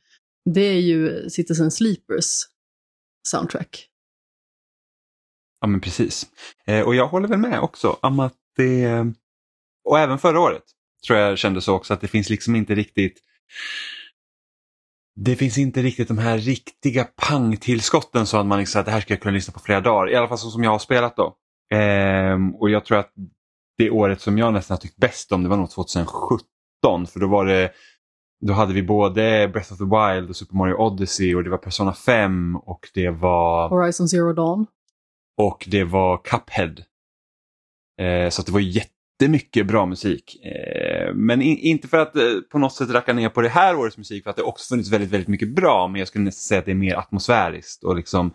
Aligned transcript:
det 0.53 0.61
är 0.61 0.79
ju 0.79 1.29
Citizen 1.29 1.71
Sleepers 1.71 2.41
soundtrack. 3.27 3.87
Ja 5.61 5.67
men 5.67 5.81
precis. 5.81 6.25
Eh, 6.65 6.81
och 6.81 6.95
jag 6.95 7.07
håller 7.07 7.27
väl 7.27 7.39
med 7.39 7.59
också 7.59 7.97
om 8.01 8.19
att 8.19 8.37
det, 8.55 9.05
och 9.83 9.99
även 9.99 10.19
förra 10.19 10.39
året 10.39 10.63
tror 11.07 11.19
jag 11.19 11.37
kände 11.37 11.61
så 11.61 11.75
också 11.75 11.93
att 11.93 12.01
det 12.01 12.07
finns 12.07 12.29
liksom 12.29 12.55
inte 12.55 12.75
riktigt 12.75 13.19
det 15.15 15.35
finns 15.35 15.57
inte 15.57 15.81
riktigt 15.81 16.07
de 16.07 16.17
här 16.17 16.37
riktiga 16.37 17.03
pangtillskotten 17.03 18.25
så 18.25 18.37
att 18.37 18.45
man 18.45 18.59
liksom 18.59 18.79
att 18.79 18.85
det 18.85 18.91
här 18.91 19.01
ska 19.01 19.13
jag 19.13 19.21
kunna 19.21 19.33
lyssna 19.33 19.53
på 19.53 19.59
flera 19.59 19.81
dagar. 19.81 20.11
I 20.11 20.15
alla 20.15 20.27
fall 20.27 20.37
så 20.37 20.49
som 20.49 20.63
jag 20.63 20.71
har 20.71 20.79
spelat 20.79 21.15
då. 21.15 21.35
Ehm, 21.73 22.55
och 22.55 22.69
jag 22.69 22.85
tror 22.85 22.97
att 22.97 23.11
det 23.77 23.89
året 23.89 24.21
som 24.21 24.37
jag 24.37 24.53
nästan 24.53 24.75
har 24.75 24.79
tyckt 24.79 24.97
bäst 24.97 25.31
om 25.31 25.43
det 25.43 25.49
var 25.49 25.57
nog 25.57 25.71
2017 25.71 26.45
för 27.07 27.19
då 27.19 27.27
var 27.27 27.45
det 27.45 27.71
då 28.41 28.53
hade 28.53 28.73
vi 28.73 28.83
både 28.83 29.49
Breath 29.53 29.73
of 29.73 29.77
the 29.77 29.83
Wild 29.83 30.29
och 30.29 30.35
Super 30.35 30.55
Mario 30.55 30.75
Odyssey 30.75 31.35
och 31.35 31.43
det 31.43 31.49
var 31.49 31.57
Persona 31.57 31.93
5 31.93 32.55
och 32.55 32.89
det 32.93 33.09
var 33.09 33.69
Horizon 33.69 34.09
Zero 34.09 34.33
Dawn. 34.33 34.65
Och 35.37 35.67
det 35.67 35.83
var 35.83 36.17
Cuphead. 36.17 36.75
Eh, 38.01 38.29
så 38.29 38.41
det 38.41 38.51
var 38.51 38.59
jättemycket 38.59 39.67
bra 39.67 39.85
musik. 39.85 40.45
Eh, 40.45 41.13
men 41.13 41.41
in, 41.41 41.57
inte 41.57 41.87
för 41.87 41.97
att 41.97 42.15
eh, 42.15 42.23
på 42.51 42.57
något 42.57 42.73
sätt 42.73 42.89
racka 42.89 43.13
ner 43.13 43.29
på 43.29 43.41
det 43.41 43.49
här 43.49 43.75
årets 43.75 43.97
musik 43.97 44.23
för 44.23 44.29
att 44.29 44.35
det 44.35 44.43
också 44.43 44.73
funnits 44.73 44.91
väldigt, 44.91 45.09
väldigt 45.09 45.27
mycket 45.27 45.55
bra 45.55 45.87
men 45.87 45.99
jag 45.99 46.07
skulle 46.07 46.25
nästan 46.25 46.41
säga 46.41 46.59
att 46.59 46.65
det 46.65 46.71
är 46.71 46.75
mer 46.75 46.95
atmosfäriskt 46.95 47.83
och 47.83 47.95
liksom 47.95 48.33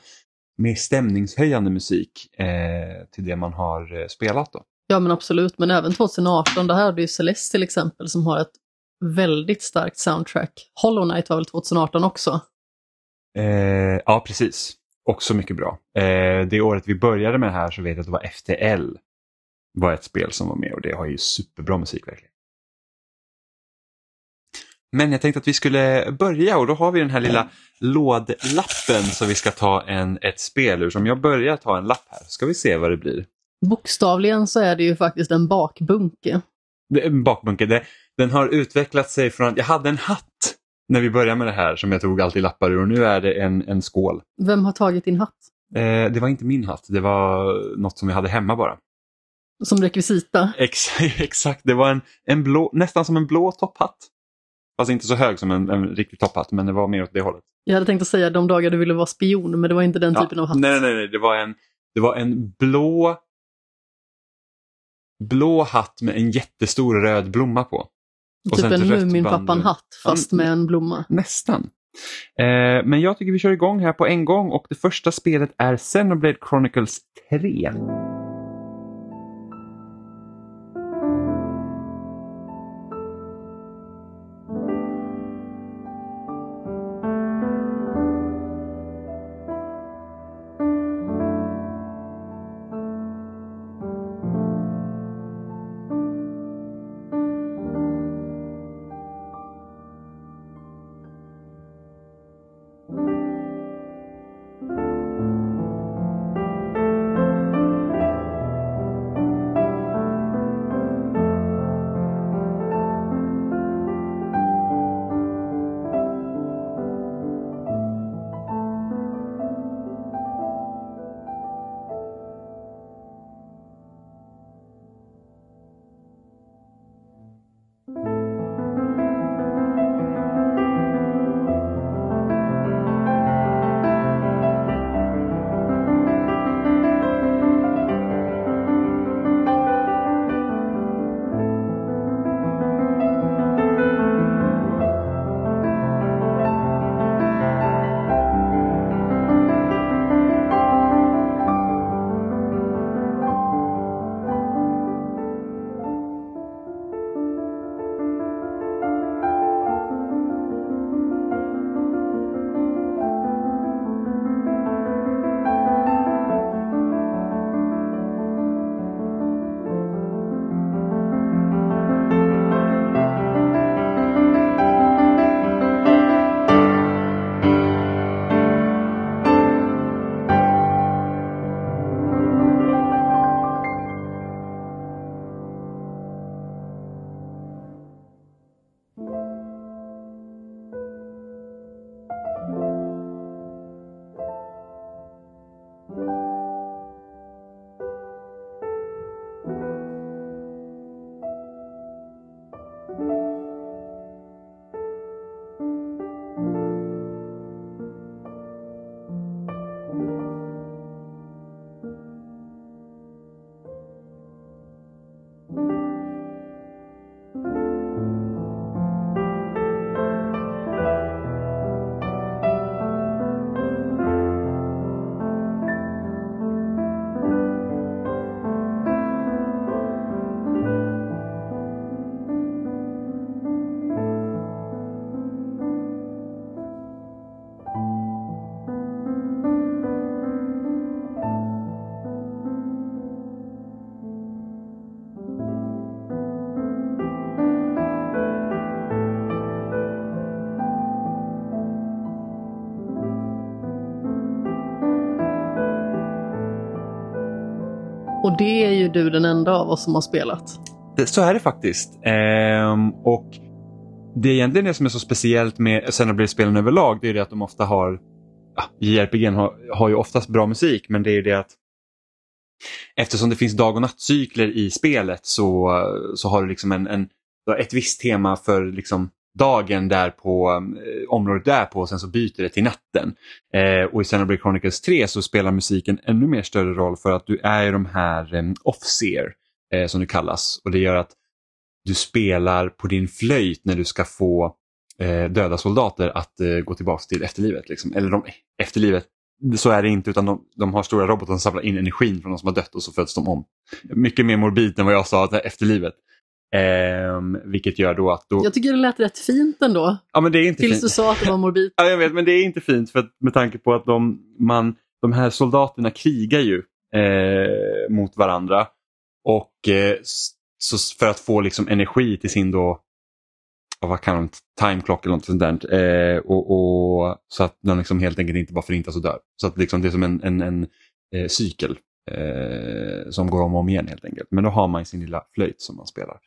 mer 0.58 0.74
stämningshöjande 0.74 1.70
musik 1.70 2.38
eh, 2.38 3.06
till 3.12 3.24
det 3.24 3.36
man 3.36 3.52
har 3.52 4.00
eh, 4.00 4.06
spelat. 4.06 4.52
Då. 4.52 4.62
Ja 4.86 5.00
men 5.00 5.12
absolut, 5.12 5.58
men 5.58 5.70
även 5.70 5.92
2018, 5.92 6.66
där 6.66 6.74
hade 6.74 7.00
ju 7.00 7.08
Celeste 7.08 7.52
till 7.52 7.62
exempel 7.62 8.08
som 8.08 8.26
har 8.26 8.40
ett 8.40 8.52
väldigt 9.00 9.62
starkt 9.62 9.98
soundtrack. 9.98 10.52
Hollow 10.82 11.10
Knight 11.10 11.28
var 11.30 11.36
väl 11.36 11.44
2018 11.44 12.04
också? 12.04 12.40
Eh, 13.38 14.00
ja, 14.06 14.24
precis. 14.26 14.72
Också 15.04 15.34
mycket 15.34 15.56
bra. 15.56 15.78
Eh, 15.98 16.46
det 16.46 16.60
året 16.60 16.82
vi 16.86 16.94
började 16.94 17.38
med 17.38 17.48
det 17.48 17.52
här 17.52 17.70
så 17.70 17.82
vet 17.82 17.96
jag 17.96 18.00
att 18.00 18.06
det 18.06 18.12
var 18.12 18.26
FTL. 18.26 18.96
var 19.78 19.92
ett 19.92 20.04
spel 20.04 20.32
som 20.32 20.48
var 20.48 20.56
med 20.56 20.72
och 20.72 20.80
det 20.80 20.92
har 20.92 21.06
ju 21.06 21.18
superbra 21.18 21.78
musik 21.78 22.08
verkligen. 22.08 22.32
Men 24.92 25.12
jag 25.12 25.20
tänkte 25.20 25.38
att 25.38 25.48
vi 25.48 25.52
skulle 25.52 26.12
börja 26.18 26.58
och 26.58 26.66
då 26.66 26.74
har 26.74 26.92
vi 26.92 27.00
den 27.00 27.10
här 27.10 27.20
lilla 27.20 27.48
lådlappen 27.80 29.02
som 29.02 29.28
vi 29.28 29.34
ska 29.34 29.50
ta 29.50 29.82
en, 29.82 30.18
ett 30.22 30.40
spel 30.40 30.82
ur. 30.82 30.90
Så 30.90 30.98
om 30.98 31.06
jag 31.06 31.20
börjar 31.20 31.56
ta 31.56 31.78
en 31.78 31.84
lapp 31.84 32.06
här 32.08 32.20
ska 32.28 32.46
vi 32.46 32.54
se 32.54 32.76
vad 32.76 32.90
det 32.90 32.96
blir. 32.96 33.26
Bokstavligen 33.66 34.46
så 34.46 34.60
är 34.60 34.76
det 34.76 34.82
ju 34.82 34.96
faktiskt 34.96 35.30
en 35.30 35.48
bakbunke. 35.48 36.40
Det 36.88 37.02
är 37.02 37.06
en 37.06 37.24
bakbunke. 37.24 37.66
Det, 37.66 37.82
den 38.16 38.30
har 38.30 38.48
utvecklat 38.48 39.10
sig 39.10 39.30
från 39.30 39.48
att 39.48 39.56
jag 39.56 39.64
hade 39.64 39.88
en 39.88 39.98
hatt 39.98 40.22
när 40.88 41.00
vi 41.00 41.10
började 41.10 41.38
med 41.38 41.46
det 41.46 41.52
här 41.52 41.76
som 41.76 41.92
jag 41.92 42.00
tog 42.00 42.20
alltid 42.20 42.42
lappar 42.42 42.70
ur 42.70 42.80
och 42.80 42.88
nu 42.88 43.04
är 43.04 43.20
det 43.20 43.40
en, 43.40 43.68
en 43.68 43.82
skål. 43.82 44.22
Vem 44.46 44.64
har 44.64 44.72
tagit 44.72 45.04
din 45.04 45.20
hatt? 45.20 45.36
Eh, 45.74 46.12
det 46.12 46.20
var 46.20 46.28
inte 46.28 46.44
min 46.44 46.64
hatt, 46.64 46.86
det 46.88 47.00
var 47.00 47.54
något 47.76 47.98
som 47.98 48.08
jag 48.08 48.16
hade 48.16 48.28
hemma 48.28 48.56
bara. 48.56 48.78
Som 49.64 49.78
rekvisita? 49.78 50.52
Ex 50.58 51.00
exakt, 51.00 51.60
det 51.64 51.74
var 51.74 51.90
en, 51.90 52.00
en 52.24 52.42
blå, 52.42 52.70
nästan 52.72 53.04
som 53.04 53.16
en 53.16 53.26
blå 53.26 53.52
topphatt. 53.52 53.96
Fast 54.78 54.90
inte 54.90 55.06
så 55.06 55.14
hög 55.14 55.38
som 55.38 55.50
en, 55.50 55.70
en 55.70 55.86
riktig 55.86 56.18
topphatt, 56.18 56.52
men 56.52 56.66
det 56.66 56.72
var 56.72 56.88
mer 56.88 57.02
åt 57.02 57.12
det 57.12 57.20
hållet. 57.20 57.42
Jag 57.64 57.74
hade 57.74 57.86
tänkt 57.86 58.02
att 58.02 58.08
säga 58.08 58.30
de 58.30 58.46
dagar 58.46 58.70
du 58.70 58.76
ville 58.76 58.94
vara 58.94 59.06
spion, 59.06 59.60
men 59.60 59.68
det 59.68 59.74
var 59.74 59.82
inte 59.82 59.98
den 59.98 60.14
ja, 60.14 60.22
typen 60.22 60.38
av 60.38 60.46
hatt. 60.46 60.58
Nej, 60.58 60.80
nej, 60.80 60.94
nej, 60.94 61.08
det 61.08 61.18
var 61.18 61.36
en, 61.36 61.54
det 61.94 62.00
var 62.00 62.16
en 62.16 62.50
blå 62.50 63.16
blå 65.24 65.62
hatt 65.62 66.02
med 66.02 66.16
en 66.16 66.30
jättestor 66.30 67.00
röd 67.02 67.30
blomma 67.30 67.64
på. 67.64 67.88
Och 68.50 68.56
typ 68.56 68.72
en 68.72 68.88
Muminpappan-hatt 68.88 69.86
fast 70.04 70.32
med 70.32 70.46
en 70.46 70.66
blomma. 70.66 71.04
Nästan. 71.08 71.70
Eh, 72.40 72.84
men 72.84 73.00
jag 73.00 73.18
tycker 73.18 73.32
vi 73.32 73.38
kör 73.38 73.52
igång 73.52 73.80
här 73.80 73.92
på 73.92 74.06
en 74.06 74.24
gång 74.24 74.50
och 74.50 74.66
det 74.68 74.74
första 74.74 75.12
spelet 75.12 75.54
är 75.58 75.76
Xenoblade 75.76 76.36
Chronicles 76.48 76.98
3. 77.30 77.70
Och 258.36 258.42
det 258.42 258.64
är 258.64 258.70
ju 258.70 258.88
du 258.88 259.10
den 259.10 259.24
enda 259.24 259.52
av 259.52 259.70
oss 259.70 259.84
som 259.84 259.94
har 259.94 260.00
spelat. 260.00 260.60
Det, 260.96 261.06
så 261.06 261.22
är 261.22 261.34
det 261.34 261.40
faktiskt. 261.40 262.00
Ehm, 262.04 262.90
och 262.90 263.30
Det 264.16 264.28
är 264.28 264.32
egentligen 264.32 264.64
det 264.64 264.74
som 264.74 264.86
är 264.86 264.90
så 264.90 264.98
speciellt 264.98 265.58
med 265.58 265.84
Xenoblade-spelen 265.84 266.56
överlag. 266.56 266.98
Det 267.02 267.08
är 267.08 267.14
det 267.14 267.22
att 267.22 267.30
de 267.30 267.42
ofta 267.42 267.64
har, 267.64 268.00
ja, 268.56 268.62
JRPG 268.80 269.26
har, 269.26 269.74
har 269.74 269.88
ju 269.88 269.94
oftast 269.94 270.28
bra 270.28 270.46
musik 270.46 270.88
men 270.88 271.02
det 271.02 271.10
är 271.10 271.14
ju 271.14 271.22
det 271.22 271.38
att 271.38 271.50
eftersom 272.96 273.30
det 273.30 273.36
finns 273.36 273.56
dag 273.56 273.74
och 273.74 273.82
nattcykler 273.82 274.56
i 274.56 274.70
spelet 274.70 275.26
så, 275.26 275.70
så 276.16 276.28
har 276.28 276.42
du 276.42 276.48
liksom 276.48 276.72
en, 276.72 276.86
en, 276.86 277.08
ett 277.58 277.74
visst 277.74 278.00
tema 278.00 278.36
för 278.36 278.72
liksom 278.72 279.10
dagen 279.38 279.88
där 279.88 280.10
på 280.10 280.62
området 281.06 281.44
därpå 281.44 281.80
och 281.80 281.88
sen 281.88 281.98
så 281.98 282.08
byter 282.08 282.42
det 282.42 282.48
till 282.48 282.64
natten. 282.64 283.14
Eh, 283.54 283.84
och 283.92 284.02
i 284.02 284.04
Xenoblade 284.04 284.40
Chronicles 284.42 284.80
3 284.80 285.08
så 285.08 285.22
spelar 285.22 285.52
musiken 285.52 285.98
ännu 286.04 286.26
mer 286.26 286.42
större 286.42 286.74
roll 286.74 286.96
för 286.96 287.12
att 287.12 287.26
du 287.26 287.38
är 287.42 287.72
de 287.72 287.86
här 287.86 288.34
eh, 288.34 288.52
off-seer 288.62 289.32
eh, 289.74 289.86
som 289.86 290.00
det 290.00 290.06
kallas 290.06 290.60
och 290.64 290.70
det 290.70 290.78
gör 290.78 290.96
att 290.96 291.10
du 291.84 291.94
spelar 291.94 292.68
på 292.68 292.86
din 292.86 293.08
flöjt 293.08 293.64
när 293.64 293.76
du 293.76 293.84
ska 293.84 294.04
få 294.04 294.56
eh, 294.98 295.24
döda 295.24 295.58
soldater 295.58 296.16
att 296.18 296.40
eh, 296.40 296.58
gå 296.64 296.74
tillbaka 296.74 297.02
till 297.08 297.22
efterlivet. 297.22 297.68
Liksom. 297.68 297.92
Eller 297.92 298.10
de, 298.10 298.24
efterlivet, 298.62 299.06
så 299.56 299.70
är 299.70 299.82
det 299.82 299.88
inte 299.88 300.10
utan 300.10 300.26
de, 300.26 300.42
de 300.56 300.74
har 300.74 300.82
stora 300.82 301.06
robotar 301.06 301.26
som 301.26 301.38
samlar 301.38 301.62
in 301.62 301.78
energin 301.78 302.22
från 302.22 302.32
de 302.32 302.38
som 302.38 302.46
har 302.46 302.54
dött 302.54 302.74
och 302.74 302.82
så 302.82 302.92
föds 302.92 303.14
de 303.14 303.28
om. 303.28 303.44
Mycket 303.84 304.26
mer 304.26 304.36
morbid 304.36 304.78
än 304.78 304.86
vad 304.86 304.94
jag 304.94 305.06
sa, 305.06 305.38
efterlivet. 305.38 305.94
Eh, 306.54 307.20
vilket 307.44 307.78
gör 307.78 307.94
då 307.94 308.10
att... 308.10 308.26
Då... 308.28 308.40
Jag 308.44 308.54
tycker 308.54 308.72
det 308.72 308.78
lät 308.78 309.00
rätt 309.00 309.18
fint 309.18 309.62
ändå. 309.62 309.96
Ja, 310.12 310.20
men 310.20 310.32
det 310.32 310.38
är 310.38 310.48
inte 310.48 310.60
Tills 310.60 310.72
fint. 310.72 310.82
du 310.82 310.88
sa 310.88 311.12
att 311.12 311.20
det 311.20 311.30
var 311.30 311.36
morbid. 311.36 311.72
Ja, 311.76 311.84
jag 311.84 311.96
vet, 311.96 312.12
men 312.12 312.24
det 312.24 312.32
är 312.32 312.44
inte 312.44 312.60
fint 312.60 312.90
för 312.90 312.98
att, 312.98 313.10
med 313.20 313.34
tanke 313.34 313.58
på 313.58 313.74
att 313.74 313.84
de, 313.84 314.20
man, 314.38 314.76
de 315.02 315.12
här 315.12 315.30
soldaterna 315.30 315.90
krigar 315.90 316.40
ju 316.40 316.62
eh, 316.94 317.90
mot 317.90 318.16
varandra. 318.16 318.66
Och 319.24 319.68
eh, 319.68 319.96
så 320.58 320.78
för 320.98 321.06
att 321.06 321.20
få 321.20 321.40
liksom 321.40 321.68
energi 321.68 322.16
till 322.16 322.30
sin 322.30 322.50
då, 322.50 322.80
vad 323.80 324.00
kan 324.00 324.16
de, 324.16 324.28
time 324.60 324.82
clock 324.82 325.04
eller 325.04 325.14
något 325.14 325.24
sånt 325.24 325.40
där. 325.40 325.74
Eh, 325.74 326.18
och, 326.18 326.50
och, 326.50 327.16
så 327.28 327.44
att 327.44 327.58
de 327.60 327.78
liksom 327.78 328.00
helt 328.00 328.18
enkelt 328.18 328.38
inte 328.38 328.52
bara 328.52 328.62
förintas 328.62 328.96
och 328.96 329.02
dör. 329.02 329.18
Så 329.36 329.46
att 329.46 329.58
liksom 329.58 329.82
det 329.82 329.88
är 329.88 329.92
som 329.92 330.02
en, 330.02 330.22
en, 330.22 330.40
en 330.42 330.66
eh, 331.14 331.28
cykel 331.28 331.78
eh, 332.10 333.10
som 333.10 333.30
går 333.30 333.42
om 333.42 333.54
och 333.54 333.60
om 333.60 333.68
igen 333.68 333.88
helt 333.88 334.04
enkelt. 334.04 334.28
Men 334.30 334.44
då 334.44 334.50
har 334.50 334.68
man 334.68 334.84
sin 334.84 335.00
lilla 335.00 335.22
flöjt 335.34 335.60
som 335.60 335.76
man 335.76 335.86
spelar. 335.86 336.18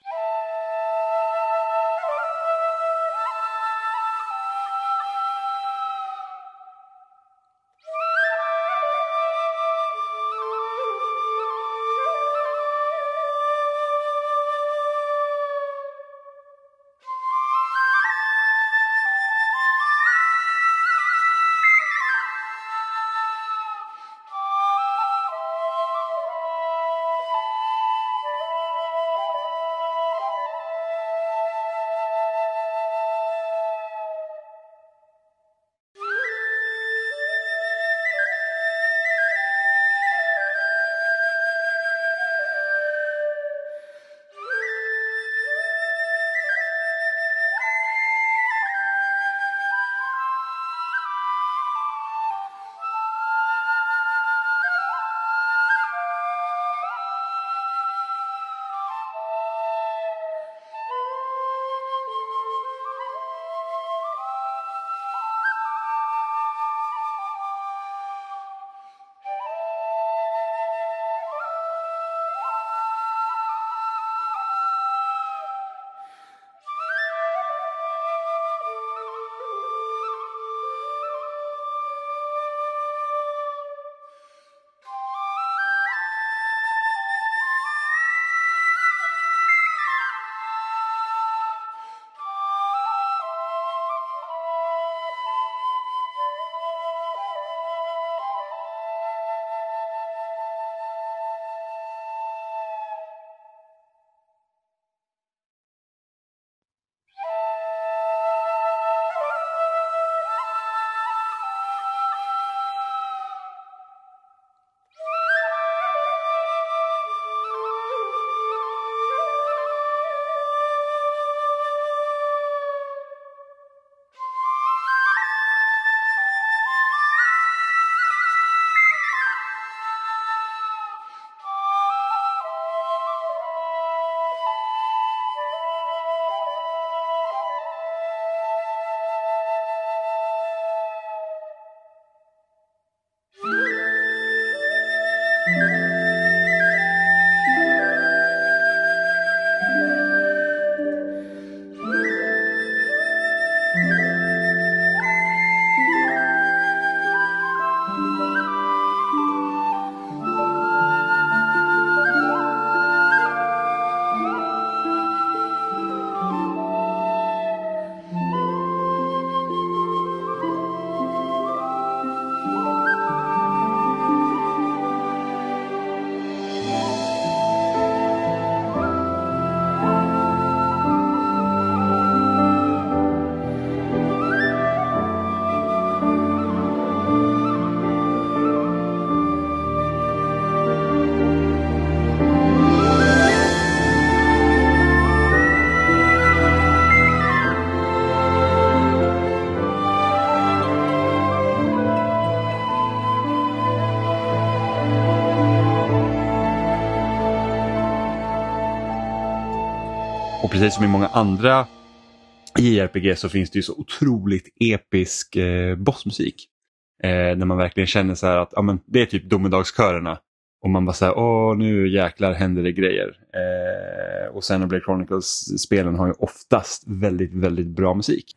Precis 210.69 210.75
som 210.75 210.85
i 210.85 210.87
många 210.87 211.07
andra 211.07 211.67
JRPG 212.59 213.17
så 213.17 213.29
finns 213.29 213.51
det 213.51 213.59
ju 213.59 213.63
så 213.63 213.73
otroligt 213.77 214.47
episk 214.59 215.35
eh, 215.35 215.75
bossmusik. 215.75 216.35
Eh, 217.03 217.09
när 217.09 217.45
man 217.45 217.57
verkligen 217.57 217.87
känner 217.87 218.15
så 218.15 218.27
här 218.27 218.37
att 218.37 218.49
ja, 218.51 218.61
men 218.61 218.79
det 218.85 219.01
är 219.01 219.05
typ 219.05 219.29
domedagskörerna 219.29 220.19
Och 220.63 220.69
man 220.69 220.85
bara 220.85 220.93
såhär, 220.93 221.17
åh 221.17 221.57
nu 221.57 221.89
jäklar 221.89 222.33
händer 222.33 222.63
det 222.63 222.71
grejer. 222.71 223.17
Eh, 223.33 224.35
och 224.35 224.43
Xenoblade 224.43 224.83
Chronicles-spelen 224.83 225.95
har 225.95 226.07
ju 226.07 226.13
oftast 226.13 226.83
väldigt, 226.87 227.33
väldigt 227.33 227.67
bra 227.67 227.93
musik. 227.93 228.35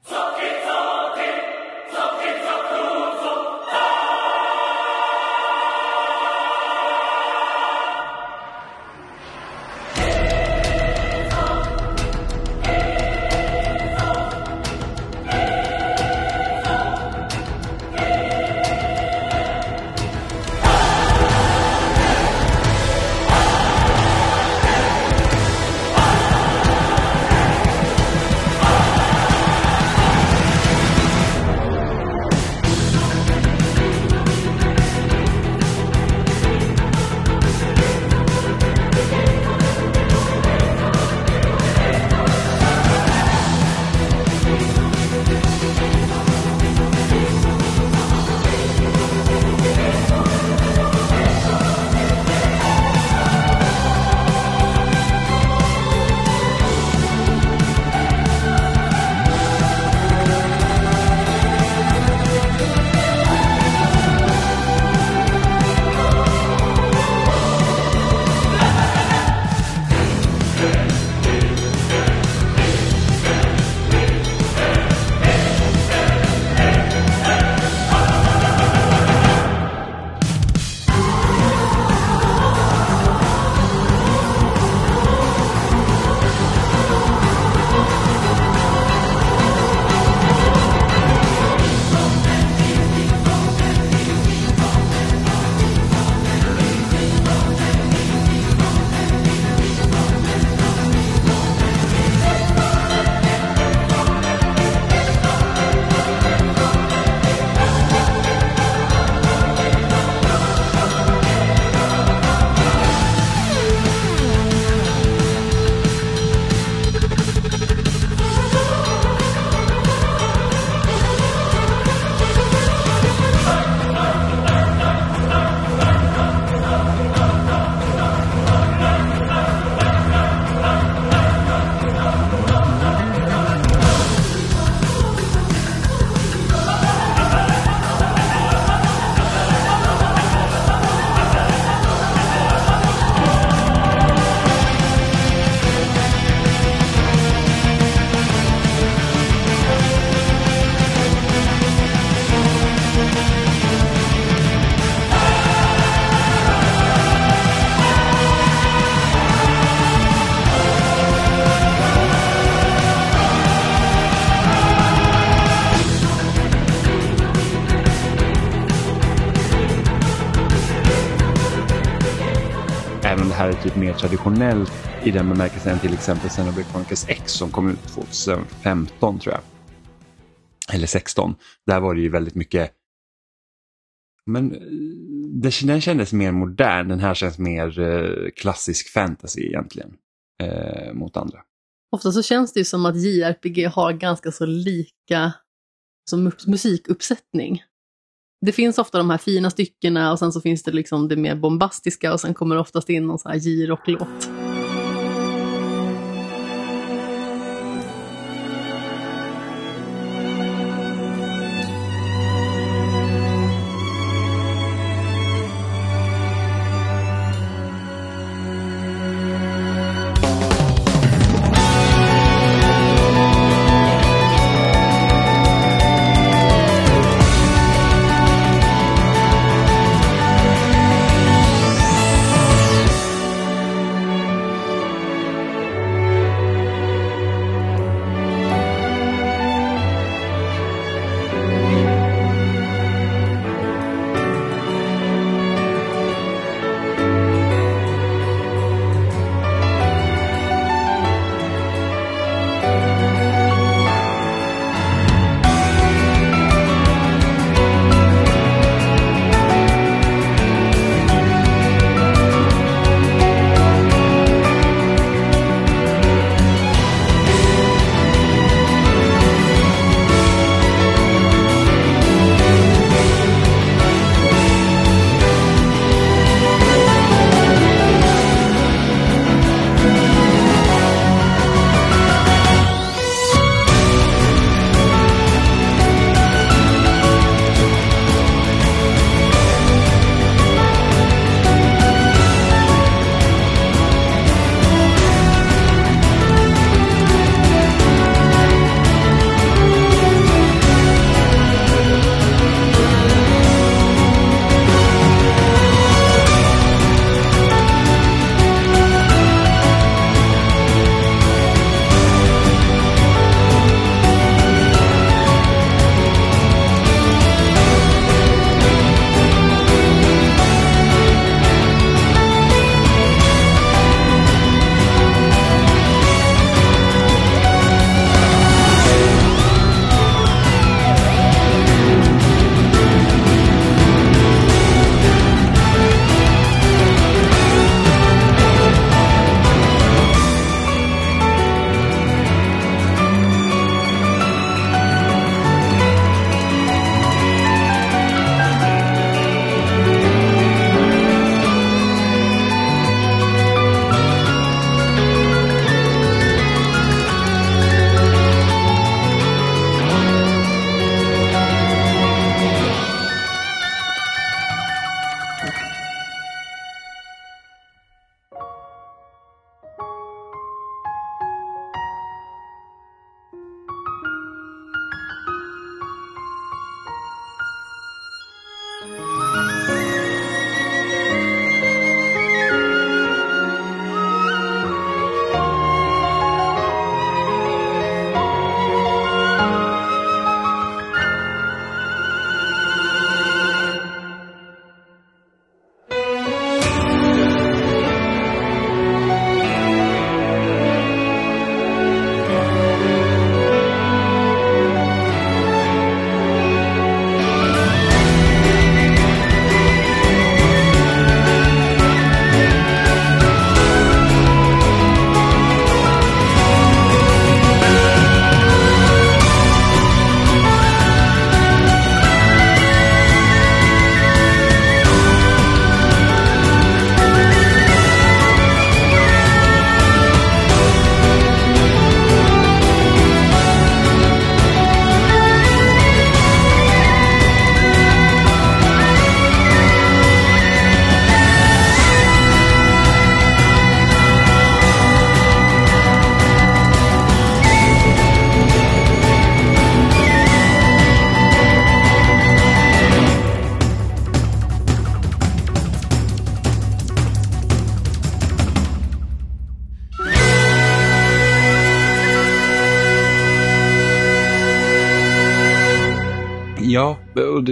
I 175.04 175.10
den 175.10 175.28
bemärkelsen 175.28 175.78
till 175.78 175.94
exempel 175.94 176.30
Xenoblade 176.30 176.68
Chronicles 176.70 177.08
X 177.08 177.32
som 177.32 177.50
kom 177.50 177.70
ut 177.70 177.82
2015 177.82 179.18
tror 179.18 179.34
jag. 179.34 179.42
Eller 180.74 180.86
16. 180.86 181.34
Där 181.66 181.80
var 181.80 181.94
det 181.94 182.00
ju 182.00 182.08
väldigt 182.08 182.34
mycket 182.34 182.72
men 184.26 184.48
den 185.42 185.80
kändes 185.80 186.12
mer 186.12 186.32
modern, 186.32 186.88
den 186.88 187.00
här 187.00 187.14
känns 187.14 187.38
mer 187.38 187.80
eh, 187.80 188.30
klassisk 188.36 188.92
fantasy 188.92 189.40
egentligen. 189.40 189.92
Eh, 190.42 190.92
mot 190.92 191.16
andra. 191.16 191.38
Ofta 191.96 192.12
så 192.12 192.22
känns 192.22 192.52
det 192.52 192.60
ju 192.60 192.64
som 192.64 192.86
att 192.86 192.96
JRPG 192.96 193.66
har 193.66 193.92
ganska 193.92 194.32
så 194.32 194.46
lika 194.46 195.32
som 196.10 196.32
musikuppsättning. 196.46 197.62
Det 198.46 198.52
finns 198.52 198.78
ofta 198.78 198.98
de 198.98 199.10
här 199.10 199.18
fina 199.18 199.50
styckena 199.50 200.12
och 200.12 200.18
sen 200.18 200.32
så 200.32 200.40
finns 200.40 200.62
det 200.62 200.72
liksom 200.72 201.08
det 201.08 201.16
mer 201.16 201.36
bombastiska 201.36 202.12
och 202.12 202.20
sen 202.20 202.34
kommer 202.34 202.54
det 202.54 202.60
oftast 202.60 202.90
in 202.90 203.06
någon 203.06 203.18
sån 203.18 203.32
här 203.32 203.38
J-rocklåt. 203.38 204.31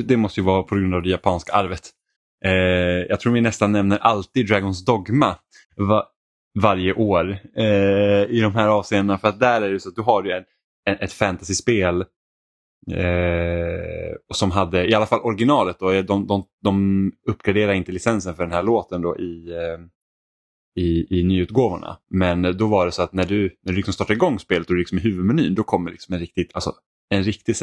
Det, 0.01 0.09
det 0.09 0.17
måste 0.17 0.41
ju 0.41 0.47
vara 0.47 0.63
på 0.63 0.75
grund 0.75 0.95
av 0.95 1.03
det 1.03 1.11
japanska 1.11 1.53
arvet. 1.53 1.91
Eh, 2.45 2.53
jag 3.09 3.21
tror 3.21 3.33
vi 3.33 3.41
nästan 3.41 3.73
nämner 3.73 3.99
alltid 3.99 4.49
Dragons 4.49 4.85
Dogma 4.85 5.37
va, 5.77 6.07
varje 6.61 6.95
år 6.95 7.39
eh, 7.57 8.25
i 8.29 8.41
de 8.43 8.55
här 8.55 8.69
avseendena. 8.69 9.19
För 9.19 9.29
att 9.29 9.41
där 9.41 9.63
är 9.63 9.73
det 9.73 9.81
så 9.81 9.89
att 9.89 9.97
du 9.97 10.03
har 10.03 10.25
ju 10.25 10.31
en, 10.31 10.45
en, 10.85 10.97
ett 11.01 11.13
fantasyspel 11.13 12.01
eh, 12.93 14.17
som 14.35 14.51
hade, 14.51 14.91
i 14.91 14.95
alla 14.95 15.07
fall 15.07 15.21
originalet, 15.21 15.79
då, 15.79 16.03
de, 16.03 16.27
de, 16.27 16.45
de 16.63 17.13
uppgraderar 17.27 17.73
inte 17.73 17.93
licensen 17.93 18.35
för 18.35 18.43
den 18.43 18.53
här 18.53 18.63
låten 18.63 19.03
då 19.03 19.19
i, 19.19 19.51
eh, 19.51 19.79
i, 20.83 21.21
i 21.21 21.25
nyutgåvorna. 21.25 21.99
Men 22.11 22.57
då 22.57 22.67
var 22.67 22.87
det 22.87 22.93
så 22.93 23.03
att 23.03 23.13
när 23.13 23.25
du, 23.25 23.57
när 23.63 23.73
du 23.73 23.77
liksom 23.77 23.95
startar 23.95 24.15
igång 24.15 24.39
spelet 24.39 24.69
och 24.69 24.75
du 24.75 24.79
liksom 24.79 24.99
i 24.99 25.01
huvudmenyn 25.01 25.55
då 25.55 25.63
kommer 25.63 25.91
liksom 25.91 26.15
en 26.15 26.21
riktigt, 26.21 26.51
alltså 26.55 26.75
en 27.11 27.25
riktig 27.25 27.57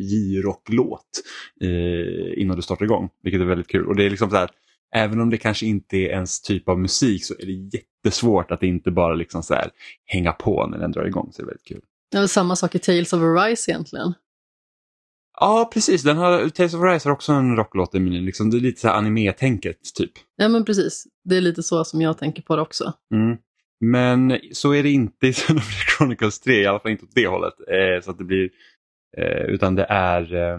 J-rock-låt 0.00 1.22
eh, 1.60 2.42
innan 2.42 2.56
du 2.56 2.62
startar 2.62 2.84
igång. 2.84 3.08
Vilket 3.22 3.40
är 3.40 3.44
väldigt 3.44 3.68
kul. 3.68 3.86
Och 3.86 3.96
det 3.96 4.04
är 4.04 4.10
liksom 4.10 4.30
så 4.30 4.36
här, 4.36 4.50
även 4.94 5.20
om 5.20 5.30
det 5.30 5.38
kanske 5.38 5.66
inte 5.66 5.96
är 5.96 6.08
ens 6.08 6.42
typ 6.42 6.68
av 6.68 6.78
musik 6.78 7.24
så 7.24 7.34
är 7.38 7.46
det 7.46 7.78
jättesvårt 7.78 8.50
att 8.50 8.62
inte 8.62 8.90
bara 8.90 9.14
liksom 9.14 9.42
så 9.42 9.54
här, 9.54 9.70
hänga 10.04 10.32
på 10.32 10.66
när 10.66 10.78
den 10.78 10.92
drar 10.92 11.04
igång. 11.04 11.30
Så 11.32 11.42
det 11.42 11.44
är 11.44 11.46
väldigt 11.46 11.66
kul. 11.66 11.80
Det 12.10 12.18
är 12.18 12.26
samma 12.26 12.56
sak 12.56 12.74
i 12.74 12.78
Tales 12.78 13.12
of 13.12 13.22
Arise 13.22 13.70
egentligen. 13.70 14.14
Ja, 15.40 15.70
precis. 15.72 16.02
Den 16.02 16.16
har, 16.16 16.48
Tales 16.48 16.74
of 16.74 16.82
Arise 16.82 17.08
har 17.08 17.12
också 17.12 17.32
en 17.32 17.56
rocklåt 17.56 17.94
i 17.94 18.00
menyn. 18.00 18.24
Liksom, 18.24 18.50
det 18.50 18.56
är 18.56 18.60
lite 18.60 18.80
så 18.80 18.88
här 18.88 18.94
anime-tänket 18.94 19.94
typ. 19.94 20.12
Ja, 20.36 20.48
men 20.48 20.64
precis. 20.64 21.06
Det 21.24 21.36
är 21.36 21.40
lite 21.40 21.62
så 21.62 21.84
som 21.84 22.00
jag 22.00 22.18
tänker 22.18 22.42
på 22.42 22.56
det 22.56 22.62
också. 22.62 22.92
Mm. 23.14 23.36
Men 23.80 24.38
så 24.52 24.74
är 24.74 24.82
det 24.82 24.90
inte 24.90 25.26
i 25.26 25.32
Xenoblade 25.32 25.66
Chronicles 25.98 26.40
3, 26.40 26.62
i 26.62 26.66
alla 26.66 26.80
fall 26.80 26.90
inte 26.90 27.04
åt 27.04 27.14
det 27.14 27.26
hållet. 27.26 27.54
Eh, 27.68 28.04
så 28.04 28.10
att 28.10 28.18
det 28.18 28.24
blir, 28.24 28.50
eh, 29.18 29.44
utan 29.44 29.74
det 29.74 29.86
är, 29.88 30.34
eh, 30.34 30.58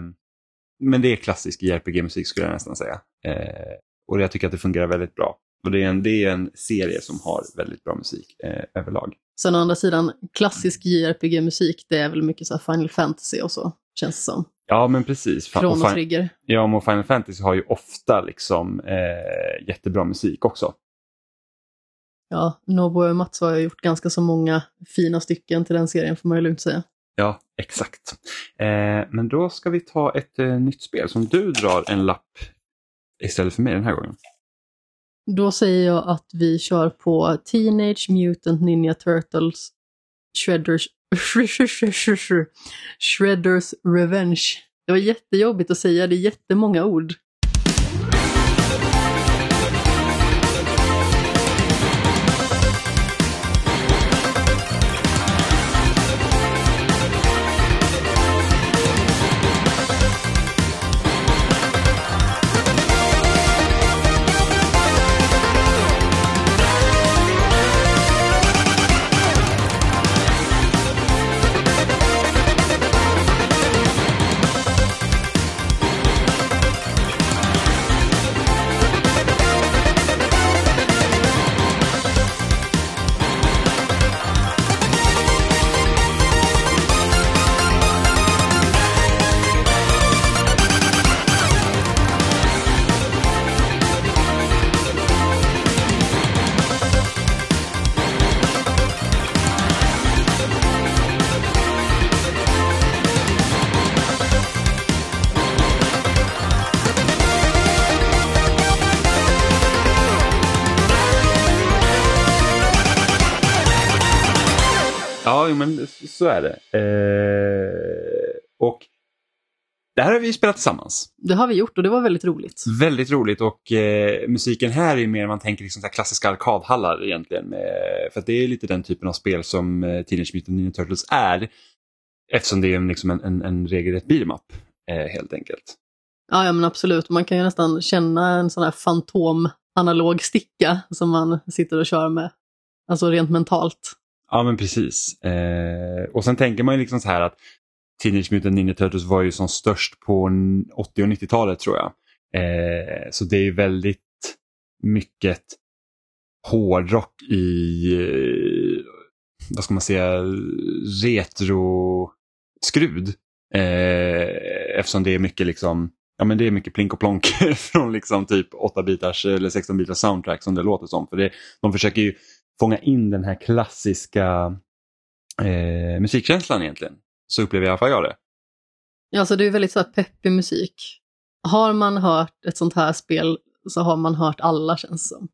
men 0.80 1.02
det 1.02 1.12
är 1.12 1.16
klassisk 1.16 1.62
JRPG-musik 1.62 2.26
skulle 2.26 2.46
jag 2.46 2.52
nästan 2.52 2.76
säga. 2.76 3.00
Eh, 3.24 3.74
och 4.08 4.20
jag 4.20 4.30
tycker 4.30 4.46
att 4.46 4.52
det 4.52 4.58
fungerar 4.58 4.86
väldigt 4.86 5.14
bra. 5.14 5.38
Och 5.64 5.70
det 5.70 5.82
är 5.82 5.88
en, 5.88 6.02
det 6.02 6.24
är 6.24 6.30
en 6.30 6.50
serie 6.54 7.00
som 7.00 7.20
har 7.24 7.42
väldigt 7.56 7.84
bra 7.84 7.94
musik 7.94 8.36
eh, 8.44 8.64
överlag. 8.74 9.14
Sen 9.40 9.54
å 9.54 9.58
andra 9.58 9.74
sidan, 9.74 10.12
klassisk 10.32 10.84
JRPG-musik, 10.84 11.86
det 11.88 11.98
är 11.98 12.08
väl 12.08 12.22
mycket 12.22 12.46
så 12.46 12.58
Final 12.58 12.88
Fantasy 12.88 13.40
och 13.40 13.50
så, 13.50 13.72
känns 13.94 14.16
det 14.16 14.22
som. 14.22 14.44
Ja, 14.66 14.88
men 14.88 15.04
precis. 15.04 15.46
Chrono 15.46 15.90
Trigger. 15.90 16.28
Ja, 16.46 16.76
och 16.76 16.84
Final 16.84 17.04
Fantasy 17.04 17.42
har 17.42 17.54
ju 17.54 17.62
ofta 17.62 18.20
liksom 18.20 18.80
eh, 18.80 19.66
jättebra 19.68 20.04
musik 20.04 20.44
också. 20.44 20.74
Ja, 22.28 22.60
Nobuo 22.66 23.02
Uematsu 23.02 23.44
har 23.44 23.56
gjort 23.56 23.80
ganska 23.80 24.10
så 24.10 24.20
många 24.20 24.62
fina 24.86 25.20
stycken 25.20 25.64
till 25.64 25.76
den 25.76 25.88
serien 25.88 26.16
får 26.16 26.28
man 26.28 26.38
ju 26.38 26.42
lugnt 26.42 26.60
säga. 26.60 26.82
Ja, 27.14 27.40
exakt. 27.62 28.14
Eh, 28.58 29.08
men 29.10 29.28
då 29.28 29.50
ska 29.50 29.70
vi 29.70 29.80
ta 29.80 30.12
ett 30.14 30.38
eh, 30.38 30.60
nytt 30.60 30.82
spel 30.82 31.08
som 31.08 31.24
du 31.24 31.52
drar 31.52 31.90
en 31.90 32.06
lapp 32.06 32.38
istället 33.24 33.54
för 33.54 33.62
mig 33.62 33.74
den 33.74 33.84
här 33.84 33.94
gången. 33.94 34.16
Då 35.36 35.52
säger 35.52 35.86
jag 35.86 36.08
att 36.08 36.26
vi 36.32 36.58
kör 36.58 36.90
på 36.90 37.38
Teenage 37.44 38.06
Mutant 38.10 38.62
Ninja 38.62 38.94
Turtles 38.94 39.68
Shredders, 40.38 40.88
Shredders 42.98 43.74
Revenge. 43.84 44.42
Det 44.86 44.92
var 44.92 44.98
jättejobbigt 44.98 45.70
att 45.70 45.78
säga, 45.78 46.06
det 46.06 46.14
är 46.14 46.18
jättemånga 46.18 46.84
ord. 46.84 47.12
Ja, 115.48 115.54
men 115.54 115.86
så 116.08 116.26
är 116.26 116.42
det. 116.42 116.78
Eh, 116.78 118.66
och 118.66 118.86
det 119.96 120.02
här 120.02 120.12
har 120.12 120.20
vi 120.20 120.32
spelat 120.32 120.56
tillsammans. 120.56 121.08
Det 121.16 121.34
har 121.34 121.46
vi 121.46 121.54
gjort 121.54 121.76
och 121.76 121.82
det 121.82 121.90
var 121.90 122.00
väldigt 122.00 122.24
roligt. 122.24 122.64
Väldigt 122.80 123.10
roligt 123.10 123.40
och 123.40 123.72
eh, 123.72 124.28
musiken 124.28 124.70
här 124.70 124.96
är 124.96 125.06
mer 125.06 125.26
man 125.26 125.38
tänker 125.38 125.62
liksom 125.62 125.82
så 125.82 125.88
klassiska 125.88 126.28
arkadhallar 126.28 127.04
egentligen. 127.04 127.44
Med, 127.44 127.68
för 128.12 128.22
det 128.26 128.32
är 128.32 128.48
lite 128.48 128.66
den 128.66 128.82
typen 128.82 129.08
av 129.08 129.12
spel 129.12 129.44
som 129.44 129.84
eh, 129.84 130.02
Teenage 130.02 130.30
Mutant 130.34 130.56
Ninja 130.56 130.72
Turtles 130.72 131.04
är. 131.10 131.48
Eftersom 132.32 132.60
det 132.60 132.74
är 132.74 132.80
liksom 132.80 133.10
en, 133.10 133.20
en, 133.20 133.42
en 133.42 133.66
regelrätt 133.66 134.06
beat'em 134.06 134.38
eh, 134.90 134.96
helt 134.96 135.32
enkelt. 135.32 135.74
Ja, 136.32 136.44
ja, 136.44 136.52
men 136.52 136.64
absolut. 136.64 137.08
Man 137.08 137.24
kan 137.24 137.38
ju 137.38 137.44
nästan 137.44 137.82
känna 137.82 138.38
en 138.38 138.50
sån 138.50 138.64
här 138.64 138.70
fantom 138.70 139.48
analog 139.74 140.22
sticka 140.22 140.80
som 140.90 141.10
man 141.10 141.40
sitter 141.52 141.78
och 141.78 141.86
kör 141.86 142.08
med. 142.08 142.30
Alltså 142.88 143.10
rent 143.10 143.30
mentalt. 143.30 143.92
Ja 144.34 144.42
men 144.42 144.56
precis. 144.56 145.22
Eh, 145.22 146.04
och 146.12 146.24
sen 146.24 146.36
tänker 146.36 146.62
man 146.62 146.74
ju 146.74 146.80
liksom 146.80 147.00
så 147.00 147.08
här 147.08 147.20
att 147.20 147.34
Teenage 148.02 148.32
Mutant 148.32 148.54
Ninja 148.54 148.74
Turtles 148.74 149.04
var 149.04 149.22
ju 149.22 149.32
som 149.32 149.48
störst 149.48 150.00
på 150.00 150.30
80 150.74 151.02
och 151.02 151.08
90-talet 151.08 151.58
tror 151.58 151.76
jag. 151.76 151.92
Eh, 152.34 153.08
så 153.10 153.24
det 153.24 153.36
är 153.36 153.42
ju 153.42 153.54
väldigt 153.54 153.98
mycket 154.82 155.42
hårdrock 156.48 157.22
i, 157.22 157.94
eh, 157.94 158.78
vad 159.50 159.64
ska 159.64 159.74
man 159.74 159.80
säga, 159.80 160.22
retro-skrud. 161.04 163.08
Eh, 163.54 164.28
eftersom 164.78 165.02
det 165.02 165.14
är 165.14 165.18
mycket 165.18 165.46
liksom, 165.46 165.90
ja 166.18 166.24
men 166.24 166.38
det 166.38 166.46
är 166.46 166.50
mycket 166.50 166.74
plink 166.74 166.92
och 166.92 167.00
plonk 167.00 167.26
från 167.56 167.92
liksom 167.92 168.26
typ 168.26 168.52
8-bitars 168.52 169.26
eller 169.26 169.48
16-bitars 169.48 169.94
soundtrack 169.94 170.42
som 170.42 170.54
det 170.54 170.62
låter 170.62 170.86
som. 170.86 171.06
För 171.06 171.16
det, 171.16 171.30
de 171.60 171.72
försöker 171.72 172.02
ju 172.02 172.14
fånga 172.60 172.78
in 172.78 173.10
den 173.10 173.24
här 173.24 173.40
klassiska 173.40 174.56
eh, 175.42 176.00
musikkänslan 176.00 176.62
egentligen. 176.62 176.94
Så 177.26 177.42
upplever 177.42 177.66
i 177.66 177.68
alla 177.68 177.78
fall 177.78 177.90
jag 177.90 178.02
det. 178.02 178.16
Ja, 179.10 179.20
alltså 179.20 179.36
det 179.36 179.46
är 179.46 179.50
väldigt 179.50 179.72
så 179.72 179.78
här 179.78 179.86
peppig 179.86 180.32
musik. 180.32 180.74
Har 181.48 181.72
man 181.72 181.96
hört 181.96 182.44
ett 182.46 182.56
sånt 182.56 182.74
här 182.74 182.92
spel 182.92 183.38
så 183.68 183.80
har 183.80 183.96
man 183.96 184.14
hört 184.14 184.40
alla 184.40 184.76
känns 184.76 185.08
som. 185.08 185.28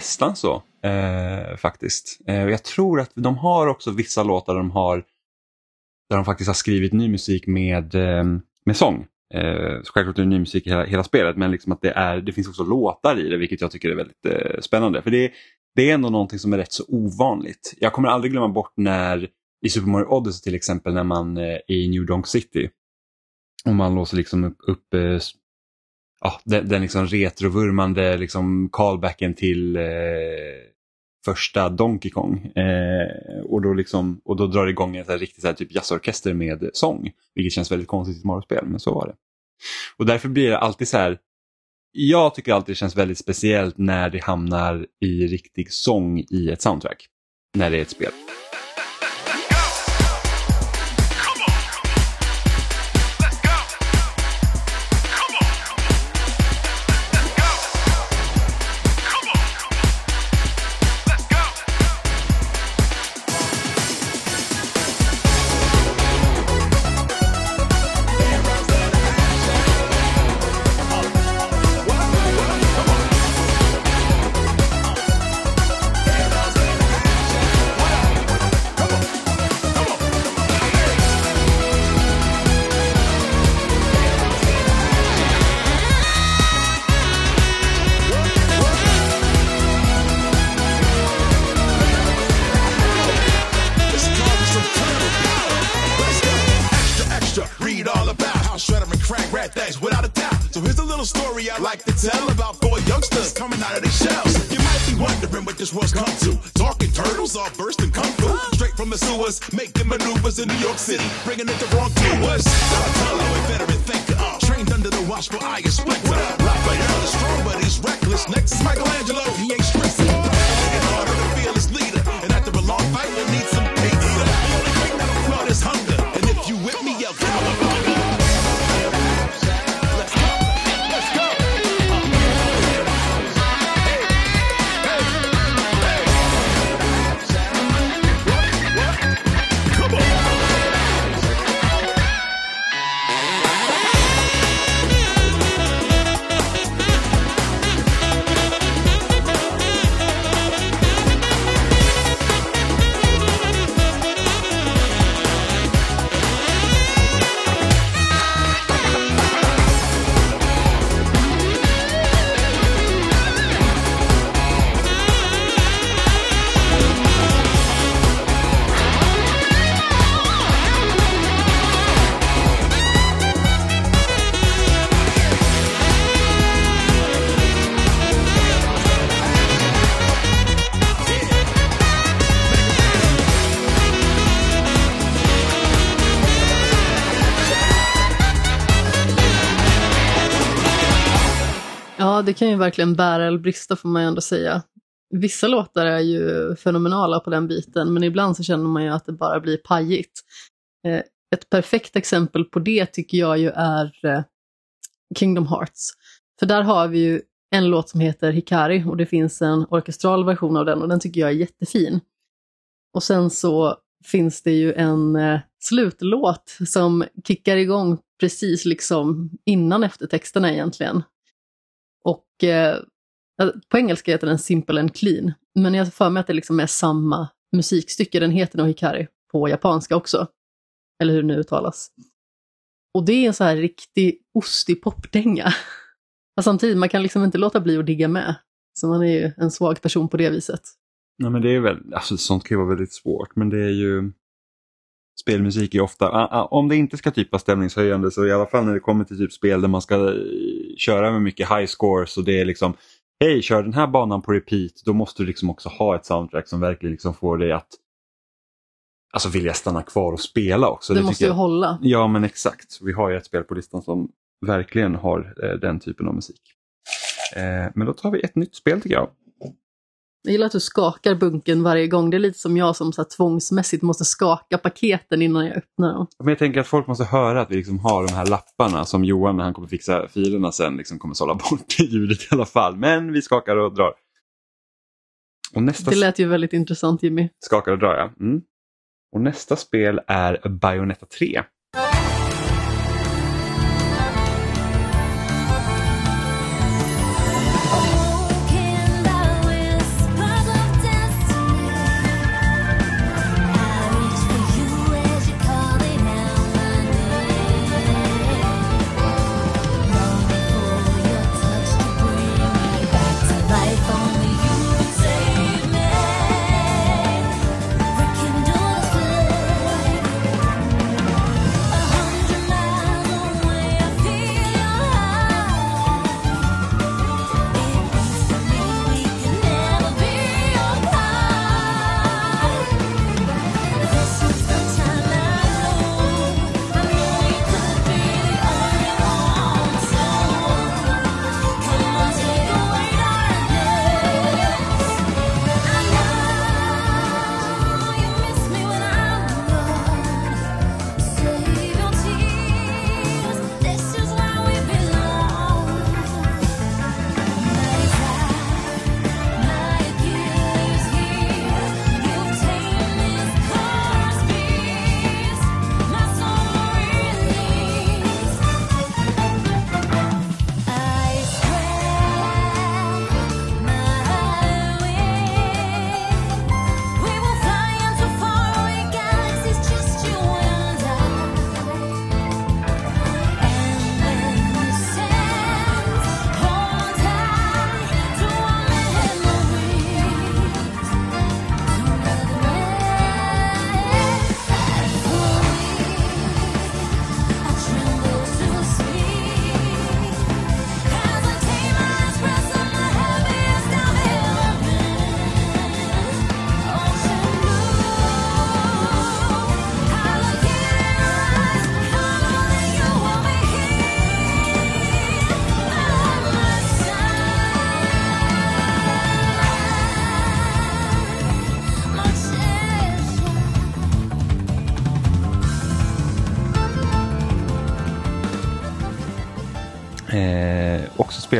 Nästan 0.00 0.36
så 0.36 0.62
eh, 0.82 1.56
faktiskt. 1.56 2.20
Eh, 2.26 2.48
jag 2.48 2.62
tror 2.64 3.00
att 3.00 3.10
de 3.14 3.38
har 3.38 3.66
också 3.66 3.90
vissa 3.90 4.22
låtar 4.22 4.54
där 4.54 4.60
de 4.60 4.70
har 4.70 5.04
där 6.08 6.16
de 6.16 6.24
faktiskt 6.24 6.48
har 6.48 6.54
skrivit 6.54 6.92
ny 6.92 7.08
musik 7.08 7.46
med, 7.46 7.94
eh, 7.94 8.24
med 8.64 8.76
sång. 8.76 9.06
Eh, 9.34 9.82
självklart 9.84 10.18
är 10.18 10.22
det 10.22 10.28
ny 10.28 10.38
musik 10.38 10.66
i 10.66 10.70
hela, 10.70 10.84
hela 10.84 11.04
spelet 11.04 11.36
men 11.36 11.50
liksom 11.50 11.72
att 11.72 11.82
det, 11.82 11.90
är, 11.90 12.20
det 12.20 12.32
finns 12.32 12.48
också 12.48 12.64
låtar 12.64 13.18
i 13.18 13.28
det 13.28 13.36
vilket 13.36 13.60
jag 13.60 13.70
tycker 13.70 13.90
är 13.90 13.96
väldigt 13.96 14.26
eh, 14.26 14.60
spännande. 14.60 15.02
För 15.02 15.10
det, 15.10 15.32
det 15.74 15.90
är 15.90 15.94
ändå 15.94 16.10
någonting 16.10 16.38
som 16.38 16.52
är 16.52 16.58
rätt 16.58 16.72
så 16.72 16.84
ovanligt. 16.88 17.74
Jag 17.80 17.92
kommer 17.92 18.08
aldrig 18.08 18.32
glömma 18.32 18.48
bort 18.48 18.72
när 18.76 19.28
i 19.66 19.68
Super 19.68 19.88
Mario 19.88 20.06
Odyssey 20.06 20.42
till 20.42 20.54
exempel 20.54 20.94
när 20.94 21.04
man 21.04 21.36
eh, 21.36 21.44
är 21.44 21.70
i 21.70 21.88
New 21.88 22.06
Donk 22.06 22.26
City 22.26 22.70
och 23.64 23.74
man 23.74 23.94
låser 23.94 24.16
liksom 24.16 24.44
upp, 24.44 24.58
upp 24.66 24.94
eh, 24.94 25.18
ja, 26.20 26.40
den, 26.44 26.68
den 26.68 26.82
liksom 26.82 27.06
retrovurmande 27.06 28.16
liksom 28.16 28.68
callbacken 28.72 29.34
till 29.34 29.76
eh, 29.76 29.82
första 31.24 31.68
Donkey 31.68 32.10
Kong. 32.10 32.46
Eh, 32.46 33.40
och, 33.44 33.62
då 33.62 33.72
liksom, 33.72 34.20
och 34.24 34.36
då 34.36 34.46
drar 34.46 34.64
det 34.64 34.70
igång 34.70 34.96
en 34.96 35.04
så 35.04 35.12
här 35.12 35.18
riktig 35.18 35.42
så 35.42 35.48
här, 35.48 35.54
typ 35.54 35.74
jazzorkester 35.74 36.34
med 36.34 36.70
sång. 36.72 37.10
Vilket 37.34 37.52
känns 37.52 37.72
väldigt 37.72 37.88
konstigt 37.88 38.16
i 38.16 38.18
ett 38.18 38.24
Mario-spel, 38.24 38.64
men 38.66 38.80
så 38.80 38.94
var 38.94 39.06
det. 39.06 39.14
Och 39.96 40.06
därför 40.06 40.28
blir 40.28 40.50
det 40.50 40.58
alltid 40.58 40.88
så 40.88 40.96
här, 40.96 41.18
jag 41.92 42.34
tycker 42.34 42.52
alltid 42.52 42.72
det 42.72 42.76
känns 42.76 42.96
väldigt 42.96 43.18
speciellt 43.18 43.78
när 43.78 44.10
det 44.10 44.22
hamnar 44.22 44.86
i 45.00 45.26
riktig 45.26 45.72
sång 45.72 46.18
i 46.18 46.50
ett 46.50 46.62
soundtrack. 46.62 47.06
När 47.56 47.70
det 47.70 47.78
är 47.78 47.82
ett 47.82 47.90
spel. 47.90 48.12
maneuvers, 109.30 109.84
maneuvers 109.86 110.38
in 110.40 110.48
New 110.48 110.56
York 110.56 110.78
City, 110.78 111.04
bringing 111.24 111.48
it 111.48 111.58
to 111.60 111.69
kan 192.40 192.48
ju 192.48 192.56
verkligen 192.56 192.94
bära 192.94 193.26
eller 193.26 193.38
brista 193.38 193.76
får 193.76 193.88
man 193.88 194.02
ju 194.02 194.08
ändå 194.08 194.20
säga. 194.20 194.62
Vissa 195.10 195.48
låtar 195.48 195.86
är 195.86 195.98
ju 195.98 196.56
fenomenala 196.56 197.20
på 197.20 197.30
den 197.30 197.48
biten, 197.48 197.92
men 197.92 198.04
ibland 198.04 198.36
så 198.36 198.42
känner 198.42 198.64
man 198.64 198.84
ju 198.84 198.88
att 198.88 199.06
det 199.06 199.12
bara 199.12 199.40
blir 199.40 199.56
pajigt. 199.56 200.20
Eh, 200.86 201.02
ett 201.34 201.50
perfekt 201.50 201.96
exempel 201.96 202.44
på 202.44 202.58
det 202.58 202.86
tycker 202.86 203.18
jag 203.18 203.38
ju 203.38 203.50
är 203.54 204.06
eh, 204.06 204.22
Kingdom 205.18 205.46
Hearts. 205.46 205.90
För 206.38 206.46
där 206.46 206.62
har 206.62 206.88
vi 206.88 206.98
ju 206.98 207.20
en 207.50 207.66
låt 207.66 207.88
som 207.88 208.00
heter 208.00 208.32
Hikari 208.32 208.84
och 208.84 208.96
det 208.96 209.06
finns 209.06 209.42
en 209.42 209.66
orkestral 209.70 210.24
version 210.24 210.56
av 210.56 210.64
den 210.64 210.82
och 210.82 210.88
den 210.88 211.00
tycker 211.00 211.20
jag 211.20 211.30
är 211.30 211.34
jättefin. 211.34 212.00
Och 212.94 213.02
sen 213.02 213.30
så 213.30 213.76
finns 214.04 214.42
det 214.42 214.52
ju 214.52 214.72
en 214.72 215.16
eh, 215.16 215.40
slutlåt 215.62 216.56
som 216.66 217.04
kickar 217.24 217.56
igång 217.56 217.98
precis 218.20 218.64
liksom 218.64 219.30
innan 219.44 219.84
eftertexterna 219.84 220.52
egentligen. 220.52 221.02
Och 222.04 222.44
eh, 222.44 222.78
på 223.68 223.78
engelska 223.78 224.12
heter 224.12 224.26
den 224.26 224.38
Simple 224.38 224.80
and 224.80 224.94
Clean, 224.94 225.32
men 225.54 225.74
jag 225.74 225.84
har 225.84 225.90
för 225.90 226.10
mig 226.10 226.20
att 226.20 226.26
det 226.26 226.32
liksom 226.32 226.60
är 226.60 226.66
samma 226.66 227.28
musikstycke. 227.56 228.20
Den 228.20 228.30
heter 228.30 228.58
nog 228.58 228.68
Hikari 228.68 229.06
på 229.32 229.48
japanska 229.48 229.96
också. 229.96 230.26
Eller 231.02 231.12
hur 231.12 231.22
det 231.22 231.28
nu 231.28 231.36
uttalas. 231.36 231.90
Och 232.94 233.04
det 233.04 233.12
är 233.12 233.26
en 233.26 233.34
så 233.34 233.44
här 233.44 233.56
riktig 233.56 234.22
ostig 234.34 234.82
popdänga. 234.82 235.52
Samtidigt, 236.40 236.78
man 236.78 236.88
kan 236.88 237.02
liksom 237.02 237.24
inte 237.24 237.38
låta 237.38 237.60
bli 237.60 237.78
att 237.78 237.86
digga 237.86 238.08
med. 238.08 238.34
Så 238.72 238.86
man 238.86 239.02
är 239.02 239.12
ju 239.12 239.32
en 239.36 239.50
svag 239.50 239.82
person 239.82 240.08
på 240.08 240.16
det 240.16 240.30
viset. 240.30 240.60
Nej 241.18 241.30
men 241.30 241.42
det 241.42 241.50
är 241.50 241.60
väl, 241.60 241.94
alltså 241.94 242.16
sånt 242.16 242.44
kan 242.44 242.54
ju 242.54 242.58
vara 242.58 242.68
väldigt 242.68 242.92
svårt 242.92 243.36
men 243.36 243.50
det 243.50 243.58
är 243.58 243.70
ju 243.70 244.12
spelmusik 245.20 245.74
är 245.74 245.80
ofta, 245.80 246.26
om 246.44 246.68
det 246.68 246.76
inte 246.76 246.96
ska 246.96 247.10
typ 247.10 247.32
vara 247.32 247.40
stämningshöjande 247.40 248.10
så 248.10 248.26
i 248.26 248.32
alla 248.32 248.46
fall 248.46 248.64
när 248.64 248.74
det 248.74 248.80
kommer 248.80 249.04
till 249.04 249.18
typ 249.18 249.32
spel 249.32 249.60
där 249.60 249.68
man 249.68 249.82
ska 249.82 249.94
eh, 249.94 250.14
köra 250.76 251.10
med 251.10 251.22
mycket 251.22 251.50
high 251.50 251.66
scores 251.66 252.16
och 252.16 252.24
det 252.24 252.40
är 252.40 252.44
liksom 252.44 252.74
Hej, 253.24 253.42
kör 253.42 253.62
den 253.62 253.74
här 253.74 253.86
banan 253.86 254.22
på 254.22 254.32
repeat, 254.32 254.72
då 254.84 254.92
måste 254.92 255.22
du 255.22 255.26
liksom 255.26 255.50
också 255.50 255.68
ha 255.68 255.96
ett 255.96 256.06
soundtrack 256.06 256.48
som 256.48 256.60
verkligen 256.60 256.92
liksom 256.92 257.14
får 257.14 257.38
dig 257.38 257.52
att 257.52 257.68
alltså 259.12 259.28
vilja 259.28 259.54
stanna 259.54 259.82
kvar 259.82 260.12
och 260.12 260.20
spela 260.20 260.68
också. 260.68 260.94
Det, 260.94 261.00
det 261.00 261.06
måste 261.06 261.24
ju 261.24 261.28
jag... 261.28 261.34
hålla. 261.34 261.78
Ja 261.82 262.06
men 262.06 262.24
exakt, 262.24 262.78
vi 262.82 262.92
har 262.92 263.10
ju 263.10 263.16
ett 263.16 263.26
spel 263.26 263.44
på 263.44 263.54
listan 263.54 263.82
som 263.82 264.08
verkligen 264.46 264.94
har 264.94 265.34
eh, 265.42 265.52
den 265.52 265.80
typen 265.80 266.08
av 266.08 266.14
musik. 266.14 266.40
Eh, 267.36 267.72
men 267.74 267.86
då 267.86 267.92
tar 267.92 268.10
vi 268.10 268.20
ett 268.20 268.36
nytt 268.36 268.54
spel 268.54 268.80
tycker 268.80 268.96
jag. 268.96 269.10
Jag 270.22 270.32
gillar 270.32 270.46
att 270.46 270.52
du 270.52 270.60
skakar 270.60 271.14
bunken 271.14 271.62
varje 271.62 271.86
gång. 271.86 272.10
Det 272.10 272.16
är 272.16 272.18
lite 272.18 272.38
som 272.38 272.56
jag 272.56 272.76
som 272.76 272.92
så 272.92 273.02
här, 273.02 273.08
tvångsmässigt 273.16 273.82
måste 273.82 274.04
skaka 274.04 274.58
paketen 274.58 275.22
innan 275.22 275.46
jag 275.46 275.56
öppnar 275.56 275.94
dem. 275.94 276.06
Men 276.18 276.28
jag 276.28 276.38
tänker 276.38 276.60
att 276.60 276.66
folk 276.66 276.86
måste 276.86 277.04
höra 277.04 277.40
att 277.40 277.50
vi 277.50 277.56
liksom 277.56 277.78
har 277.78 278.06
de 278.06 278.12
här 278.12 278.26
lapparna 278.26 278.84
som 278.84 279.04
Johan 279.04 279.36
när 279.36 279.44
han 279.44 279.54
kommer 279.54 279.68
fixa 279.68 280.08
filerna 280.08 280.52
sen 280.52 280.76
liksom 280.76 280.98
kommer 280.98 281.14
sålla 281.14 281.34
bort 281.34 281.78
ljudet 281.78 282.22
i 282.22 282.26
alla 282.30 282.46
fall. 282.46 282.76
Men 282.76 283.12
vi 283.12 283.22
skakar 283.22 283.56
och 283.56 283.74
drar. 283.74 283.94
Och 285.54 285.62
nästa... 285.62 285.90
Det 285.90 285.96
lät 285.96 286.18
ju 286.18 286.28
väldigt 286.28 286.52
intressant 286.52 287.02
Jimmy. 287.02 287.28
Skakar 287.40 287.72
och 287.72 287.78
drar 287.78 287.94
ja. 287.94 288.24
Mm. 288.26 288.42
Och 289.12 289.20
nästa 289.20 289.56
spel 289.56 290.00
är 290.06 290.48
Bayonetta 290.48 291.06
3. 291.06 291.42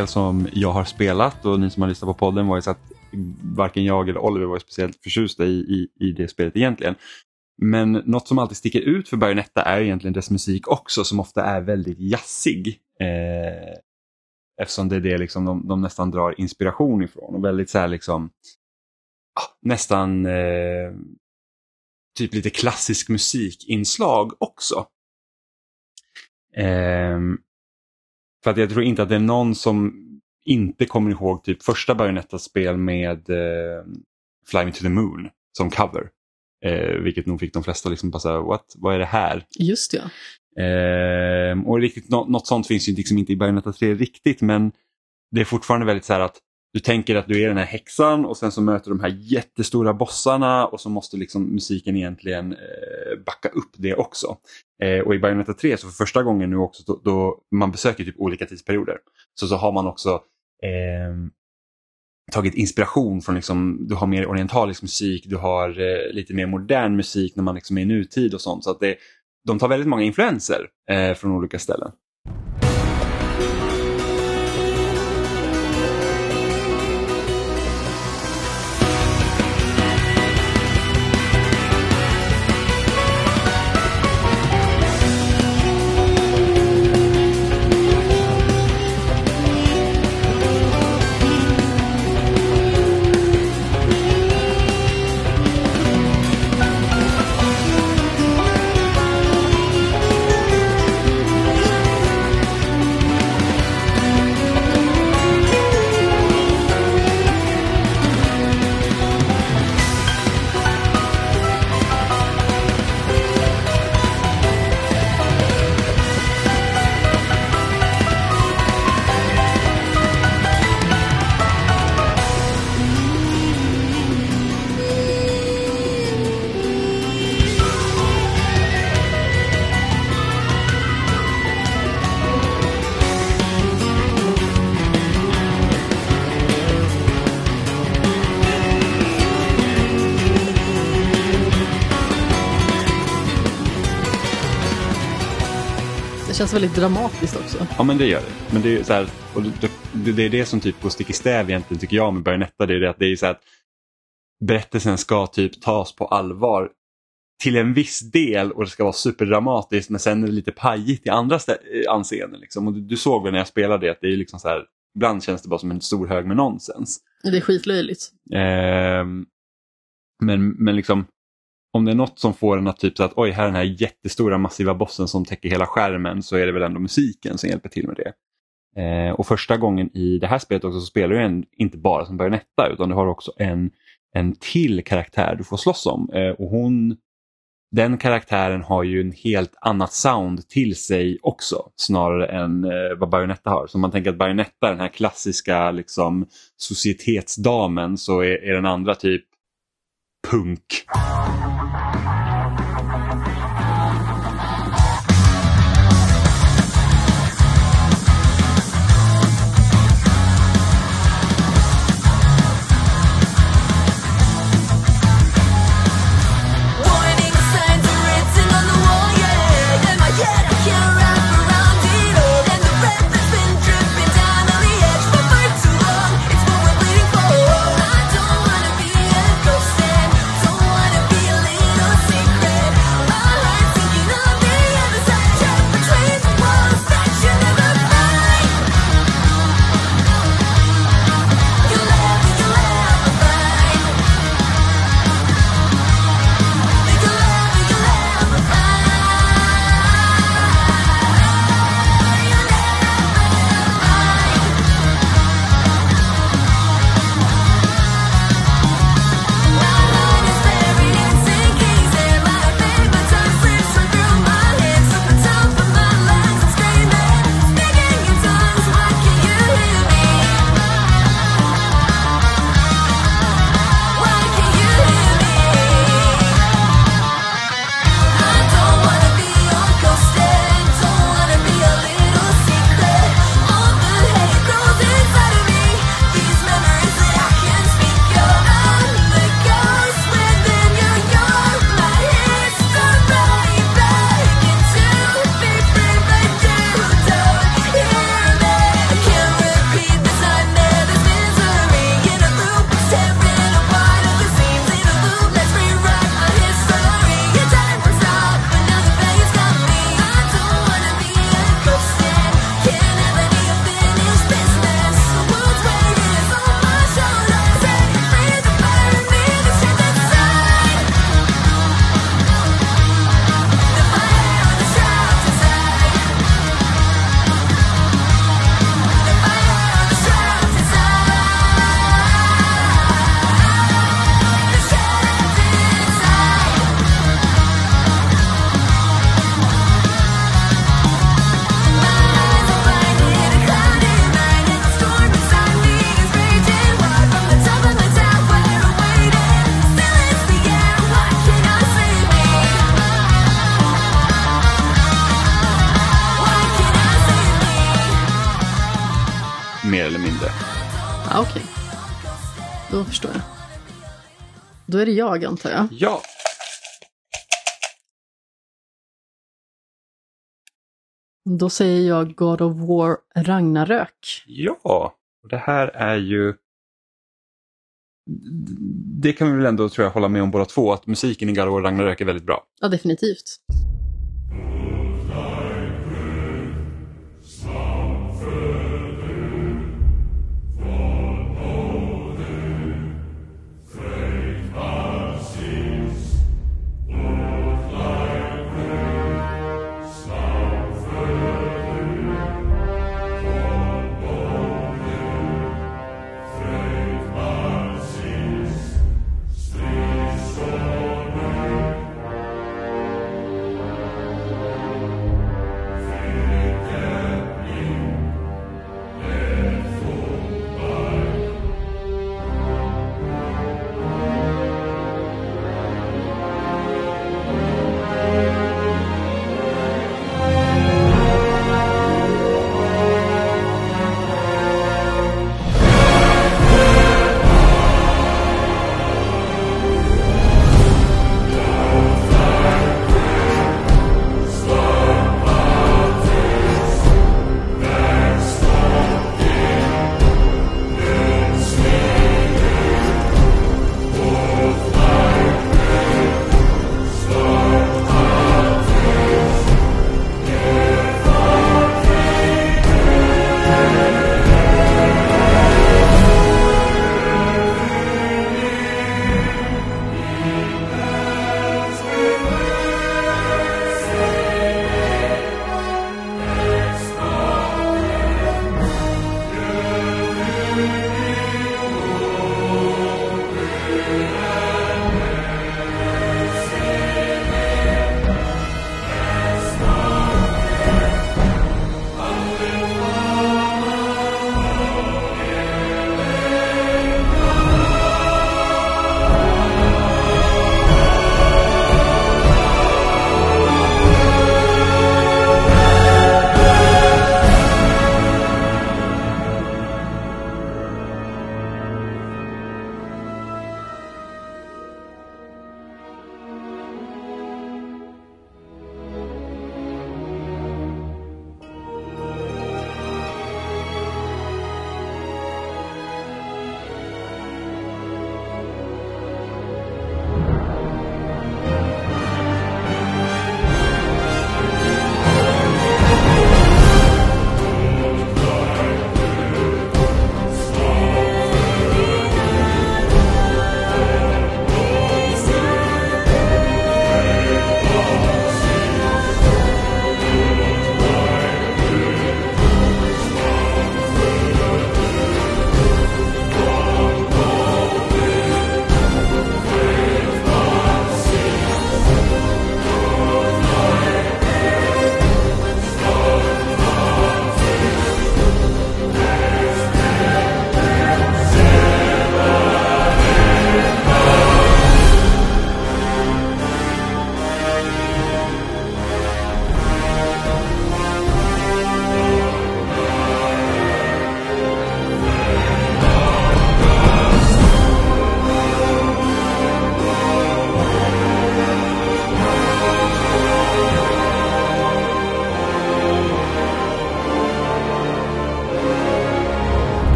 Spel 0.00 0.08
som 0.08 0.48
jag 0.52 0.72
har 0.72 0.84
spelat 0.84 1.46
och 1.46 1.60
ni 1.60 1.70
som 1.70 1.82
har 1.82 1.88
lyssnat 1.88 2.08
på 2.08 2.14
podden 2.14 2.46
var 2.46 2.56
ju 2.56 2.62
så 2.62 2.70
att 2.70 2.92
varken 3.56 3.84
jag 3.84 4.08
eller 4.08 4.20
Oliver 4.20 4.46
var 4.46 4.58
speciellt 4.58 5.02
förtjusta 5.02 5.44
i, 5.44 5.58
i, 5.58 5.88
i 6.00 6.12
det 6.12 6.28
spelet 6.28 6.56
egentligen. 6.56 6.94
Men 7.62 7.92
något 7.92 8.28
som 8.28 8.38
alltid 8.38 8.56
sticker 8.56 8.80
ut 8.80 9.08
för 9.08 9.16
Bayonetta 9.16 9.62
är 9.62 9.80
egentligen 9.80 10.14
dess 10.14 10.30
musik 10.30 10.68
också 10.68 11.04
som 11.04 11.20
ofta 11.20 11.44
är 11.44 11.60
väldigt 11.60 11.98
jazzig. 11.98 12.80
Eh, 13.00 13.76
eftersom 14.62 14.88
det 14.88 14.96
är 14.96 15.00
det 15.00 15.18
liksom 15.18 15.44
de, 15.44 15.68
de, 15.68 15.80
nästan 15.80 16.10
drar 16.10 16.40
inspiration 16.40 17.02
ifrån 17.02 17.34
och 17.34 17.44
väldigt 17.44 17.70
så 17.70 17.78
här 17.78 17.88
liksom 17.88 18.30
ah, 19.40 19.56
nästan 19.62 20.26
eh, 20.26 20.92
typ 22.18 22.34
lite 22.34 22.50
klassisk 22.50 23.08
musikinslag 23.08 24.42
också. 24.42 24.86
Eh, 26.56 27.18
för 28.44 28.50
att 28.50 28.56
jag 28.56 28.70
tror 28.70 28.82
inte 28.82 29.02
att 29.02 29.08
det 29.08 29.14
är 29.14 29.18
någon 29.20 29.54
som 29.54 30.06
inte 30.44 30.86
kommer 30.86 31.10
ihåg 31.10 31.44
typ 31.44 31.62
första 31.62 31.94
Bayonetta-spel 31.94 32.76
med 32.76 33.30
eh, 33.30 33.84
Fly 34.46 34.64
Me 34.64 34.72
To 34.72 34.82
The 34.82 34.88
Moon 34.88 35.28
som 35.52 35.70
cover. 35.70 36.08
Eh, 36.64 36.94
vilket 37.02 37.26
nog 37.26 37.40
fick 37.40 37.54
de 37.54 37.64
flesta 37.64 37.88
liksom 37.88 38.10
bara 38.10 38.20
säga, 38.20 38.40
what, 38.40 38.74
vad 38.74 38.94
är 38.94 38.98
det 38.98 39.04
här? 39.04 39.46
Just 39.58 39.94
ja. 39.94 40.02
Eh, 40.62 41.62
och 41.66 41.80
riktigt, 41.80 42.10
något, 42.10 42.28
något 42.28 42.46
sånt 42.46 42.66
finns 42.66 42.88
ju 42.88 42.94
liksom 42.94 43.18
inte 43.18 43.32
i 43.32 43.36
Bayonetta 43.36 43.72
3 43.72 43.94
riktigt 43.94 44.40
men 44.40 44.72
det 45.30 45.40
är 45.40 45.44
fortfarande 45.44 45.86
väldigt 45.86 46.04
så 46.04 46.12
här 46.12 46.20
att 46.20 46.36
du 46.72 46.80
tänker 46.80 47.16
att 47.16 47.28
du 47.28 47.42
är 47.42 47.48
den 47.48 47.56
här 47.56 47.64
häxan 47.64 48.24
och 48.24 48.36
sen 48.36 48.52
så 48.52 48.60
möter 48.60 48.90
du 48.90 48.96
de 48.96 49.02
här 49.02 49.18
jättestora 49.20 49.94
bossarna 49.94 50.66
och 50.66 50.80
så 50.80 50.88
måste 50.88 51.16
liksom 51.16 51.54
musiken 51.54 51.96
egentligen 51.96 52.52
eh, 52.52 53.18
backa 53.26 53.48
upp 53.48 53.70
det 53.76 53.94
också. 53.94 54.36
Eh, 54.82 54.98
och 54.98 55.14
i 55.14 55.18
Bayonetta 55.18 55.54
3 55.54 55.76
så 55.76 55.86
för 55.86 56.04
första 56.04 56.22
gången 56.22 56.50
nu 56.50 56.56
också 56.56 56.82
då, 56.86 57.00
då 57.04 57.38
man 57.54 57.70
besöker 57.70 58.04
typ 58.04 58.18
olika 58.18 58.46
tidsperioder 58.46 58.96
så, 59.34 59.46
så 59.46 59.56
har 59.56 59.72
man 59.72 59.86
också 59.86 60.10
eh, 60.62 61.30
tagit 62.32 62.54
inspiration 62.54 63.20
från, 63.20 63.34
liksom, 63.34 63.86
du 63.88 63.94
har 63.94 64.06
mer 64.06 64.26
orientalisk 64.26 64.82
musik, 64.82 65.24
du 65.26 65.36
har 65.36 65.80
eh, 65.80 66.12
lite 66.12 66.34
mer 66.34 66.46
modern 66.46 66.96
musik 66.96 67.36
när 67.36 67.42
man 67.42 67.54
liksom 67.54 67.78
är 67.78 67.82
i 67.82 67.84
nutid 67.84 68.34
och 68.34 68.40
sånt. 68.40 68.64
Så 68.64 68.70
att 68.70 68.80
det, 68.80 68.96
de 69.46 69.58
tar 69.58 69.68
väldigt 69.68 69.88
många 69.88 70.02
influenser 70.02 70.66
eh, 70.90 71.14
från 71.14 71.32
olika 71.32 71.58
ställen. 71.58 71.92
Känns 146.50 146.62
väldigt 146.62 146.76
dramatiskt 146.76 147.36
också. 147.36 147.66
Ja 147.78 147.84
men 147.84 147.98
det 147.98 148.06
gör 148.06 148.20
det. 148.20 148.52
Men 148.52 148.62
det 148.62 148.78
är, 148.78 148.82
så 148.82 148.92
här, 148.92 149.06
och 149.34 149.42
det, 149.42 149.70
det, 150.12 150.22
är 150.22 150.30
det 150.30 150.46
som 150.46 150.60
typ 150.60 150.82
går 150.82 150.90
stick 150.90 151.10
i 151.10 151.12
stäv 151.12 151.50
egentligen 151.50 151.80
tycker 151.80 151.96
jag 151.96 152.14
med 152.14 152.22
Bayonetta. 152.22 152.66
Det 152.66 152.74
är 152.74 152.80
det 152.80 152.90
att 152.90 152.98
det 152.98 153.06
är 153.06 153.16
så 153.16 153.26
här, 153.26 153.32
att 153.32 153.42
berättelsen 154.44 154.98
ska 154.98 155.26
typ 155.26 155.62
tas 155.62 155.96
på 155.96 156.06
allvar 156.06 156.70
till 157.42 157.56
en 157.56 157.74
viss 157.74 158.00
del 158.00 158.52
och 158.52 158.64
det 158.64 158.70
ska 158.70 158.82
vara 158.84 158.92
superdramatiskt 158.92 159.90
men 159.90 160.00
sen 160.00 160.22
är 160.22 160.26
det 160.26 160.32
lite 160.32 160.52
pajigt 160.52 161.06
i 161.06 161.10
andra 161.10 161.38
anseenden. 161.88 162.40
Liksom. 162.40 162.66
Och 162.66 162.74
du, 162.74 162.80
du, 162.80 162.96
såg 162.96 163.22
väl 163.22 163.32
när 163.32 163.38
jag 163.38 163.48
spelade 163.48 163.86
det 163.86 163.92
att 163.92 164.00
det 164.00 164.12
är 164.12 164.16
liksom 164.16 164.40
så 164.40 164.48
här, 164.48 164.64
ibland 164.96 165.22
känns 165.22 165.42
det 165.42 165.48
bara 165.48 165.60
som 165.60 165.70
en 165.70 165.80
stor 165.80 166.06
hög 166.06 166.26
med 166.26 166.36
nonsens. 166.36 167.00
Det 167.22 167.36
är 167.36 167.40
skitlöjligt. 167.40 168.10
Eh, 168.32 169.04
men, 170.22 170.48
men 170.48 170.76
liksom 170.76 171.06
om 171.72 171.84
det 171.84 171.90
är 171.90 171.96
något 171.96 172.18
som 172.18 172.34
får 172.34 172.58
en 172.58 172.66
att 172.66 172.76
typ 172.76 172.96
så 172.96 173.04
att 173.04 173.12
oj, 173.16 173.30
här 173.30 173.42
är 173.42 173.46
den 173.46 173.56
här 173.56 173.82
jättestora 173.82 174.38
massiva 174.38 174.74
bossen 174.74 175.08
som 175.08 175.24
täcker 175.24 175.50
hela 175.50 175.66
skärmen 175.66 176.22
så 176.22 176.36
är 176.36 176.46
det 176.46 176.52
väl 176.52 176.62
ändå 176.62 176.80
musiken 176.80 177.38
som 177.38 177.48
hjälper 177.48 177.68
till 177.68 177.86
med 177.86 177.96
det. 177.96 178.12
Eh, 178.76 179.12
och 179.12 179.26
första 179.26 179.56
gången 179.56 179.96
i 179.96 180.18
det 180.18 180.26
här 180.26 180.38
spelet 180.38 180.64
också 180.64 180.80
så 180.80 180.86
spelar 180.86 181.14
du 181.14 181.22
en, 181.22 181.44
inte 181.56 181.78
bara 181.78 182.06
som 182.06 182.16
Bajonetta 182.16 182.68
utan 182.72 182.88
du 182.88 182.94
har 182.94 183.06
också 183.06 183.32
en, 183.36 183.70
en 184.14 184.36
till 184.36 184.84
karaktär 184.84 185.34
du 185.34 185.44
får 185.44 185.56
slåss 185.56 185.86
om. 185.86 186.10
Eh, 186.10 186.30
och 186.30 186.50
hon, 186.50 186.96
den 187.70 187.98
karaktären 187.98 188.62
har 188.62 188.82
ju 188.82 189.00
en 189.00 189.12
helt 189.12 189.54
annat 189.60 189.92
sound 189.92 190.48
till 190.48 190.76
sig 190.76 191.18
också 191.22 191.70
snarare 191.76 192.26
än 192.26 192.64
eh, 192.64 192.98
vad 192.98 193.08
Bajonetta 193.08 193.50
har. 193.50 193.66
Så 193.66 193.76
om 193.76 193.80
man 193.80 193.90
tänker 193.90 194.10
att 194.10 194.18
Bajonetta 194.18 194.66
är 194.66 194.70
den 194.70 194.80
här 194.80 194.88
klassiska 194.88 195.70
liksom, 195.70 196.26
societetsdamen 196.56 197.98
så 197.98 198.20
är, 198.20 198.44
är 198.44 198.54
den 198.54 198.66
andra 198.66 198.94
typ 198.94 199.24
punk. 200.22 200.86
Är 364.80 364.86
det 364.86 364.92
jag, 364.92 365.24
antar 365.24 365.50
jag. 365.50 365.66
Ja, 365.70 366.02
Då 371.38 371.50
säger 371.50 371.88
jag 371.88 372.14
God 372.14 372.40
of 372.40 372.56
War 372.56 372.96
Ragnarök. 373.14 374.24
ja. 374.26 374.96
Det 375.30 375.36
här 375.36 375.68
är 375.68 375.96
ju... 375.96 376.34
Det 379.02 379.12
kan 379.12 379.30
vi 379.30 379.36
väl 379.36 379.46
ändå 379.46 379.68
tror 379.68 379.84
jag 379.84 379.92
hålla 379.92 380.08
med 380.08 380.22
om 380.22 380.30
båda 380.30 380.44
två, 380.44 380.72
att 380.72 380.86
musiken 380.86 381.28
i 381.28 381.32
God 381.32 381.48
of 381.48 381.52
War 381.52 381.62
Ragnarök 381.62 382.00
är 382.00 382.04
väldigt 382.04 382.24
bra. 382.24 382.44
Ja, 382.60 382.68
definitivt. 382.68 383.36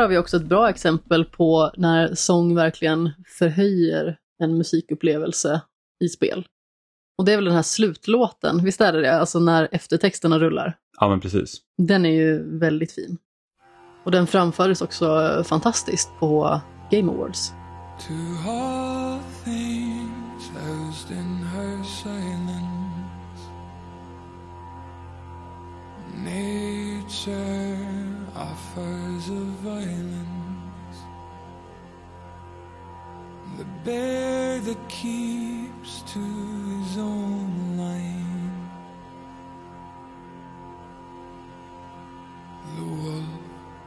Här 0.00 0.04
har 0.04 0.10
vi 0.10 0.18
också 0.18 0.36
ett 0.36 0.46
bra 0.46 0.70
exempel 0.70 1.24
på 1.24 1.70
när 1.76 2.14
sång 2.14 2.54
verkligen 2.54 3.10
förhöjer 3.38 4.18
en 4.42 4.58
musikupplevelse 4.58 5.60
i 6.04 6.08
spel. 6.08 6.46
Och 7.18 7.24
det 7.24 7.32
är 7.32 7.36
väl 7.36 7.44
den 7.44 7.54
här 7.54 7.62
slutlåten, 7.62 8.64
visst 8.64 8.80
är 8.80 8.92
det 8.92 9.00
det? 9.00 9.20
Alltså 9.20 9.38
när 9.38 9.68
eftertexterna 9.72 10.38
rullar. 10.38 10.76
Ja, 11.00 11.08
men 11.08 11.20
precis. 11.20 11.56
Den 11.78 12.06
är 12.06 12.10
ju 12.10 12.58
väldigt 12.58 12.92
fin. 12.92 13.18
Och 14.04 14.10
den 14.10 14.26
framfördes 14.26 14.82
också 14.82 15.42
fantastiskt 15.46 16.10
på 16.20 16.60
Game 16.90 17.12
Awards. 17.12 17.52
Bear 33.84 34.58
that 34.60 34.88
keeps 34.88 36.02
to 36.02 36.18
his 36.18 36.98
own 36.98 37.76
line, 37.78 38.70
the 42.76 42.84
wolf 42.84 43.24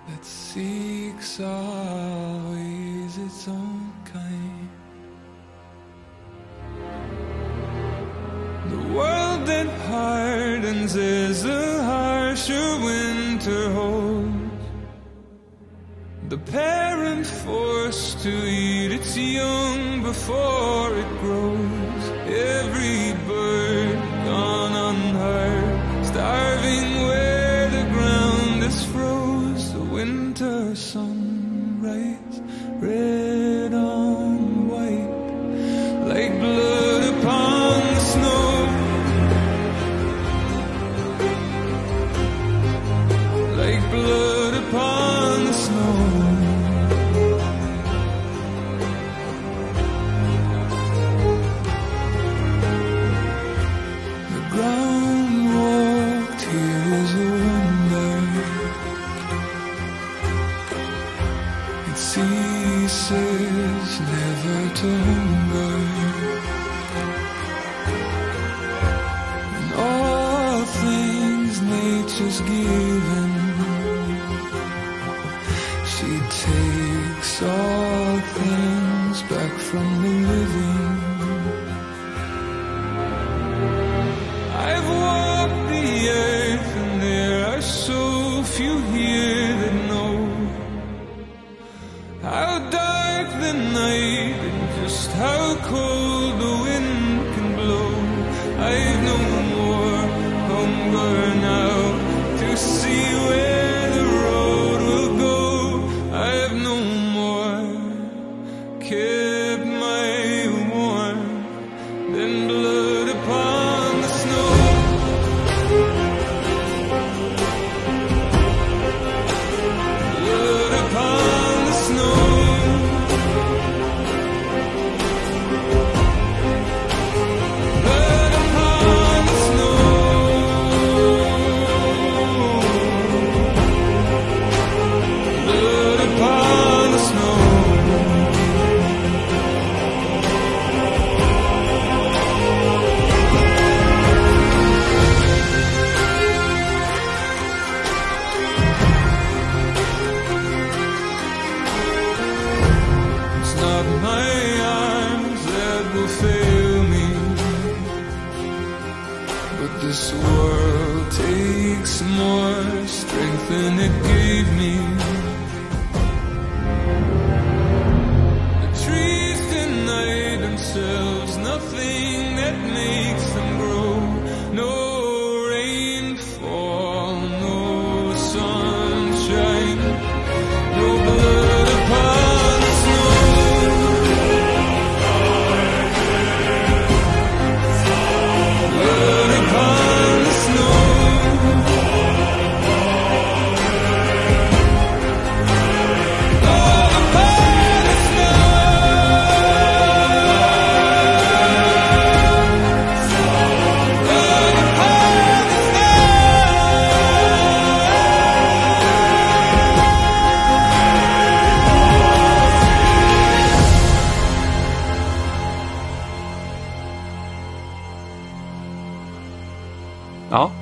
that 0.07 0.25
seeks 0.25 1.39
always 1.39 3.17
its 3.17 3.47
own 3.47 3.93
kind. 4.05 4.69
The 8.71 8.93
world 8.93 9.45
that 9.47 9.67
hardens 9.87 10.95
as 10.95 11.45
a 11.45 11.83
harsher 11.83 12.79
winter 12.83 13.71
holds. 13.71 14.42
The 16.29 16.37
parent 16.37 17.27
forced 17.27 18.21
to 18.23 18.29
eat 18.29 18.91
its 18.91 19.15
young 19.17 20.01
before 20.01 20.95
it 20.95 21.07
grows. 21.19 22.03
Every 22.25 23.13
bird 23.27 23.99
gone 24.25 24.73
unheard, 24.89 26.05
starving 26.05 27.07
where 27.07 27.69
the 27.69 27.83
ground 27.91 28.63
is 28.63 28.83
froze. 28.85 29.73
The 29.73 29.83
winter 29.83 30.75
sunrise, 30.75 32.41
red 32.79 33.22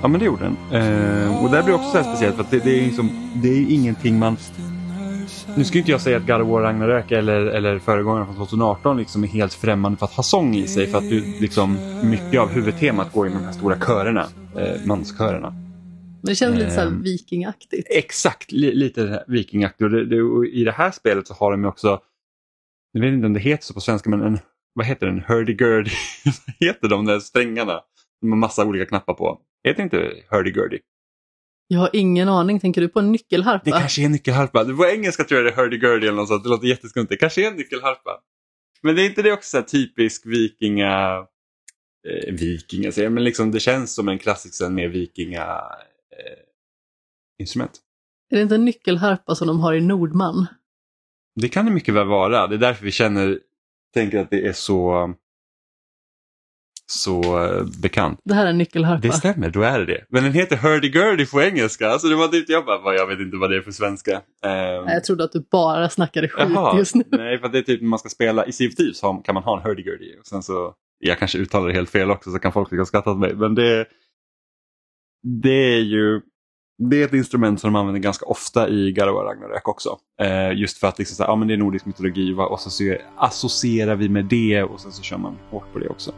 Ja, 0.02 0.08
men 0.08 0.20
det 0.20 0.26
gjorde 0.26 0.44
den. 0.44 0.58
Eh, 0.82 1.44
och 1.44 1.52
det 1.52 1.64
blir 1.64 1.74
också 1.76 1.92
så 1.92 2.04
speciellt 2.04 2.36
för 2.36 2.44
att 2.44 2.52
det, 2.52 2.60
det, 2.64 2.80
är 2.80 2.86
liksom, 2.86 3.10
det 3.36 3.50
är 3.50 3.66
ingenting 3.70 4.20
man... 4.20 4.38
Nu 5.58 5.64
ska 5.64 5.78
inte 5.78 5.92
jag 5.92 6.02
säga 6.02 6.18
att 6.18 6.28
God 6.28 6.42
of 6.42 6.48
War 6.48 6.62
Ragnarök 6.62 7.12
eller, 7.12 7.42
eller 7.46 7.80
föregångaren 7.80 8.26
från 8.26 8.36
2018 8.36 8.98
liksom 8.98 9.24
är 9.24 9.28
helt 9.28 9.54
främmande 9.54 9.98
för 9.98 10.06
att 10.06 10.12
ha 10.14 10.24
sång 10.24 10.56
i 10.56 10.68
sig 10.68 10.88
för 10.88 10.98
att 10.98 11.10
du, 11.10 11.40
liksom, 11.42 11.78
mycket 12.04 12.40
av 12.40 12.50
huvudtemat 12.50 13.14
går 13.14 13.28
in 13.28 13.34
de 13.34 13.44
här 13.44 13.52
stora 13.52 13.80
körerna, 13.80 14.28
eh, 14.58 14.86
manskörerna. 14.86 15.50
Men 15.50 16.30
det 16.30 16.36
känns 16.36 16.58
lite 16.58 16.72
så 16.72 16.82
Ehm. 16.82 17.02
vikingaktigt. 17.02 17.88
Exakt, 17.90 18.52
li, 18.52 18.76
lite 18.76 19.24
vikingaktigt. 19.28 19.82
Och, 19.82 19.90
det, 19.90 20.06
det, 20.06 20.22
och 20.22 20.46
I 20.46 20.64
det 20.64 20.72
här 20.72 20.92
spelet 20.92 21.28
så 21.28 21.34
har 21.34 21.52
de 21.52 21.66
också, 21.66 22.00
jag 22.92 23.02
vet 23.02 23.14
inte 23.14 23.26
om 23.28 23.34
det 23.34 23.40
heter 23.40 23.64
så 23.64 23.74
på 23.74 23.82
svenska, 23.82 24.10
men 24.10 24.22
en, 24.22 24.40
vad 24.74 24.86
heter 24.86 25.06
den, 25.06 25.22
hurdy-gurdy, 25.22 25.92
vad 26.26 26.56
heter 26.68 26.88
de 26.90 27.06
där 27.06 27.20
strängarna? 27.20 27.80
De 28.22 28.32
har 28.32 28.38
massa 28.38 28.66
olika 28.66 28.86
knappar 28.86 29.14
på. 29.14 29.40
Heter 29.64 29.78
det 29.78 29.84
inte 29.84 29.98
hurdy-gurdy? 30.30 30.80
Jag 31.68 31.80
har 31.80 31.90
ingen 31.94 32.30
aning. 32.30 32.60
Tänker 32.60 32.82
du 32.82 32.90
på 32.90 33.00
en 33.00 33.12
nyckelharpa? 33.12 33.64
Det 33.66 33.72
kanske 33.72 34.02
är 34.02 34.06
en 34.06 34.12
nyckelharpa. 34.12 34.66
På 34.66 34.86
engelska 34.86 35.24
tror 35.24 35.42
jag 35.42 35.54
det 35.54 35.62
är 35.62 35.66
hurdy-gurdy 35.66 36.04
eller 36.04 36.12
något 36.12 36.28
sånt. 36.28 36.44
Det 36.44 36.50
låter 36.50 36.68
jätteskumt. 36.68 37.06
Det 37.10 37.18
kanske 37.18 37.46
är 37.46 37.52
en 37.52 37.58
nyckelharpa. 37.58 38.20
Men 38.82 38.96
det 38.96 39.02
är 39.02 39.06
inte 39.06 39.22
det 39.22 39.32
också 39.34 39.58
så 39.58 39.64
typisk 39.64 40.26
vikinga 40.26 41.26
eh, 42.08 42.34
vikinga, 42.34 43.10
men 43.10 43.24
liksom 43.24 43.52
det 43.52 43.60
känns 43.60 43.94
som 43.94 44.08
en 44.08 44.20
klassisk 44.20 44.54
scen 44.54 44.76
med 44.76 44.92
vikinga 44.92 45.44
eh, 46.12 46.40
instrument. 47.40 47.82
Är 48.30 48.36
det 48.36 48.42
inte 48.42 48.56
en 48.56 48.66
nyckelharpa 48.66 49.36
som 49.36 49.48
de 49.48 49.60
har 49.60 49.74
i 49.74 49.82
Nordman? 49.82 50.46
Det 51.36 51.50
kan 51.50 51.66
det 51.66 51.72
mycket 51.72 51.94
väl 51.94 52.08
vara. 52.08 52.48
Det 52.48 52.56
är 52.56 52.60
därför 52.60 52.86
vi 52.86 52.92
känner, 52.92 53.40
tänker 53.94 54.20
att 54.20 54.30
det 54.30 54.48
är 54.48 54.54
så, 54.54 55.14
så 56.92 57.44
eh, 57.46 57.64
bekant. 57.82 58.20
Det 58.24 58.34
här 58.34 58.46
är 58.46 58.50
en 58.50 58.58
nyckelharpa. 58.58 59.02
Det 59.08 59.12
stämmer, 59.14 59.50
då 59.50 59.62
är 59.62 59.80
det 59.80 59.86
det. 59.86 60.06
Men 60.10 60.24
den 60.24 60.34
heter 60.34 60.56
Hurdy-Gurdy 60.58 61.32
på 61.32 61.42
engelska. 61.42 61.88
Alltså 61.88 62.08
det 62.08 62.16
var 62.16 62.28
typ, 62.28 62.50
jag 62.50 62.66
bara, 62.66 62.82
"Vad, 62.82 62.96
jag 62.96 63.08
vet 63.08 63.20
inte 63.20 63.38
vad 63.38 63.50
det 63.50 63.58
är 63.58 63.62
för 63.62 63.72
svenska. 63.72 64.22
Nej, 64.44 64.84
jag 64.88 65.04
trodde 65.04 65.24
att 65.24 65.32
du 65.32 65.46
bara 65.52 65.90
snackade 65.90 66.28
skit 66.28 66.48
Jaha, 66.54 66.78
just 66.78 66.96
nu. 66.96 67.04
nej 67.12 67.40
för 67.40 67.46
att 67.46 67.52
det 67.52 67.58
är 67.58 67.64
typ 67.64 67.82
när 67.82 67.90
man 67.90 68.00
ska 68.00 68.10
spela 68.10 68.46
i 68.46 68.52
Sea 68.52 68.68
of 68.68 68.76
Thieves 68.76 69.02
kan 69.26 69.34
man 69.34 69.44
ha 69.44 69.58
en 69.60 69.64
hurdy-gurdy 69.68 70.20
och 70.20 70.26
sen 70.26 70.44
så, 70.44 70.74
jag 71.00 71.20
kanske 71.20 71.38
uttalar 71.38 71.68
det 71.68 71.74
helt 71.74 71.90
fel 71.90 72.12
också 72.12 72.32
så 72.32 72.40
kan 72.40 72.52
folk 72.52 72.70
tycka 72.70 72.86
skratta 72.86 73.12
åt 73.12 73.20
mig 73.20 73.36
men 73.36 73.56
det, 73.56 73.86
det 75.44 75.74
är 75.76 75.82
ju 75.82 76.22
det 76.90 77.02
är 77.02 77.06
ett 77.06 77.14
instrument 77.14 77.62
som 77.62 77.74
de 77.74 77.80
använder 77.80 78.02
ganska 78.02 78.26
ofta 78.26 78.70
i 78.70 78.94
War 78.94 79.26
Ragnarök 79.26 79.68
också. 79.68 79.98
Eh, 80.22 80.52
just 80.52 80.78
för 80.78 80.88
att 80.88 81.00
liksom 81.00 81.16
så 81.16 81.24
här, 81.24 81.30
ja, 81.30 81.36
men 81.36 81.48
det 81.48 81.54
är 81.54 81.58
nordisk 81.58 81.86
mytologi 81.86 82.34
va? 82.34 82.46
och 82.46 82.60
så, 82.60 82.70
så 82.70 82.96
associerar 83.18 83.96
vi 83.96 84.10
med 84.10 84.26
det 84.26 84.64
och 84.64 84.80
sen 84.80 84.92
så 84.92 85.04
kör 85.04 85.18
man 85.18 85.38
hårt 85.50 85.74
på 85.74 85.80
det 85.80 85.90
också. 85.90 86.12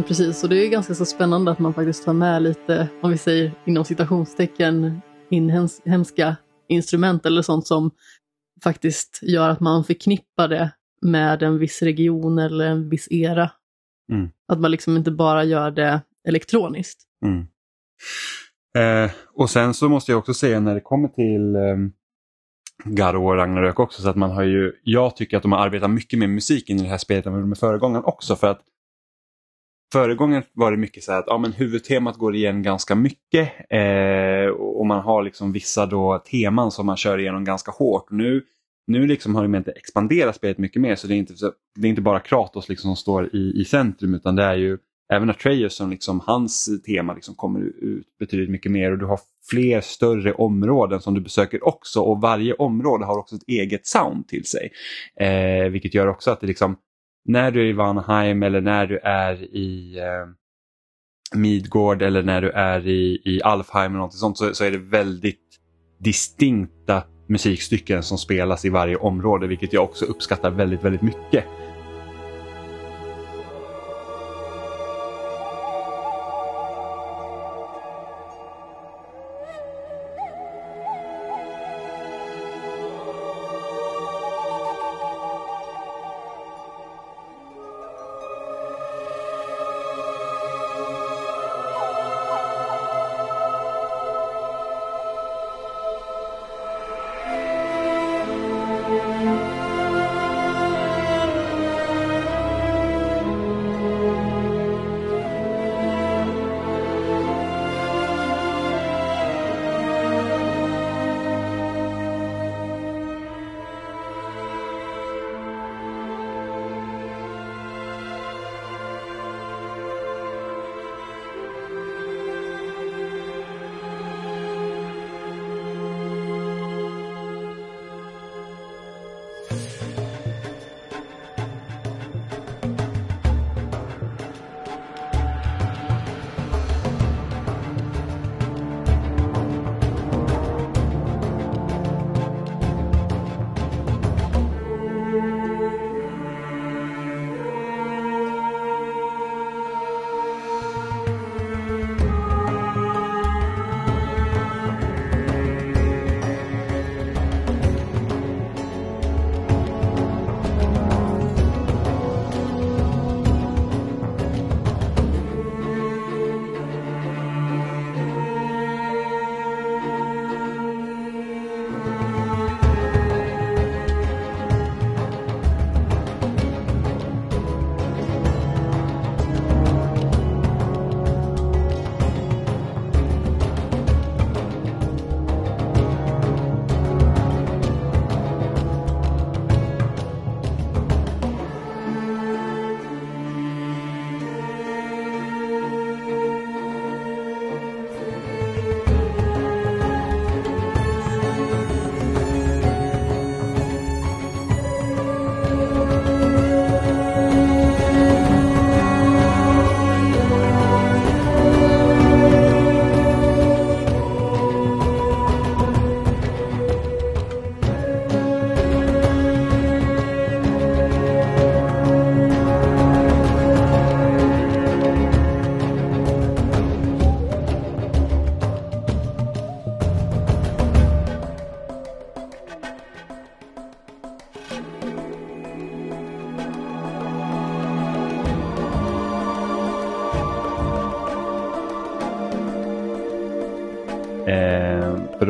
Men 0.00 0.06
precis. 0.06 0.42
Och 0.42 0.48
det 0.48 0.66
är 0.66 0.68
ganska 0.68 0.94
så 0.94 1.04
spännande 1.04 1.50
att 1.50 1.58
man 1.58 1.74
faktiskt 1.74 2.04
tar 2.04 2.12
med 2.12 2.42
lite, 2.42 2.88
om 3.02 3.10
vi 3.10 3.18
säger 3.18 3.52
inom 3.66 3.84
citationstecken, 3.84 5.00
inhemska 5.30 6.36
instrument 6.68 7.26
eller 7.26 7.42
sånt 7.42 7.66
som 7.66 7.90
faktiskt 8.64 9.18
gör 9.22 9.48
att 9.48 9.60
man 9.60 9.84
förknippar 9.84 10.48
det 10.48 10.70
med 11.02 11.42
en 11.42 11.58
viss 11.58 11.82
region 11.82 12.38
eller 12.38 12.66
en 12.66 12.88
viss 12.88 13.08
era. 13.10 13.50
Mm. 14.12 14.28
Att 14.52 14.60
man 14.60 14.70
liksom 14.70 14.96
inte 14.96 15.10
bara 15.10 15.44
gör 15.44 15.70
det 15.70 16.00
elektroniskt. 16.28 17.00
Mm. 17.24 17.46
Eh, 18.78 19.10
och 19.34 19.50
sen 19.50 19.74
så 19.74 19.88
måste 19.88 20.12
jag 20.12 20.18
också 20.18 20.34
säga 20.34 20.60
när 20.60 20.74
det 20.74 20.80
kommer 20.80 21.08
till 21.08 21.56
eh, 21.56 23.08
of 23.08 23.14
War 23.14 23.36
Ragnarök 23.36 23.80
också 23.80 24.02
så 24.02 24.08
att 24.08 24.16
man 24.16 24.30
har 24.30 24.42
ju, 24.42 24.72
jag 24.82 25.16
tycker 25.16 25.36
att 25.36 25.42
de 25.42 25.52
har 25.52 25.58
arbetat 25.58 25.90
mycket 25.90 26.18
med 26.18 26.30
musiken 26.30 26.78
i 26.78 26.82
det 26.82 26.88
här 26.88 26.98
spelet 26.98 27.26
än 27.26 27.48
med 27.48 27.58
föregångaren 27.58 28.04
också 28.04 28.36
för 28.36 28.46
att 28.46 28.60
Föregången 29.92 30.42
var 30.52 30.70
det 30.70 30.76
mycket 30.76 31.04
så 31.04 31.12
här 31.12 31.18
att 31.18 31.24
ja, 31.26 31.38
men 31.38 31.52
huvudtemat 31.52 32.16
går 32.16 32.34
igen 32.34 32.62
ganska 32.62 32.94
mycket 32.94 33.52
eh, 33.70 34.50
och 34.50 34.86
man 34.86 35.00
har 35.00 35.22
liksom 35.22 35.52
vissa 35.52 35.86
då 35.86 36.18
teman 36.18 36.70
som 36.70 36.86
man 36.86 36.96
kör 36.96 37.18
igenom 37.18 37.44
ganska 37.44 37.70
hårt. 37.70 38.10
Nu, 38.10 38.42
nu 38.86 39.06
liksom 39.06 39.34
har 39.34 39.42
de 39.42 39.54
inte 39.54 39.70
expanderat 39.70 40.36
spelet 40.36 40.58
mycket 40.58 40.82
mer 40.82 40.96
så 40.96 41.06
det 41.06 41.14
är 41.14 41.16
inte, 41.16 41.34
det 41.74 41.86
är 41.86 41.90
inte 41.90 42.02
bara 42.02 42.20
Kratos 42.20 42.68
liksom 42.68 42.88
som 42.88 42.96
står 42.96 43.36
i, 43.36 43.60
i 43.60 43.64
centrum 43.64 44.14
utan 44.14 44.36
det 44.36 44.42
är 44.42 44.54
ju 44.54 44.78
även 45.12 45.30
Atreus 45.30 45.76
som 45.76 45.90
liksom 45.90 46.20
hans 46.20 46.82
tema 46.86 47.14
liksom 47.14 47.34
kommer 47.34 47.60
ut 47.60 48.06
betydligt 48.18 48.50
mycket 48.50 48.72
mer 48.72 48.92
och 48.92 48.98
du 48.98 49.06
har 49.06 49.20
fler 49.50 49.80
större 49.80 50.32
områden 50.32 51.00
som 51.00 51.14
du 51.14 51.20
besöker 51.20 51.68
också 51.68 52.00
och 52.00 52.20
varje 52.20 52.54
område 52.54 53.04
har 53.04 53.18
också 53.18 53.36
ett 53.36 53.48
eget 53.48 53.86
sound 53.86 54.28
till 54.28 54.44
sig. 54.44 54.70
Eh, 55.20 55.70
vilket 55.70 55.94
gör 55.94 56.06
också 56.06 56.30
att 56.30 56.40
det 56.40 56.46
liksom 56.46 56.76
när 57.30 57.50
du 57.50 57.60
är 57.60 57.66
i 57.66 57.72
Vanheim 57.72 58.42
eller 58.42 58.60
när 58.60 58.86
du 58.86 58.98
är 58.98 59.42
i 59.42 59.98
eh, 59.98 61.38
Midgård 61.38 62.02
eller 62.02 62.22
när 62.22 62.42
du 62.42 62.50
är 62.50 62.86
i, 62.86 63.22
i 63.24 63.42
Alfheim 63.42 63.92
eller 63.92 64.02
något 64.02 64.14
sånt 64.14 64.38
så, 64.38 64.54
så 64.54 64.64
är 64.64 64.70
det 64.70 64.78
väldigt 64.78 65.38
distinkta 65.98 67.02
musikstycken 67.26 68.02
som 68.02 68.18
spelas 68.18 68.64
i 68.64 68.68
varje 68.68 68.96
område 68.96 69.46
vilket 69.46 69.72
jag 69.72 69.84
också 69.84 70.04
uppskattar 70.04 70.50
väldigt, 70.50 70.84
väldigt 70.84 71.02
mycket. 71.02 71.44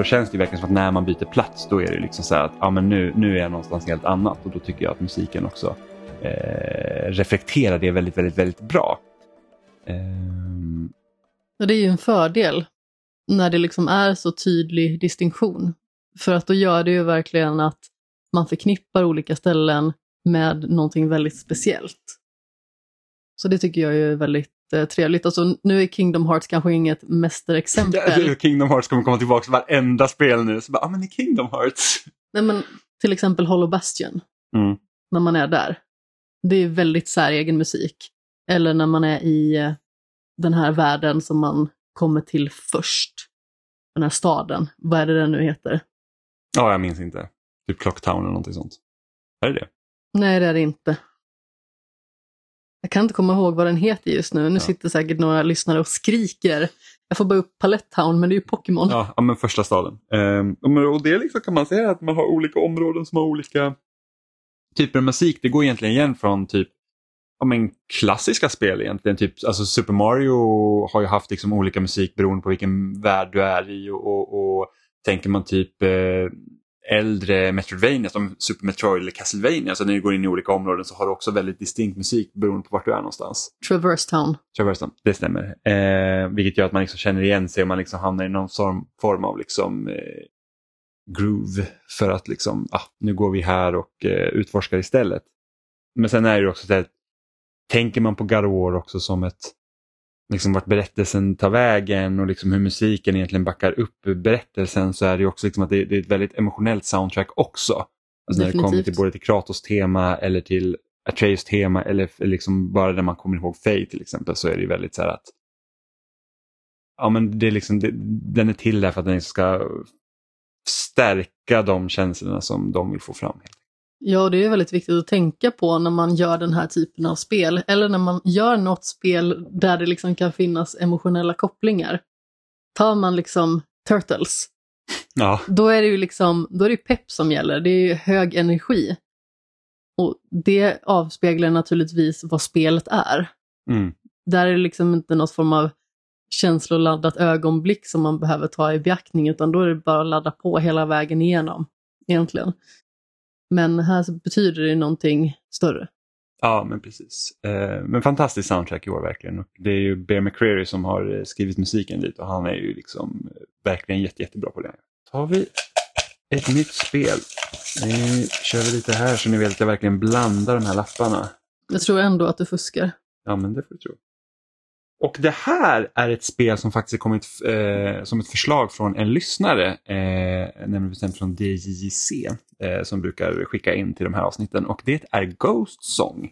Då 0.00 0.04
känns 0.04 0.30
det 0.30 0.34
ju 0.34 0.38
verkligen 0.38 0.60
som 0.60 0.70
att 0.70 0.74
när 0.74 0.90
man 0.90 1.04
byter 1.04 1.24
plats 1.24 1.68
då 1.70 1.82
är 1.82 1.86
det 1.86 2.00
liksom 2.00 2.24
så 2.24 2.34
här 2.34 2.44
att 2.44 2.52
ja, 2.60 2.70
men 2.70 2.88
nu, 2.88 3.12
nu 3.16 3.36
är 3.36 3.42
jag 3.42 3.50
någonstans 3.50 3.86
helt 3.86 4.04
annat 4.04 4.38
och 4.44 4.50
då 4.50 4.58
tycker 4.58 4.84
jag 4.84 4.92
att 4.92 5.00
musiken 5.00 5.46
också 5.46 5.76
eh, 6.22 7.10
reflekterar 7.10 7.78
det 7.78 7.90
väldigt, 7.90 8.18
väldigt, 8.18 8.38
väldigt 8.38 8.60
bra. 8.60 9.00
Och 11.58 11.66
det 11.66 11.74
är 11.74 11.78
ju 11.78 11.86
en 11.86 11.98
fördel 11.98 12.64
när 13.26 13.50
det 13.50 13.58
liksom 13.58 13.88
är 13.88 14.14
så 14.14 14.32
tydlig 14.32 15.00
distinktion. 15.00 15.74
För 16.18 16.34
att 16.34 16.46
då 16.46 16.54
gör 16.54 16.84
det 16.84 16.90
ju 16.90 17.02
verkligen 17.02 17.60
att 17.60 17.78
man 18.32 18.46
förknippar 18.46 19.04
olika 19.04 19.36
ställen 19.36 19.92
med 20.24 20.70
någonting 20.70 21.08
väldigt 21.08 21.38
speciellt. 21.38 22.20
Så 23.36 23.48
det 23.48 23.58
tycker 23.58 23.80
jag 23.80 23.94
är 23.94 24.16
väldigt 24.16 24.50
eh, 24.72 24.84
trevligt. 24.84 25.26
Alltså, 25.26 25.56
nu 25.62 25.82
är 25.82 25.86
Kingdom 25.86 26.26
Hearts 26.26 26.46
kanske 26.46 26.72
inget 26.72 27.02
mästerexempel. 27.02 28.36
Kingdom 28.36 28.68
Hearts 28.68 28.88
kommer 28.88 29.02
komma 29.02 29.18
tillbaka 29.18 29.42
till 29.42 29.52
varenda 29.52 30.08
spel 30.08 30.44
nu. 30.44 30.60
Så 30.60 30.72
bara, 30.72 30.82
ja 30.84 30.88
men 30.88 31.02
i 31.04 31.08
Kingdom 31.08 31.48
Hearts. 31.52 32.04
Nej, 32.32 32.42
men 32.42 32.62
till 33.00 33.12
exempel 33.12 33.46
Hollow 33.46 33.70
Bastion, 33.70 34.20
Mm. 34.56 34.76
när 35.10 35.20
man 35.20 35.36
är 35.36 35.46
där. 35.48 35.78
Det 36.48 36.56
är 36.56 36.68
väldigt 36.68 37.08
säregen 37.08 37.58
musik. 37.58 37.96
Eller 38.50 38.74
när 38.74 38.86
man 38.86 39.04
är 39.04 39.20
i 39.20 39.56
eh, 39.56 39.72
den 40.42 40.54
här 40.54 40.72
världen 40.72 41.20
som 41.20 41.38
man 41.40 41.68
kommer 41.92 42.20
till 42.20 42.50
först. 42.50 43.14
Den 43.94 44.02
här 44.02 44.10
staden, 44.10 44.66
vad 44.78 45.00
är 45.00 45.06
det 45.06 45.20
den 45.20 45.32
nu 45.32 45.42
heter? 45.42 45.80
Ja, 46.56 46.72
jag 46.72 46.80
minns 46.80 47.00
inte. 47.00 47.28
Typ 47.68 47.78
Clocktown 47.78 48.16
eller 48.18 48.28
någonting 48.28 48.54
sånt. 48.54 48.72
Är 49.46 49.48
det 49.48 49.60
det? 49.60 49.68
Nej, 50.18 50.40
det 50.40 50.46
är 50.46 50.54
det 50.54 50.60
inte. 50.60 50.96
Jag 52.80 52.90
kan 52.90 53.02
inte 53.02 53.14
komma 53.14 53.32
ihåg 53.32 53.54
vad 53.54 53.66
den 53.66 53.76
heter 53.76 54.10
just 54.10 54.34
nu. 54.34 54.48
Nu 54.48 54.54
Ja. 54.56 54.60
sitter 54.60 54.88
säkert 54.88 55.18
några 55.18 55.42
lyssnare 55.42 55.80
och 55.80 55.86
skriker. 55.86 56.68
Jag 57.08 57.16
får 57.18 57.24
bara 57.24 57.38
upp 57.38 57.58
Palette 57.58 57.84
Town, 57.96 58.20
men 58.20 58.28
det 58.28 58.32
är 58.32 58.36
ju 58.36 58.40
Pokémon. 58.40 58.88
Ja, 58.90 59.12
ja 59.16 59.22
men 59.22 59.36
första 59.36 59.64
staden. 59.64 59.98
Ehm, 60.12 60.56
och 60.94 61.02
det 61.02 61.18
liksom 61.18 61.40
kan 61.40 61.54
man 61.54 61.66
säga 61.66 61.90
att 61.90 62.00
man 62.00 62.16
har 62.16 62.24
olika 62.24 62.60
områden 62.60 63.06
som 63.06 63.16
har 63.16 63.24
olika 63.24 63.74
typer 64.76 64.98
av 64.98 65.02
musik. 65.04 65.38
Det 65.42 65.48
går 65.48 65.64
egentligen 65.64 65.94
igen 65.94 66.14
från 66.14 66.46
typ 66.46 66.68
ja, 67.38 67.46
men 67.46 67.70
klassiska 68.00 68.48
spel 68.48 68.80
egentligen. 68.80 69.16
Typ, 69.16 69.34
alltså 69.46 69.64
Super 69.64 69.92
Mario 69.92 70.36
har 70.92 71.00
ju 71.00 71.06
haft 71.06 71.30
liksom 71.30 71.52
olika 71.52 71.80
musik 71.80 72.14
beroende 72.14 72.42
på 72.42 72.48
vilken 72.48 73.00
värld 73.00 73.28
du 73.32 73.42
är 73.42 73.70
i. 73.70 73.90
Och, 73.90 74.06
och, 74.06 74.58
och 74.58 74.66
tänker 75.04 75.28
man 75.30 75.44
typ 75.44 75.82
eh, 75.82 75.88
äldre 76.90 77.52
Metroidvania 77.52 78.10
som 78.10 78.36
Super 78.38 78.66
Metroid 78.66 79.02
eller 79.02 79.10
Castlevania, 79.10 79.74
så 79.74 79.84
när 79.84 79.92
du 79.92 80.00
går 80.00 80.14
in 80.14 80.24
i 80.24 80.28
olika 80.28 80.52
områden 80.52 80.84
så 80.84 80.94
har 80.94 81.06
du 81.06 81.12
också 81.12 81.30
väldigt 81.30 81.58
distinkt 81.58 81.96
musik 81.96 82.32
beroende 82.34 82.68
på 82.68 82.76
vart 82.76 82.84
du 82.84 82.92
är 82.92 82.96
någonstans. 82.96 83.50
Traverse 83.68 84.10
Town. 84.10 84.36
Traverston, 84.56 84.90
det 85.04 85.14
stämmer. 85.14 85.42
Eh, 85.64 86.28
vilket 86.28 86.58
gör 86.58 86.66
att 86.66 86.72
man 86.72 86.82
liksom 86.82 86.98
känner 86.98 87.22
igen 87.22 87.48
sig 87.48 87.62
och 87.62 87.68
man 87.68 87.78
liksom 87.78 88.00
hamnar 88.00 88.24
i 88.24 88.28
någon 88.28 88.48
form, 88.48 88.84
form 89.00 89.24
av 89.24 89.38
liksom, 89.38 89.88
eh, 89.88 89.94
groove 91.18 91.66
för 91.98 92.10
att 92.10 92.28
liksom, 92.28 92.68
ah, 92.70 92.82
nu 93.00 93.14
går 93.14 93.30
vi 93.30 93.42
här 93.42 93.74
och 93.74 94.04
eh, 94.04 94.28
utforskar 94.28 94.78
istället. 94.78 95.22
Men 95.94 96.10
sen 96.10 96.24
är 96.24 96.42
det 96.42 96.48
också 96.48 96.66
så 96.66 96.74
att 96.74 96.88
tänker 97.70 98.00
man 98.00 98.16
på 98.16 98.24
God 98.24 98.44
of 98.44 98.52
War 98.52 98.74
också 98.74 99.00
som 99.00 99.22
ett, 99.22 99.54
liksom 100.30 100.52
vart 100.52 100.66
berättelsen 100.66 101.36
tar 101.36 101.50
vägen 101.50 102.20
och 102.20 102.26
liksom 102.26 102.52
hur 102.52 102.58
musiken 102.58 103.16
egentligen 103.16 103.44
backar 103.44 103.80
upp 103.80 104.02
berättelsen 104.16 104.92
så 104.92 105.06
är 105.06 105.18
det 105.18 105.26
också 105.26 105.46
liksom 105.46 105.62
att 105.62 105.70
det, 105.70 105.84
det 105.84 105.96
är 105.96 106.00
ett 106.00 106.10
väldigt 106.10 106.38
emotionellt 106.38 106.84
soundtrack 106.84 107.28
också. 107.36 107.86
Alltså 108.26 108.44
när 108.44 108.52
det 108.52 108.58
kommer 108.58 108.82
till 108.82 108.96
både 108.96 109.12
till 109.12 109.20
Kratos 109.20 109.62
tema 109.62 110.16
eller 110.16 110.40
till 110.40 110.76
Atreus 111.08 111.44
tema 111.44 111.82
eller 111.82 112.10
liksom 112.18 112.72
bara 112.72 112.92
när 112.92 113.02
man 113.02 113.16
kommer 113.16 113.36
ihåg 113.36 113.56
Faye 113.56 113.86
till 113.86 114.00
exempel 114.00 114.36
så 114.36 114.48
är 114.48 114.54
det 114.54 114.60
ju 114.60 114.68
väldigt 114.68 114.94
så 114.94 115.02
här 115.02 115.08
att 115.08 115.24
ja 116.96 117.08
men 117.08 117.38
det 117.38 117.46
är 117.46 117.50
liksom, 117.50 117.80
det, 117.80 117.90
den 118.34 118.48
är 118.48 118.52
till 118.52 118.80
där 118.80 118.90
för 118.90 119.00
att 119.00 119.06
den 119.06 119.20
ska 119.20 119.68
stärka 120.68 121.62
de 121.62 121.88
känslorna 121.88 122.40
som 122.40 122.72
de 122.72 122.90
vill 122.90 123.00
få 123.00 123.14
fram. 123.14 123.40
Ja, 124.02 124.28
det 124.28 124.44
är 124.44 124.50
väldigt 124.50 124.72
viktigt 124.72 124.94
att 124.94 125.06
tänka 125.06 125.50
på 125.50 125.78
när 125.78 125.90
man 125.90 126.14
gör 126.14 126.38
den 126.38 126.52
här 126.52 126.66
typen 126.66 127.06
av 127.06 127.14
spel. 127.14 127.62
Eller 127.66 127.88
när 127.88 127.98
man 127.98 128.20
gör 128.24 128.56
något 128.56 128.84
spel 128.84 129.46
där 129.50 129.78
det 129.78 129.86
liksom 129.86 130.14
kan 130.14 130.32
finnas 130.32 130.76
emotionella 130.80 131.34
kopplingar. 131.34 132.00
Tar 132.74 132.94
man 132.94 133.16
liksom 133.16 133.62
Turtles, 133.88 134.48
Ja, 135.14 135.40
då 135.48 135.68
är 135.68 135.82
det 135.82 135.88
ju 135.88 135.96
liksom, 135.96 136.46
då 136.50 136.64
är 136.64 136.68
det 136.68 136.76
pepp 136.76 137.10
som 137.10 137.32
gäller. 137.32 137.60
Det 137.60 137.70
är 137.70 137.88
ju 137.88 137.94
hög 137.94 138.34
energi. 138.34 138.96
Och 139.98 140.14
det 140.44 140.78
avspeglar 140.82 141.50
naturligtvis 141.50 142.24
vad 142.24 142.42
spelet 142.42 142.88
är. 142.88 143.30
mm. 143.70 143.92
Där 144.26 144.46
är 144.46 144.52
det 144.52 144.58
liksom 144.58 144.94
inte 144.94 145.14
något 145.14 145.30
form 145.30 145.52
av 145.52 145.70
känsloladdat 146.30 147.16
ögonblick 147.16 147.86
som 147.86 148.02
man 148.02 148.18
behöver 148.18 148.46
ta 148.46 148.72
i 148.72 148.78
beaktning, 148.78 149.28
utan 149.28 149.52
då 149.52 149.60
är 149.60 149.68
det 149.68 149.74
bara 149.74 150.00
att 150.00 150.06
ladda 150.06 150.30
på 150.30 150.58
hela 150.58 150.86
vägen 150.86 151.22
igenom, 151.22 151.66
egentligen. 152.06 152.52
Men 153.50 153.78
här 153.80 154.04
betyder 154.24 154.62
det 154.62 154.74
någonting 154.74 155.36
större. 155.50 155.88
ja 156.40 156.66
men 156.68 156.80
precis. 156.80 157.32
Eh, 157.44 157.82
men 157.84 158.02
fantastiskt 158.02 158.48
soundtrack 158.48 158.86
i 158.86 158.90
år 158.90 159.02
verkligen. 159.02 159.38
Och 159.38 159.46
det 159.58 159.70
är 159.70 159.80
ju 159.80 159.96
Bear 159.96 160.20
McCreary 160.20 160.66
som 160.66 160.84
har 160.84 161.16
eh, 161.18 161.24
skrivit 161.24 161.58
musiken 161.58 162.00
dit 162.00 162.18
och 162.18 162.26
han 162.26 162.46
är 162.46 162.54
ju 162.54 162.74
liksom 162.74 163.28
eh, 163.34 163.42
verkligen 163.64 164.02
jätte, 164.02 164.22
jättebra 164.22 164.50
på 164.50 164.60
det. 164.60 164.72
Tar 165.10 165.26
vi 165.26 165.46
ett 166.30 166.48
nytt 166.48 166.72
spel. 166.72 167.18
Nu 167.84 168.26
kör 168.44 168.58
vi 168.58 168.76
lite 168.76 168.92
här 168.92 169.16
så 169.16 169.28
ni 169.30 169.36
vet 169.38 169.50
att 169.50 169.60
jag 169.60 169.66
verkligen 169.66 169.98
blandar 169.98 170.54
de 170.54 170.66
här 170.66 170.74
lapparna. 170.74 171.28
Jag 171.72 171.80
tror 171.80 172.00
ändå 172.00 172.26
att 172.26 172.38
du 172.38 172.46
fuskar. 172.46 172.90
Ja, 173.24 173.36
men 173.36 173.54
det 173.54 173.62
får 173.62 173.74
du 173.74 173.78
tro. 173.78 173.92
Och 175.00 175.16
det 175.18 175.34
här 175.34 175.90
är 175.94 176.08
ett 176.08 176.22
spel 176.22 176.58
som 176.58 176.72
faktiskt 176.72 176.92
har 176.92 176.98
kommit 176.98 177.26
eh, 177.46 178.04
som 178.04 178.20
ett 178.20 178.28
förslag 178.28 178.72
från 178.72 178.96
en 178.96 179.12
lyssnare, 179.12 179.66
eh, 179.84 180.60
nämligen 180.60 180.90
bestämt 180.90 181.18
från 181.18 181.34
DJC 181.38 182.12
eh, 182.58 182.82
som 182.82 183.00
brukar 183.00 183.44
skicka 183.44 183.74
in 183.74 183.94
till 183.94 184.04
de 184.04 184.14
här 184.14 184.22
avsnitten. 184.22 184.66
Och 184.66 184.82
det 184.84 185.04
är 185.10 185.24
Ghost 185.24 185.84
Song. 185.84 186.30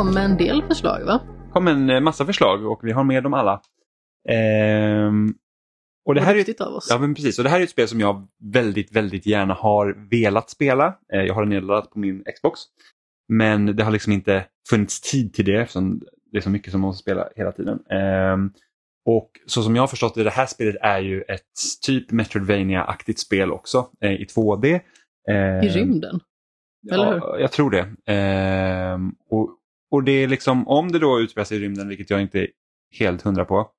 Kom 0.00 0.14
med 0.14 0.24
en 0.24 0.36
del 0.36 0.62
förslag 0.62 1.04
va? 1.04 1.20
kom 1.52 1.68
en 1.68 1.90
eh, 1.90 2.00
massa 2.00 2.26
förslag 2.26 2.66
och 2.66 2.80
vi 2.82 2.92
har 2.92 3.04
med 3.04 3.22
dem 3.22 3.34
alla. 3.34 3.60
Ehm, 4.28 5.34
och 6.06 6.14
det 6.14 6.20
här 6.20 6.34
är 6.34 6.38
duktigt 6.38 6.60
av 6.60 6.74
oss. 6.74 6.86
Ja, 6.90 6.98
men 6.98 7.14
precis. 7.14 7.38
Och 7.38 7.44
det 7.44 7.50
här 7.50 7.60
är 7.60 7.64
ett 7.64 7.70
spel 7.70 7.88
som 7.88 8.00
jag 8.00 8.28
väldigt, 8.52 8.96
väldigt 8.96 9.26
gärna 9.26 9.54
har 9.54 10.08
velat 10.10 10.50
spela. 10.50 10.94
Eh, 11.12 11.20
jag 11.20 11.34
har 11.34 11.42
det 11.42 11.48
nedladdat 11.48 11.90
på 11.90 11.98
min 11.98 12.24
Xbox. 12.36 12.60
Men 13.28 13.76
det 13.76 13.84
har 13.84 13.90
liksom 13.90 14.12
inte 14.12 14.44
funnits 14.70 15.00
tid 15.00 15.34
till 15.34 15.44
det 15.44 15.60
eftersom 15.60 16.00
det 16.32 16.38
är 16.38 16.42
så 16.42 16.50
mycket 16.50 16.72
som 16.72 16.80
man 16.80 16.88
måste 16.88 17.02
spela 17.02 17.28
hela 17.36 17.52
tiden. 17.52 17.78
Ehm, 17.90 18.52
och 19.06 19.30
så 19.46 19.62
som 19.62 19.76
jag 19.76 19.82
har 19.82 19.88
förstått 19.88 20.14
det, 20.14 20.24
det 20.24 20.30
här 20.30 20.46
spelet 20.46 20.76
är 20.80 21.00
ju 21.00 21.22
ett 21.22 21.42
typ 21.86 22.10
Metroidvania-aktigt 22.10 23.18
spel 23.18 23.52
också 23.52 23.88
eh, 24.00 24.12
i 24.12 24.24
2D. 24.24 24.80
Ehm, 25.30 25.64
I 25.64 25.68
rymden. 25.68 26.20
eller 26.92 27.16
ja, 27.16 27.38
jag 27.38 27.52
tror 27.52 27.70
det. 27.70 28.12
Ehm, 28.12 29.14
och, 29.30 29.56
och 29.90 30.04
det 30.04 30.12
är 30.12 30.28
liksom, 30.28 30.68
om 30.68 30.92
det 30.92 30.98
då 30.98 31.20
utspelar 31.20 31.44
sig 31.44 31.56
i 31.56 31.60
rymden, 31.60 31.88
vilket 31.88 32.10
jag 32.10 32.20
inte 32.20 32.38
är 32.38 32.48
helt 32.98 33.22
hundra 33.22 33.44
på, 33.44 33.70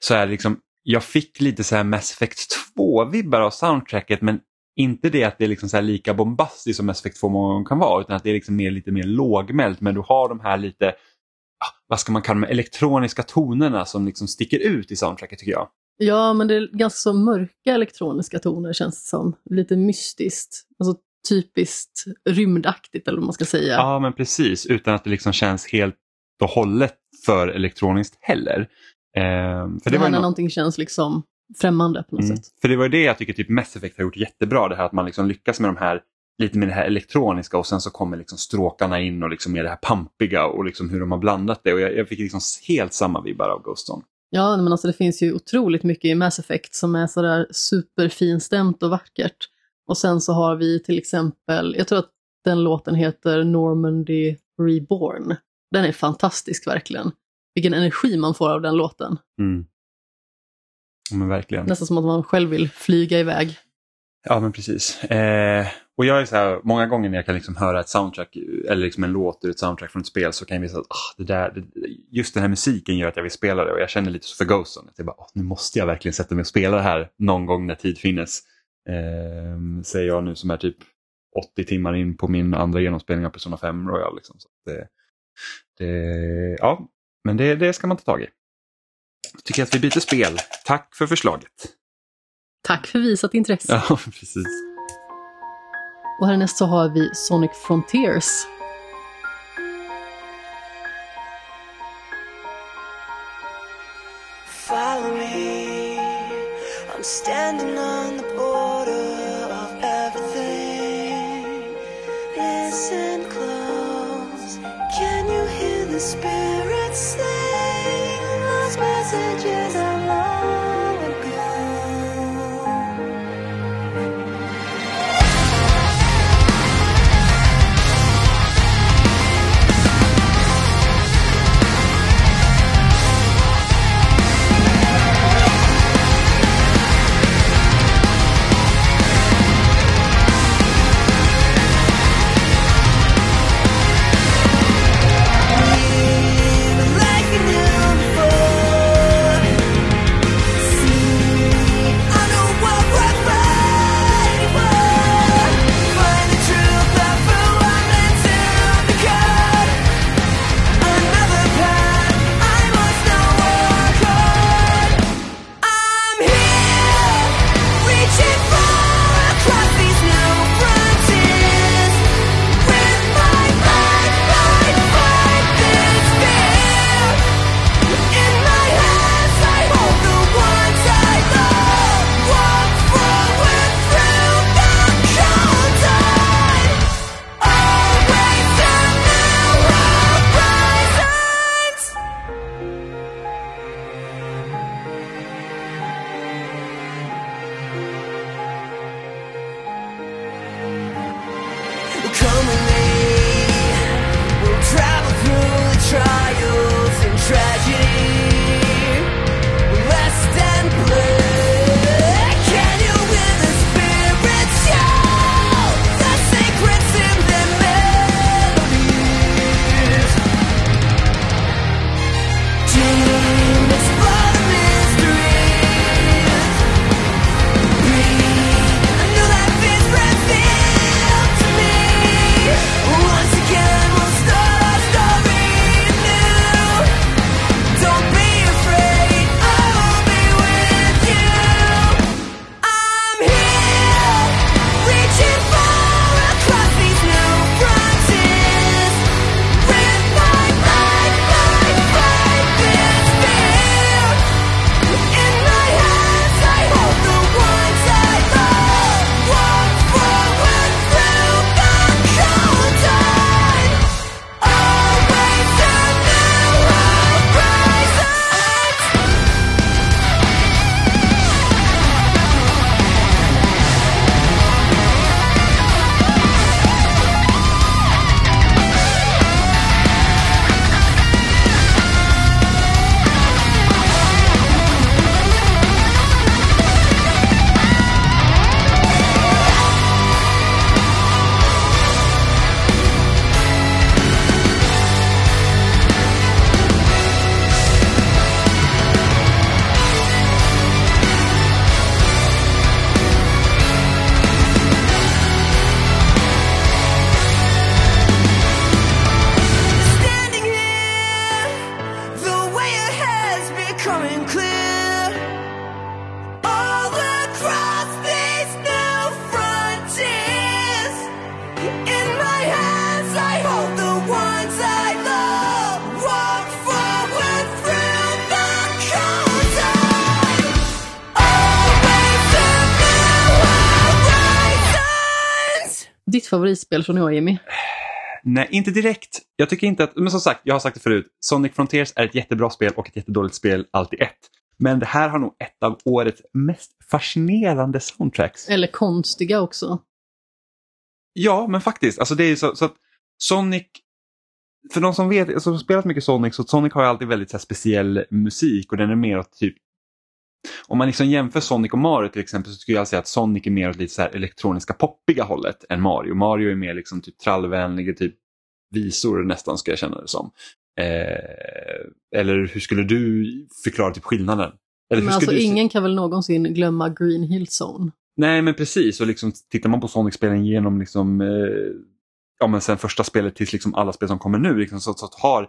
så 0.00 0.14
är 0.14 0.26
det 0.26 0.32
liksom, 0.32 0.60
jag 0.82 1.04
fick 1.04 1.40
lite 1.40 1.64
så 1.64 1.76
här 1.76 1.84
Mass 1.84 2.12
Effect 2.12 2.38
2-vibbar 2.76 3.40
av 3.40 3.50
soundtracket 3.50 4.20
men 4.20 4.40
inte 4.76 5.10
det 5.10 5.24
att 5.24 5.38
det 5.38 5.44
är 5.44 5.48
liksom 5.48 5.68
så 5.68 5.76
här 5.76 5.82
lika 5.82 6.14
bombastiskt 6.14 6.76
som 6.76 6.86
Mass 6.86 7.00
Effect 7.00 7.20
2 7.20 7.28
många 7.28 7.52
gånger 7.52 7.66
kan 7.66 7.78
vara 7.78 8.00
utan 8.00 8.16
att 8.16 8.22
det 8.22 8.30
är 8.30 8.34
liksom 8.34 8.56
mer, 8.56 8.70
lite 8.70 8.90
mer 8.92 9.02
lågmält 9.02 9.80
men 9.80 9.94
du 9.94 10.00
har 10.00 10.28
de 10.28 10.40
här 10.40 10.58
lite, 10.58 10.88
ah, 10.88 11.82
vad 11.86 12.00
ska 12.00 12.12
man 12.12 12.22
kalla 12.22 12.40
dem, 12.40 12.50
elektroniska 12.50 13.22
tonerna 13.22 13.84
som 13.84 14.06
liksom 14.06 14.28
sticker 14.28 14.58
ut 14.58 14.90
i 14.90 14.96
soundtracket 14.96 15.38
tycker 15.38 15.52
jag. 15.52 15.68
Ja, 15.96 16.32
men 16.32 16.48
det 16.48 16.54
är 16.54 16.68
ganska 16.72 16.96
så 16.96 17.12
mörka 17.12 17.74
elektroniska 17.74 18.38
toner 18.38 18.72
känns 18.72 19.04
det 19.04 19.08
som. 19.08 19.36
Lite 19.50 19.76
mystiskt. 19.76 20.66
Alltså 20.78 20.96
typiskt 21.28 22.04
rymdaktigt 22.30 23.08
eller 23.08 23.18
vad 23.18 23.24
man 23.26 23.32
ska 23.32 23.44
säga. 23.44 23.72
Ja 23.74 23.98
men 23.98 24.12
precis, 24.12 24.66
utan 24.66 24.94
att 24.94 25.04
det 25.04 25.10
liksom 25.10 25.32
känns 25.32 25.66
helt 25.72 25.94
och 26.42 26.48
hållet 26.50 26.94
för 27.26 27.48
elektroniskt 27.48 28.18
heller. 28.20 28.68
Ehm, 29.16 29.80
för 29.80 29.90
det 29.90 29.96
det 29.96 29.98
var 29.98 30.04
när 30.08 30.10
nå- 30.18 30.22
någonting 30.22 30.50
känns 30.50 30.78
liksom 30.78 31.22
främmande 31.60 32.02
på 32.10 32.16
något 32.16 32.24
Mm. 32.24 32.36
sätt. 32.36 32.44
För 32.62 32.68
det 32.68 32.76
var 32.76 32.84
ju 32.84 32.90
det 32.90 33.02
jag 33.02 33.18
tycker 33.18 33.32
typ 33.32 33.48
Mass 33.48 33.76
Effect 33.76 33.96
har 33.96 34.04
gjort 34.04 34.16
jättebra, 34.16 34.68
det 34.68 34.76
här 34.76 34.84
att 34.84 34.92
man 34.92 35.04
liksom 35.06 35.28
lyckas 35.28 35.60
med 35.60 35.68
de 35.68 35.76
här 35.76 36.00
lite 36.42 36.58
med 36.58 36.68
det 36.68 36.74
här 36.74 36.84
elektroniska 36.84 37.58
och 37.58 37.66
sen 37.66 37.80
så 37.80 37.90
kommer 37.90 38.16
liksom 38.16 38.38
stråkarna 38.38 39.00
in 39.00 39.22
och 39.22 39.30
liksom 39.30 39.52
med 39.52 39.64
det 39.64 39.68
här 39.68 39.76
pampiga 39.76 40.46
och 40.46 40.64
liksom 40.64 40.90
hur 40.90 41.00
de 41.00 41.10
har 41.12 41.18
blandat 41.18 41.60
det 41.64 41.72
och 41.72 41.80
jag, 41.80 41.96
jag 41.96 42.08
fick 42.08 42.18
liksom 42.18 42.40
helt 42.68 42.92
samma 42.92 43.22
vibbar 43.22 43.48
av 43.48 43.62
Ghost 43.62 43.88
Zone. 43.90 44.02
Ja, 44.30 44.56
men 44.56 44.72
alltså 44.72 44.86
det 44.86 44.92
finns 44.92 45.22
ju 45.22 45.32
otroligt 45.32 45.82
mycket 45.82 46.04
i 46.04 46.14
Mass 46.14 46.38
Effect 46.38 46.74
som 46.74 46.94
är 46.94 47.06
sådär 47.06 47.46
superfinstämt 47.50 48.82
och 48.82 48.90
vackert. 48.90 49.36
Och 49.88 49.98
sen 49.98 50.20
så 50.20 50.32
har 50.32 50.56
vi 50.56 50.82
till 50.82 50.98
exempel, 50.98 51.74
jag 51.78 51.88
tror 51.88 51.98
att 51.98 52.10
den 52.44 52.64
låten 52.64 52.94
heter 52.94 53.44
Normandy 53.44 54.36
Reborn. 54.62 55.34
Den 55.70 55.84
är 55.84 55.92
fantastisk 55.92 56.66
verkligen. 56.66 57.10
Vilken 57.54 57.74
energi 57.74 58.16
man 58.16 58.34
får 58.34 58.50
av 58.50 58.62
den 58.62 58.76
låten. 58.76 59.18
Mm. 59.40 59.66
Ja, 61.10 61.16
men 61.16 61.28
verkligen. 61.28 61.66
Nästan 61.66 61.86
som 61.86 61.98
att 61.98 62.04
man 62.04 62.22
själv 62.24 62.50
vill 62.50 62.70
flyga 62.70 63.18
iväg. 63.18 63.58
Ja 64.24 64.40
men 64.40 64.52
precis. 64.52 65.04
Eh, 65.04 65.66
och 65.96 66.04
jag 66.04 66.20
är 66.20 66.24
så 66.24 66.36
här, 66.36 66.60
många 66.64 66.86
gånger 66.86 67.08
när 67.08 67.18
jag 67.18 67.26
kan 67.26 67.34
liksom 67.34 67.56
höra 67.56 67.80
ett 67.80 67.88
soundtrack 67.88 68.36
eller 68.68 68.84
liksom 68.84 69.04
en 69.04 69.12
låt 69.12 69.44
ur 69.44 69.50
ett 69.50 69.58
soundtrack 69.58 69.90
från 69.90 70.00
ett 70.00 70.06
spel 70.06 70.32
så 70.32 70.44
kan 70.44 70.54
jag 70.54 70.62
visa 70.62 70.78
att 70.78 70.86
ah, 70.88 71.14
det 71.16 71.24
där, 71.24 71.50
det, 71.50 71.62
just 72.10 72.34
den 72.34 72.40
här 72.40 72.48
musiken 72.48 72.98
gör 72.98 73.08
att 73.08 73.16
jag 73.16 73.22
vill 73.22 73.32
spela 73.32 73.64
det 73.64 73.72
och 73.72 73.80
jag 73.80 73.90
känner 73.90 74.10
lite 74.10 74.26
så 74.26 74.36
för 74.36 74.44
Ghost 74.44 74.76
Zone. 74.76 74.90
Att 74.90 74.98
jag 74.98 75.06
bara, 75.06 75.16
"Åh, 75.18 75.26
nu 75.34 75.42
måste 75.42 75.78
jag 75.78 75.86
verkligen 75.86 76.12
sätta 76.12 76.34
mig 76.34 76.42
och 76.42 76.46
spela 76.46 76.76
det 76.76 76.82
här 76.82 77.10
någon 77.18 77.46
gång 77.46 77.66
när 77.66 77.74
tid 77.74 77.98
finnes. 77.98 78.40
Eh, 78.88 79.82
säger 79.82 80.08
jag 80.08 80.24
nu 80.24 80.34
som 80.34 80.50
är 80.50 80.56
typ 80.56 80.76
80 81.52 81.64
timmar 81.64 81.94
in 81.94 82.16
på 82.16 82.28
min 82.28 82.54
andra 82.54 82.80
genomspelning 82.80 83.26
av 83.26 83.30
Persona 83.30 83.56
5 83.56 83.88
Royal. 83.88 84.16
Liksom. 84.16 84.36
Så 84.38 84.48
det, 84.66 84.88
det, 85.78 86.56
ja, 86.58 86.88
men 87.24 87.36
det, 87.36 87.56
det 87.56 87.72
ska 87.72 87.86
man 87.86 87.96
ta 87.96 88.02
tag 88.02 88.22
i. 88.22 88.28
Tycker 89.44 89.62
att 89.62 89.74
vi 89.74 89.80
byter 89.80 90.00
spel. 90.00 90.38
Tack 90.64 90.94
för 90.94 91.06
förslaget. 91.06 91.76
Tack 92.62 92.86
för 92.86 92.98
visat 92.98 93.34
intresse. 93.34 93.82
Ja, 93.88 93.96
precis. 94.04 94.46
Och 96.20 96.26
härnäst 96.26 96.56
så 96.56 96.66
har 96.66 96.88
vi 96.88 97.10
Sonic 97.14 97.50
Frontiers. 97.66 98.24
Follow 104.46 105.16
me. 105.18 105.98
I'm 106.96 107.02
standing 107.02 107.78
on 107.78 107.91
hear 116.10 116.20
the 116.20 117.31
favoritspel 336.32 336.84
från 336.84 336.98
i 336.98 337.00
år, 337.00 337.12
Jimmy? 337.12 337.38
Nej, 338.24 338.48
inte 338.50 338.70
direkt. 338.70 339.20
Jag 339.36 339.50
tycker 339.50 339.66
inte 339.66 339.84
att, 339.84 339.96
men 339.96 340.10
som 340.10 340.20
sagt, 340.20 340.40
jag 340.44 340.54
har 340.54 340.60
sagt 340.60 340.74
det 340.74 340.80
förut. 340.80 341.06
Sonic 341.20 341.52
Frontiers 341.54 341.92
är 341.96 342.04
ett 342.04 342.14
jättebra 342.14 342.50
spel 342.50 342.72
och 342.76 342.88
ett 342.88 342.96
jättedåligt 342.96 343.34
spel, 343.34 343.66
alltid 343.70 344.02
ett. 344.02 344.18
Men 344.58 344.78
det 344.78 344.86
här 344.86 345.08
har 345.08 345.18
nog 345.18 345.36
ett 345.38 345.62
av 345.62 345.78
årets 345.84 346.22
mest 346.32 346.70
fascinerande 346.90 347.80
soundtracks. 347.80 348.48
Eller 348.48 348.68
konstiga 348.68 349.40
också. 349.40 349.82
Ja, 351.12 351.46
men 351.46 351.60
faktiskt. 351.60 351.98
Alltså 351.98 352.14
det 352.14 352.24
är 352.24 352.36
så, 352.36 352.56
så 352.56 352.64
att 352.64 352.74
Sonic, 353.18 353.66
för 354.72 354.80
de 354.80 354.94
som 354.94 355.08
vet, 355.08 355.42
som 355.42 355.58
spelat 355.58 355.84
mycket 355.84 356.04
Sonic, 356.04 356.34
så 356.34 356.44
Sonic 356.44 356.72
har 356.72 356.82
ju 356.82 356.88
alltid 356.88 357.08
väldigt 357.08 357.30
så 357.30 357.38
speciell 357.38 358.04
musik 358.10 358.72
och 358.72 358.78
den 358.78 358.90
är 358.90 358.96
mer 358.96 359.18
åt 359.18 359.32
typ 359.32 359.56
om 360.68 360.78
man 360.78 360.86
liksom 360.86 361.06
jämför 361.06 361.40
Sonic 361.40 361.72
och 361.72 361.78
Mario 361.78 362.08
till 362.08 362.22
exempel 362.22 362.52
så 362.52 362.58
skulle 362.58 362.76
jag 362.76 362.88
säga 362.88 363.00
att 363.00 363.08
Sonic 363.08 363.46
är 363.46 363.50
mer 363.50 363.70
åt 363.70 363.76
lite 363.76 363.94
så 363.94 364.02
elektroniska 364.02 364.74
poppiga 364.74 365.24
hållet 365.24 365.64
än 365.68 365.80
Mario. 365.80 366.14
Mario 366.14 366.50
är 366.50 366.54
mer 366.54 366.74
liksom 366.74 367.00
typ 367.00 367.18
trallvänlig, 367.18 367.98
typ 367.98 368.14
visor 368.70 369.24
nästan 369.24 369.58
ska 369.58 369.70
jag 369.70 369.78
känna 369.78 370.00
det 370.00 370.08
som. 370.08 370.30
Eh, 370.80 372.20
eller 372.20 372.50
hur 372.52 372.60
skulle 372.60 372.82
du 372.82 373.26
förklara 373.64 373.94
typ 373.94 374.04
skillnaden? 374.04 374.52
Eller 374.92 375.02
Men 375.02 375.14
alltså 375.14 375.30
du 375.30 375.40
ingen 375.40 375.68
kan 375.68 375.82
väl 375.82 375.94
någonsin 375.94 376.54
glömma 376.54 376.88
Green 376.88 377.22
Hill 377.22 377.46
Zone? 377.62 377.92
Nej 378.16 378.42
men 378.42 378.54
precis 378.54 379.00
och 379.00 379.06
liksom 379.06 379.32
tittar 379.50 379.68
man 379.68 379.80
på 379.80 379.88
Sonic-spelen 379.88 380.46
genom 380.46 380.80
liksom, 380.80 381.20
eh, 381.20 381.26
ja 382.40 382.46
men 382.46 382.60
sen 382.60 382.78
första 382.78 383.04
spelet 383.04 383.34
tills 383.34 383.52
liksom 383.52 383.74
alla 383.74 383.92
spel 383.92 384.08
som 384.08 384.18
kommer 384.18 384.38
nu 384.38 384.58
liksom, 384.58 384.80
så, 384.80 384.94
så, 384.94 385.08
har, 385.12 385.48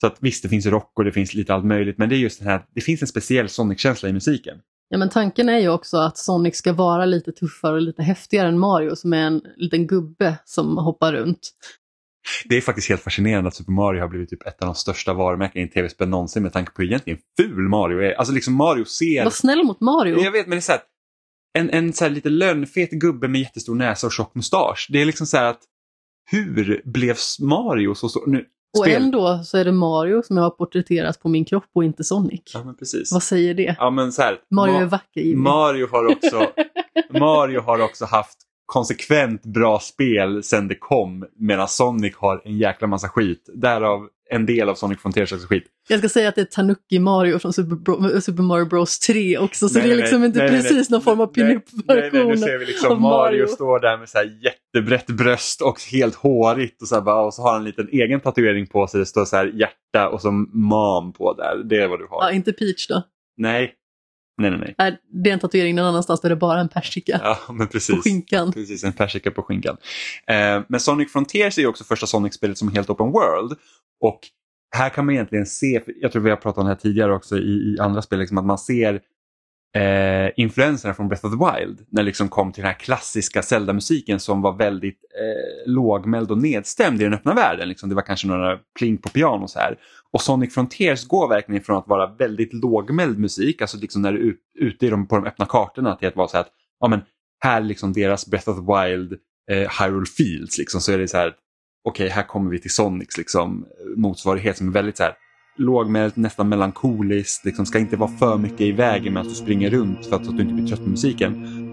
så 0.00 0.06
att 0.06 0.16
visst 0.20 0.42
det 0.42 0.48
finns 0.48 0.66
rock 0.66 0.92
och 0.94 1.04
det 1.04 1.12
finns 1.12 1.34
lite 1.34 1.54
allt 1.54 1.64
möjligt 1.64 1.98
men 1.98 2.08
det 2.08 2.16
är 2.16 2.18
just 2.18 2.38
den 2.38 2.48
här, 2.48 2.64
det 2.74 2.80
finns 2.80 3.02
en 3.02 3.08
speciell 3.08 3.48
Sonic-känsla 3.48 4.08
i 4.08 4.12
musiken. 4.12 4.58
Ja, 4.88 4.98
men 4.98 5.08
tanken 5.08 5.48
är 5.48 5.58
ju 5.58 5.68
också 5.68 5.96
att 5.96 6.18
Sonic 6.18 6.56
ska 6.56 6.72
vara 6.72 7.04
lite 7.04 7.32
tuffare 7.32 7.74
och 7.74 7.82
lite 7.82 8.02
häftigare 8.02 8.48
än 8.48 8.58
Mario 8.58 8.96
som 8.96 9.12
är 9.12 9.26
en 9.26 9.42
liten 9.56 9.86
gubbe 9.86 10.38
som 10.44 10.76
hoppar 10.76 11.12
runt. 11.12 11.50
Det 12.44 12.56
är 12.56 12.60
faktiskt 12.60 12.88
helt 12.88 13.02
fascinerande 13.02 13.48
att 13.48 13.54
Super 13.54 13.72
Mario 13.72 14.00
har 14.00 14.08
blivit 14.08 14.30
typ 14.30 14.46
ett 14.46 14.62
av 14.62 14.66
de 14.66 14.74
största 14.74 15.12
varumärkena 15.12 15.64
i 15.64 15.68
tv-spel 15.68 16.08
någonsin 16.08 16.42
med 16.42 16.52
tanke 16.52 16.72
på 16.72 16.82
hur 16.82 16.88
egentligen 16.88 17.18
ful 17.40 17.68
Mario 17.68 17.98
är. 17.98 18.12
Alltså 18.12 18.34
liksom 18.34 18.54
Mario 18.54 18.84
ser... 18.84 19.24
Var 19.24 19.30
snäll 19.30 19.64
mot 19.64 19.80
Mario. 19.80 20.20
Jag 20.20 20.32
vet 20.32 20.46
men 20.46 20.50
det 20.50 20.58
är 20.58 20.60
så 20.60 20.72
här, 20.72 20.80
en, 21.58 21.70
en 21.70 21.92
så 21.92 22.08
lite 22.08 22.28
lönnfet 22.28 22.90
gubbe 22.90 23.28
med 23.28 23.40
jättestor 23.40 23.74
näsa 23.74 24.06
och 24.06 24.12
tjock 24.12 24.34
mustasch. 24.34 24.88
Det 24.92 25.00
är 25.00 25.04
liksom 25.04 25.26
så 25.26 25.36
här 25.36 25.44
att 25.44 25.60
hur 26.30 26.82
blev 26.84 27.16
Mario 27.40 27.94
så 27.94 28.08
stor? 28.08 28.26
Nu, 28.26 28.46
och 28.78 28.84
spel- 28.84 29.02
ändå 29.02 29.40
så 29.44 29.58
är 29.58 29.64
det 29.64 29.72
Mario 29.72 30.22
som 30.22 30.36
jag 30.36 30.44
har 30.44 30.50
porträtterat 30.50 31.20
på 31.20 31.28
min 31.28 31.44
kropp 31.44 31.64
och 31.74 31.84
inte 31.84 32.04
Sonic. 32.04 32.40
Ja 32.54 32.64
men 32.64 32.74
precis. 32.76 33.12
Vad 33.12 33.22
säger 33.22 33.54
det? 33.54 33.76
Ja 33.78 33.90
men 33.90 34.12
så 34.12 34.22
här, 34.22 34.38
Mario 34.50 34.72
Ma- 34.74 34.80
är 34.80 34.86
vacker 34.86 35.20
Jimmy. 35.20 35.40
Mario 35.42 35.88
har 35.90 36.06
också 36.12 36.46
Mario 37.20 37.60
har 37.60 37.80
också 37.80 38.04
haft 38.04 38.36
konsekvent 38.68 39.42
bra 39.42 39.78
spel 39.78 40.42
sen 40.42 40.68
det 40.68 40.74
kom 40.74 41.24
medan 41.36 41.68
Sonic 41.68 42.16
har 42.16 42.42
en 42.44 42.58
jäkla 42.58 42.86
massa 42.86 43.08
skit. 43.08 43.48
Därav 43.54 44.08
en 44.30 44.46
del 44.46 44.68
av 44.68 44.74
Sonic 44.74 45.00
Frontiers 45.00 45.32
också 45.32 45.46
skit. 45.46 45.64
Jag 45.88 45.98
ska 45.98 46.08
säga 46.08 46.28
att 46.28 46.34
det 46.34 46.40
är 46.40 46.44
Tanuki 46.44 46.98
Mario 46.98 47.38
från 47.38 47.52
Super, 47.52 47.76
Bro- 47.76 48.20
Super 48.20 48.42
Mario 48.42 48.64
Bros 48.64 48.98
3 48.98 49.38
också, 49.38 49.68
så 49.68 49.78
Nej, 49.78 49.88
det 49.88 49.94
är 49.94 49.96
liksom 49.96 50.20
nej, 50.20 50.26
inte 50.26 50.38
nej, 50.38 50.48
precis 50.50 50.90
någon 50.90 51.02
form 51.02 51.20
av 51.20 51.32
nej, 51.36 51.46
nu 51.46 51.60
pinup-version 51.60 52.38
ser 52.38 52.58
vi 52.58 52.66
liksom 52.66 53.02
Mario, 53.02 53.46
står 53.46 53.80
där 53.80 53.98
med 53.98 54.08
så 54.08 54.18
här 54.18 54.38
jättebrett 54.44 55.06
bröst 55.06 55.62
och 55.62 55.80
helt 55.92 56.14
hårigt 56.14 56.82
och 56.82 56.88
så, 56.88 57.00
bara, 57.00 57.20
och 57.20 57.34
så 57.34 57.42
har 57.42 57.52
han 57.52 57.60
en 57.60 57.64
liten 57.64 57.88
egen 57.92 58.20
tatuering 58.20 58.66
på 58.66 58.86
sig. 58.86 59.00
Det 59.00 59.06
står 59.06 59.24
så 59.24 59.36
här 59.36 59.46
hjärta 59.46 60.08
och 60.08 60.20
så 60.20 60.30
mam 60.52 61.12
på 61.12 61.34
där. 61.34 61.64
Det 61.64 61.76
är 61.82 61.88
vad 61.88 61.98
du 61.98 62.06
har. 62.10 62.22
Ja, 62.22 62.32
inte 62.32 62.52
Peach 62.52 62.86
då. 62.88 63.02
Nej. 63.36 63.74
Nej, 64.38 64.50
nej, 64.50 64.60
nej. 64.60 64.74
Nej, 64.78 64.98
det 65.24 65.30
är 65.30 65.34
en 65.34 65.40
tatuering 65.40 65.74
någon 65.74 65.86
annanstans 65.86 66.20
där 66.20 66.28
det 66.28 66.34
är 66.34 66.36
bara 66.36 66.60
en 66.60 66.68
persika 66.68 67.20
Ja, 67.22 67.38
men 67.48 67.66
på 67.66 67.72
precis. 67.72 68.04
skinkan. 68.04 68.52
Precis, 68.52 68.84
en 68.84 68.92
persika 68.92 69.30
på 69.30 69.42
skinkan. 69.42 69.76
Eh, 70.26 70.62
men 70.68 70.80
Sonic 70.80 71.12
Frontiers 71.12 71.58
är 71.58 71.62
ju 71.62 71.68
också 71.68 71.84
första 71.84 72.06
Sonic-spelet 72.06 72.58
som 72.58 72.68
är 72.68 72.72
helt 72.72 72.90
open 72.90 73.06
world. 73.06 73.52
Och 74.04 74.20
här 74.76 74.88
kan 74.88 75.06
man 75.06 75.14
egentligen 75.14 75.46
se, 75.46 75.82
jag 76.00 76.12
tror 76.12 76.22
vi 76.22 76.30
har 76.30 76.36
pratat 76.36 76.58
om 76.58 76.64
det 76.64 76.70
här 76.70 76.76
tidigare 76.80 77.14
också 77.14 77.38
i, 77.38 77.74
i 77.74 77.76
andra 77.80 78.02
spel, 78.02 78.18
liksom 78.18 78.38
att 78.38 78.44
man 78.46 78.58
ser 78.58 79.00
eh, 79.78 80.30
influenserna 80.36 80.94
från 80.94 81.08
Breath 81.08 81.26
of 81.26 81.32
the 81.32 81.60
Wild. 81.60 81.86
När 81.90 82.02
det 82.02 82.06
liksom 82.06 82.28
kom 82.28 82.52
till 82.52 82.62
den 82.62 82.72
här 82.72 82.78
klassiska 82.78 83.42
Zelda-musiken 83.42 84.20
som 84.20 84.42
var 84.42 84.56
väldigt 84.56 84.98
eh, 85.20 85.72
lågmäld 85.72 86.30
och 86.30 86.38
nedstämd 86.38 87.00
i 87.00 87.04
den 87.04 87.14
öppna 87.14 87.34
världen. 87.34 87.68
Liksom, 87.68 87.88
det 87.88 87.94
var 87.94 88.02
kanske 88.02 88.26
några 88.26 88.58
pling 88.78 88.98
på 88.98 89.08
piano 89.08 89.48
så 89.48 89.58
här. 89.58 89.78
Och 90.12 90.22
Sonic 90.22 90.54
Frontiers 90.54 91.06
går 91.06 91.28
verkligen 91.28 91.62
från 91.62 91.76
att 91.76 91.88
vara 91.88 92.06
väldigt 92.06 92.54
lågmäld 92.54 93.18
musik, 93.18 93.60
alltså 93.60 93.78
liksom 93.78 94.02
när 94.02 94.12
du 94.12 94.28
är 94.28 94.34
ute 94.66 94.86
i 94.86 94.90
de, 94.90 95.06
på 95.06 95.16
de 95.16 95.26
öppna 95.26 95.46
kartorna, 95.46 95.96
till 95.96 96.08
att 96.08 96.16
vara 96.16 96.28
så 96.28 96.36
här 96.36 96.44
att 96.44 96.52
ja, 96.80 96.88
men 96.88 97.00
här 97.40 97.60
är 97.60 97.64
liksom 97.64 97.92
deras 97.92 98.26
Breath 98.26 98.48
of 98.48 98.56
the 98.56 98.62
Wild 98.62 99.12
eh, 99.50 99.82
Hyrule 99.82 100.06
Fields. 100.06 100.58
Liksom, 100.58 100.80
så 100.80 100.92
är 100.92 100.98
det 100.98 101.08
så 101.08 101.16
här, 101.16 101.34
okej 101.84 102.08
här 102.08 102.22
kommer 102.22 102.50
vi 102.50 102.58
till 102.58 102.74
Sonics 102.74 103.18
liksom, 103.18 103.66
motsvarighet 103.96 104.56
som 104.56 104.68
är 104.68 104.72
väldigt 104.72 104.96
så 104.96 105.02
här 105.02 105.14
lågmält, 105.58 106.16
nästan 106.16 106.48
melankoliskt, 106.48 107.44
liksom, 107.44 107.66
ska 107.66 107.78
inte 107.78 107.96
vara 107.96 108.10
för 108.10 108.38
mycket 108.38 108.60
i 108.60 108.72
vägen 108.72 109.12
med 109.12 109.20
att 109.20 109.28
du 109.28 109.34
springer 109.34 109.70
runt 109.70 110.06
för 110.06 110.16
att, 110.16 110.24
så 110.24 110.30
att 110.30 110.36
du 110.36 110.42
inte 110.42 110.54
blir 110.54 110.66
trött 110.66 110.84
på 110.84 110.90
musiken. 110.90 111.67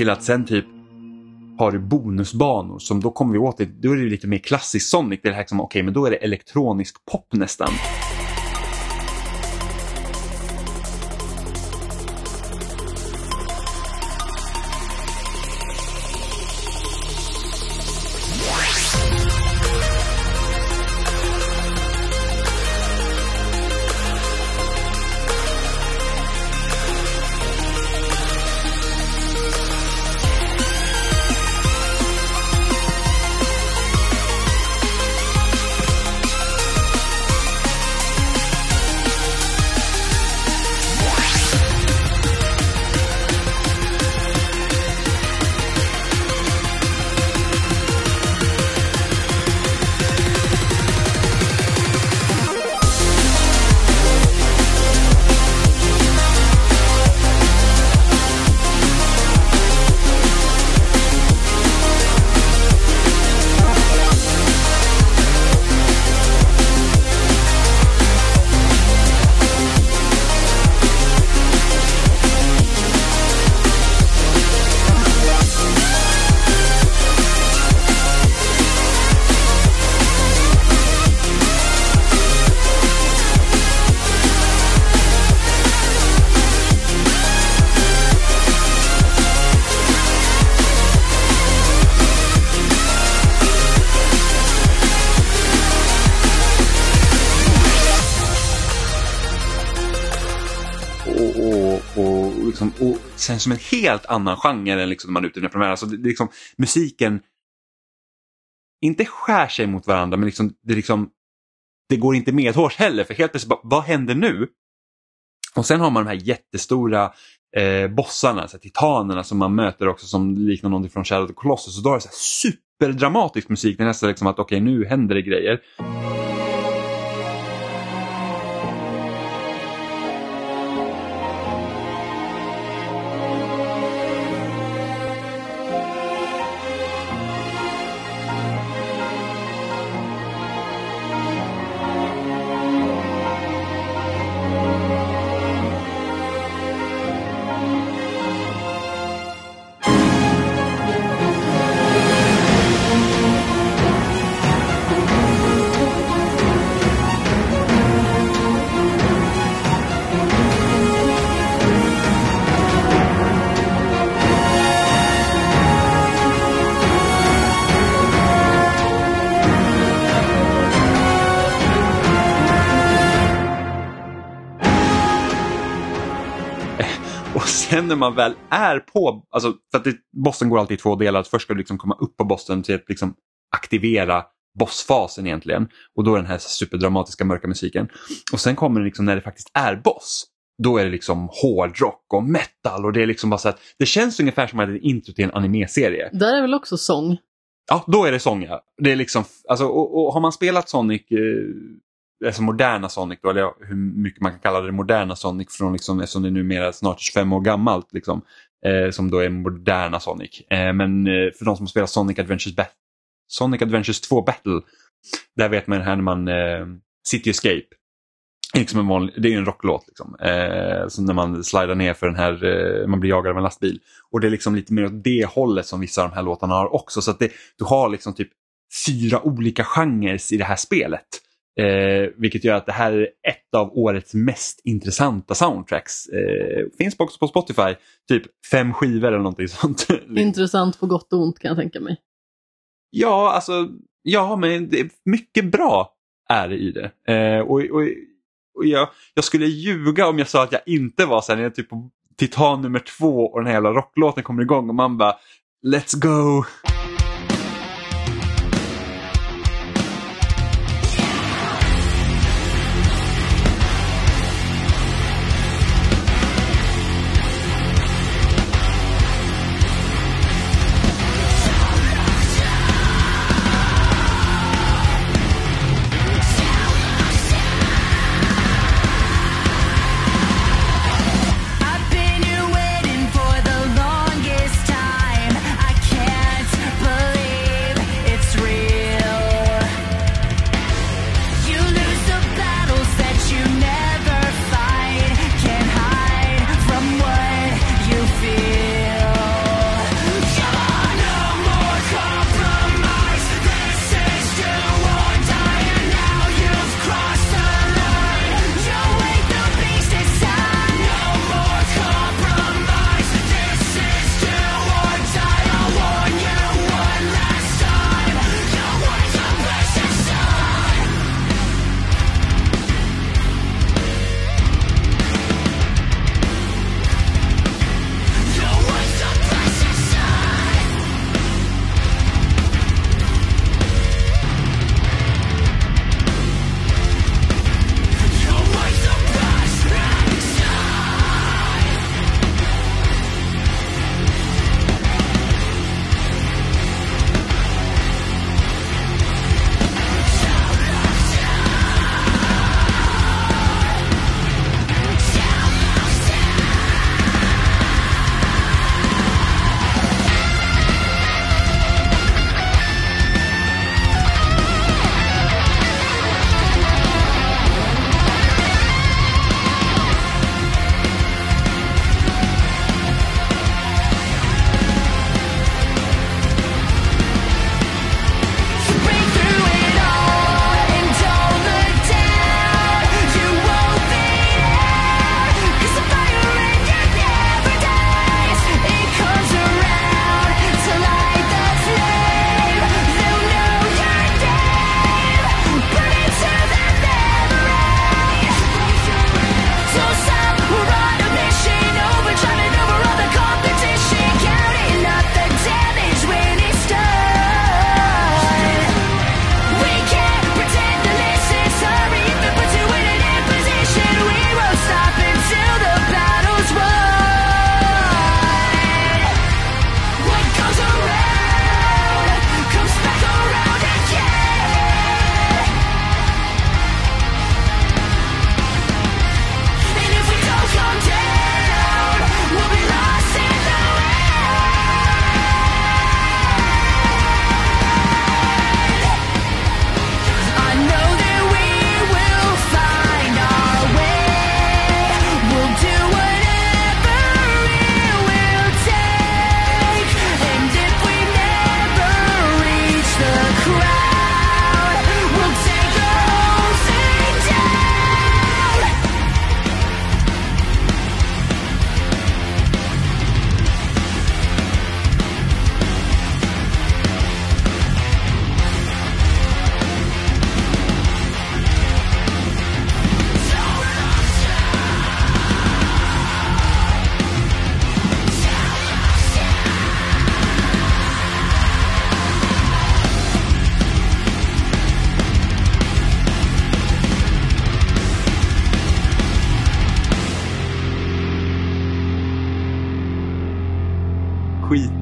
Till 0.00 0.10
att 0.10 0.22
sen 0.22 0.44
typ 0.44 0.64
har 1.58 1.72
du 1.72 1.78
bonusbanor 1.78 2.78
som 2.78 3.00
då 3.00 3.10
kommer 3.10 3.32
vi 3.32 3.38
åt 3.38 3.58
det, 3.58 3.64
då 3.64 3.92
är 3.92 3.96
det 3.96 4.02
lite 4.02 4.26
mer 4.26 4.38
klassisk 4.38 4.88
Sonic. 4.88 5.20
Det 5.22 5.28
är 5.28 5.30
det 5.30 5.36
här 5.36 5.44
som, 5.46 5.60
okej 5.60 5.82
men 5.82 5.94
då 5.94 6.06
är 6.06 6.10
det 6.10 6.16
elektronisk 6.16 7.04
pop 7.12 7.28
nästan. 7.32 7.68
Känns 103.30 103.42
som 103.42 103.52
en 103.52 103.58
helt 103.58 104.06
annan 104.06 104.36
genre 104.36 104.82
än 104.82 104.88
liksom, 104.88 105.12
man 105.12 105.24
är 105.24 105.28
ute 105.28 105.40
i 105.40 105.42
premiären. 105.42 105.70
Alltså, 105.70 105.86
det, 105.86 105.96
det, 105.96 106.08
liksom, 106.08 106.28
musiken 106.56 107.20
inte 108.82 109.04
skär 109.04 109.48
sig 109.48 109.66
mot 109.66 109.86
varandra 109.86 110.16
men 110.16 110.26
liksom, 110.26 110.52
det, 110.62 110.74
liksom, 110.74 111.10
det 111.88 111.96
går 111.96 112.14
inte 112.14 112.32
medhårs 112.32 112.76
heller 112.76 113.04
för 113.04 113.14
helt 113.14 113.32
plötsligt 113.32 113.48
bara, 113.48 113.60
vad 113.62 113.82
händer 113.82 114.14
nu? 114.14 114.48
Och 115.54 115.66
sen 115.66 115.80
har 115.80 115.90
man 115.90 116.04
de 116.04 116.10
här 116.10 116.28
jättestora 116.28 117.12
eh, 117.56 117.88
bossarna, 117.88 118.48
så 118.48 118.56
här, 118.56 118.60
titanerna 118.60 119.24
som 119.24 119.38
man 119.38 119.54
möter 119.54 119.88
också 119.88 120.06
som 120.06 120.34
liknar 120.34 120.70
någonting 120.70 120.90
från 120.90 121.04
Shadow 121.04 121.24
of 121.24 121.28
the 121.28 121.34
Colossus. 121.34 121.78
Och 121.78 121.84
då 121.84 121.90
är 121.90 121.94
det 121.94 122.00
så 122.00 122.08
här 122.08 122.52
superdramatisk 122.80 123.48
musik, 123.48 123.78
det 123.78 123.84
är 123.84 123.86
nästan 123.86 124.08
liksom 124.08 124.26
att 124.26 124.38
okej 124.38 124.62
okay, 124.62 124.74
nu 124.74 124.84
händer 124.84 125.14
det 125.14 125.22
grejer. 125.22 125.60
När 177.90 177.96
man 177.96 178.14
väl 178.14 178.32
är 178.50 178.78
på, 178.78 179.26
alltså 179.30 179.54
för 179.70 179.78
att 179.78 179.84
det, 179.84 179.96
bossen 180.24 180.48
går 180.48 180.58
alltid 180.58 180.78
i 180.78 180.80
två 180.80 180.94
delar. 180.96 181.20
Att 181.20 181.28
först 181.28 181.44
ska 181.44 181.54
du 181.54 181.58
liksom 181.58 181.78
komma 181.78 181.96
upp 182.00 182.16
på 182.16 182.24
bossen 182.24 182.62
till 182.62 182.74
att 182.74 182.88
liksom 182.88 183.14
aktivera 183.56 184.24
bossfasen 184.58 185.26
egentligen. 185.26 185.68
Och 185.96 186.04
då 186.04 186.14
är 186.14 186.16
den 186.16 186.26
här 186.26 186.38
superdramatiska 186.38 187.24
mörka 187.24 187.48
musiken. 187.48 187.88
Och 188.32 188.40
sen 188.40 188.56
kommer 188.56 188.80
det 188.80 188.86
liksom 188.86 189.04
när 189.04 189.16
det 189.16 189.22
faktiskt 189.22 189.50
är 189.54 189.76
boss. 189.76 190.26
Då 190.62 190.78
är 190.78 190.84
det 190.84 190.90
liksom 190.90 191.28
hårdrock 191.32 192.04
och 192.14 192.24
metal 192.24 192.84
och 192.84 192.92
det 192.92 193.02
är 193.02 193.06
liksom 193.06 193.30
bara 193.30 193.38
så 193.38 193.48
att 193.48 193.60
det 193.78 193.86
känns 193.86 194.20
ungefär 194.20 194.46
som 194.46 194.60
att 194.60 194.68
det 194.68 194.74
är 194.74 194.84
intro 194.84 195.12
till 195.12 195.24
en 195.24 195.34
animeserie. 195.34 196.10
Där 196.12 196.36
är 196.36 196.42
väl 196.42 196.54
också 196.54 196.76
sång? 196.76 197.18
Ja, 197.70 197.84
då 197.86 198.04
är 198.04 198.12
det 198.12 198.18
sång 198.18 198.42
ja. 198.42 198.64
Det 198.82 198.92
är 198.92 198.96
liksom, 198.96 199.24
alltså, 199.48 199.66
och, 199.66 200.06
och 200.06 200.12
har 200.12 200.20
man 200.20 200.32
spelat 200.32 200.68
Sonic, 200.68 201.02
eh, 201.10 201.18
alltså 202.26 202.42
moderna 202.42 202.88
Sonic 202.88 203.18
då, 203.22 203.30
eller 203.30 203.66
hur 203.66 203.76
mycket 203.76 204.20
man 204.20 204.32
kan 204.32 204.40
kalla 204.40 204.60
det 204.60 204.72
moderna 204.72 205.16
Sonic 205.16 205.56
från 205.56 205.72
liksom, 205.72 206.00
eftersom 206.00 206.22
det 206.22 206.28
är 206.28 206.32
numera 206.32 206.72
snart 206.72 207.00
25 207.00 207.32
år 207.32 207.40
gammalt 207.40 207.92
liksom, 207.92 208.22
eh, 208.66 208.90
som 208.90 209.10
då 209.10 209.18
är 209.18 209.28
moderna 209.30 210.00
Sonic. 210.00 210.40
Eh, 210.50 210.72
men 210.72 211.06
eh, 211.06 211.30
för 211.38 211.44
de 211.44 211.56
som 211.56 211.66
spelar 211.66 211.86
Sonic 211.86 212.18
Adventures, 212.18 212.56
Bat- 212.56 212.74
Sonic 213.28 213.62
Adventures 213.62 214.00
2 214.00 214.22
Battle, 214.22 214.60
där 215.36 215.48
vet 215.48 215.66
man 215.66 215.80
här 215.80 215.96
när 215.96 216.02
man 216.02 216.28
eh, 216.28 216.66
City 217.08 217.30
Escape, 217.30 217.62
det 218.52 218.58
är, 218.58 218.60
liksom 218.60 218.80
en 218.80 218.86
vanlig, 218.86 219.14
det 219.22 219.32
är 219.34 219.38
en 219.38 219.44
rocklåt. 219.46 219.84
Liksom. 219.88 220.16
Eh, 220.20 220.88
som 220.88 221.04
när 221.04 221.14
man 221.14 221.44
slidar 221.44 221.74
ner 221.74 221.94
för 221.94 222.06
den 222.06 222.16
här, 222.16 222.44
eh, 222.44 222.86
man 222.86 223.00
blir 223.00 223.10
jagad 223.10 223.30
av 223.30 223.36
en 223.36 223.42
lastbil. 223.42 223.80
Och 224.10 224.20
det 224.20 224.26
är 224.28 224.30
liksom 224.30 224.54
lite 224.54 224.72
mer 224.72 224.84
åt 224.84 225.04
det 225.04 225.26
hållet 225.28 225.66
som 225.66 225.80
vissa 225.80 226.02
av 226.02 226.08
de 226.10 226.14
här 226.14 226.22
låtarna 226.22 226.54
har 226.54 226.74
också. 226.74 227.02
Så 227.02 227.10
att 227.10 227.18
det, 227.18 227.32
du 227.58 227.64
har 227.64 227.88
liksom 227.88 228.14
typ 228.14 228.28
fyra 228.86 229.22
olika 229.22 229.64
genrer 229.64 230.32
i 230.32 230.36
det 230.36 230.44
här 230.44 230.56
spelet. 230.56 231.06
Eh, 231.60 232.10
vilket 232.16 232.44
gör 232.44 232.54
att 232.54 232.66
det 232.66 232.72
här 232.72 232.92
är 232.92 233.02
ett 233.02 233.54
av 233.56 233.78
årets 233.78 234.14
mest 234.14 234.60
intressanta 234.64 235.34
soundtracks. 235.34 236.06
Eh, 236.06 236.66
finns 236.78 236.94
också 236.98 237.18
på 237.18 237.26
Spotify, 237.26 237.74
typ 238.08 238.22
fem 238.50 238.72
skivor 238.72 239.08
eller 239.08 239.18
någonting 239.18 239.48
sånt. 239.48 239.86
Intressant 240.16 240.80
på 240.80 240.86
gott 240.86 241.12
och 241.12 241.22
ont 241.22 241.38
kan 241.38 241.48
jag 241.48 241.58
tänka 241.58 241.80
mig. 241.80 241.96
Ja, 242.90 243.32
alltså, 243.32 243.68
ja 244.02 244.36
men 244.36 244.68
det 244.68 244.80
är 244.80 244.90
mycket 245.04 245.44
bra 245.44 245.94
är 246.28 246.48
det 246.48 246.56
i 246.56 246.72
det. 246.72 247.12
Eh, 247.14 247.40
och, 247.40 247.60
och, 247.60 247.82
och 248.54 248.66
jag, 248.66 248.88
jag 249.14 249.24
skulle 249.24 249.46
ljuga 249.46 250.08
om 250.08 250.18
jag 250.18 250.28
sa 250.28 250.42
att 250.42 250.52
jag 250.52 250.60
inte 250.66 251.06
var 251.06 251.20
så 251.20 251.32
här, 251.32 251.36
när 251.36 251.42
jag 251.42 251.54
typ 251.54 251.68
på 251.68 251.90
Titan 252.16 252.62
nummer 252.62 252.78
två 252.78 253.26
och 253.26 253.40
den 253.40 253.46
här 253.46 253.54
jävla 253.54 253.70
rocklåten 253.70 254.22
kommer 254.22 254.42
igång 254.42 254.68
och 254.68 254.74
man 254.74 254.98
bara 254.98 255.16
Let's 255.66 256.00
go! 256.00 256.44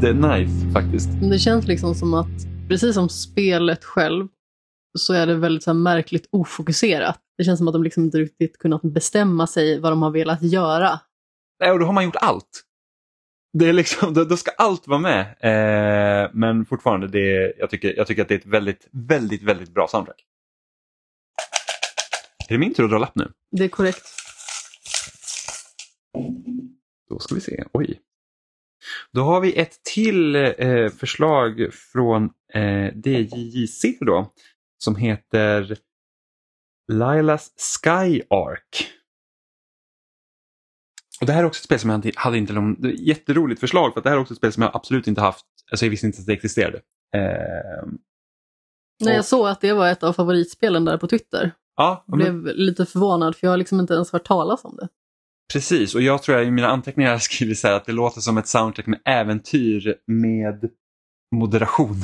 Jättenice 0.03 0.73
faktiskt. 0.73 1.09
Men 1.21 1.31
Det 1.31 1.39
känns 1.39 1.67
liksom 1.67 1.95
som 1.95 2.15
att, 2.15 2.69
precis 2.69 2.95
som 2.95 3.09
spelet 3.09 3.85
själv, 3.85 4.29
så 4.99 5.13
är 5.15 5.27
det 5.27 5.35
väldigt 5.35 5.63
så 5.63 5.71
här 5.71 5.79
märkligt 5.79 6.29
ofokuserat. 6.33 7.19
Det 7.39 7.45
känns 7.45 7.59
som 7.59 7.69
att 7.69 7.75
de 7.75 7.83
liksom 7.83 8.05
inte 8.05 8.19
riktigt 8.19 8.59
kunnat 8.59 8.83
bestämma 8.83 9.47
sig 9.47 9.81
vad 9.81 9.93
de 9.93 10.03
har 10.03 10.11
velat 10.11 10.43
göra. 10.43 11.01
Nej, 11.61 11.71
och 11.71 11.79
då 11.79 11.87
har 11.87 11.93
man 11.93 12.05
gjort 12.05 12.17
allt. 12.17 12.65
Det 13.53 13.69
är 13.69 13.73
liksom, 13.73 14.15
då, 14.15 14.25
då 14.25 14.37
ska 14.37 14.51
allt 14.59 14.87
vara 14.89 15.01
med. 15.01 15.21
Eh, 15.41 16.31
men 16.33 16.65
fortfarande, 16.65 17.09
det 17.09 17.37
är, 17.37 17.53
jag, 17.59 17.71
tycker, 17.71 17.97
jag 17.97 18.07
tycker 18.07 18.23
att 18.23 18.29
det 18.29 18.35
är 18.35 18.39
ett 18.39 18.47
väldigt, 18.47 18.89
väldigt, 18.93 19.43
väldigt 19.43 19.75
bra 19.75 19.89
soundtrack. 19.89 20.25
Är 22.49 22.53
det 22.55 22.59
min 22.59 22.75
tur 22.75 22.85
att 22.85 22.91
dra 22.91 22.99
lapp 22.99 23.15
nu? 23.15 23.33
Det 23.51 23.65
är 23.65 23.69
korrekt. 23.69 24.03
Då 27.09 27.19
ska 27.19 27.35
vi 27.35 27.41
se. 27.41 27.65
Oj. 27.73 28.01
Då 29.13 29.23
har 29.23 29.41
vi 29.41 29.59
ett 29.59 29.83
till 29.95 30.35
eh, 30.37 30.89
förslag 30.89 31.69
från 31.93 32.31
eh, 32.55 32.97
DJJC 33.05 33.85
då. 34.01 34.33
Som 34.79 34.97
heter 34.97 35.77
Lilas 36.93 37.51
Sky 37.85 38.23
Arc. 38.31 38.87
Och 41.21 41.27
Det 41.27 41.33
här 41.33 41.43
är 41.43 41.47
också 41.47 41.59
ett 41.61 41.65
spel 41.65 41.79
som 41.79 41.91
jag 41.91 41.99
inte- 41.99 42.13
hade 42.21 42.39
inte 42.39 42.53
någon 42.53 42.77
jätteroligt 42.99 43.61
förslag 43.61 43.95
för 43.95 44.01
det 44.01 44.09
här 44.09 44.17
är 44.17 44.21
också 44.21 44.35
ett 44.35 44.39
spel 44.39 44.53
som 44.53 44.63
jag 44.63 44.77
absolut 44.77 45.07
inte 45.07 45.21
haft. 45.21 45.45
Alltså 45.71 45.85
jag 45.87 45.91
visste 45.91 46.07
inte 46.07 46.21
att 46.21 46.27
det 46.27 46.33
existerade. 46.33 46.77
Eh, 47.15 47.89
När 49.05 49.13
jag 49.15 49.25
såg 49.25 49.49
att 49.49 49.61
det 49.61 49.73
var 49.73 49.89
ett 49.89 50.03
av 50.03 50.13
favoritspelen 50.13 50.85
där 50.85 50.99
på 50.99 51.07
Twitter, 51.09 51.53
ja, 51.77 52.05
men, 52.09 52.19
blev 52.19 52.57
lite 52.57 52.87
förvånad 52.87 53.37
för 53.37 53.47
jag 53.47 53.53
har 53.53 53.57
liksom 53.57 53.81
inte 53.81 53.95
ens 53.95 54.13
hört 54.13 54.25
talas 54.27 54.65
om 54.65 54.77
det 54.77 54.89
precis. 55.53 55.95
Och 55.95 56.03
jag 56.03 56.23
tror 56.23 56.39
jag 56.39 56.47
i 56.47 56.51
mina 56.51 56.69
anteckningar 56.69 57.13
har 57.13 57.19
skrivit 57.19 57.59
så 57.59 57.69
här 57.69 57.75
att 57.75 57.87
det 57.87 57.93
låter 57.93 58.21
som 58.21 58.39
ett 58.39 58.49
soundtrack 58.49 58.87
med 58.87 59.01
äventyr 59.05 59.95
med 60.07 60.71
moderation. 61.37 62.03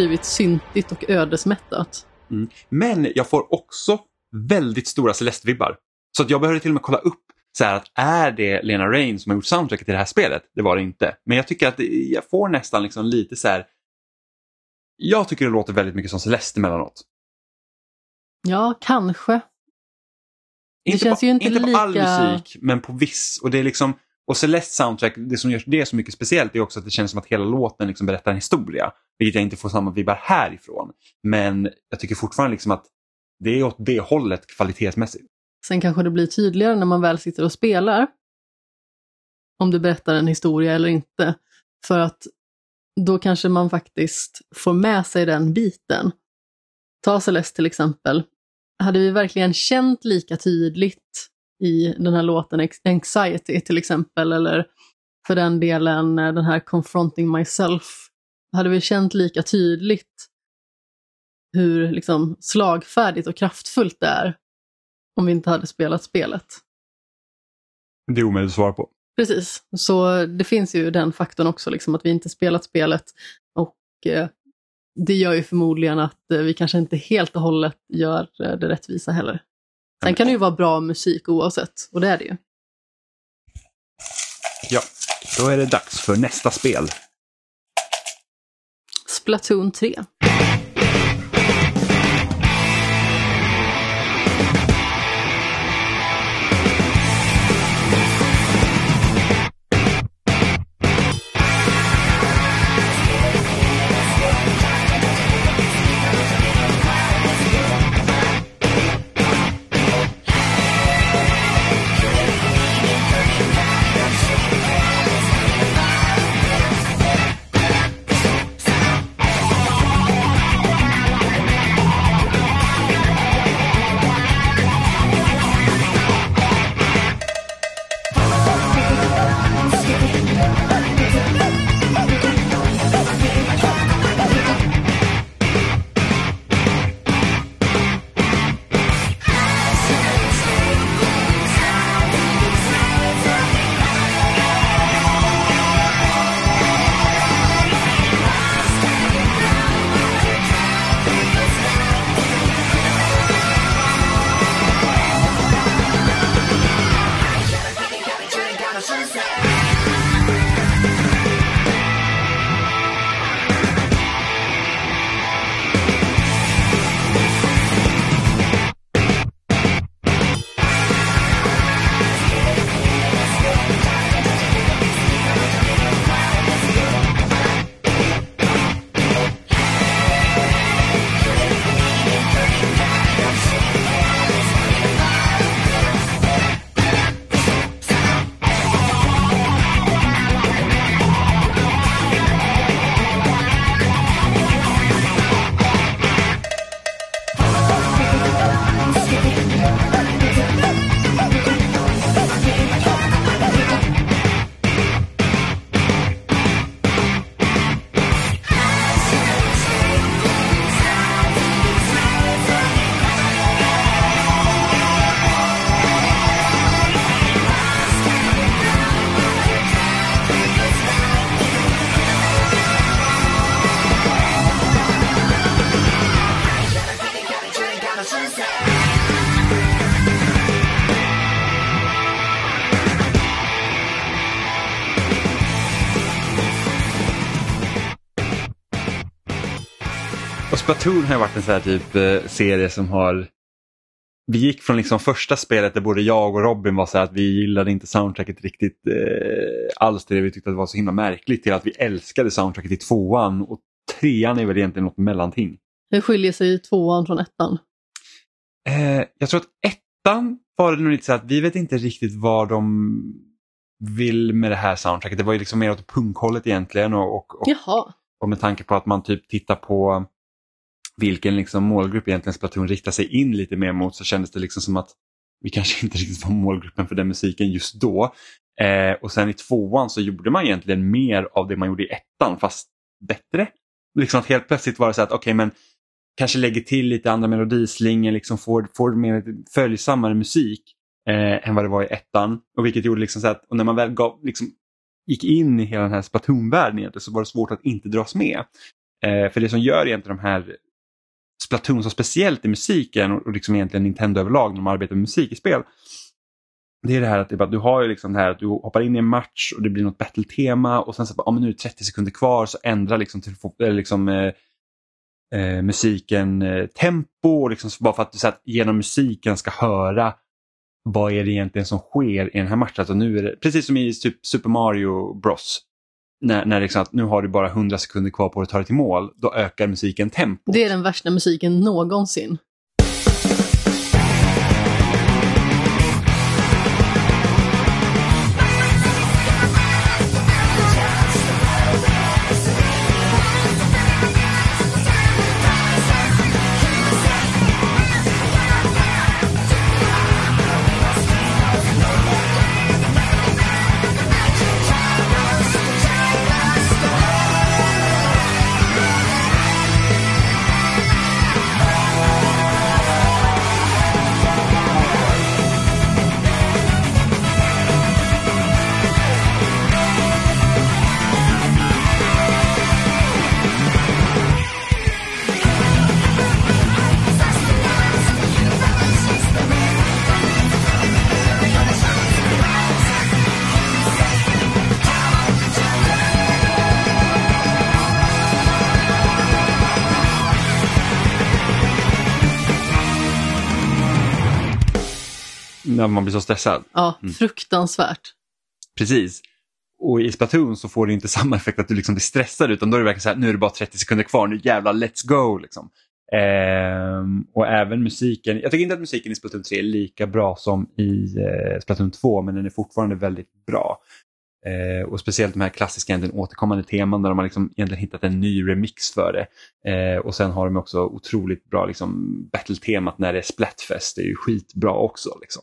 Skrivit 0.00 0.24
syntigt 0.24 0.92
och 0.92 1.10
ödesmättat. 1.10 2.06
Mm. 2.30 2.48
Men 2.68 3.12
jag 3.14 3.28
får 3.28 3.54
också 3.54 4.00
väldigt 4.48 4.88
stora 4.88 5.12
Celeste-vibbar. 5.14 5.76
Så 6.16 6.22
att 6.22 6.30
jag 6.30 6.40
behövde 6.40 6.60
till 6.60 6.70
och 6.70 6.74
med 6.74 6.82
kolla 6.82 6.98
upp 6.98 7.24
så 7.58 7.64
här 7.64 7.74
att 7.74 7.86
är 7.94 8.30
det 8.32 8.62
Lena 8.62 8.86
Rain 8.90 9.18
som 9.20 9.30
har 9.30 9.34
gjort 9.36 9.44
soundtracket 9.44 9.84
till 9.86 9.92
det 9.92 9.98
här 9.98 10.04
spelet? 10.04 10.42
Det 10.54 10.62
var 10.62 10.76
det 10.76 10.82
inte. 10.82 11.16
Men 11.24 11.36
jag 11.36 11.46
tycker 11.48 11.68
att 11.68 11.76
det, 11.76 11.84
jag 11.86 12.28
får 12.30 12.48
nästan 12.48 12.82
liksom 12.82 13.04
lite 13.06 13.36
så 13.36 13.48
här. 13.48 13.66
Jag 14.96 15.28
tycker 15.28 15.44
det 15.44 15.50
låter 15.50 15.72
väldigt 15.72 15.94
mycket 15.94 16.10
som 16.10 16.20
Celeste 16.20 16.60
emellanåt. 16.60 17.02
Ja, 18.48 18.74
kanske. 18.80 19.32
Det 19.32 20.90
Inte 20.90 21.04
känns 21.04 21.20
på, 21.20 21.26
ju 21.26 21.32
inte 21.32 21.60
på 21.60 21.76
all 21.78 21.92
lika- 21.92 22.32
musik, 22.32 22.56
men 22.62 22.80
på 22.80 22.92
viss. 22.92 23.40
Och 23.42 23.50
det 23.50 23.58
är 23.58 23.62
liksom, 23.64 23.94
och 24.30 24.36
Celeste 24.36 24.74
soundtrack, 24.74 25.14
det 25.16 25.36
som 25.36 25.50
gör 25.50 25.62
det 25.66 25.86
så 25.86 25.96
mycket 25.96 26.14
speciellt 26.14 26.56
är 26.56 26.60
också 26.60 26.78
att 26.78 26.84
det 26.84 26.90
känns 26.90 27.10
som 27.10 27.20
att 27.20 27.26
hela 27.26 27.44
låten 27.44 27.88
liksom 27.88 28.06
berättar 28.06 28.30
en 28.30 28.36
historia. 28.36 28.92
Vilket 29.18 29.34
jag 29.34 29.42
inte 29.42 29.56
får 29.56 29.68
samma 29.68 29.90
vibbar 29.90 30.14
härifrån. 30.14 30.92
Men 31.22 31.70
jag 31.88 32.00
tycker 32.00 32.14
fortfarande 32.14 32.52
liksom 32.52 32.72
att 32.72 32.86
det 33.44 33.50
är 33.50 33.62
åt 33.62 33.76
det 33.78 34.00
hållet 34.00 34.46
kvalitetsmässigt. 34.46 35.24
Sen 35.66 35.80
kanske 35.80 36.02
det 36.02 36.10
blir 36.10 36.26
tydligare 36.26 36.76
när 36.76 36.86
man 36.86 37.00
väl 37.00 37.18
sitter 37.18 37.44
och 37.44 37.52
spelar. 37.52 38.06
Om 39.58 39.70
du 39.70 39.78
berättar 39.78 40.14
en 40.14 40.26
historia 40.26 40.72
eller 40.72 40.88
inte. 40.88 41.34
För 41.86 41.98
att 41.98 42.26
då 43.00 43.18
kanske 43.18 43.48
man 43.48 43.70
faktiskt 43.70 44.40
får 44.54 44.72
med 44.72 45.06
sig 45.06 45.26
den 45.26 45.54
biten. 45.54 46.12
Ta 47.04 47.20
Celeste 47.20 47.56
till 47.56 47.66
exempel. 47.66 48.22
Hade 48.82 48.98
vi 48.98 49.10
verkligen 49.10 49.54
känt 49.54 50.04
lika 50.04 50.36
tydligt 50.36 51.30
i 51.60 51.94
den 51.98 52.14
här 52.14 52.22
låten 52.22 52.68
Anxiety 52.84 53.60
till 53.60 53.78
exempel, 53.78 54.32
eller 54.32 54.66
för 55.26 55.34
den 55.36 55.60
delen 55.60 56.18
eh, 56.18 56.32
den 56.32 56.44
här 56.44 56.60
Confronting 56.60 57.32
Myself, 57.32 58.08
hade 58.52 58.68
vi 58.68 58.80
känt 58.80 59.14
lika 59.14 59.42
tydligt 59.42 60.26
hur 61.52 61.90
liksom 61.92 62.36
slagfärdigt 62.40 63.28
och 63.28 63.36
kraftfullt 63.36 64.00
det 64.00 64.06
är 64.06 64.36
om 65.16 65.26
vi 65.26 65.32
inte 65.32 65.50
hade 65.50 65.66
spelat 65.66 66.02
spelet. 66.02 66.46
Det 68.14 68.20
är 68.20 68.24
omöjligt 68.24 68.50
att 68.50 68.54
svara 68.54 68.72
på. 68.72 68.88
Precis, 69.16 69.62
så 69.76 70.26
det 70.26 70.44
finns 70.44 70.74
ju 70.74 70.90
den 70.90 71.12
faktorn 71.12 71.46
också, 71.46 71.70
liksom, 71.70 71.94
att 71.94 72.04
vi 72.04 72.10
inte 72.10 72.28
spelat 72.28 72.64
spelet. 72.64 73.04
Och 73.54 73.76
eh, 74.06 74.28
det 74.94 75.14
gör 75.14 75.32
ju 75.32 75.42
förmodligen 75.42 75.98
att 75.98 76.30
eh, 76.30 76.38
vi 76.38 76.54
kanske 76.54 76.78
inte 76.78 76.96
helt 76.96 77.36
och 77.36 77.42
hållet 77.42 77.76
gör 77.88 78.28
eh, 78.42 78.58
det 78.58 78.68
rättvisa 78.68 79.12
heller. 79.12 79.42
Sen 80.04 80.14
kan 80.14 80.26
det 80.26 80.30
ju 80.30 80.38
vara 80.38 80.50
bra 80.50 80.80
musik 80.80 81.28
oavsett, 81.28 81.88
och 81.92 82.00
det 82.00 82.08
är 82.08 82.18
det 82.18 82.24
ju. 82.24 82.36
Ja, 84.70 84.80
då 85.38 85.48
är 85.48 85.56
det 85.56 85.66
dags 85.66 86.00
för 86.00 86.16
nästa 86.16 86.50
spel. 86.50 86.88
Splatoon 89.08 89.72
3. 89.72 90.04
Och 240.52 240.58
Splatoon 240.58 241.04
har 241.04 241.18
varit 241.18 241.36
en 241.36 241.42
sån 241.42 241.54
här 241.54 241.60
typ 241.60 241.94
eh, 241.94 242.28
serie 242.28 242.70
som 242.70 242.88
har 242.88 243.28
vi 244.26 244.38
gick 244.38 244.62
från 244.62 244.76
liksom 244.76 244.98
första 244.98 245.36
spelet 245.36 245.74
där 245.74 245.80
både 245.80 246.02
jag 246.02 246.34
och 246.34 246.42
Robin 246.42 246.76
var 246.76 246.86
så 246.86 246.98
här 246.98 247.04
att 247.04 247.12
vi 247.12 247.40
gillade 247.40 247.70
inte 247.70 247.86
soundtracket 247.86 248.40
riktigt 248.40 248.86
eh, 248.86 249.84
alls 249.86 250.04
det 250.04 250.20
vi 250.20 250.30
tyckte 250.30 250.50
att 250.50 250.54
det 250.54 250.58
var 250.58 250.66
så 250.66 250.76
himla 250.76 250.92
märkligt 250.92 251.42
till 251.42 251.52
att 251.52 251.66
vi 251.66 251.70
älskade 251.70 252.30
soundtracket 252.30 252.72
i 252.72 252.76
tvåan 252.76 253.42
och 253.42 253.60
trean 254.00 254.38
är 254.38 254.46
väl 254.46 254.56
egentligen 254.56 254.84
något 254.84 254.98
mellanting. 254.98 255.58
Hur 255.90 256.00
skiljer 256.00 256.32
sig 256.32 256.62
tvåan 256.62 257.06
från 257.06 257.18
ettan? 257.18 257.58
Eh, 258.68 259.04
jag 259.18 259.28
tror 259.28 259.40
att 259.40 259.72
ettan 259.72 260.38
var 260.56 260.76
det 260.76 260.82
nog 260.82 260.92
lite 260.92 261.04
så 261.04 261.12
att 261.12 261.24
vi 261.24 261.40
vet 261.40 261.56
inte 261.56 261.76
riktigt 261.76 262.20
vad 262.20 262.48
de 262.48 262.92
vill 263.96 264.32
med 264.32 264.50
det 264.50 264.56
här 264.56 264.76
soundtracket. 264.76 265.18
Det 265.18 265.24
var 265.24 265.32
ju 265.32 265.38
liksom 265.38 265.58
mer 265.58 265.70
åt 265.70 265.86
punkhållet 265.86 266.46
egentligen 266.46 266.94
och, 266.94 267.16
och, 267.16 267.40
och, 267.40 267.46
och 268.20 268.28
med 268.28 268.40
tanke 268.40 268.64
på 268.64 268.74
att 268.74 268.86
man 268.86 269.02
typ 269.02 269.28
tittar 269.28 269.56
på 269.56 270.06
vilken 271.00 271.36
liksom 271.36 271.64
målgrupp 271.64 272.08
egentligen 272.08 272.34
Splatoon 272.34 272.68
riktar 272.68 272.92
sig 272.92 273.06
in 273.20 273.36
lite 273.36 273.56
mer 273.56 273.72
mot 273.72 273.96
så 273.96 274.04
kändes 274.04 274.30
det 274.30 274.40
liksom 274.40 274.62
som 274.62 274.76
att 274.76 274.90
vi 275.40 275.50
kanske 275.50 275.86
inte 275.86 275.98
riktigt 275.98 276.24
var 276.24 276.32
målgruppen 276.32 276.86
för 276.86 276.94
den 276.94 277.08
musiken 277.08 277.50
just 277.50 277.80
då. 277.80 278.14
Eh, 278.60 278.92
och 279.02 279.12
sen 279.12 279.28
i 279.28 279.32
tvåan 279.32 279.90
så 279.90 280.00
gjorde 280.00 280.30
man 280.30 280.44
egentligen 280.44 280.90
mer 280.90 281.28
av 281.32 281.48
det 281.48 281.56
man 281.56 281.68
gjorde 281.68 281.82
i 281.82 281.88
ettan 281.88 282.38
fast 282.38 282.68
bättre. 283.08 283.48
Liksom 283.98 284.20
att 284.20 284.26
helt 284.26 284.48
plötsligt 284.48 284.78
var 284.78 284.88
det 284.88 284.94
så 284.94 285.02
att 285.02 285.12
okej 285.12 285.34
men 285.34 285.50
kanske 286.16 286.38
lägger 286.38 286.60
till 286.60 286.86
lite 286.86 287.12
andra 287.12 287.28
melodislingor, 287.28 288.12
liksom 288.12 288.38
får, 288.38 288.68
får 288.76 288.94
mer 288.94 289.24
följsammare 289.54 290.14
musik 290.14 290.62
eh, 291.08 291.48
än 291.48 291.54
vad 291.54 291.64
det 291.64 291.68
var 291.68 291.82
i 291.82 291.86
ettan. 291.86 292.40
Och 292.56 292.66
vilket 292.66 292.84
gjorde 292.84 293.00
liksom 293.00 293.22
så 293.22 293.28
att 293.28 293.44
och 293.48 293.56
när 293.56 293.64
man 293.64 293.76
väl 293.76 293.90
gav, 293.90 294.24
liksom, 294.24 294.50
gick 295.06 295.24
in 295.24 295.60
i 295.60 295.64
hela 295.64 295.82
den 295.82 295.92
här 295.92 296.02
Splatoon-världen 296.02 296.92
så 296.96 297.12
var 297.12 297.20
det 297.20 297.26
svårt 297.26 297.50
att 297.50 297.64
inte 297.64 297.88
dras 297.88 298.14
med. 298.14 298.44
Eh, 299.04 299.32
för 299.32 299.40
det 299.40 299.48
som 299.48 299.60
gör 299.60 299.86
egentligen 299.86 300.16
de 300.16 300.22
här 300.22 300.56
Splatoon 301.50 301.82
som 301.82 301.90
speciellt 301.90 302.44
i 302.44 302.48
musiken 302.48 303.12
och, 303.12 303.32
liksom 303.32 303.54
egentligen 303.54 303.84
Nintendo 303.84 304.20
överlag 304.20 304.50
när 304.50 304.56
de 304.56 304.66
arbetar 304.66 304.94
med 304.94 305.00
musik 305.00 305.32
i 305.32 305.36
spel. 305.36 305.62
Det 306.86 306.96
är 306.96 307.00
det 307.00 307.06
här 307.06 307.18
att 307.18 307.28
det 307.28 307.36
bara, 307.36 307.48
du 307.48 307.58
har 307.58 307.82
ju 307.82 307.88
liksom 307.88 308.12
det 308.12 308.18
här 308.18 308.30
att 308.30 308.38
du 308.38 308.46
hoppar 308.46 308.80
in 308.80 308.96
i 308.96 308.98
en 308.98 309.04
match 309.04 309.52
och 309.56 309.62
det 309.62 309.70
blir 309.70 309.84
något 309.84 309.98
battle-tema 309.98 310.80
och 310.80 310.94
sen 310.96 311.06
så 311.06 311.14
bara, 311.14 311.22
ja, 311.26 311.32
men 311.32 311.42
nu 311.42 311.48
är 311.48 311.52
det 311.52 311.58
30 311.58 311.84
sekunder 311.84 312.12
kvar 312.12 312.46
så 312.46 312.58
ändrar 312.62 312.98
liksom, 312.98 313.20
till, 313.20 313.34
liksom 313.58 314.08
eh, 314.08 314.32
eh, 315.34 315.62
musiken 315.62 316.42
eh, 316.42 316.66
tempo 316.66 317.48
liksom, 317.48 317.70
bara 317.80 317.94
för 317.94 318.02
att 318.02 318.12
du 318.12 318.18
så 318.18 318.28
att 318.28 318.42
genom 318.44 318.76
musiken 318.76 319.36
ska 319.36 319.50
höra 319.50 320.14
vad 320.82 321.12
är 321.12 321.24
det 321.24 321.30
egentligen 321.30 321.66
som 321.66 321.78
sker 321.78 322.36
i 322.36 322.38
den 322.38 322.48
här 322.48 322.56
matchen. 322.56 322.74
Alltså 322.78 322.94
nu 322.94 323.18
är 323.18 323.22
det, 323.22 323.36
precis 323.36 323.66
som 323.66 323.76
i 323.76 323.92
typ 323.92 324.26
Super 324.26 324.48
Mario 324.48 325.14
Bros. 325.14 325.60
När, 326.20 326.44
när 326.44 326.60
liksom 326.60 326.82
att 326.82 326.92
nu 326.92 327.02
har 327.02 327.22
du 327.22 327.28
bara 327.28 327.48
100 327.48 327.78
sekunder 327.78 328.10
kvar 328.10 328.28
på 328.28 328.40
att 328.40 328.48
ta 328.48 328.58
dig 328.58 328.66
till 328.66 328.74
mål, 328.74 329.10
då 329.16 329.34
ökar 329.34 329.66
musiken 329.66 330.10
tempo. 330.10 330.52
Det 330.52 330.64
är 330.64 330.68
den 330.68 330.82
värsta 330.82 331.10
musiken 331.10 331.60
någonsin. 331.60 332.38
Man 395.90 396.04
blir 396.04 396.12
så 396.12 396.20
stressad. 396.20 396.64
Ja, 396.72 396.98
Mm. 397.02 397.12
fruktansvärt. 397.14 398.00
Precis. 398.78 399.20
Och 399.82 400.00
i 400.00 400.12
Splatoon 400.12 400.56
så 400.56 400.68
får 400.68 400.86
det 400.86 400.92
inte 400.92 401.08
samma 401.18 401.36
effekt 401.36 401.58
att 401.58 401.68
du 401.68 401.74
liksom 401.74 401.94
blir 401.94 402.02
stressad 402.02 402.50
utan 402.50 402.70
då 402.70 402.76
är 402.76 402.80
det 402.80 402.84
verkligen 402.84 403.00
så 403.02 403.08
här, 403.08 403.16
nu 403.16 403.28
är 403.28 403.32
det 403.32 403.38
bara 403.38 403.50
30 403.50 403.78
sekunder 403.78 404.04
kvar, 404.04 404.26
nu 404.28 404.40
jävlar 404.44 404.72
let's 404.72 405.06
go. 405.06 405.38
Liksom. 405.38 405.70
Ehm, 406.12 407.24
och 407.34 407.46
även 407.46 407.82
musiken, 407.82 408.40
jag 408.40 408.50
tycker 408.50 408.62
inte 408.62 408.74
att 408.74 408.80
musiken 408.80 409.12
i 409.12 409.14
Splatoon 409.14 409.42
3 409.42 409.58
är 409.58 409.62
lika 409.62 410.06
bra 410.06 410.36
som 410.36 410.66
i 410.78 411.04
eh, 411.18 411.60
Splatoon 411.62 411.90
2 411.90 412.22
men 412.22 412.34
den 412.34 412.46
är 412.46 412.50
fortfarande 412.50 412.94
väldigt 412.94 413.46
bra. 413.46 413.78
Eh, 414.46 414.88
och 414.88 415.00
speciellt 415.00 415.34
de 415.34 415.40
här 415.40 415.48
klassiska 415.48 415.92
egentligen 415.92 416.20
återkommande 416.20 416.64
teman 416.64 417.02
där 417.02 417.08
de 417.10 417.18
har 417.18 417.24
liksom 417.24 417.52
egentligen 417.56 417.80
hittat 417.80 418.04
en 418.04 418.20
ny 418.20 418.48
remix 418.48 418.90
för 418.90 419.12
det. 419.12 419.26
Eh, 419.70 419.98
och 419.98 420.14
sen 420.14 420.30
har 420.30 420.46
de 420.46 420.56
också 420.56 420.80
otroligt 420.80 421.50
bra 421.50 421.66
liksom, 421.66 422.22
battle-temat 422.32 422.98
när 422.98 423.12
det 423.12 423.18
är 423.18 423.22
Splatfest, 423.22 423.96
det 423.96 424.02
är 424.02 424.06
ju 424.06 424.14
skitbra 424.16 424.72
också. 424.72 425.10
Liksom. 425.20 425.42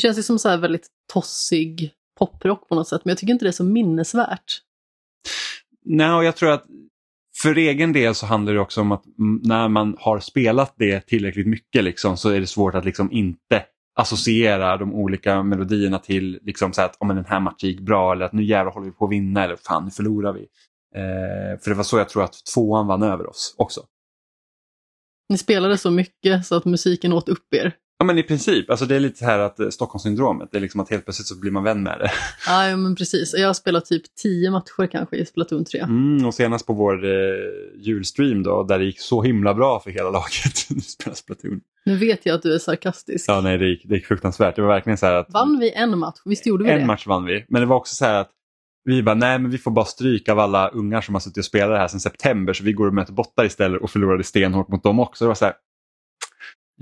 känns 0.00 0.18
ju 0.18 0.22
som 0.22 0.38
så 0.38 0.48
här 0.48 0.58
väldigt 0.58 0.86
tossig 1.12 1.90
poprock 2.18 2.68
på 2.68 2.74
något 2.74 2.88
sätt, 2.88 3.04
men 3.04 3.10
jag 3.10 3.18
tycker 3.18 3.32
inte 3.32 3.44
det 3.44 3.50
är 3.50 3.52
så 3.52 3.64
minnesvärt. 3.64 4.60
Nej, 5.84 6.12
och 6.12 6.24
jag 6.24 6.36
tror 6.36 6.50
att 6.50 6.64
för 7.42 7.58
egen 7.58 7.92
del 7.92 8.14
så 8.14 8.26
handlar 8.26 8.52
det 8.52 8.60
också 8.60 8.80
om 8.80 8.92
att 8.92 9.04
när 9.42 9.68
man 9.68 9.96
har 9.98 10.20
spelat 10.20 10.74
det 10.76 11.00
tillräckligt 11.00 11.46
mycket 11.46 11.84
liksom, 11.84 12.16
så 12.16 12.28
är 12.28 12.40
det 12.40 12.46
svårt 12.46 12.74
att 12.74 12.84
liksom 12.84 13.12
inte 13.12 13.64
associera 13.94 14.76
de 14.76 14.94
olika 14.94 15.42
melodierna 15.42 15.98
till 15.98 16.38
liksom 16.42 16.72
så 16.72 16.82
att 16.82 16.96
om 16.98 17.08
den 17.08 17.24
här 17.24 17.40
matchen 17.40 17.68
gick 17.68 17.80
bra 17.80 18.12
eller 18.12 18.24
att 18.24 18.32
nu 18.32 18.44
jävlar 18.44 18.72
håller 18.72 18.86
vi 18.86 18.92
på 18.92 19.04
att 19.04 19.10
vinna 19.10 19.44
eller 19.44 19.56
fan 19.56 19.84
nu 19.84 19.90
förlorar 19.90 20.32
vi. 20.32 20.40
Eh, 20.94 21.60
för 21.60 21.70
det 21.70 21.74
var 21.74 21.84
så 21.84 21.98
jag 21.98 22.08
tror 22.08 22.24
att 22.24 22.44
tvåan 22.54 22.86
vann 22.86 23.02
över 23.02 23.26
oss 23.26 23.54
också. 23.58 23.80
Ni 25.28 25.38
spelade 25.38 25.78
så 25.78 25.90
mycket 25.90 26.46
så 26.46 26.56
att 26.56 26.64
musiken 26.64 27.12
åt 27.12 27.28
upp 27.28 27.54
er. 27.54 27.76
Ja 28.00 28.04
men 28.04 28.18
i 28.18 28.22
princip, 28.22 28.70
alltså 28.70 28.86
det 28.86 28.96
är 28.96 29.00
lite 29.00 29.18
så 29.18 29.24
här 29.24 29.38
att 29.38 29.60
eh, 29.60 29.68
Stockholmssyndromet, 29.68 30.48
det 30.52 30.58
är 30.58 30.60
liksom 30.60 30.80
att 30.80 30.90
helt 30.90 31.04
plötsligt 31.04 31.26
så 31.26 31.40
blir 31.40 31.50
man 31.50 31.64
vän 31.64 31.82
med 31.82 31.98
det. 31.98 32.10
Ja, 32.46 32.68
ja, 32.68 32.76
men 32.76 32.94
precis. 32.96 33.34
Jag 33.38 33.46
har 33.46 33.54
spelat 33.54 33.84
typ 33.84 34.02
tio 34.22 34.50
matcher 34.50 34.86
kanske 34.86 35.16
i 35.16 35.26
Splatoon 35.26 35.64
3. 35.64 35.80
Mm, 35.80 36.26
och 36.26 36.34
senast 36.34 36.66
på 36.66 36.72
vår 36.72 37.04
eh, 37.04 37.10
julstream 37.78 38.42
då, 38.42 38.62
där 38.62 38.78
det 38.78 38.84
gick 38.84 39.00
så 39.00 39.22
himla 39.22 39.54
bra 39.54 39.80
för 39.80 39.90
hela 39.90 40.10
laget. 40.20 40.70
Nu 40.70 40.80
spelar 40.80 41.14
Splatoon. 41.14 41.60
Nu 41.84 41.96
vet 41.96 42.26
jag 42.26 42.34
att 42.34 42.42
du 42.42 42.54
är 42.54 42.58
sarkastisk. 42.58 43.24
Ja 43.28 43.40
nej 43.40 43.58
det 43.58 43.68
gick, 43.68 43.82
det 43.88 43.94
gick 43.94 44.06
fruktansvärt, 44.06 44.56
det 44.56 44.62
var 44.62 44.68
verkligen 44.68 44.98
så 44.98 45.06
här 45.06 45.14
att 45.14 45.26
Vann 45.30 45.58
vi 45.58 45.72
en 45.72 45.98
match? 45.98 46.18
Visst 46.24 46.46
gjorde 46.46 46.64
vi 46.64 46.70
en 46.70 46.80
det? 46.80 46.86
match 46.86 47.06
vann 47.06 47.24
vi, 47.24 47.44
men 47.48 47.60
det 47.60 47.66
var 47.66 47.76
också 47.76 47.94
så 47.94 48.04
här 48.04 48.20
att 48.20 48.30
vi 48.84 49.02
bara, 49.02 49.14
nej 49.14 49.38
men 49.38 49.50
vi 49.50 49.58
får 49.58 49.70
bara 49.70 49.84
stryk 49.84 50.28
av 50.28 50.38
alla 50.38 50.68
ungar 50.68 51.00
som 51.00 51.14
har 51.14 51.20
suttit 51.20 51.38
och 51.38 51.44
spelat 51.44 51.70
det 51.70 51.78
här 51.78 51.88
sedan 51.88 52.00
september 52.00 52.52
så 52.52 52.64
vi 52.64 52.72
går 52.72 52.86
och 52.86 52.94
möter 52.94 53.12
bottar 53.12 53.44
istället 53.44 53.82
och 53.82 53.90
förlorade 53.90 54.24
stenhårt 54.24 54.68
mot 54.68 54.82
dem 54.82 55.00
också. 55.00 55.24
Det 55.24 55.28
var 55.28 55.34
så 55.34 55.44
här, 55.44 55.54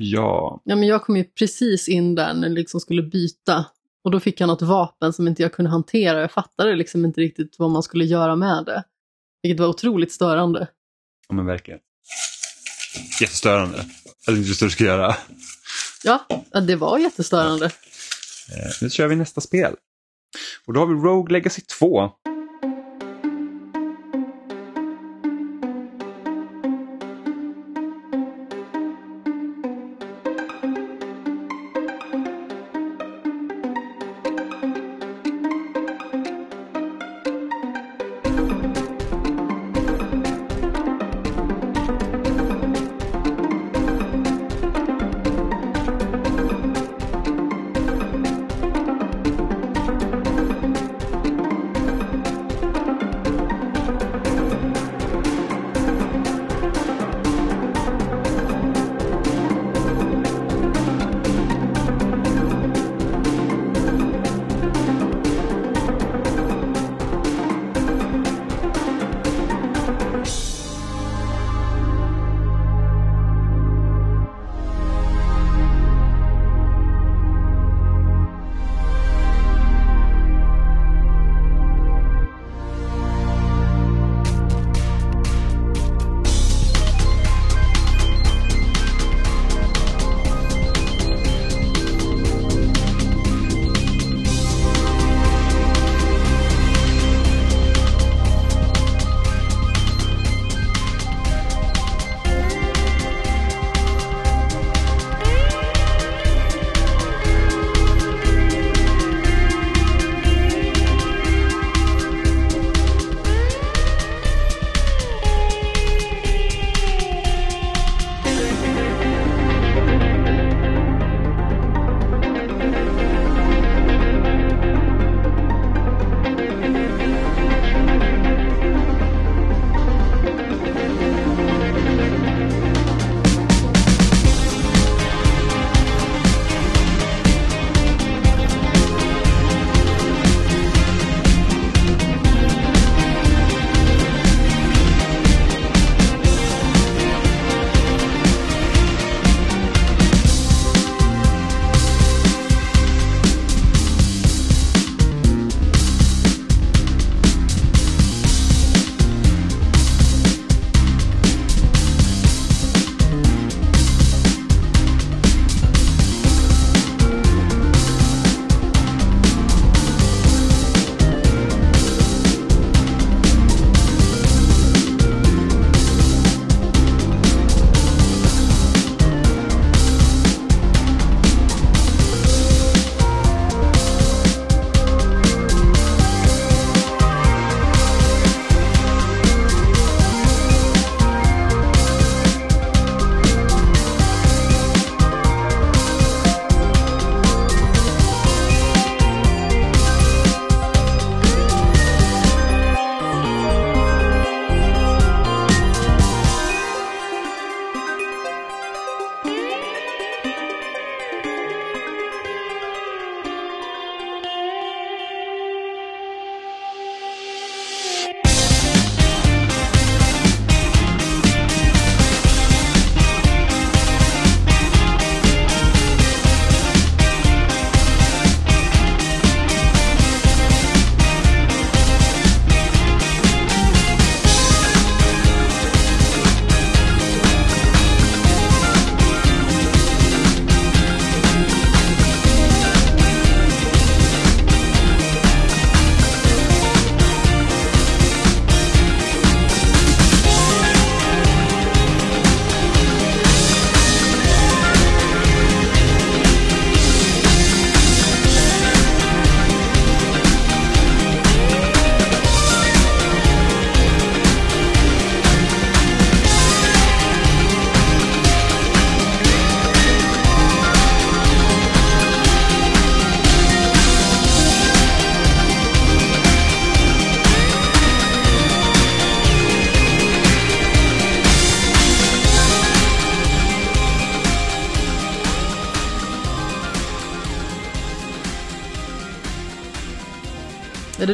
ja, 0.01 0.61
Ja, 0.65 0.77
men 0.77 0.89
jag 0.89 1.03
kom 1.03 1.17
ju 1.17 1.25
precis 1.25 1.89
in 1.89 2.15
där 2.15 2.35
när 2.35 2.49
jag 2.49 2.55
liksom 2.55 2.81
skulle 2.81 3.03
byta. 3.03 3.67
Och 4.05 4.11
då 4.11 4.21
fick 4.21 4.41
jag 4.41 4.47
något 4.47 4.63
vapen 4.63 5.13
som 5.13 5.29
inte 5.29 5.43
jag 5.43 5.53
kunde 5.53 5.71
hantera. 5.71 6.21
Jag 6.21 6.33
fattade 6.33 6.77
liksom 6.77 7.05
inte 7.05 7.21
riktigt 7.21 7.55
vad 7.59 7.71
man 7.71 7.83
skulle 7.83 8.05
göra 8.05 8.37
med 8.37 8.65
det. 8.65 8.85
Vilket 9.43 9.61
var 9.61 9.67
otroligt 9.69 10.13
störande. 10.13 10.69
ja 11.29 11.35
men 11.35 11.47
verkligen. 11.47 11.81
Jättestörande. 13.21 13.85
Eller 14.29 14.39
inte 14.39 14.65
du 14.65 14.71
ska 14.71 14.85
göra. 14.85 15.17
Ja, 16.05 16.27
ja, 16.51 16.61
det 16.61 16.77
var 16.77 16.99
jättestörande. 16.99 17.67
Eh, 17.67 18.71
nu 18.83 18.91
kör 18.91 19.07
vi 19.07 19.17
nästa 19.17 19.41
spel. 19.41 19.75
Och 20.67 20.73
då 20.73 20.81
har 20.81 20.87
vi 20.87 20.95
Rogue 20.95 21.33
Legacy 21.33 21.63
2. 21.79 22.11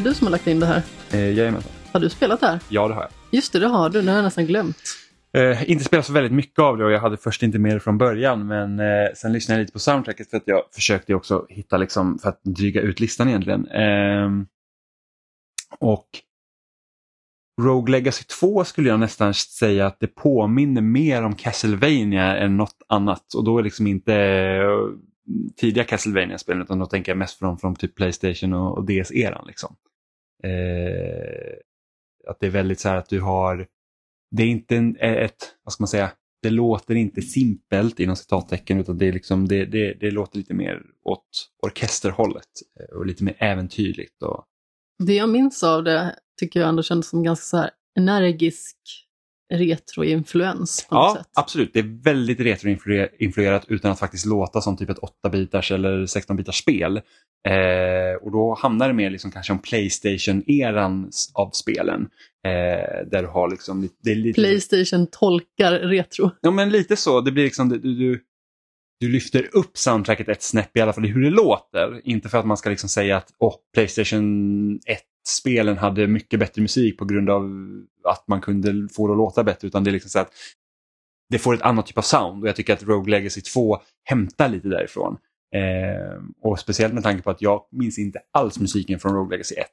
Du 0.05 0.15
som 0.15 0.27
har 0.27 0.33
lagt 0.33 0.47
in 0.47 0.61
det 0.61 0.67
här? 0.67 0.83
Eh, 1.11 1.33
jajamensan. 1.33 1.73
Har 1.93 2.01
du 2.01 2.09
spelat 2.11 2.41
det 2.41 2.47
här? 2.47 2.61
Ja, 2.69 2.89
det 2.89 2.95
har 2.95 3.03
jag. 3.03 3.11
Just 3.31 3.53
det, 3.53 3.59
det 3.59 3.67
har 3.67 3.91
du. 3.91 4.03
Nu 4.03 4.09
har 4.09 4.17
jag 4.17 4.25
nästan 4.25 4.47
glömt. 4.47 4.77
Eh, 5.37 5.71
inte 5.71 5.85
spelat 5.85 6.07
så 6.07 6.13
väldigt 6.13 6.33
mycket 6.33 6.59
av 6.59 6.77
det 6.77 6.85
och 6.85 6.93
jag 6.93 7.01
hade 7.01 7.17
först 7.17 7.43
inte 7.43 7.59
med 7.59 7.77
det 7.77 7.81
från 7.81 7.99
början 7.99 8.47
men 8.47 8.81
eh, 8.81 9.13
sen 9.17 9.33
lyssnade 9.33 9.61
jag 9.61 9.63
lite 9.63 9.73
på 9.73 9.79
soundtracket 9.79 10.31
för 10.31 10.37
att 10.37 10.43
jag 10.47 10.63
försökte 10.75 11.15
också 11.15 11.47
hitta 11.49 11.77
liksom 11.77 12.19
för 12.19 12.29
att 12.29 12.41
dryga 12.45 12.81
ut 12.81 13.01
listan 13.01 13.29
egentligen. 13.29 13.67
Ehm, 13.67 14.47
och 15.79 16.09
Rogue 17.63 17.93
Legacy 17.93 18.25
2 18.25 18.65
skulle 18.65 18.89
jag 18.89 19.01
nästan 19.01 19.35
säga 19.35 19.87
att 19.87 20.01
det 20.01 20.07
påminner 20.07 20.83
mer 20.83 21.23
om 21.23 21.35
Castlevania 21.35 22.37
än 22.37 22.57
något 22.57 22.83
annat 22.89 23.35
och 23.35 23.45
då 23.45 23.59
är 23.59 23.63
liksom 23.63 23.87
inte 23.87 24.15
eh, 24.15 24.69
tidiga 25.57 25.85
Castlevania-spel 25.85 26.63
utan 26.63 26.79
då 26.79 26.87
tänker 26.87 27.13
jag 27.13 27.19
mest 27.19 27.39
från, 27.39 27.59
från 27.59 27.77
typ 27.77 27.95
Playstation 27.95 28.53
och, 28.53 28.79
och 28.79 28.85
DS-eran. 28.85 29.47
Liksom. 29.47 29.77
Eh, 30.45 31.55
att 32.27 32.41
det 32.41 32.47
är 32.47 32.51
väldigt 32.51 32.81
så 32.81 32.89
här 32.89 32.97
att 32.97 33.09
du 33.09 33.21
har 33.21 33.67
det 34.37 34.43
är 34.43 34.47
inte 34.47 34.77
en, 34.77 34.97
eh, 34.97 35.13
ett, 35.13 35.55
vad 35.65 35.73
ska 35.73 35.83
man 35.83 35.89
säga, 35.89 36.13
det 36.43 36.51
låter 36.51 36.95
inte 36.95 37.23
simpelt 37.23 38.01
inom 38.01 38.17
citattecken 38.17 38.81
utan 38.81 38.99
det, 38.99 39.07
är 39.07 39.13
liksom, 39.13 39.49
det, 39.49 39.65
det, 39.65 39.95
det 39.95 40.11
låter 40.11 40.39
lite 40.39 40.55
mer 40.55 40.83
åt 41.05 41.51
orkesterhållet 41.63 42.49
eh, 42.81 42.97
och 42.97 43.07
lite 43.07 43.25
mer 43.25 43.37
äventyrligt. 43.39 44.23
Och, 44.23 44.45
Det 45.05 45.15
jag 45.15 45.29
minns 45.29 45.63
av 45.63 45.85
det 45.85 46.19
tycker 46.41 46.61
jag 46.61 46.69
ändå 46.69 46.83
kändes 46.83 47.09
som 47.09 47.23
ganska 47.23 47.45
så 47.45 47.57
här 47.57 47.71
energisk 47.99 48.77
retroinfluens 49.53 50.87
på 50.89 50.95
något 50.95 51.05
ja, 51.05 51.17
sätt. 51.17 51.31
absolut. 51.35 51.71
Det 51.73 51.79
är 51.79 52.03
väldigt 52.03 52.41
retroinfluerat 52.41 53.65
utan 53.69 53.91
att 53.91 53.99
faktiskt 53.99 54.27
låta 54.27 54.61
som 54.61 54.77
typ 54.77 54.91
ett 54.91 54.99
8-bitars 55.25 55.75
eller 55.75 56.07
16-bitars 56.07 56.53
spel. 56.53 56.97
Eh, 57.49 58.23
och 58.23 58.33
då 58.33 58.59
hamnar 58.61 58.89
det 58.89 58.95
mer 58.95 59.11
liksom 59.11 59.31
kanske 59.31 59.53
om 59.53 59.59
Playstation-eran 59.59 61.11
av 61.35 61.51
spelen. 61.51 62.09
Eh, 62.47 63.07
där 63.11 63.23
du 63.23 63.29
har 63.29 63.51
liksom, 63.51 63.89
det 64.03 64.11
är 64.11 64.17
lite... 64.17 64.41
Playstation 64.41 65.07
tolkar 65.07 65.73
retro. 65.73 66.31
Ja 66.41 66.51
men 66.51 66.71
lite 66.71 66.97
så, 66.97 67.21
det 67.21 67.33
blir 67.33 67.45
liksom, 67.45 67.69
du, 67.69 67.79
du, 67.79 68.21
du 69.01 69.09
lyfter 69.09 69.49
upp 69.53 69.79
soundtracket 69.79 70.29
ett 70.29 70.43
snäpp 70.43 70.77
i 70.77 70.81
alla 70.81 70.93
fall 70.93 71.05
i 71.05 71.09
hur 71.09 71.23
det 71.23 71.31
låter. 71.31 72.01
Inte 72.05 72.29
för 72.29 72.39
att 72.39 72.47
man 72.47 72.57
ska 72.57 72.71
liksom 72.71 72.89
säga 72.89 73.17
att 73.17 73.29
oh, 73.39 73.55
Playstation 73.75 74.81
1-spelen 75.29 75.79
hade 75.79 76.07
mycket 76.07 76.41
bättre 76.41 76.63
musik 76.63 76.99
på 76.99 77.05
grund 77.05 77.31
av 77.31 77.51
att 78.05 78.29
man 78.29 78.41
kunde 78.41 78.89
få 78.95 79.07
det 79.07 79.13
att 79.13 79.17
låta 79.19 79.45
bättre. 79.45 79.69
Utan 79.69 79.85
det 79.85 79.91
är 79.91 79.93
liksom 79.93 80.11
så 80.11 80.19
att 80.19 80.31
det 81.31 81.39
får 81.39 81.55
ett 81.55 81.63
annat 81.63 81.87
typ 81.87 81.99
av 81.99 82.03
sound 82.03 82.43
och 82.43 82.49
jag 82.49 82.57
tycker 82.57 82.73
att 82.73 82.83
Rogue 82.83 83.11
Legacy 83.11 83.41
2 83.41 83.79
hämtar 84.05 84.49
lite 84.49 84.69
därifrån. 84.69 85.17
Eh, 85.55 86.23
och 86.43 86.59
speciellt 86.61 86.95
med 86.95 87.03
tanke 87.03 87.23
på 87.23 87.31
att 87.31 87.43
jag 87.43 87.63
minns 87.73 87.99
inte 87.99 88.19
alls 88.33 88.59
musiken 88.61 89.01
från 89.01 89.15
Rogue 89.15 89.31
Legacy 89.31 89.55
1. 89.55 89.67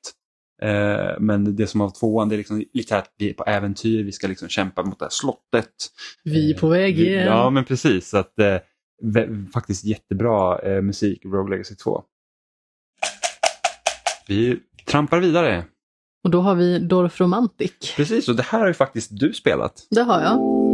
Eh, 0.62 1.20
men 1.20 1.56
det 1.56 1.68
som 1.68 1.82
av 1.82 1.90
tvåan, 1.90 2.30
det 2.30 2.36
är 2.36 2.38
liksom 2.38 2.64
lite 2.74 2.94
här 2.94 3.02
att 3.02 3.14
vi 3.18 3.30
är 3.30 3.34
på 3.34 3.44
äventyr, 3.44 4.04
vi 4.04 4.12
ska 4.12 4.28
liksom 4.28 4.48
kämpa 4.50 4.84
mot 4.84 5.00
det 5.00 5.06
här 5.06 5.10
slottet. 5.10 5.68
Vi 6.24 6.52
är 6.52 6.58
på 6.60 6.68
väg 6.68 6.96
Vi- 6.96 7.08
igen. 7.08 7.26
Ja, 7.26 7.50
men 7.50 7.66
precis. 7.66 8.10
Så 8.10 8.18
att, 8.18 8.40
eh, 8.40 8.58
faktiskt 9.54 9.86
jättebra 9.86 10.60
eh, 10.60 10.82
musik 10.82 11.26
i 11.26 11.28
Rogue 11.28 11.52
Legacy 11.52 11.76
2. 11.76 12.04
Vi 14.28 14.60
trampar 14.86 15.20
vidare. 15.20 15.64
Och 16.24 16.30
då 16.30 16.42
har 16.42 16.56
vi 16.56 16.80
Dorf 16.80 17.22
Romantic. 17.22 17.72
Precis, 17.96 18.30
och 18.30 18.36
det 18.36 18.44
här 18.44 18.60
har 18.60 18.68
ju 18.68 18.74
faktiskt 18.74 19.10
du 19.20 19.34
spelat. 19.34 19.88
Det 19.90 20.02
har 20.02 20.22
jag. 20.22 20.71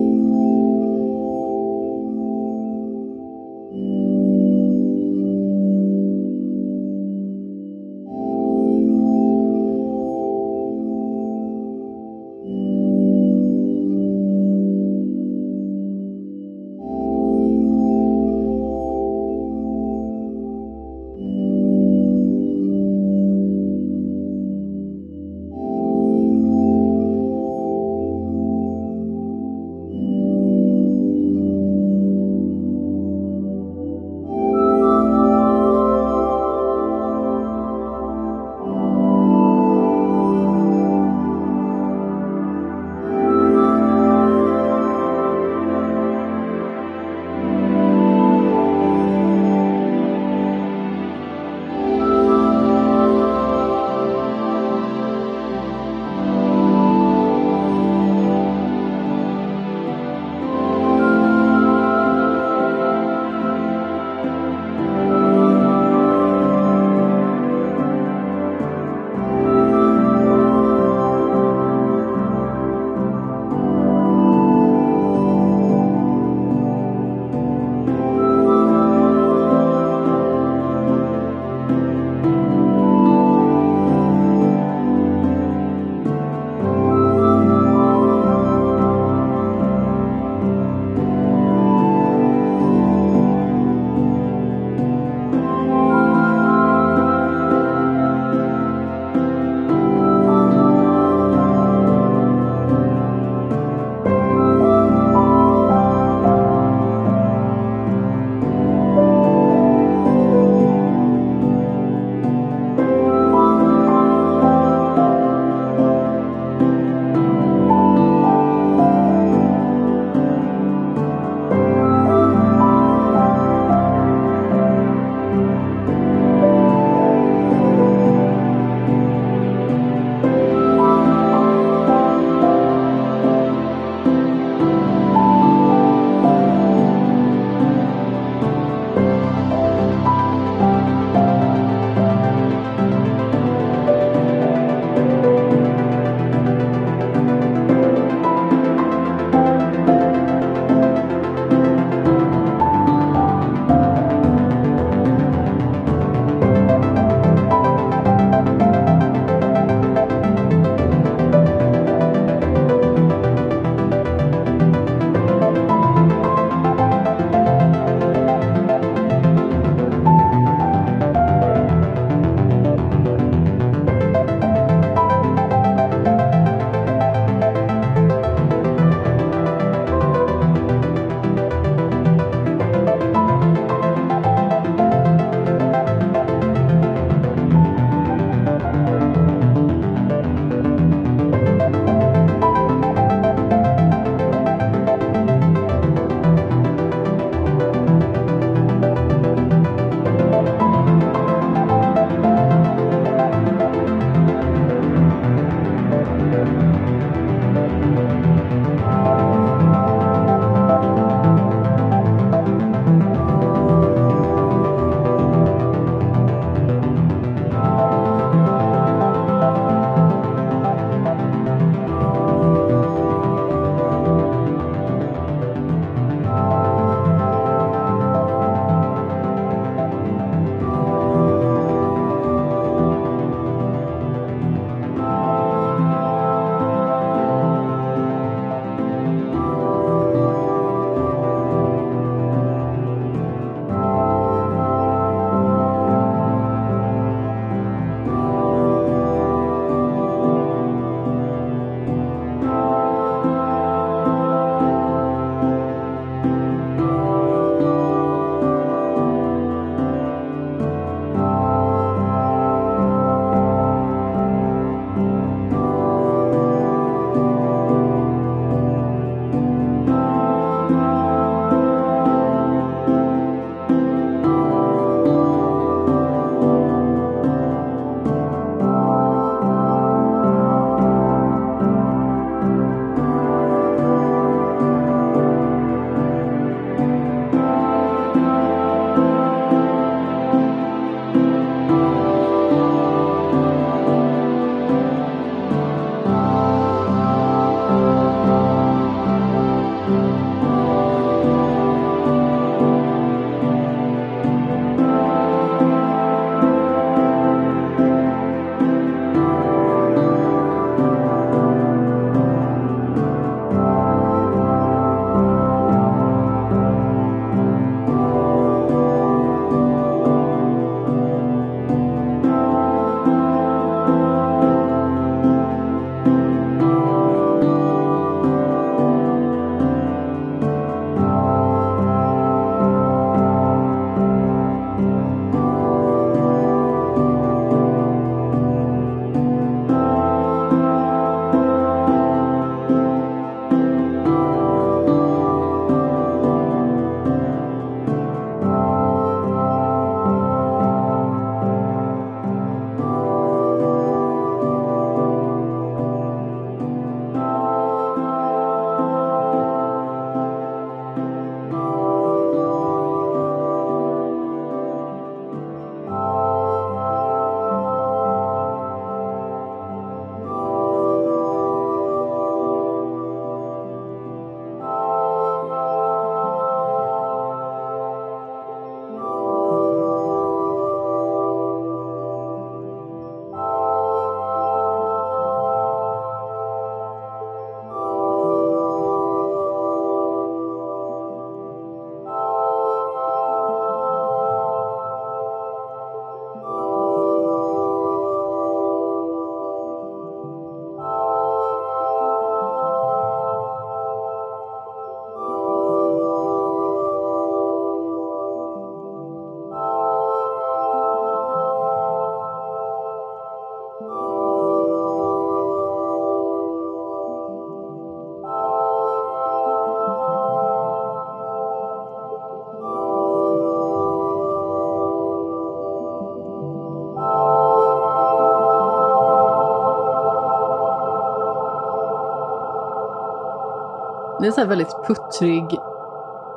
Det 434.28 434.32
är 434.32 434.34
så 434.34 434.42
här 434.42 434.48
väldigt 434.48 434.88
puttrig 434.88 435.44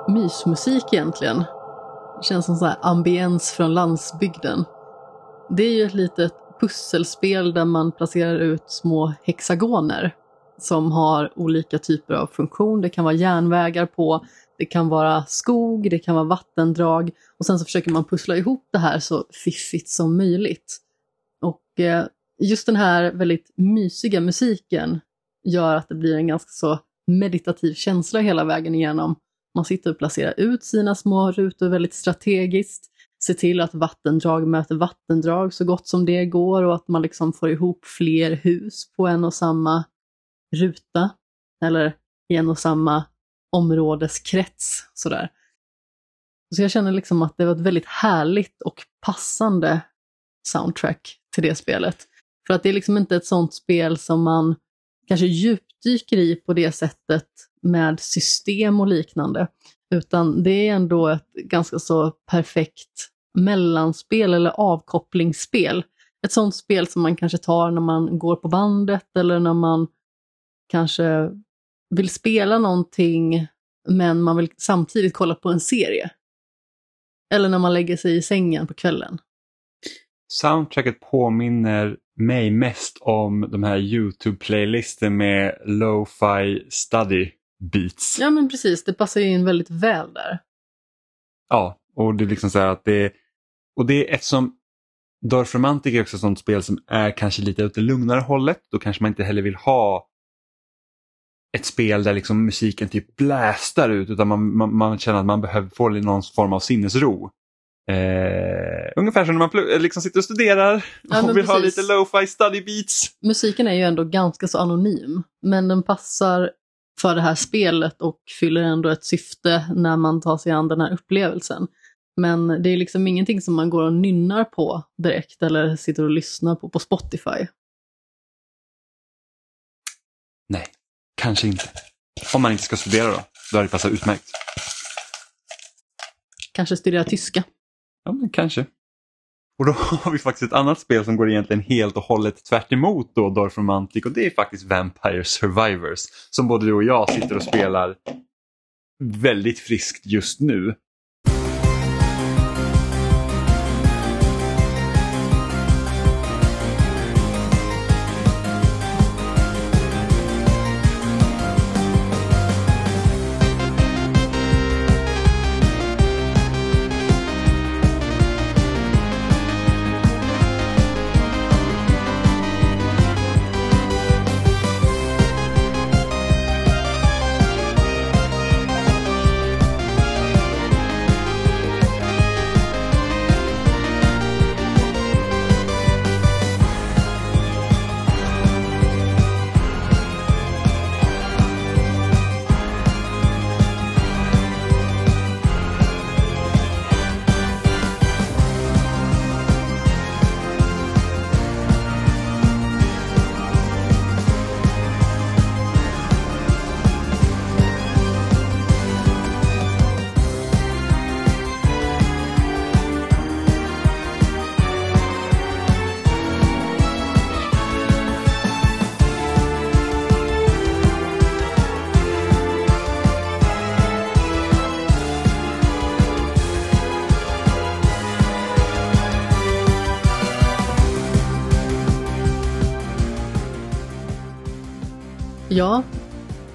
mysmusik 0.09 0.93
egentligen. 0.93 1.39
Det 2.19 2.25
känns 2.25 2.47
som 2.47 2.57
så 2.57 2.65
här 2.65 2.77
ambiens 2.83 3.51
från 3.51 3.75
landsbygden. 3.75 4.65
Det 5.57 5.63
är 5.63 5.73
ju 5.73 5.85
ett 5.85 5.95
litet 5.95 6.33
pusselspel 6.61 7.53
där 7.53 7.65
man 7.65 7.93
placerar 7.93 8.39
ut 8.39 8.63
små 8.67 9.15
hexagoner 9.23 10.17
som 10.59 10.93
har 10.93 11.33
olika 11.37 11.79
typer 11.79 12.15
av 12.15 12.27
funktion. 12.27 12.81
Det 12.81 12.89
kan 12.89 13.05
vara 13.05 13.15
järnvägar 13.15 13.87
på, 13.87 14.27
det 14.59 14.65
kan 14.65 14.89
vara 14.89 15.25
skog, 15.29 15.91
det 15.91 15.99
kan 15.99 16.15
vara 16.15 16.25
vattendrag 16.25 17.11
och 17.39 17.47
sen 17.47 17.59
så 17.59 17.65
försöker 17.65 17.91
man 17.91 18.05
pussla 18.05 18.37
ihop 18.37 18.69
det 18.73 18.79
här 18.79 18.99
så 18.99 19.25
fiffigt 19.45 19.89
som 19.89 20.17
möjligt. 20.17 20.79
Och 21.43 21.81
eh, 21.85 22.05
just 22.39 22.67
den 22.67 22.77
här 22.77 23.13
väldigt 23.13 23.51
mysiga 23.57 24.21
musiken 24.21 25.01
gör 25.45 25.77
att 25.77 25.89
det 25.89 25.95
blir 25.95 26.17
en 26.17 26.27
ganska 26.27 26.51
så 26.51 26.79
meditativ 27.19 27.75
känsla 27.75 28.21
hela 28.21 28.45
vägen 28.45 28.75
igenom. 28.75 29.17
Man 29.55 29.65
sitter 29.65 29.91
och 29.91 29.99
placerar 29.99 30.35
ut 30.37 30.65
sina 30.65 30.95
små 30.95 31.33
rutor 31.33 31.69
väldigt 31.69 31.95
strategiskt, 31.95 32.91
ser 33.25 33.35
till 33.35 33.61
att 33.61 33.75
vattendrag 33.75 34.47
möter 34.47 34.75
vattendrag 34.75 35.55
så 35.55 35.65
gott 35.65 35.89
som 35.89 36.05
det 36.05 36.27
går 36.27 36.63
och 36.63 36.75
att 36.75 36.89
man 36.89 37.03
liksom 37.03 37.33
får 37.33 37.51
ihop 37.51 37.85
fler 37.85 38.31
hus 38.31 38.93
på 38.97 39.07
en 39.07 39.25
och 39.25 39.35
samma 39.35 39.85
ruta 40.57 41.11
eller 41.65 41.97
i 42.29 42.37
en 42.37 42.49
och 42.49 42.59
samma 42.59 43.05
områdeskrets. 43.57 44.91
Sådär. 44.95 45.31
Så 46.57 46.63
jag 46.63 46.71
känner 46.71 46.93
liksom 46.93 47.23
att 47.23 47.37
det 47.37 47.45
var 47.45 47.53
ett 47.53 47.61
väldigt 47.61 47.87
härligt 47.87 48.63
och 48.63 48.83
passande 49.07 49.81
soundtrack 50.49 51.19
till 51.35 51.43
det 51.43 51.55
spelet. 51.55 52.07
För 52.47 52.55
att 52.55 52.63
det 52.63 52.69
är 52.69 52.73
liksom 52.73 52.97
inte 52.97 53.17
ett 53.17 53.27
sånt 53.27 53.55
spel 53.55 53.99
som 53.99 54.23
man 54.23 54.57
kanske 55.09 55.27
djupdyker 55.85 56.17
i 56.17 56.37
på 56.37 56.53
det 56.53 56.73
sättet 56.73 57.29
med 57.63 58.01
system 58.01 58.81
och 58.81 58.87
liknande. 58.87 59.47
Utan 59.95 60.43
det 60.43 60.69
är 60.69 60.75
ändå 60.75 61.09
ett 61.09 61.33
ganska 61.35 61.79
så 61.79 62.11
perfekt 62.31 63.11
mellanspel 63.39 64.35
eller 64.35 64.51
avkopplingsspel. 64.51 65.85
Ett 66.25 66.33
sånt 66.33 66.55
spel 66.55 66.87
som 66.87 67.03
man 67.03 67.17
kanske 67.17 67.39
tar 67.39 67.71
när 67.71 67.81
man 67.81 68.19
går 68.19 68.37
på 68.37 68.49
bandet 68.49 69.17
eller 69.19 69.39
när 69.39 69.55
man 69.55 69.89
kanske 70.69 71.31
vill 71.91 72.11
spela 72.11 72.59
någonting 72.59 73.47
men 73.89 74.23
man 74.23 74.37
vill 74.37 74.49
samtidigt 74.57 75.15
kolla 75.15 75.35
på 75.35 75.49
en 75.49 75.61
serie. 75.61 76.11
Eller 77.35 77.49
när 77.49 77.59
man 77.59 77.75
lägger 77.75 77.97
sig 77.97 78.17
i 78.17 78.23
sängen 78.23 78.67
på 78.67 78.75
kvällen. 78.75 79.19
Soundtracket 80.29 81.01
påminner 81.01 81.97
mig 82.21 82.51
mest 82.51 82.99
om 83.01 83.49
de 83.53 83.63
här 83.63 83.79
YouTube-playlisten 83.79 85.11
med 85.11 85.59
lo-fi 85.65 86.67
study 86.71 87.31
beats. 87.73 88.19
Ja 88.21 88.31
men 88.31 88.49
precis, 88.49 88.85
det 88.85 88.93
passar 88.93 89.21
ju 89.21 89.27
in 89.27 89.45
väldigt 89.45 89.71
väl 89.71 90.15
där. 90.15 90.39
Ja, 91.49 91.79
och 91.97 92.15
det 92.15 92.25
är 92.25 92.29
liksom 92.29 92.51
så 92.51 92.59
här 92.59 92.67
att 92.67 92.85
det 92.85 93.13
och 93.77 93.87
det 93.87 94.09
är 94.09 94.15
eftersom 94.15 94.57
Dorf 95.27 95.55
Romantic 95.55 95.95
är 95.95 96.03
också 96.03 96.17
ett 96.17 96.21
sånt 96.21 96.39
spel 96.39 96.63
som 96.63 96.79
är 96.87 97.17
kanske 97.17 97.43
lite 97.43 97.65
åt 97.65 97.75
det 97.75 97.81
lugnare 97.81 98.21
hållet. 98.21 98.61
Då 98.71 98.79
kanske 98.79 99.03
man 99.03 99.09
inte 99.11 99.25
heller 99.25 99.43
vill 99.43 99.55
ha 99.55 100.07
ett 101.53 101.65
spel 101.65 102.03
där 102.03 102.15
liksom 102.15 102.45
musiken 102.45 102.89
typ 102.89 103.17
blästar 103.17 103.91
ut 103.91 104.11
utan 104.11 104.29
man, 104.29 104.57
man, 104.57 104.77
man 104.77 104.99
känner 104.99 105.19
att 105.19 105.27
man 105.27 105.41
behöver 105.41 105.69
få 105.69 105.89
någon 105.89 106.23
form 106.23 106.53
av 106.53 106.61
sinnesro. 106.61 107.31
Eh, 107.91 108.93
ungefär 108.97 109.25
som 109.25 109.35
när 109.35 109.39
man 109.39 109.51
pl- 109.51 109.79
liksom 109.79 110.03
sitter 110.03 110.19
och 110.21 110.25
studerar 110.25 110.85
Ja, 111.03 111.23
och 111.23 111.37
vill 111.37 111.47
ha 111.47 111.55
precis. 111.61 111.77
lite 111.77 111.93
lo-fi 111.93 112.27
study 112.27 112.61
beats. 112.65 113.11
Musiken 113.23 113.67
är 113.69 113.73
ju 113.75 113.83
ändå 113.83 114.05
ganska 114.05 114.49
så 114.49 114.59
anonym, 114.59 115.23
men 115.43 115.69
den 115.69 115.83
passar 115.83 116.51
för 117.01 117.15
det 117.15 117.21
här 117.21 117.35
spelet 117.35 118.03
och 118.03 118.19
fyller 118.41 118.63
ändå 118.63 118.89
ett 118.89 119.05
syfte 119.05 119.65
när 119.77 119.97
man 119.97 120.21
tar 120.21 120.39
sig 120.39 120.53
an 120.53 120.69
den 120.69 120.81
här 120.81 120.93
upplevelsen. 120.93 121.67
Men 122.17 122.63
det 122.63 122.69
är 122.71 122.77
liksom 122.77 123.07
ingenting 123.07 123.41
som 123.41 123.55
man 123.55 123.71
går 123.71 123.83
och 123.83 123.93
nynnar 123.93 124.45
på 124.45 124.83
direkt 125.03 125.43
eller 125.43 125.77
sitter 125.77 126.03
och 126.03 126.11
lyssnar 126.11 126.55
på 126.55 126.69
på 126.69 126.79
Spotify. 126.79 127.47
Nej, 130.49 130.67
kanske 131.17 131.47
inte. 131.47 131.65
Om 132.35 132.43
man 132.43 132.53
inte 132.53 132.65
ska 132.65 132.77
studera 132.77 133.07
då, 133.11 133.21
då 133.53 133.59
hade 133.59 133.67
det 133.69 133.71
passat 133.71 133.93
utmärkt. 133.93 134.25
Kanske 136.53 136.77
studera 136.77 137.05
tyska. 137.05 137.43
Ja, 138.05 138.13
men 138.13 138.31
kanske. 138.31 138.67
Och 139.59 139.67
då 139.67 139.73
har 140.03 140.11
vi 140.11 140.19
faktiskt 140.19 140.53
ett 140.53 140.59
annat 140.59 140.79
spel 140.79 141.05
som 141.05 141.17
går 141.17 141.31
egentligen 141.31 141.63
helt 141.63 141.97
och 141.97 142.03
hållet 142.03 142.45
tvärt 142.45 142.73
emot 142.73 143.15
då 143.15 143.31
Dorf 143.31 143.59
Romantic 143.59 144.05
och 144.05 144.13
det 144.13 144.27
är 144.27 144.31
faktiskt 144.31 144.65
Vampire 144.65 145.25
Survivors 145.25 146.01
som 146.31 146.49
både 146.49 146.67
du 146.67 146.73
och 146.73 146.85
jag 146.85 147.11
sitter 147.11 147.37
och 147.37 147.43
spelar 147.43 147.97
väldigt 149.03 149.59
friskt 149.59 150.07
just 150.07 150.41
nu. 150.41 150.75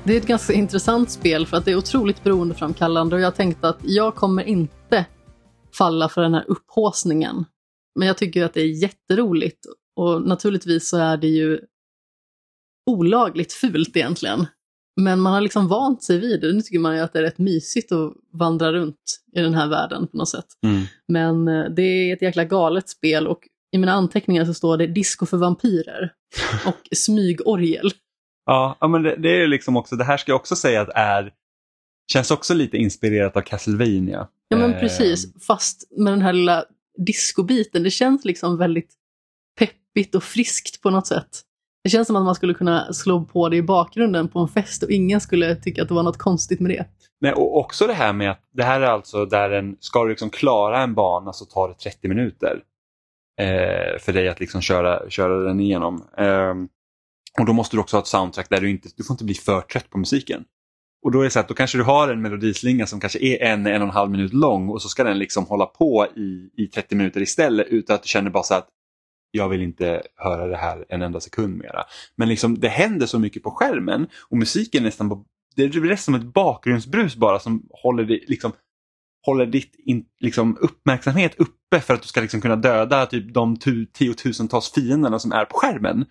Det 0.06 0.14
är 0.14 0.18
ett 0.18 0.27
ganska 0.27 0.53
intressant 0.53 1.11
spel 1.11 1.45
för 1.45 1.57
att 1.57 1.65
det 1.65 1.72
är 1.72 1.76
otroligt 1.76 2.23
beroendeframkallande 2.23 3.15
och 3.15 3.22
jag 3.22 3.36
tänkte 3.36 3.69
att 3.69 3.80
jag 3.82 4.15
kommer 4.15 4.44
inte 4.44 5.06
falla 5.77 6.10
för 6.10 6.22
den 6.22 6.34
här 6.34 6.45
upphåsningen. 6.48 7.45
Men 7.99 8.07
jag 8.07 8.18
tycker 8.18 8.45
att 8.45 8.53
det 8.53 8.61
är 8.61 8.84
jätteroligt 8.84 9.65
och 9.95 10.22
naturligtvis 10.22 10.90
så 10.90 10.98
är 10.98 11.18
det 11.18 11.27
ju 11.27 11.60
olagligt 12.86 13.53
fult 13.53 13.98
egentligen. 13.98 14.45
Men 15.02 15.19
man 15.19 15.34
har 15.34 15.41
liksom 15.41 15.68
vant 15.68 16.03
sig 16.03 16.19
vid 16.19 16.41
det. 16.41 16.53
Nu 16.53 16.61
tycker 16.61 16.80
man 16.80 16.95
ju 16.95 17.02
att 17.02 17.14
det 17.14 17.19
är 17.19 17.23
rätt 17.23 17.38
mysigt 17.38 17.91
att 17.91 18.14
vandra 18.34 18.73
runt 18.73 19.22
i 19.36 19.41
den 19.41 19.53
här 19.53 19.68
världen 19.68 20.07
på 20.07 20.18
något 20.18 20.30
sätt. 20.30 20.48
Mm. 20.65 20.84
Men 21.07 21.48
eh, 21.48 21.69
det 21.76 21.82
är 21.82 22.14
ett 22.14 22.22
jäkla 22.22 22.44
galet 22.44 22.90
spel 22.90 23.27
och 23.27 23.40
i 23.72 23.77
mina 23.77 23.91
anteckningar 23.91 24.45
så 24.45 24.53
står 24.53 24.77
det 24.77 24.88
disco 24.88 25.26
för 25.26 25.38
vampyrer 25.38 26.14
och 26.65 26.98
smygorgel. 26.98 27.91
Ja, 28.46 28.78
men 28.88 29.04
det, 29.04 29.16
det 29.16 29.30
är 29.30 29.48
liksom 29.48 29.78
också, 29.78 29.96
det 29.96 30.04
här 30.04 30.18
ska 30.18 30.32
jag 30.32 30.40
också 30.40 30.56
säga 30.56 30.82
att 30.82 30.90
är 30.96 31.32
känns 32.12 32.32
också 32.32 32.54
lite 32.54 32.78
inspirerat 32.78 33.38
av 33.38 33.42
Castlevania. 33.42 34.28
Ja 34.50 34.58
men 34.58 34.74
Eh, 34.74 34.80
precis, 34.80 35.46
fast 35.48 35.92
med 35.98 36.14
den 36.14 36.22
här 36.22 36.34
lilla 36.34 36.66
discobiten. 36.98 37.84
Det 37.84 37.92
känns 37.92 38.26
liksom 38.26 38.58
väldigt 38.58 38.94
peppigt 39.60 40.16
och 40.16 40.24
friskt 40.24 40.82
på 40.82 40.90
något 40.90 41.08
sätt. 41.08 41.42
Det 41.84 41.90
känns 41.90 42.08
som 42.08 42.16
att 42.16 42.24
man 42.24 42.36
skulle 42.36 42.54
kunna 42.54 42.94
slå 42.94 43.26
på 43.26 43.50
det 43.50 43.58
i 43.58 43.62
bakgrunden 43.62 44.28
på 44.28 44.40
en 44.40 44.48
fest 44.48 44.84
och 44.84 44.92
ingen 44.92 45.22
skulle 45.22 45.56
tycka 45.56 45.82
att 45.82 45.88
det 45.88 45.94
var 45.94 46.04
något 46.04 46.18
konstigt 46.18 46.60
med 46.60 46.72
det. 46.72 46.86
Nej, 47.22 47.34
och 47.34 47.58
också 47.58 47.88
det 47.88 47.94
här 47.94 48.14
med 48.14 48.32
att 48.32 48.42
det 48.52 48.64
här 48.64 48.82
är 48.82 48.86
alltså 48.86 49.26
där 49.26 49.52
en, 49.52 49.78
ska 49.80 50.04
du 50.04 50.10
liksom 50.10 50.30
klara 50.30 50.84
en 50.84 50.94
bana 50.94 51.34
så 51.34 51.46
tar 51.46 51.68
det 51.68 51.74
30 51.74 52.08
minuter 52.08 52.62
eh, 53.42 54.00
för 54.00 54.14
dig 54.14 54.30
att 54.30 54.40
liksom 54.40 54.62
köra, 54.62 55.10
köra 55.10 55.44
den 55.44 55.60
igenom. 55.60 56.08
Ehm, 56.18 56.68
och 57.40 57.45
då 57.45 57.53
måste 57.53 57.76
du 57.76 57.80
också 57.80 57.95
ha 57.95 58.02
ett 58.02 58.07
soundtrack 58.07 58.49
där 58.49 58.62
du 58.62 58.70
inte, 58.70 58.90
du 58.98 59.03
får 59.03 59.14
inte 59.14 59.24
bli 59.24 59.36
för 59.36 59.62
trött 59.62 59.90
på 59.90 59.98
musiken. 59.98 60.44
och 61.03 61.12
då 61.12 61.20
är 61.20 61.24
det 61.24 61.30
så 61.30 61.40
att 61.40 61.48
då 61.48 61.53
kanske 61.53 61.78
du 61.78 61.84
har 61.84 62.10
en 62.10 62.22
melodislinga 62.22 62.88
som 62.88 62.99
kanske 62.99 63.20
är 63.20 63.41
en, 63.41 63.68
en 63.68 63.82
och 63.82 63.88
en 63.88 63.94
halv 63.94 64.12
minut 64.12 64.34
lång 64.34 64.70
och 64.70 64.82
så 64.82 64.90
ska 64.90 65.03
den 65.03 65.20
liksom 65.20 65.45
hålla 65.45 65.66
på 65.66 66.07
i, 66.16 66.49
i 66.64 66.68
30 66.68 66.95
minuter 66.95 67.22
istället 67.22 67.68
utan 67.68 67.95
att 67.95 68.03
du 68.03 68.07
känner 68.07 68.30
bara 68.30 68.44
så 68.44 68.53
att 68.53 68.68
jag 69.32 69.49
vill 69.49 69.62
inte 69.62 70.02
höra 70.16 70.48
det 70.48 70.57
här 70.57 70.86
en 70.90 71.02
enda 71.02 71.20
sekund 71.20 71.57
mera. 71.57 71.84
Men 72.16 72.30
liksom, 72.30 72.60
det 72.60 72.68
händer 72.68 73.06
så 73.06 73.20
mycket 73.20 73.44
på 73.44 73.52
skärmen 73.52 74.07
och 74.30 74.38
musiken 74.38 74.84
är 74.84 74.86
nästan, 74.86 75.10
på, 75.10 75.26
det 75.56 75.68
blir 75.68 75.95
som 75.95 76.16
ett 76.16 76.34
bakgrundsbrus 76.34 77.16
bara 77.16 77.40
som 77.40 77.68
håller, 77.70 78.03
det, 78.03 78.20
liksom, 78.28 78.52
håller 79.26 79.45
ditt 79.45 79.76
in, 79.86 80.06
liksom, 80.20 80.57
uppmärksamhet 80.62 81.36
uppe 81.38 81.80
för 81.82 81.94
att 81.94 82.02
du 82.02 82.07
ska 82.07 82.22
liksom 82.22 82.41
kunna 82.41 82.56
döda 82.56 83.06
typ, 83.06 83.34
de 83.34 83.57
tu, 83.57 83.86
tiotusentals 83.86 84.72
fienderna 84.72 85.20
som 85.20 85.32
är 85.32 85.45
på 85.45 85.57
skärmen. 85.57 86.06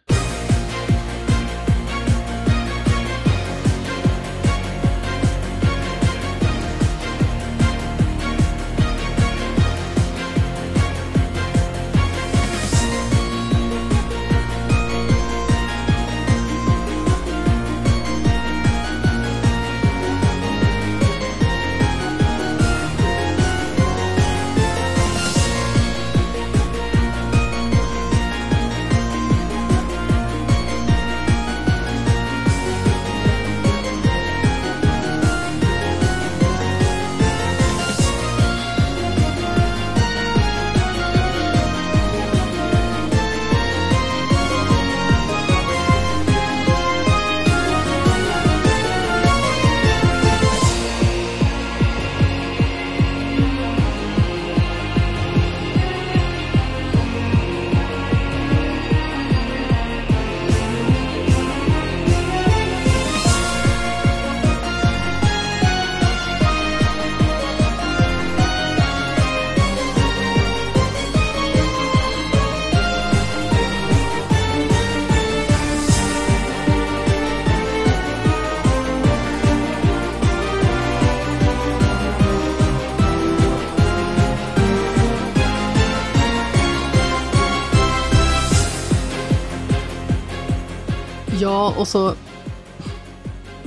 Och 91.78 91.88
så... 91.88 92.14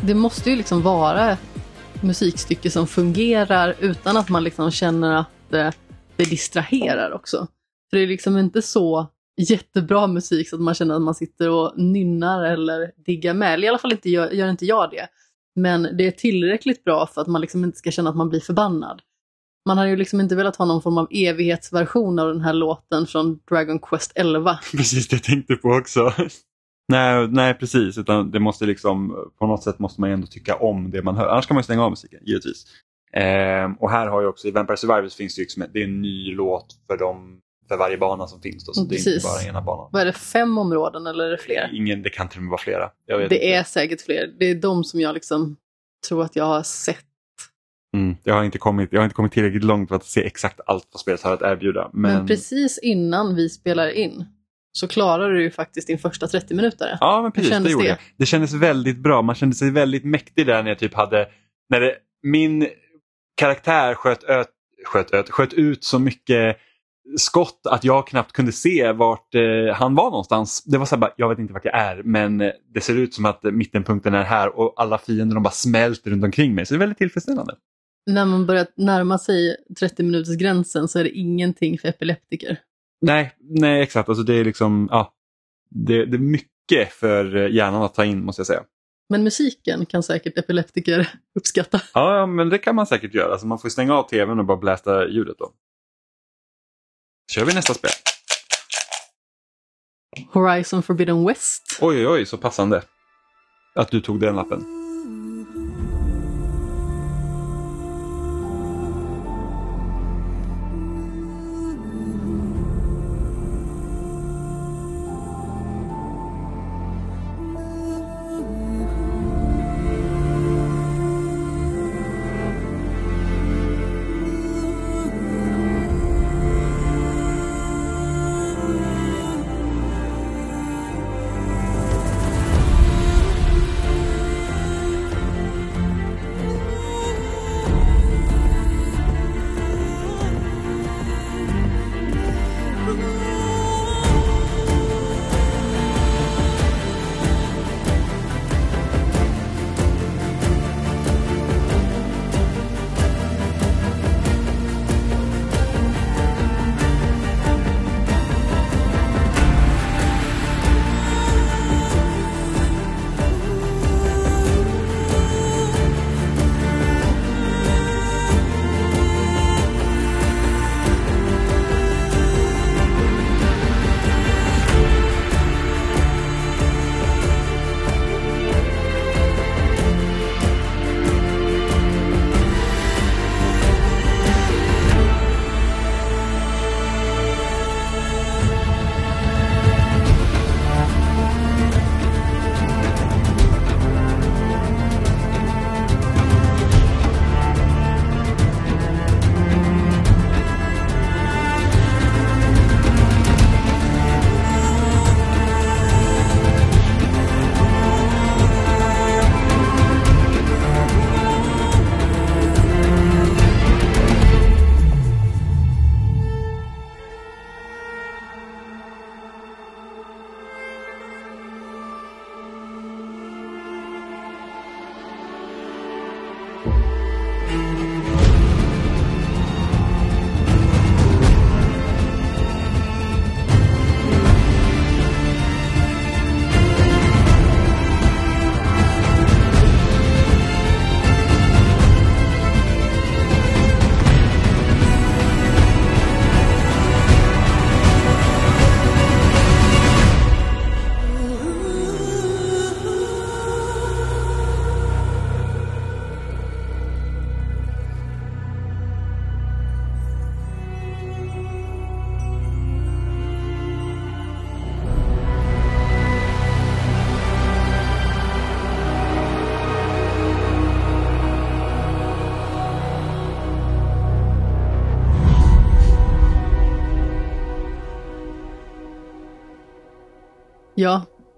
Det 0.02 0.14
måste 0.14 0.50
ju 0.50 0.56
liksom 0.56 0.82
vara 0.82 1.32
ett 1.32 2.04
musikstycke 2.04 2.72
som 2.72 2.88
fungerar 2.88 3.76
utan 3.80 4.18
att 4.18 4.30
man 4.30 4.44
liksom 4.44 4.72
känner 4.72 5.16
att 5.16 5.28
det, 5.50 5.74
det 6.16 6.24
distraherar 6.24 7.12
också. 7.12 7.48
För 7.90 7.98
det 7.98 8.04
är 8.04 8.08
liksom 8.08 8.38
inte 8.38 8.62
så 8.62 9.08
jättebra 9.38 10.08
musik 10.08 10.50
så 10.50 10.56
att 10.56 10.62
man 10.62 10.74
känner 10.74 10.96
att 10.96 11.02
man 11.02 11.16
sitter 11.16 11.50
och 11.50 11.74
nynnar 11.76 12.44
eller 12.44 12.92
diggar 13.06 13.34
med. 13.34 13.54
Eller 13.54 13.66
I 13.66 13.70
alla 13.70 13.78
fall 13.78 13.92
inte 13.92 14.10
gör, 14.10 14.32
gör 14.32 14.50
inte 14.50 14.66
jag 14.66 14.92
det. 14.92 15.08
Men 15.56 15.98
det 15.98 16.08
är 16.08 16.12
tillräckligt 16.12 16.84
bra 16.84 17.08
för 17.08 17.22
att 17.22 17.28
man 17.28 17.42
liksom 17.42 17.64
inte 17.64 17.78
ska 17.78 17.92
känna 17.92 18.10
att 18.10 18.16
man 18.16 18.30
blir 18.30 18.40
förbannad. 18.40 19.02
Man 19.66 19.78
hade 19.78 19.90
ju 19.90 19.96
liksom 19.96 20.22
inte 20.22 20.36
velat 20.36 20.56
ha 20.56 20.66
någon 20.66 20.82
form 20.82 20.98
av 20.98 21.08
evighetsversion 21.12 22.20
av 22.20 22.28
den 22.28 22.42
här 22.42 22.54
låten 22.54 23.08
från 23.08 23.40
Dragon 23.50 23.80
Quest 23.80 24.12
11. 24.16 24.60
Precis 24.72 25.08
det 25.08 25.16
jag 25.16 25.24
tänkte 25.24 25.56
på 25.56 25.70
också 25.70 26.14
nej, 26.88 27.28
nej, 27.28 27.54
precis. 27.54 27.98
Utan 27.98 28.32
det 28.32 28.40
måste 28.40 28.66
liksom, 28.66 29.16
på 29.40 29.48
något 29.48 29.64
sätt 29.64 29.80
måste 29.80 30.02
man 30.02 30.10
ju 30.10 30.14
ändå 30.14 30.28
tycka 30.28 30.56
om 30.56 30.92
det 30.92 31.02
man 31.02 31.16
hör. 31.16 31.28
Annars 31.28 31.48
kan 31.48 31.56
man 31.56 31.60
ju 31.60 31.64
stänga 31.64 31.84
av 31.84 31.90
musiken, 31.90 32.20
givetvis. 32.26 32.66
Ehm, 33.14 33.74
och 33.74 33.92
här 33.92 34.08
har 34.08 34.22
ju 34.22 34.28
också, 34.28 34.48
i 34.48 34.52
Vampire 34.52 34.78
Survivors 34.78 35.16
finns 35.16 35.36
det 35.36 35.40
ju 35.40 35.44
liksom, 35.44 35.64
det 35.74 35.80
är 35.80 35.84
en 35.84 36.02
ny 36.02 36.34
låt 36.34 36.68
för, 36.88 36.98
dem, 36.98 37.40
för 37.68 37.78
varje 37.78 37.98
bana 37.98 38.28
som 38.28 38.42
finns. 38.42 38.66
Då, 38.66 38.74
så 38.74 38.82
det 38.82 38.96
är 38.96 38.98
inte 38.98 39.10
Precis. 39.12 39.24
bara 39.24 39.50
ena 39.50 39.62
banan. 39.62 39.90
Vad 39.92 40.02
är 40.02 40.06
det, 40.06 40.14
fem 40.14 40.58
områden 40.58 41.08
eller 41.08 41.24
är 41.24 41.32
det 41.32 41.38
fler? 41.38 41.70
Ingen, 41.74 42.02
det 42.02 42.10
kan 42.10 42.30
till 42.30 42.40
och 42.40 42.44
med 42.44 42.50
vara 42.50 42.62
flera. 42.62 42.90
Det 43.08 43.24
inte. 43.24 43.36
är 43.36 43.64
säkert 43.64 44.02
fler. 44.02 44.34
Det 44.40 44.46
är 44.46 44.56
de 44.56 44.84
som 44.84 45.00
jag 45.00 45.14
liksom 45.14 45.56
tror 46.08 46.24
att 46.24 46.36
jag 46.36 46.46
har 46.46 46.64
sett. 46.64 47.04
Mm, 47.94 48.16
jag, 48.24 48.34
har 48.34 48.44
inte 48.44 48.58
kommit, 48.58 48.90
jag 48.92 49.00
har 49.00 49.04
inte 49.04 49.16
kommit 49.16 49.32
tillräckligt 49.32 49.64
långt 49.64 49.90
för 49.90 49.96
att 49.96 50.06
se 50.06 50.26
exakt 50.26 50.60
allt 50.66 50.88
vad 50.92 51.00
spelet 51.00 51.22
har 51.22 51.34
att 51.34 51.42
erbjuda. 51.42 51.90
Men, 51.94 52.14
Men, 52.14 52.28
precis 52.28 52.80
innan 52.80 53.36
vi 53.36 53.50
spelar 53.50 53.90
in 53.90 54.26
så 54.78 54.88
klarar 54.88 55.30
du 55.30 55.44
ju 55.44 55.52
faktiskt 55.52 55.88
din 55.88 55.98
första 55.98 56.28
30 56.28 56.54
minuter. 56.54 56.98
Ja, 57.00 57.22
men 57.22 57.32
precis. 57.32 57.50
Det, 57.50 57.70
gjorde 57.70 57.84
det? 57.84 57.90
jag. 57.90 57.98
Det 58.18 58.26
kändes 58.26 58.54
väldigt 58.54 58.98
bra. 58.98 59.22
Man 59.22 59.36
kände 59.36 59.56
sig 59.56 59.72
väldigt 59.72 60.06
mäktig 60.06 60.46
där 60.46 60.64
när 60.64 60.70
jag 60.70 60.80
typ 60.80 60.94
hade... 60.94 61.28
När 61.70 61.82
det, 61.82 61.96
min 62.24 62.68
karaktär 63.38 63.94
sköt, 63.94 64.24
öt, 64.24 64.48
sköt, 64.86 65.14
öt, 65.14 65.30
sköt 65.30 65.54
ut 65.54 65.84
så 65.84 66.00
mycket 66.00 66.58
skott 67.18 67.62
att 67.70 67.84
jag 67.84 68.08
knappt 68.08 68.32
kunde 68.32 68.52
se 68.52 68.92
vart 68.92 69.36
eh, 69.36 69.76
han 69.76 69.96
var 69.96 70.10
någonstans. 70.10 70.64
Det 70.64 70.78
var 70.78 70.86
så 70.86 70.96
här 70.96 71.00
bara, 71.00 71.14
jag 71.18 71.30
vet 71.30 71.40
inte 71.40 71.54
vart 71.54 71.66
jag 71.66 71.76
är 71.76 72.04
men 72.04 72.42
eh, 72.42 72.52
det 72.74 72.82
ser 72.82 72.96
ut 72.96 73.14
som 73.14 73.26
att 73.26 73.44
mittenpunkten 73.44 74.14
är 74.14 74.24
här 74.24 74.60
och 74.60 74.74
alla 74.78 74.98
fiender 74.98 75.36
de 75.36 75.44
bara 75.44 75.52
smälter 75.52 76.12
runt 76.12 76.24
omkring 76.24 76.56
mig. 76.56 76.66
Så 76.66 76.74
det 76.74 76.78
är 76.78 76.80
väldigt 76.80 76.98
tillfredsställande. 76.98 77.56
När 78.06 78.26
man 78.26 78.46
börjar 78.46 78.68
närma 78.76 79.18
sig 79.18 79.56
30 79.80 80.04
minuters 80.04 80.38
gränsen 80.38 80.88
så 80.88 81.00
är 81.00 81.04
det 81.04 81.10
ingenting 81.10 81.80
för 81.80 81.88
epileptiker. 81.88 82.60
Nej, 83.02 83.36
nej 83.40 83.82
exakt. 83.82 84.10
Alltså 84.10 84.24
det 84.24 84.34
är 84.34 84.46
liksom, 84.46 84.88
ja, 84.92 85.14
det, 85.70 86.06
det 86.06 86.18
är 86.18 86.20
mycket 86.20 86.94
för 86.94 87.50
hjärnan 87.50 87.82
att 87.82 87.94
ta 87.94 88.06
in 88.06 88.26
måste 88.26 88.40
jag 88.40 88.48
säga. 88.48 88.64
Men 89.10 89.24
musiken 89.24 89.86
kan 89.86 90.04
säkert 90.04 90.38
epileptiker 90.38 91.10
uppskatta. 91.40 91.82
Ja, 91.94 92.26
men 92.26 92.50
det 92.50 92.58
kan 92.58 92.76
man 92.76 92.88
säkert 92.88 93.14
göra. 93.14 93.32
Alltså 93.32 93.48
man 93.48 93.60
får 93.60 93.70
stänga 93.70 93.94
av 93.94 94.10
tvn 94.10 94.40
och 94.40 94.46
bara 94.46 94.58
blästa 94.58 95.08
ljudet 95.08 95.36
då. 95.40 95.54
kör 97.32 97.46
vi 97.46 97.54
nästa 97.54 97.74
spel. 97.74 97.92
Horizon 100.34 100.84
Forbidden 100.84 101.26
West. 101.28 101.80
Oj, 101.82 101.98
oj, 101.98 102.08
oj, 102.08 102.26
så 102.26 102.38
passande. 102.38 102.84
Att 103.76 103.92
du 103.92 104.02
tog 104.02 104.20
den 104.20 104.36
lappen. 104.36 104.87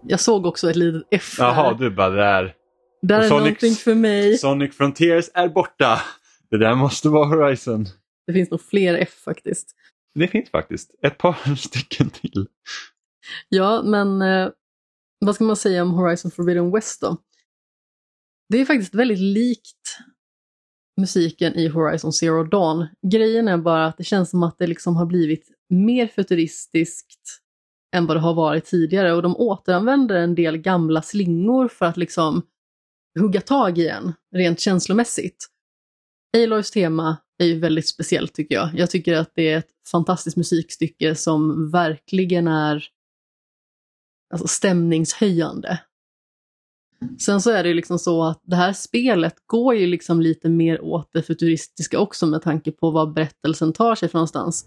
Jag 0.09 0.19
såg 0.19 0.45
också 0.45 0.69
ett 0.69 0.75
litet 0.75 1.07
F 1.11 1.35
där. 1.37 1.43
Jaha, 1.45 1.73
du 1.73 1.89
bara 1.91 2.09
där. 2.09 2.55
där 3.01 3.19
är 3.21 3.29
Sonic- 3.29 3.29
någonting 3.39 3.73
för 3.73 3.95
mig. 3.95 4.37
Sonic 4.37 4.75
Frontiers 4.77 5.25
är 5.33 5.49
borta. 5.49 6.01
Det 6.49 6.57
där 6.57 6.75
måste 6.75 7.09
vara 7.09 7.25
Horizon. 7.27 7.85
Det 8.27 8.33
finns 8.33 8.51
nog 8.51 8.61
fler 8.61 8.93
F 8.97 9.13
faktiskt. 9.25 9.75
Det 10.15 10.27
finns 10.27 10.49
faktiskt 10.49 10.95
ett 11.05 11.17
par 11.17 11.55
stycken 11.57 12.09
till. 12.09 12.47
Ja, 13.49 13.81
men 13.85 14.21
eh, 14.21 14.49
vad 15.25 15.35
ska 15.35 15.43
man 15.43 15.55
säga 15.55 15.81
om 15.81 15.91
Horizon 15.91 16.31
Forbidden 16.31 16.71
West 16.71 17.01
då? 17.01 17.17
Det 18.49 18.57
är 18.61 18.65
faktiskt 18.65 18.95
väldigt 18.95 19.19
likt 19.19 19.97
musiken 21.01 21.55
i 21.55 21.67
Horizon 21.67 22.13
Zero 22.13 22.43
Dawn. 22.43 22.87
Grejen 23.11 23.47
är 23.47 23.57
bara 23.57 23.85
att 23.85 23.97
det 23.97 24.03
känns 24.03 24.29
som 24.29 24.43
att 24.43 24.57
det 24.59 24.67
liksom 24.67 24.95
har 24.95 25.05
blivit 25.05 25.47
mer 25.69 26.07
futuristiskt 26.07 27.38
än 27.95 28.05
vad 28.05 28.17
det 28.17 28.21
har 28.21 28.33
varit 28.33 28.65
tidigare 28.65 29.13
och 29.13 29.21
de 29.21 29.35
återanvänder 29.35 30.15
en 30.15 30.35
del 30.35 30.57
gamla 30.57 31.01
slingor 31.01 31.67
för 31.67 31.85
att 31.85 31.97
liksom 31.97 32.41
hugga 33.19 33.41
tag 33.41 33.77
i 33.77 33.87
en 33.87 34.13
rent 34.35 34.59
känslomässigt. 34.59 35.47
Aloys 36.37 36.71
tema 36.71 37.17
är 37.37 37.45
ju 37.45 37.59
väldigt 37.59 37.87
speciellt 37.87 38.33
tycker 38.33 38.55
jag. 38.55 38.69
Jag 38.75 38.89
tycker 38.89 39.13
att 39.13 39.31
det 39.35 39.49
är 39.49 39.57
ett 39.57 39.69
fantastiskt 39.91 40.37
musikstycke 40.37 41.15
som 41.15 41.71
verkligen 41.71 42.47
är 42.47 42.85
alltså, 44.33 44.47
stämningshöjande. 44.47 45.79
Sen 47.19 47.41
så 47.41 47.51
är 47.51 47.63
det 47.63 47.69
ju 47.69 47.75
liksom 47.75 47.99
så 47.99 48.23
att 48.23 48.41
det 48.43 48.55
här 48.55 48.73
spelet 48.73 49.35
går 49.45 49.75
ju 49.75 49.87
liksom 49.87 50.21
lite 50.21 50.49
mer 50.49 50.81
åt 50.81 51.09
det 51.13 51.23
futuristiska 51.23 51.99
också 51.99 52.25
med 52.25 52.41
tanke 52.41 52.71
på 52.71 52.91
var 52.91 53.07
berättelsen 53.07 53.73
tar 53.73 53.95
sig 53.95 54.09
för 54.09 54.17
någonstans. 54.17 54.65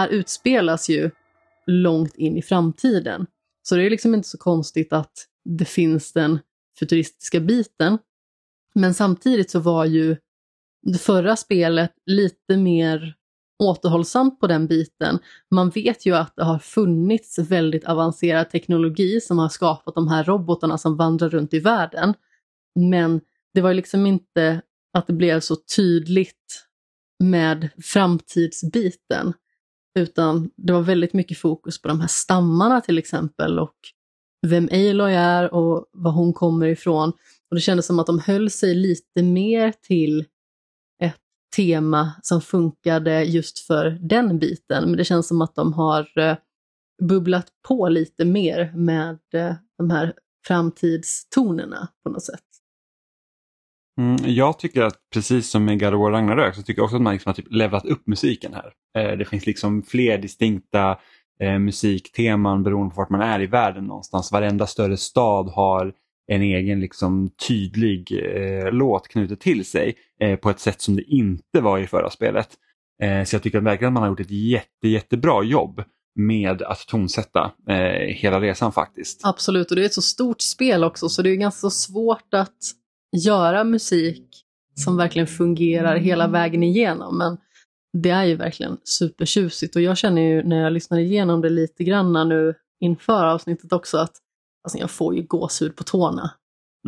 Här 0.00 0.08
utspelas 0.08 0.88
ju 0.88 1.10
långt 1.66 2.16
in 2.16 2.36
i 2.36 2.42
framtiden. 2.42 3.26
Så 3.62 3.76
det 3.76 3.86
är 3.86 3.90
liksom 3.90 4.14
inte 4.14 4.28
så 4.28 4.38
konstigt 4.38 4.92
att 4.92 5.26
det 5.44 5.64
finns 5.64 6.12
den 6.12 6.38
futuristiska 6.78 7.40
biten. 7.40 7.98
Men 8.74 8.94
samtidigt 8.94 9.50
så 9.50 9.60
var 9.60 9.84
ju 9.84 10.16
det 10.82 10.98
förra 10.98 11.36
spelet 11.36 11.92
lite 12.06 12.56
mer 12.56 13.14
återhållsamt 13.58 14.40
på 14.40 14.46
den 14.46 14.66
biten. 14.66 15.18
Man 15.50 15.70
vet 15.70 16.06
ju 16.06 16.16
att 16.16 16.36
det 16.36 16.44
har 16.44 16.58
funnits 16.58 17.38
väldigt 17.38 17.84
avancerad 17.84 18.50
teknologi 18.50 19.20
som 19.20 19.38
har 19.38 19.48
skapat 19.48 19.94
de 19.94 20.08
här 20.08 20.24
robotarna 20.24 20.78
som 20.78 20.96
vandrar 20.96 21.28
runt 21.28 21.54
i 21.54 21.58
världen. 21.58 22.14
Men 22.74 23.20
det 23.54 23.60
var 23.60 23.74
liksom 23.74 24.06
inte 24.06 24.62
att 24.92 25.06
det 25.06 25.12
blev 25.12 25.40
så 25.40 25.56
tydligt 25.76 26.66
med 27.24 27.68
framtidsbiten. 27.82 29.32
Utan 29.98 30.50
det 30.56 30.72
var 30.72 30.82
väldigt 30.82 31.12
mycket 31.12 31.38
fokus 31.38 31.82
på 31.82 31.88
de 31.88 32.00
här 32.00 32.08
stammarna 32.08 32.80
till 32.80 32.98
exempel 32.98 33.58
och 33.58 33.74
vem 34.46 34.68
Aloy 34.72 35.12
är 35.12 35.54
och 35.54 35.86
var 35.92 36.12
hon 36.12 36.32
kommer 36.32 36.66
ifrån. 36.66 37.12
Och 37.50 37.54
det 37.54 37.60
kändes 37.60 37.86
som 37.86 37.98
att 37.98 38.06
de 38.06 38.18
höll 38.18 38.50
sig 38.50 38.74
lite 38.74 39.22
mer 39.22 39.72
till 39.82 40.24
ett 41.02 41.20
tema 41.56 42.12
som 42.22 42.40
funkade 42.40 43.24
just 43.24 43.58
för 43.58 43.90
den 43.90 44.38
biten. 44.38 44.84
Men 44.84 44.96
det 44.96 45.04
känns 45.04 45.28
som 45.28 45.42
att 45.42 45.54
de 45.54 45.72
har 45.72 46.18
eh, 46.18 46.36
bubblat 47.02 47.46
på 47.68 47.88
lite 47.88 48.24
mer 48.24 48.72
med 48.74 49.18
eh, 49.34 49.54
de 49.78 49.90
här 49.90 50.14
framtidstonerna 50.46 51.88
på 52.04 52.10
något 52.10 52.24
sätt. 52.24 52.49
Mm, 53.98 54.16
jag 54.24 54.58
tycker 54.58 54.82
att 54.82 54.96
precis 55.12 55.50
som 55.50 55.64
med 55.64 55.80
God 55.80 55.94
of 55.94 56.00
War 56.00 56.10
Ragnarök 56.10 56.54
så 56.54 56.62
tycker 56.62 56.80
jag 56.80 56.84
också 56.84 56.96
att 56.96 57.02
man 57.02 57.12
liksom 57.12 57.30
har 57.30 57.34
typ 57.34 57.52
levlat 57.52 57.84
upp 57.84 58.06
musiken 58.06 58.54
här. 58.54 58.72
Eh, 58.98 59.18
det 59.18 59.24
finns 59.24 59.46
liksom 59.46 59.82
fler 59.82 60.18
distinkta 60.18 60.98
eh, 61.42 61.58
musikteman 61.58 62.62
beroende 62.62 62.94
på 62.94 63.00
vart 63.00 63.10
man 63.10 63.20
är 63.20 63.40
i 63.40 63.46
världen 63.46 63.84
någonstans. 63.84 64.32
Varenda 64.32 64.66
större 64.66 64.96
stad 64.96 65.48
har 65.48 65.92
en 66.32 66.42
egen 66.42 66.80
liksom 66.80 67.30
tydlig 67.48 68.12
eh, 68.12 68.72
låt 68.72 69.08
knutet 69.08 69.40
till 69.40 69.64
sig 69.64 69.94
eh, 70.20 70.36
på 70.36 70.50
ett 70.50 70.60
sätt 70.60 70.80
som 70.80 70.96
det 70.96 71.02
inte 71.02 71.60
var 71.60 71.78
i 71.78 71.86
förra 71.86 72.10
spelet. 72.10 72.48
Eh, 73.02 73.24
så 73.24 73.34
jag 73.34 73.42
tycker 73.42 73.60
verkligen 73.60 73.88
att 73.88 73.94
man 73.94 74.02
har 74.02 74.10
gjort 74.10 74.20
ett 74.20 74.30
jätte, 74.30 74.88
jättebra 74.88 75.42
jobb 75.42 75.82
med 76.14 76.62
att 76.62 76.86
tonsätta 76.86 77.52
eh, 77.68 78.14
hela 78.14 78.40
resan 78.40 78.72
faktiskt. 78.72 79.20
Absolut, 79.24 79.70
och 79.70 79.76
det 79.76 79.82
är 79.82 79.86
ett 79.86 79.94
så 79.94 80.02
stort 80.02 80.40
spel 80.40 80.84
också 80.84 81.08
så 81.08 81.22
det 81.22 81.30
är 81.30 81.36
ganska 81.36 81.70
svårt 81.70 82.34
att 82.34 82.56
göra 83.12 83.64
musik 83.64 84.44
som 84.74 84.96
verkligen 84.96 85.26
fungerar 85.26 85.96
hela 85.96 86.28
vägen 86.28 86.62
igenom. 86.62 87.18
Men 87.18 87.38
det 87.92 88.10
är 88.10 88.24
ju 88.24 88.36
verkligen 88.36 88.78
supertjusigt 88.84 89.76
och 89.76 89.82
jag 89.82 89.98
känner 89.98 90.22
ju 90.22 90.42
när 90.42 90.62
jag 90.62 90.72
lyssnar 90.72 90.98
igenom 90.98 91.40
det 91.40 91.48
lite 91.48 91.84
grann 91.84 92.28
nu 92.28 92.54
inför 92.80 93.26
avsnittet 93.26 93.72
också 93.72 93.98
att 93.98 94.12
alltså 94.64 94.78
jag 94.78 94.90
får 94.90 95.14
ju 95.14 95.22
gåshud 95.22 95.76
på 95.76 95.84
tårna. 95.84 96.30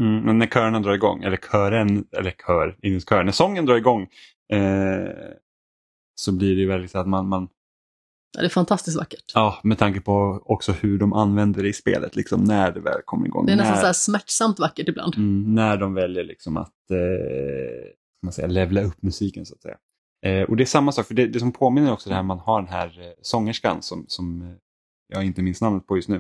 Mm, 0.01 0.21
men 0.25 0.39
när 0.39 0.47
körerna 0.47 0.81
drar 0.81 0.95
igång, 0.95 1.23
eller 1.23 1.37
kören, 1.37 2.05
eller 2.13 2.31
kör, 2.47 2.77
kör, 3.09 3.25
när 3.25 3.33
sången 3.33 3.67
drar 3.67 3.77
igång 3.77 4.03
eh, 4.53 5.09
så 6.15 6.33
blir 6.33 6.55
det 6.55 6.61
ju 6.61 6.69
väldigt 6.69 6.91
så 6.91 6.99
att 6.99 7.09
man, 7.09 7.29
man 7.29 7.49
det 8.39 8.45
är 8.45 8.49
fantastiskt 8.49 8.99
vackert. 8.99 9.33
Ja, 9.35 9.61
med 9.63 9.79
tanke 9.79 10.01
på 10.01 10.43
också 10.45 10.73
hur 10.73 10.99
de 10.99 11.13
använder 11.13 11.63
det 11.63 11.69
i 11.69 11.73
spelet, 11.73 12.17
liksom 12.17 12.45
när 12.45 12.73
det 12.73 12.81
väl 12.81 13.01
kommer 13.05 13.27
igång. 13.27 13.47
Det 13.47 13.53
är 13.53 13.57
nästan 13.57 13.75
när, 13.75 13.81
så 13.81 13.87
här 13.87 13.93
smärtsamt 13.93 14.59
vackert 14.59 14.89
ibland. 14.89 15.15
mm, 15.17 15.55
när 15.55 15.77
de 15.77 15.95
väljer 15.95 16.25
liksom 16.25 16.57
att 16.57 16.91
eh, 16.91 17.91
man 18.23 18.33
säga, 18.33 18.49
levla 18.49 18.83
upp 18.83 19.03
musiken 19.03 19.47
så 19.47 19.55
att 19.55 19.63
säga. 19.63 19.77
Eh, 20.27 20.43
och 20.43 20.57
det 20.57 20.63
är 20.63 20.67
samma 20.67 20.93
sak, 20.93 21.07
för 21.07 21.15
det, 21.15 21.27
det 21.27 21.41
som 21.41 21.53
påminner 21.53 21.93
också 21.93 22.09
det 22.09 22.15
här 22.15 22.23
man 22.23 22.39
har 22.39 22.61
den 22.61 22.71
här 22.71 23.01
eh, 23.01 23.13
sångerskan 23.23 23.83
som, 23.83 24.05
som 24.09 24.43
eh, 24.43 24.57
jag 25.09 25.25
inte 25.25 25.43
minns 25.43 25.61
namnet 25.61 25.87
på 25.87 25.97
just 25.97 26.09
nu, 26.09 26.17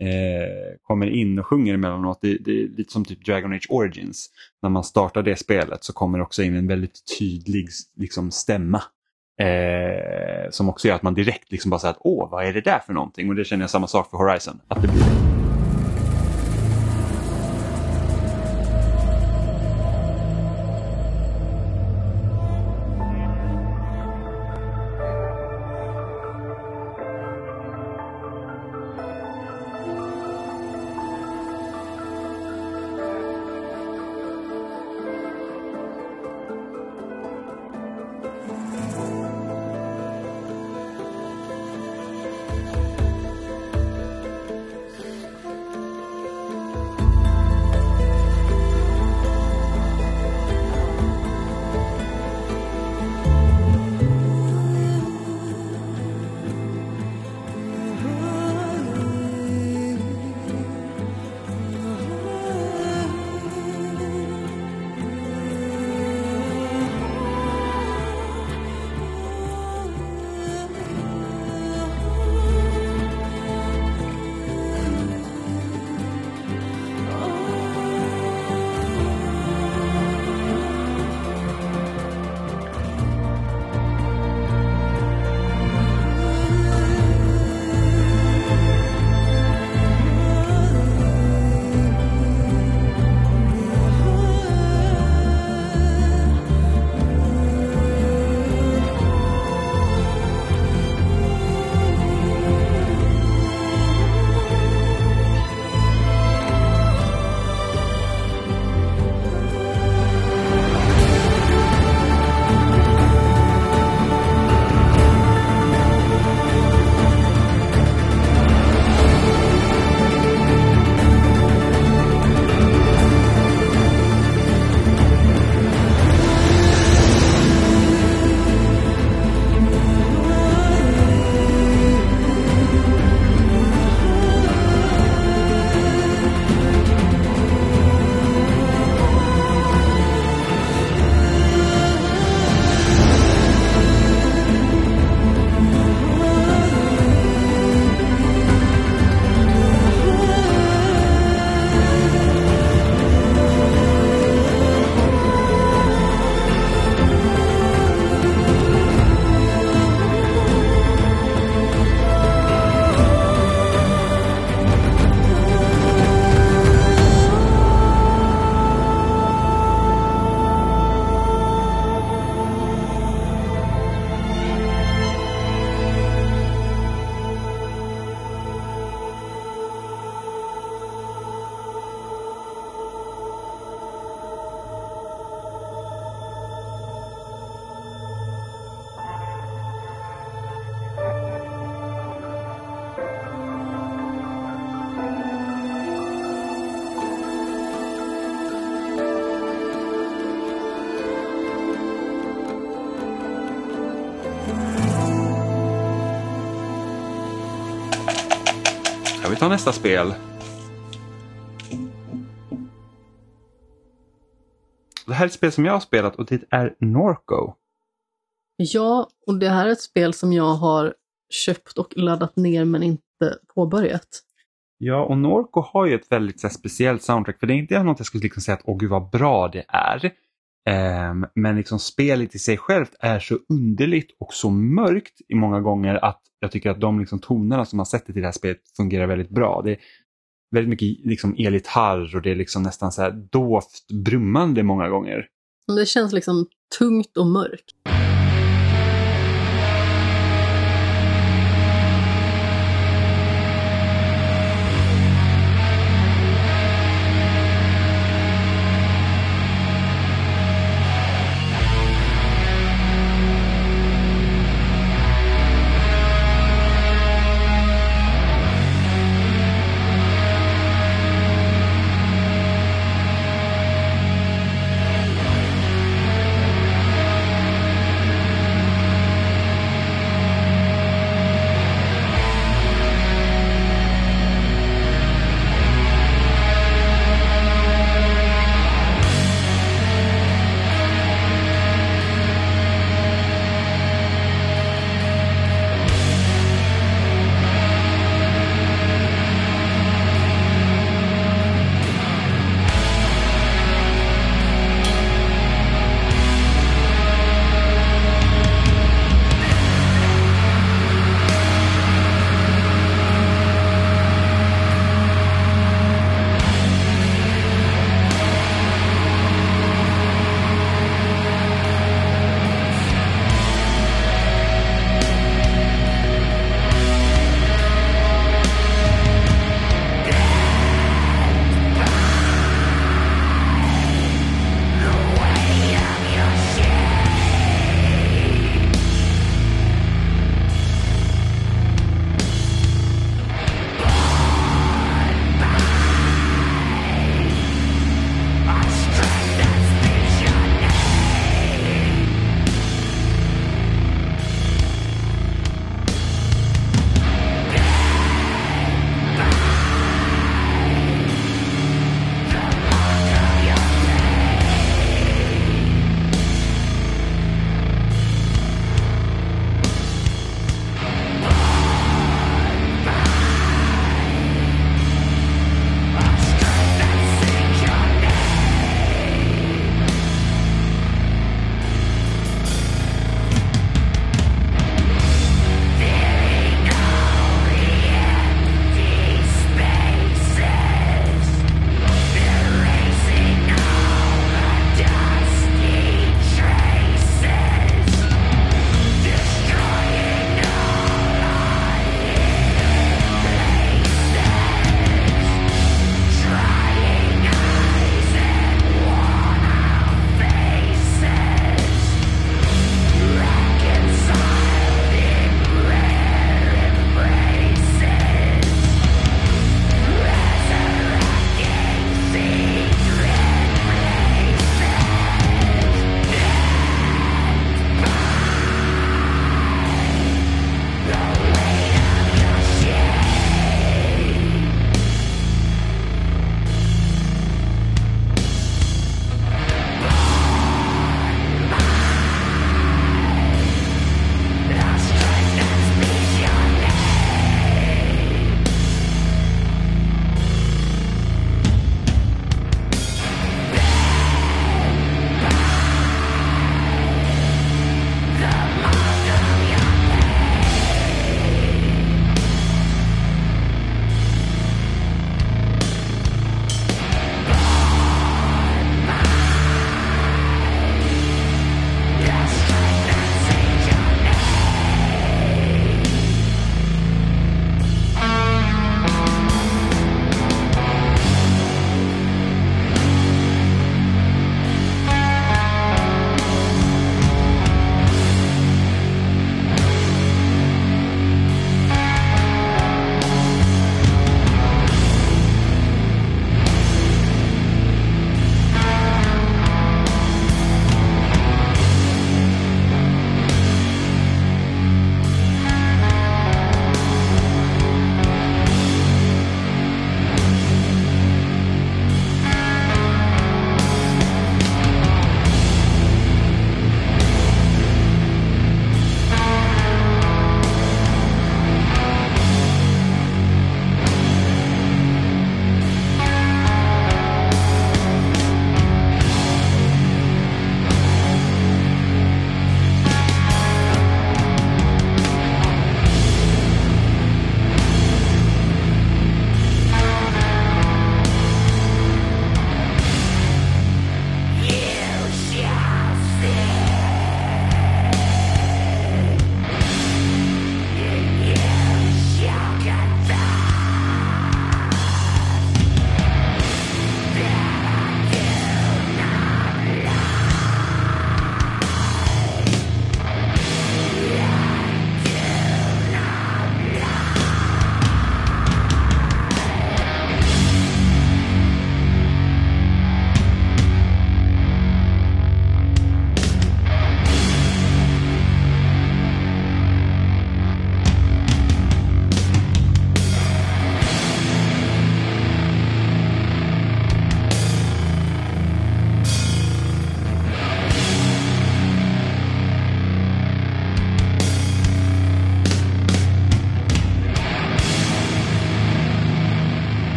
eh, 0.00 0.76
kommer 0.82 1.06
in 1.06 1.38
och 1.38 1.46
sjunger 1.46 1.74
emellanåt. 1.74 2.18
Det, 2.22 2.38
det 2.38 2.62
är 2.62 2.68
lite 2.68 2.92
som 2.92 3.04
typ 3.04 3.24
Dragon 3.24 3.52
Age 3.52 3.66
Origins. 3.70 4.30
När 4.62 4.70
man 4.70 4.84
startar 4.84 5.22
det 5.22 5.36
spelet 5.36 5.84
så 5.84 5.92
kommer 5.92 6.18
det 6.18 6.24
också 6.24 6.42
in 6.42 6.56
en 6.56 6.66
väldigt 6.66 7.18
tydlig 7.18 7.68
liksom, 7.96 8.30
stämma. 8.30 8.82
Eh, 9.36 10.50
som 10.50 10.68
också 10.68 10.88
gör 10.88 10.94
att 10.94 11.02
man 11.02 11.14
direkt 11.14 11.52
liksom 11.52 11.70
bara 11.70 11.80
säger 11.80 11.92
att 11.92 12.00
åh, 12.00 12.30
vad 12.30 12.46
är 12.46 12.52
det 12.52 12.60
där 12.60 12.78
för 12.86 12.92
någonting? 12.92 13.28
Och 13.28 13.34
det 13.34 13.44
känner 13.44 13.62
jag 13.62 13.70
samma 13.70 13.86
sak 13.86 14.10
för 14.10 14.16
Horizon. 14.16 14.60
Att 14.68 14.82
det 14.82 14.88
blir 14.88 15.02
nästa 209.54 209.72
spel. 209.72 210.14
Det 215.06 215.14
här 215.14 215.24
är 215.24 215.26
ett 215.26 215.32
spel 215.32 215.52
som 215.52 215.64
jag 215.64 215.72
har 215.72 215.80
spelat 215.80 216.16
och 216.16 216.26
det 216.26 216.42
är 216.50 216.74
Norco. 216.78 217.54
Ja, 218.56 219.08
och 219.26 219.38
det 219.38 219.48
här 219.48 219.66
är 219.66 219.70
ett 219.70 219.80
spel 219.80 220.14
som 220.14 220.32
jag 220.32 220.54
har 220.54 220.94
köpt 221.30 221.78
och 221.78 221.96
laddat 221.96 222.36
ner 222.36 222.64
men 222.64 222.82
inte 222.82 223.38
påbörjat. 223.54 224.08
Ja, 224.78 225.04
och 225.04 225.18
Norco 225.18 225.60
har 225.60 225.86
ju 225.86 225.94
ett 225.94 226.12
väldigt 226.12 226.42
här, 226.42 226.50
speciellt 226.50 227.02
soundtrack. 227.02 227.40
För 227.40 227.46
det 227.46 227.54
är 227.54 227.56
inte 227.56 227.82
något 227.82 227.98
jag 227.98 228.06
skulle 228.06 228.22
liksom 228.22 228.42
säga 228.42 228.56
att 228.56 228.64
åh 228.64 228.78
gud 228.78 228.90
vad 228.90 229.10
bra 229.10 229.48
det 229.48 229.64
är. 229.68 230.10
Ehm, 230.66 231.26
men 231.34 231.56
liksom 231.56 231.78
spelet 231.78 232.34
i 232.34 232.38
sig 232.38 232.56
självt 232.56 232.94
är 233.00 233.18
så 233.18 233.38
underligt 233.48 234.10
och 234.20 234.34
så 234.34 234.50
mörkt 234.50 235.20
i 235.28 235.34
många 235.34 235.60
gånger 235.60 236.04
att 236.04 236.20
jag 236.38 236.50
tycker 236.50 236.70
att 236.70 236.80
de 236.80 237.00
liksom 237.00 237.18
tonerna 237.18 237.64
som 237.64 237.76
man 237.76 237.86
sätter 237.86 238.12
till 238.12 238.22
det 238.22 238.28
här 238.28 238.32
spelet 238.32 238.60
fungerar 238.76 239.06
väldigt 239.06 239.30
bra. 239.30 239.62
Det 239.64 239.70
är 239.70 239.78
väldigt 240.50 240.70
mycket 240.70 241.06
liksom 241.06 241.34
elgitarr 241.38 242.16
och 242.16 242.22
det 242.22 242.30
är 242.30 242.34
liksom 242.34 242.62
nästan 242.62 242.92
så 242.92 243.02
här 243.02 243.10
dovt 243.10 243.86
brummande 244.04 244.62
många 244.62 244.88
gånger. 244.88 245.26
Det 245.76 245.86
känns 245.86 246.12
liksom 246.12 246.46
tungt 246.78 247.16
och 247.16 247.26
mörkt. 247.26 247.93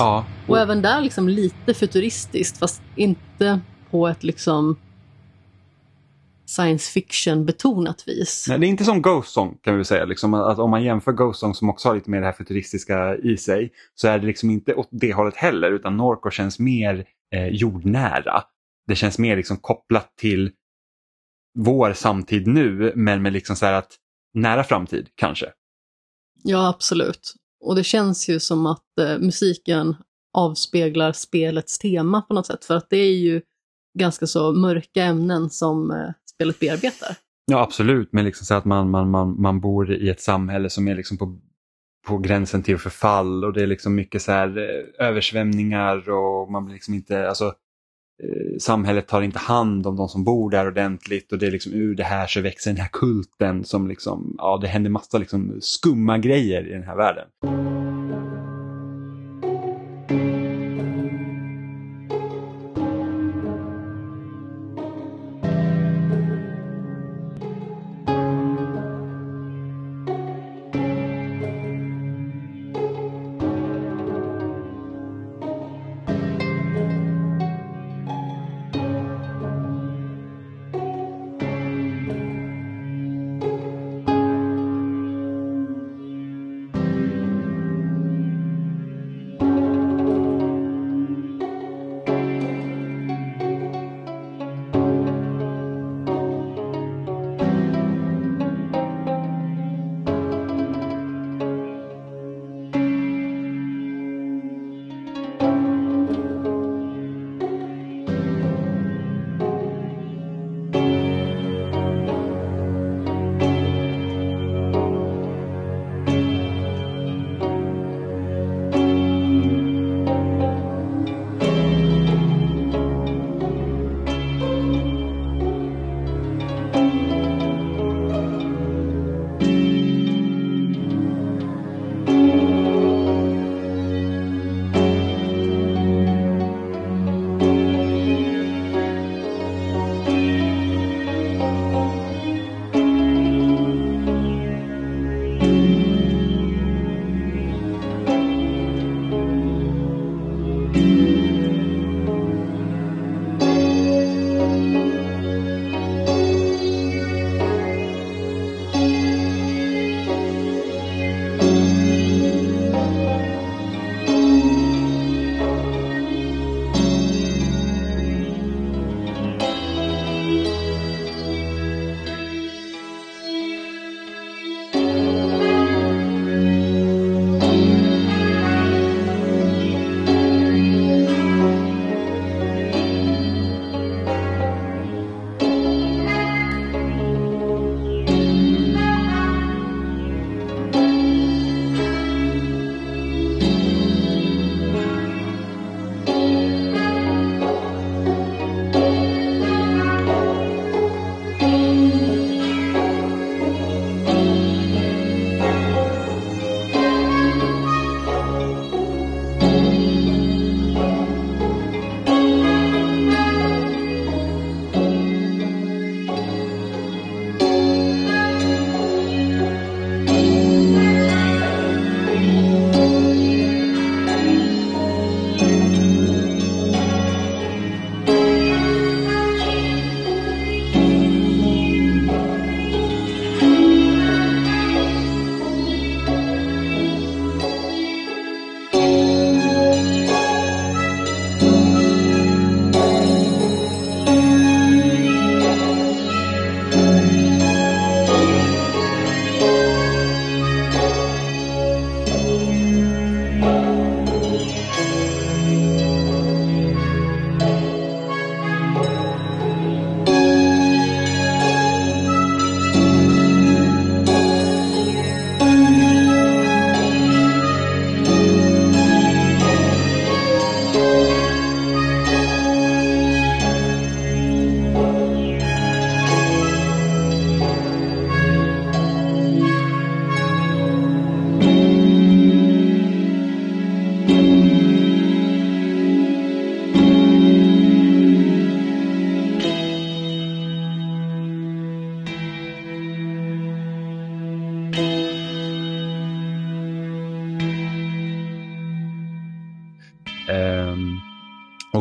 Ja, 0.00 0.26
Och 0.48 0.58
även 0.58 0.82
där 0.82 1.00
liksom 1.00 1.28
lite 1.28 1.74
futuristiskt 1.74 2.58
fast 2.58 2.82
inte 2.96 3.60
på 3.90 4.08
ett 4.08 4.24
liksom 4.24 4.76
science 6.46 6.92
fiction 6.92 7.46
betonat 7.46 8.08
vis. 8.08 8.46
Nej, 8.48 8.58
det 8.58 8.66
är 8.66 8.68
inte 8.68 8.84
som 8.84 9.02
Ghost 9.02 9.32
Song 9.32 9.58
kan 9.62 9.78
vi 9.78 9.84
säga. 9.84 10.04
Liksom, 10.04 10.34
att 10.34 10.58
om 10.58 10.70
man 10.70 10.84
jämför 10.84 11.12
Ghost 11.12 11.40
Song 11.40 11.54
som 11.54 11.70
också 11.70 11.88
har 11.88 11.94
lite 11.94 12.10
mer 12.10 12.20
det 12.20 12.26
här 12.26 12.32
futuristiska 12.32 13.16
i 13.16 13.36
sig 13.36 13.72
så 13.94 14.08
är 14.08 14.18
det 14.18 14.26
liksom 14.26 14.50
inte 14.50 14.74
åt 14.74 14.88
det 14.90 15.12
hållet 15.12 15.36
heller 15.36 15.72
utan 15.72 15.96
Norco 15.96 16.30
känns 16.30 16.58
mer 16.58 17.04
eh, 17.34 17.46
jordnära. 17.46 18.42
Det 18.86 18.94
känns 18.94 19.18
mer 19.18 19.36
liksom 19.36 19.56
kopplat 19.56 20.16
till 20.16 20.50
vår 21.58 21.92
samtid 21.92 22.46
nu 22.46 22.92
men 22.96 23.22
med 23.22 23.32
liksom 23.32 23.56
så 23.56 23.66
här 23.66 23.72
att 23.72 23.96
nära 24.34 24.64
framtid 24.64 25.08
kanske. 25.14 25.46
Ja, 26.42 26.68
absolut. 26.68 27.34
Och 27.60 27.74
det 27.74 27.84
känns 27.84 28.28
ju 28.28 28.40
som 28.40 28.66
att 28.66 28.98
eh, 29.00 29.18
musiken 29.18 29.96
avspeglar 30.32 31.12
spelets 31.12 31.78
tema 31.78 32.22
på 32.22 32.34
något 32.34 32.46
sätt. 32.46 32.64
För 32.64 32.76
att 32.76 32.90
det 32.90 32.96
är 32.96 33.16
ju 33.16 33.42
ganska 33.98 34.26
så 34.26 34.52
mörka 34.52 35.04
ämnen 35.04 35.50
som 35.50 35.90
eh, 35.90 36.08
spelet 36.34 36.60
bearbetar. 36.60 37.16
Ja 37.46 37.60
absolut, 37.60 38.12
men 38.12 38.24
liksom 38.24 38.46
så 38.46 38.54
att 38.54 38.64
man, 38.64 38.90
man, 38.90 39.10
man, 39.10 39.40
man 39.40 39.60
bor 39.60 39.92
i 39.92 40.08
ett 40.08 40.20
samhälle 40.20 40.70
som 40.70 40.88
är 40.88 40.94
liksom 40.94 41.18
på, 41.18 41.38
på 42.06 42.18
gränsen 42.18 42.62
till 42.62 42.78
förfall 42.78 43.44
och 43.44 43.52
det 43.52 43.62
är 43.62 43.66
liksom 43.66 43.94
mycket 43.94 44.22
så 44.22 44.32
här 44.32 44.58
eh, 44.58 45.06
översvämningar 45.06 46.10
och 46.10 46.50
man 46.50 46.64
blir 46.64 46.74
liksom 46.74 46.94
inte, 46.94 47.28
alltså 47.28 47.54
Eh, 48.22 48.58
samhället 48.58 49.08
tar 49.08 49.22
inte 49.22 49.38
hand 49.38 49.86
om 49.86 49.96
de 49.96 50.08
som 50.08 50.24
bor 50.24 50.50
där 50.50 50.66
ordentligt 50.66 51.32
och 51.32 51.38
det 51.38 51.46
är 51.46 51.50
liksom 51.50 51.72
ur 51.72 51.94
det 51.94 52.04
här 52.04 52.26
så 52.26 52.40
växer 52.40 52.70
den 52.70 52.80
här 52.80 52.88
kulten 52.92 53.64
som 53.64 53.88
liksom, 53.88 54.34
ja 54.38 54.58
det 54.62 54.68
händer 54.68 54.90
massa 54.90 55.18
liksom 55.18 55.58
skumma 55.60 56.18
grejer 56.18 56.68
i 56.68 56.72
den 56.72 56.82
här 56.82 56.96
världen. 56.96 57.69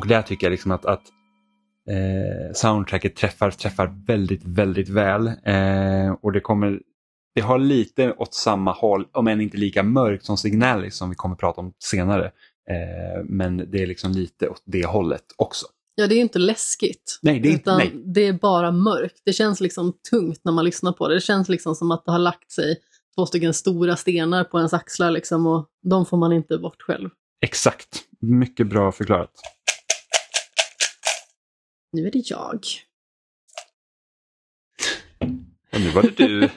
Där 0.09 0.21
tycker 0.21 0.47
jag 0.47 0.51
liksom 0.51 0.71
att, 0.71 0.85
att 0.85 1.03
eh, 1.89 2.53
soundtracket 2.53 3.15
träffar, 3.15 3.51
träffar 3.51 4.05
väldigt, 4.07 4.43
väldigt 4.43 4.89
väl. 4.89 5.27
Eh, 5.27 6.11
och 6.21 6.31
det 6.31 6.39
kommer 6.39 6.79
det 7.35 7.41
har 7.41 7.59
lite 7.59 8.13
åt 8.13 8.33
samma 8.33 8.71
håll, 8.71 9.07
om 9.11 9.27
än 9.27 9.41
inte 9.41 9.57
lika 9.57 9.83
mörkt 9.83 10.25
som 10.25 10.37
Signalis 10.37 10.95
som 10.95 11.09
vi 11.09 11.15
kommer 11.15 11.35
prata 11.35 11.61
om 11.61 11.73
senare. 11.83 12.25
Eh, 12.69 13.23
men 13.25 13.57
det 13.57 13.83
är 13.83 13.87
liksom 13.87 14.11
lite 14.11 14.49
åt 14.49 14.63
det 14.65 14.85
hållet 14.85 15.23
också. 15.37 15.65
Ja, 15.95 16.07
det 16.07 16.15
är 16.15 16.19
inte 16.19 16.39
läskigt. 16.39 17.19
Nej, 17.21 17.39
det 17.39 17.49
är, 17.49 17.53
utan 17.53 17.77
nej. 17.77 17.93
det 18.05 18.27
är 18.27 18.33
bara 18.33 18.71
mörkt. 18.71 19.21
Det 19.25 19.33
känns 19.33 19.61
liksom 19.61 19.93
tungt 20.11 20.41
när 20.43 20.51
man 20.51 20.65
lyssnar 20.65 20.91
på 20.91 21.07
det. 21.07 21.13
Det 21.13 21.21
känns 21.21 21.49
liksom 21.49 21.75
som 21.75 21.91
att 21.91 22.05
det 22.05 22.11
har 22.11 22.19
lagt 22.19 22.51
sig 22.51 22.77
två 23.15 23.25
stycken 23.25 23.53
stora 23.53 23.95
stenar 23.95 24.43
på 24.43 24.57
ens 24.57 24.73
axlar 24.73 25.11
liksom, 25.11 25.47
och 25.47 25.67
de 25.89 26.05
får 26.05 26.17
man 26.17 26.33
inte 26.33 26.57
bort 26.57 26.81
själv. 26.81 27.09
Exakt, 27.41 28.03
mycket 28.21 28.67
bra 28.67 28.91
förklarat. 28.91 29.31
Nu 31.91 32.07
är 32.07 32.11
det 32.11 32.29
jag. 32.29 32.59
Nu 35.71 35.89
var 35.89 36.01
det 36.01 36.27
du. 36.27 36.49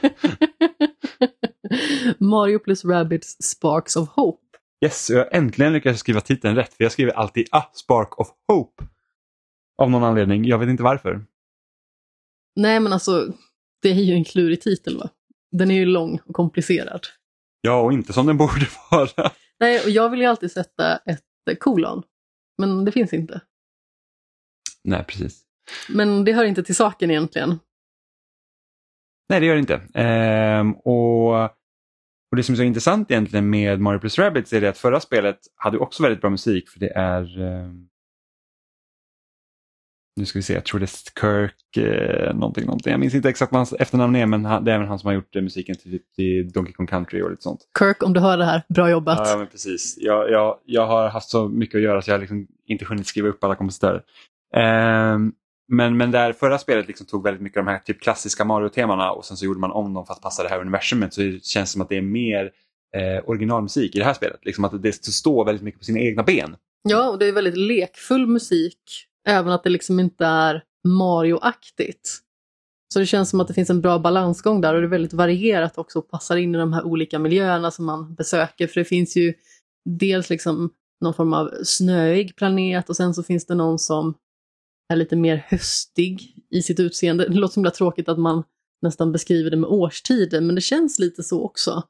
Mario 2.19 2.59
plus 2.59 2.85
Rabbids 2.85 3.37
Sparks 3.43 3.97
of 3.97 4.09
Hope. 4.09 4.59
Yes, 4.85 5.11
jag 5.11 5.19
har 5.19 5.29
äntligen 5.33 5.73
lyckats 5.73 6.01
skriva 6.01 6.21
titeln 6.21 6.57
rätt 6.57 6.75
för 6.75 6.85
jag 6.85 6.93
skriver 6.93 7.13
alltid 7.13 7.49
A 7.53 7.63
Spark 7.75 8.21
of 8.21 8.29
Hope. 8.49 8.85
Av 9.83 9.91
någon 9.91 10.05
anledning, 10.05 10.45
jag 10.45 10.59
vet 10.59 10.69
inte 10.69 10.83
varför. 10.83 11.25
Nej, 12.57 12.81
men 12.81 12.93
alltså, 12.93 13.33
det 13.83 13.89
är 13.91 13.95
ju 13.95 14.15
en 14.15 14.25
klurig 14.25 14.61
titel 14.61 14.99
va? 14.99 15.09
Den 15.53 15.71
är 15.71 15.75
ju 15.75 15.87
lång 15.87 16.21
och 16.25 16.35
komplicerad. 16.35 17.07
Ja, 17.61 17.81
och 17.81 17.93
inte 17.93 18.13
som 18.13 18.27
den 18.27 18.37
borde 18.37 18.67
vara. 18.91 19.31
Nej, 19.61 19.81
och 19.85 19.91
jag 19.91 20.11
vill 20.11 20.21
ju 20.21 20.27
alltid 20.27 20.53
sätta 20.53 20.97
ett 20.97 21.61
kolon. 21.61 22.03
Men 22.59 22.85
det 22.85 22.93
finns 22.93 23.13
inte. 23.13 23.41
Nej, 24.85 25.05
precis. 25.09 25.43
Men 25.89 26.25
det 26.25 26.33
hör 26.33 26.45
inte 26.45 26.63
till 26.63 26.77
saken 26.77 27.11
egentligen. 27.11 27.59
Nej, 29.29 29.41
det 29.41 29.47
gör 29.47 29.55
det 29.55 29.61
inte. 29.61 29.81
Ehm, 29.95 30.73
och, 30.73 31.45
och 31.45 32.37
Det 32.37 32.43
som 32.43 32.53
är 32.53 32.57
så 32.57 32.63
intressant 32.63 33.11
egentligen 33.11 33.51
med 33.51 33.81
Mario 33.81 33.99
plus 33.99 34.19
Rabbids 34.19 34.53
är 34.53 34.61
det 34.61 34.69
att 34.69 34.79
förra 34.79 35.01
spelet 35.01 35.39
hade 35.57 35.79
också 35.79 36.03
väldigt 36.03 36.21
bra 36.21 36.31
musik 36.31 36.69
för 36.69 36.81
det 36.81 36.93
är 36.93 37.41
ehm, 37.41 37.89
nu 40.17 40.27
ska 40.27 40.39
vi 40.39 40.43
se, 40.43 40.55
jag 40.55 40.65
tror 40.65 40.81
det 40.81 40.85
är 40.85 41.21
Kirk 41.21 41.77
eh, 41.77 42.35
någonting, 42.35 42.65
någonting. 42.65 42.91
Jag 42.91 43.01
minns 43.01 43.15
inte 43.15 43.29
exakt 43.29 43.53
vad 43.53 43.59
hans 43.59 43.73
efternamn 43.73 44.17
är 44.17 44.27
men 44.27 44.45
han, 44.45 44.65
det 44.65 44.71
är 44.71 44.75
även 44.75 44.89
han 44.89 44.99
som 44.99 45.07
har 45.07 45.15
gjort 45.15 45.37
eh, 45.37 45.43
musiken 45.43 45.77
till, 45.77 45.99
till 46.17 46.53
Donkey 46.53 46.73
Kong 46.73 46.87
Country 46.87 47.23
och 47.23 47.31
lite 47.31 47.43
sånt. 47.43 47.61
Kirk, 47.79 48.03
om 48.03 48.13
du 48.13 48.21
hör 48.21 48.39
det 48.39 48.45
här, 48.45 48.63
bra 48.69 48.91
jobbat. 48.91 49.29
Ja, 49.29 49.37
men 49.39 49.47
precis. 49.47 49.97
Jag, 50.01 50.31
jag, 50.31 50.59
jag 50.65 50.87
har 50.87 51.09
haft 51.09 51.31
så 51.31 51.49
mycket 51.49 51.75
att 51.75 51.83
göra 51.83 52.03
så 52.03 52.11
jag 52.11 52.15
har 52.15 52.21
liksom 52.21 52.47
inte 52.67 52.85
hunnit 52.85 53.07
skriva 53.07 53.29
upp 53.29 53.45
alla 53.45 53.55
kompositörer. 53.55 54.03
Ehm, 54.57 55.33
men, 55.69 55.97
men 55.97 56.11
där 56.11 56.33
förra 56.33 56.59
spelet 56.59 56.89
liksom 56.89 57.07
tog 57.07 57.25
väldigt 57.25 57.43
mycket 57.43 57.59
av 57.59 57.65
de 57.65 57.71
här 57.71 57.79
typ 57.79 58.01
klassiska 58.01 58.45
Mario-temana 58.45 59.11
och 59.11 59.25
sen 59.25 59.37
så 59.37 59.45
gjorde 59.45 59.61
man 59.61 59.71
om 59.71 59.95
dem 59.95 60.07
för 60.07 60.15
att 60.15 60.21
passa 60.21 60.43
det 60.43 60.49
här 60.49 60.61
universumet 60.61 61.15
så 61.15 61.21
det 61.21 61.45
känns 61.45 61.73
som 61.73 61.83
att 61.83 61.89
det 61.89 61.97
är 61.97 62.03
mer 62.03 62.51
eh, 62.97 63.29
originalmusik 63.29 63.95
i 63.95 63.99
det 63.99 64.05
här 64.05 64.15
spelet. 64.15 64.45
Liksom 64.45 64.65
att 64.65 64.83
det 64.83 65.05
står 65.05 65.45
väldigt 65.45 65.63
mycket 65.63 65.81
på 65.81 65.85
sina 65.85 65.99
egna 65.99 66.23
ben. 66.23 66.57
Ja, 66.89 67.11
och 67.11 67.19
det 67.19 67.27
är 67.27 67.33
väldigt 67.33 67.57
lekfull 67.57 68.27
musik. 68.27 68.79
Även 69.29 69.53
att 69.53 69.65
det 69.65 69.71
liksom 69.71 70.01
inte 70.01 70.27
är 70.27 70.63
Mario-aktigt. 70.89 72.19
Så 72.93 72.99
det 72.99 73.07
känns 73.07 73.31
som 73.31 73.41
att 73.41 73.49
det 73.49 73.55
finns 73.55 73.71
en 73.71 73.81
bra 73.81 73.99
balansgång 73.99 74.61
där 74.61 74.75
och 74.75 74.81
det 74.81 74.87
är 74.87 74.91
väldigt 74.91 75.13
varierat 75.13 75.79
också 75.79 75.99
och 75.99 76.11
passar 76.11 76.37
in 76.37 76.55
i 76.55 76.59
de 76.59 76.73
här 76.73 76.85
olika 76.85 77.19
miljöerna 77.19 77.71
som 77.71 77.85
man 77.85 78.15
besöker. 78.15 78.67
För 78.67 78.81
det 78.81 78.85
finns 78.85 79.17
ju 79.17 79.35
dels 79.85 80.31
liksom 80.31 80.71
någon 81.01 81.15
form 81.15 81.33
av 81.33 81.51
snöig 81.65 82.37
planet 82.37 82.89
och 82.89 82.97
sen 82.97 83.15
så 83.15 83.23
finns 83.23 83.47
det 83.47 83.55
någon 83.55 83.79
som 83.79 84.15
är 84.93 84.97
lite 84.97 85.17
mer 85.17 85.45
höstig 85.49 86.35
i 86.51 86.63
sitt 86.63 86.81
utseende. 86.81 87.29
Det 87.29 87.35
låter 87.35 87.53
så 87.53 87.61
himla 87.61 87.71
tråkigt 87.71 88.09
att 88.09 88.19
man 88.19 88.43
nästan 88.83 89.13
beskriver 89.13 89.51
det 89.51 89.57
med 89.57 89.71
årstider, 89.71 90.41
men 90.41 90.55
det 90.55 90.61
känns 90.61 90.99
lite 90.99 91.23
så 91.23 91.45
också. 91.45 91.83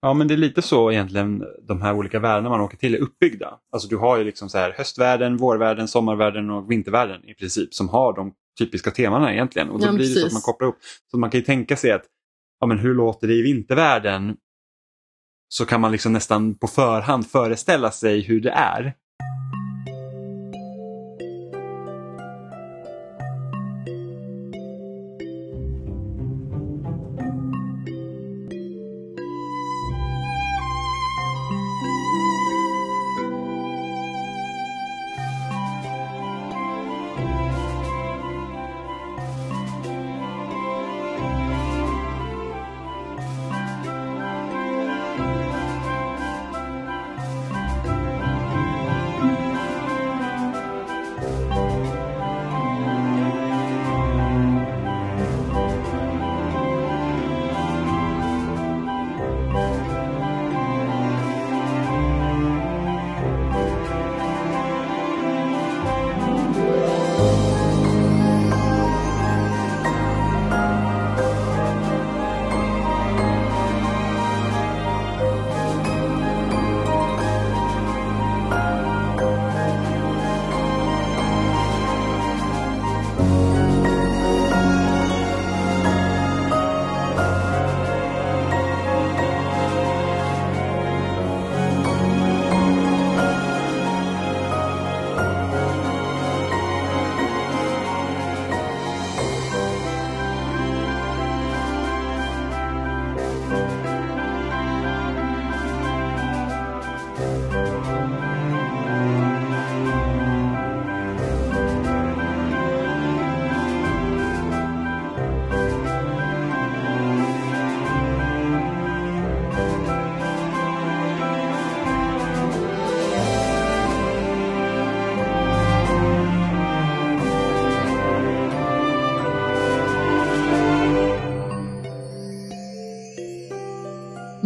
Ja 0.00 0.14
men 0.14 0.28
det 0.28 0.34
är 0.34 0.38
lite 0.38 0.62
så 0.62 0.92
egentligen 0.92 1.44
de 1.68 1.82
här 1.82 1.94
olika 1.94 2.18
världarna 2.20 2.48
man 2.48 2.60
åker 2.60 2.76
till 2.76 2.94
är 2.94 2.98
uppbyggda. 2.98 3.58
Alltså 3.72 3.88
du 3.88 3.96
har 3.96 4.18
ju 4.18 4.24
liksom 4.24 4.48
så 4.48 4.58
här 4.58 4.72
höstvärlden, 4.72 5.36
vårvärlden, 5.36 5.88
sommarvärlden 5.88 6.50
och 6.50 6.70
vintervärlden 6.70 7.24
i 7.24 7.34
princip 7.34 7.74
som 7.74 7.88
har 7.88 8.12
de 8.16 8.32
typiska 8.58 8.90
temana 8.90 9.32
egentligen. 9.32 9.70
Och 9.70 9.80
då 9.80 9.86
Ja, 9.86 9.92
blir 9.92 10.00
det 10.00 10.06
så 10.08 10.14
precis. 10.14 10.26
att 10.26 10.32
man 10.32 10.42
kopplar 10.42 10.66
ihop. 10.66 10.78
Så 11.10 11.18
man 11.18 11.30
kan 11.30 11.40
ju 11.40 11.44
tänka 11.44 11.76
sig 11.76 11.92
att 11.92 12.04
ja, 12.60 12.66
men 12.66 12.78
hur 12.78 12.94
låter 12.94 13.26
det 13.28 13.34
i 13.34 13.42
vintervärlden? 13.42 14.36
Så 15.48 15.66
kan 15.66 15.80
man 15.80 15.92
liksom 15.92 16.12
nästan 16.12 16.58
på 16.58 16.66
förhand 16.66 17.26
föreställa 17.26 17.90
sig 17.90 18.20
hur 18.20 18.40
det 18.40 18.50
är. 18.50 18.94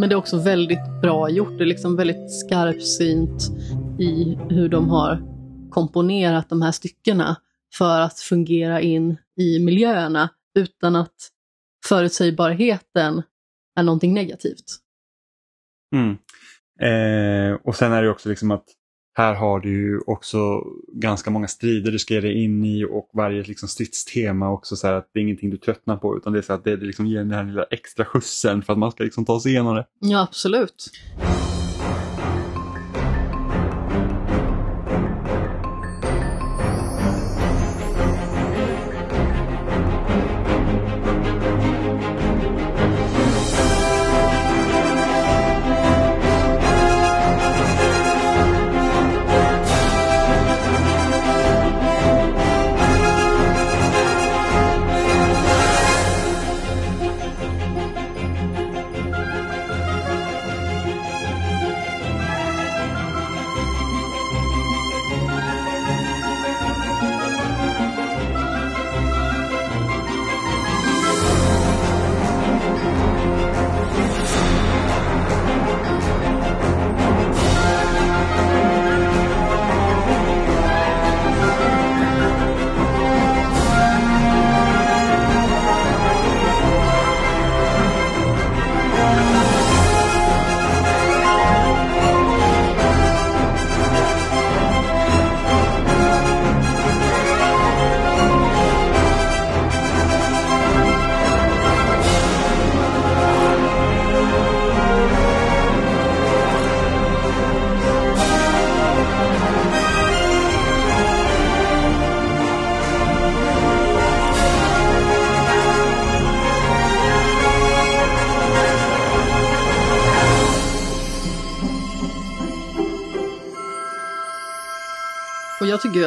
Men 0.00 0.08
det 0.08 0.14
är 0.14 0.16
också 0.16 0.38
väldigt 0.38 1.00
bra 1.02 1.30
gjort. 1.30 1.58
Det 1.58 1.64
är 1.64 1.66
liksom 1.66 1.96
väldigt 1.96 2.40
skarpsynt 2.40 3.42
i 3.98 4.38
hur 4.50 4.68
de 4.68 4.90
har 4.90 5.22
komponerat 5.70 6.48
de 6.48 6.62
här 6.62 6.72
styckena 6.72 7.36
för 7.74 8.00
att 8.00 8.18
fungera 8.18 8.80
in 8.80 9.16
i 9.36 9.58
miljöerna 9.58 10.28
utan 10.54 10.96
att 10.96 11.14
förutsägbarheten 11.86 13.22
är 13.76 13.82
någonting 13.82 14.14
negativt. 14.14 14.64
Mm. 15.94 16.18
Eh, 16.80 17.58
och 17.64 17.76
sen 17.76 17.92
är 17.92 18.02
det 18.02 18.10
också 18.10 18.28
liksom 18.28 18.50
att 18.50 18.64
här 19.14 19.34
har 19.34 19.60
du 19.60 19.70
ju 19.70 20.00
också 20.06 20.38
ganska 20.92 21.30
många 21.30 21.48
strider 21.48 21.92
du 21.92 21.98
ska 21.98 22.14
ge 22.14 22.20
dig 22.20 22.44
in 22.44 22.64
i 22.64 22.84
och 22.84 23.10
varje 23.14 23.42
liksom 23.42 23.68
stridstema 23.68 24.50
också 24.50 24.76
så 24.76 24.86
här 24.86 24.94
att 24.94 25.10
det 25.12 25.20
är 25.20 25.22
ingenting 25.22 25.50
du 25.50 25.56
tröttnar 25.56 25.96
på 25.96 26.16
utan 26.16 26.32
det 26.32 26.38
är 26.38 26.42
så 26.42 26.52
att 26.52 26.64
det 26.64 26.76
liksom 26.76 27.06
ger 27.06 27.18
den 27.18 27.30
här 27.30 27.44
lilla 27.44 27.64
extra 27.64 28.04
skjutsen 28.04 28.62
för 28.62 28.72
att 28.72 28.78
man 28.78 28.92
ska 28.92 29.04
liksom 29.04 29.24
ta 29.24 29.40
sig 29.40 29.52
igenom 29.52 29.74
det. 29.74 29.86
Ja, 29.98 30.22
absolut. 30.22 30.90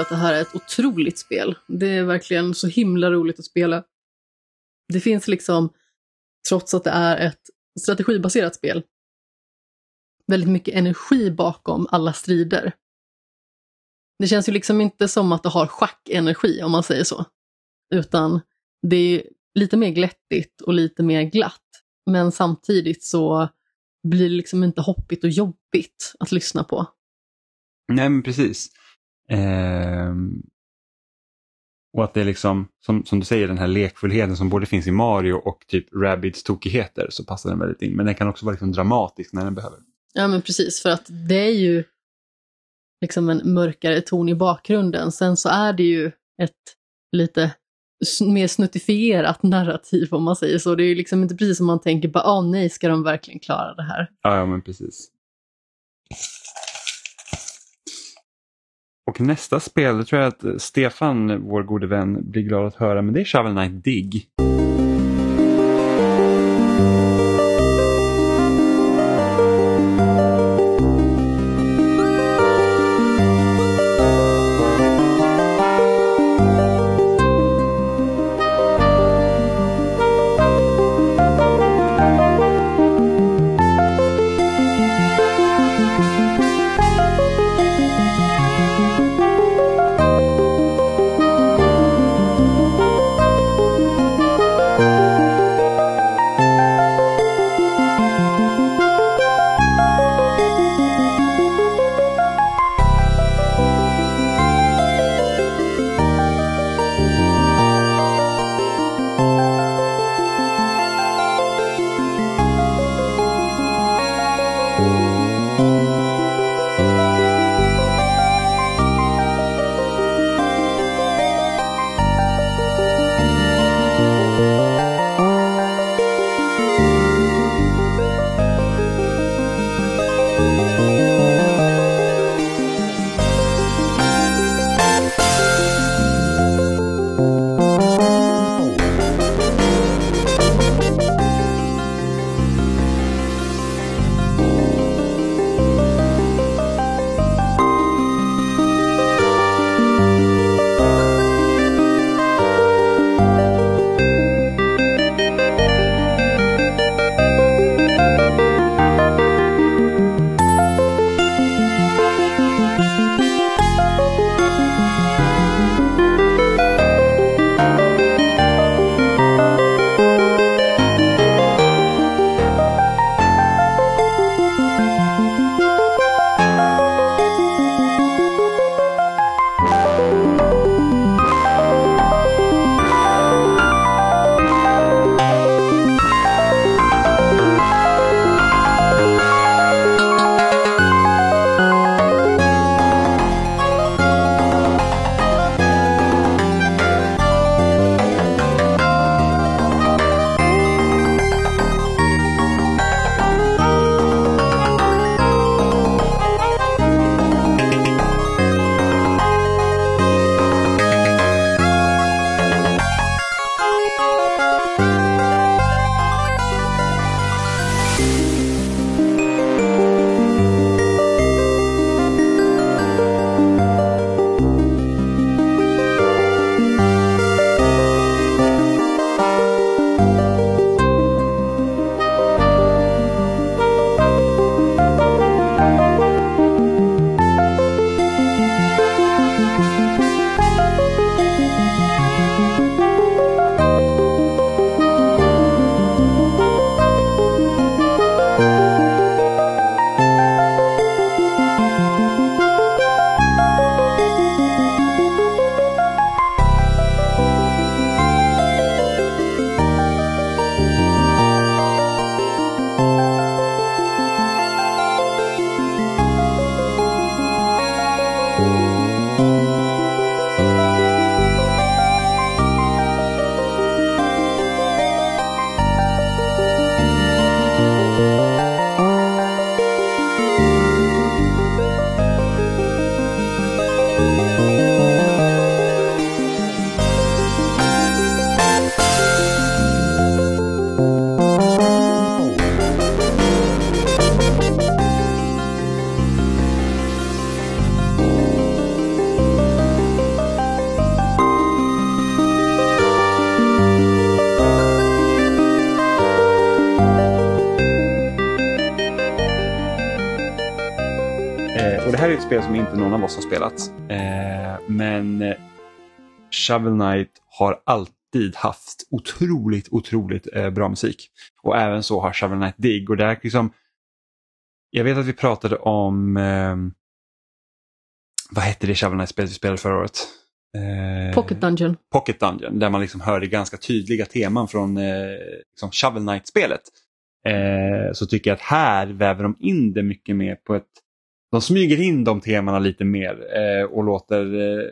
Att 0.03 0.09
det 0.09 0.15
här 0.15 0.33
är 0.33 0.41
ett 0.41 0.55
otroligt 0.55 1.17
spel. 1.17 1.55
Det 1.67 1.87
är 1.87 2.03
verkligen 2.03 2.53
så 2.53 2.67
himla 2.67 3.11
roligt 3.11 3.39
att 3.39 3.45
spela. 3.45 3.83
Det 4.93 4.99
finns 4.99 5.27
liksom, 5.27 5.69
trots 6.49 6.73
att 6.73 6.83
det 6.83 6.89
är 6.89 7.27
ett 7.27 7.41
strategibaserat 7.79 8.55
spel, 8.55 8.83
väldigt 10.27 10.49
mycket 10.49 10.75
energi 10.75 11.31
bakom 11.31 11.87
alla 11.91 12.13
strider. 12.13 12.73
Det 14.19 14.27
känns 14.27 14.49
ju 14.49 14.53
liksom 14.53 14.81
inte 14.81 15.07
som 15.07 15.31
att 15.31 15.43
det 15.43 15.49
har 15.49 15.67
schackenergi 15.67 16.63
om 16.63 16.71
man 16.71 16.83
säger 16.83 17.03
så. 17.03 17.25
Utan 17.93 18.41
det 18.87 18.95
är 18.95 19.23
lite 19.55 19.77
mer 19.77 19.89
glättigt 19.89 20.61
och 20.61 20.73
lite 20.73 21.03
mer 21.03 21.23
glatt. 21.23 21.61
Men 22.05 22.31
samtidigt 22.31 23.03
så 23.03 23.49
blir 24.07 24.29
det 24.29 24.35
liksom 24.35 24.63
inte 24.63 24.81
hoppigt 24.81 25.23
och 25.23 25.29
jobbigt 25.29 26.13
att 26.19 26.31
lyssna 26.31 26.63
på. 26.63 26.87
Nej, 27.93 28.09
men 28.09 28.23
precis. 28.23 28.69
Ehm, 29.29 30.41
och 31.97 32.03
att 32.03 32.13
det 32.13 32.21
är 32.21 32.25
liksom, 32.25 32.67
som, 32.85 33.05
som 33.05 33.19
du 33.19 33.25
säger, 33.25 33.47
den 33.47 33.57
här 33.57 33.67
lekfullheten 33.67 34.37
som 34.37 34.49
både 34.49 34.65
finns 34.65 34.87
i 34.87 34.91
Mario 34.91 35.33
och 35.33 35.65
typ 35.67 35.93
Rabbids 35.95 36.43
tokigheter 36.43 37.07
så 37.09 37.23
passar 37.23 37.49
den 37.49 37.59
väldigt 37.59 37.81
in. 37.81 37.95
Men 37.95 38.05
den 38.05 38.15
kan 38.15 38.27
också 38.27 38.45
vara 38.45 38.53
liksom 38.53 38.71
dramatisk 38.71 39.33
när 39.33 39.43
den 39.43 39.55
behöver. 39.55 39.79
Ja 40.13 40.27
men 40.27 40.41
precis, 40.41 40.81
för 40.81 40.89
att 40.89 41.05
det 41.29 41.35
är 41.35 41.53
ju 41.53 41.83
liksom 43.01 43.29
en 43.29 43.53
mörkare 43.53 44.01
ton 44.01 44.29
i 44.29 44.35
bakgrunden. 44.35 45.11
Sen 45.11 45.37
så 45.37 45.49
är 45.49 45.73
det 45.73 45.83
ju 45.83 46.11
ett 46.41 46.51
lite 47.11 47.55
mer 48.21 48.47
snuttifierat 48.47 49.43
narrativ 49.43 50.13
om 50.13 50.23
man 50.23 50.35
säger 50.35 50.57
så. 50.57 50.75
Det 50.75 50.83
är 50.83 50.87
ju 50.87 50.95
liksom 50.95 51.23
inte 51.23 51.35
precis 51.35 51.57
som 51.57 51.65
man 51.65 51.81
tänker 51.81 52.09
bara, 52.09 52.23
åh 52.37 52.49
nej, 52.51 52.69
ska 52.69 52.87
de 52.87 53.03
verkligen 53.03 53.39
klara 53.39 53.75
det 53.75 53.83
här? 53.83 54.11
Ja, 54.21 54.37
ja 54.37 54.45
men 54.45 54.61
precis. 54.61 55.09
Och 59.11 59.21
nästa 59.21 59.59
spel, 59.59 59.97
det 59.97 60.05
tror 60.05 60.21
jag 60.21 60.27
att 60.27 60.61
Stefan, 60.61 61.41
vår 61.41 61.63
gode 61.63 61.87
vän, 61.87 62.31
blir 62.31 62.41
glad 62.41 62.65
att 62.65 62.75
höra, 62.75 63.01
men 63.01 63.13
det 63.13 63.21
är 63.21 63.25
Shovel 63.25 63.53
Knight 63.53 63.83
Dig. 63.83 64.27
Alltid 318.13 318.35
haft 318.35 318.87
otroligt, 318.89 319.67
otroligt 319.71 320.27
eh, 320.33 320.49
bra 320.49 320.69
musik. 320.69 321.09
Och 321.41 321.57
även 321.57 321.83
så 321.83 322.01
har 322.01 322.13
Shovel 322.13 322.39
Knight 322.39 322.55
Dig. 322.57 322.87
Och 322.87 322.97
det 322.97 323.05
är 323.05 323.19
liksom, 323.23 323.53
jag 324.69 324.83
vet 324.83 324.97
att 324.97 325.05
vi 325.05 325.13
pratade 325.13 325.55
om, 325.55 326.17
eh, 326.17 326.55
vad 328.31 328.43
hette 328.43 328.67
det 328.67 328.75
Shovel 328.75 328.97
Knight-spelet 328.97 329.29
vi 329.29 329.35
spelade 329.35 329.57
förra 329.57 329.77
året? 329.77 329.97
Eh, 330.57 331.15
Pocket 331.15 331.41
Dungeon. 331.41 331.77
Pocket 331.91 332.19
Dungeon 332.19 332.59
där 332.59 332.69
man 332.69 332.81
liksom 332.81 333.01
hörde 333.01 333.27
ganska 333.27 333.57
tydliga 333.57 334.05
teman 334.05 334.47
från 334.47 334.77
eh, 334.77 334.83
liksom 335.51 335.71
Shovel 335.71 336.03
Knight-spelet. 336.03 336.61
Eh, 337.27 337.93
så 337.93 338.05
tycker 338.05 338.29
jag 338.29 338.35
att 338.35 338.41
här 338.41 338.87
väver 338.87 339.23
de 339.23 339.35
in 339.39 339.73
det 339.73 339.83
mycket 339.83 340.15
mer 340.15 340.35
på 340.35 340.55
ett... 340.55 340.67
De 341.31 341.41
smyger 341.41 341.81
in 341.81 342.03
de 342.03 342.21
temana 342.21 342.59
lite 342.59 342.83
mer 342.83 343.37
eh, 343.37 343.63
och 343.63 343.83
låter 343.83 344.35
eh, 344.35 344.69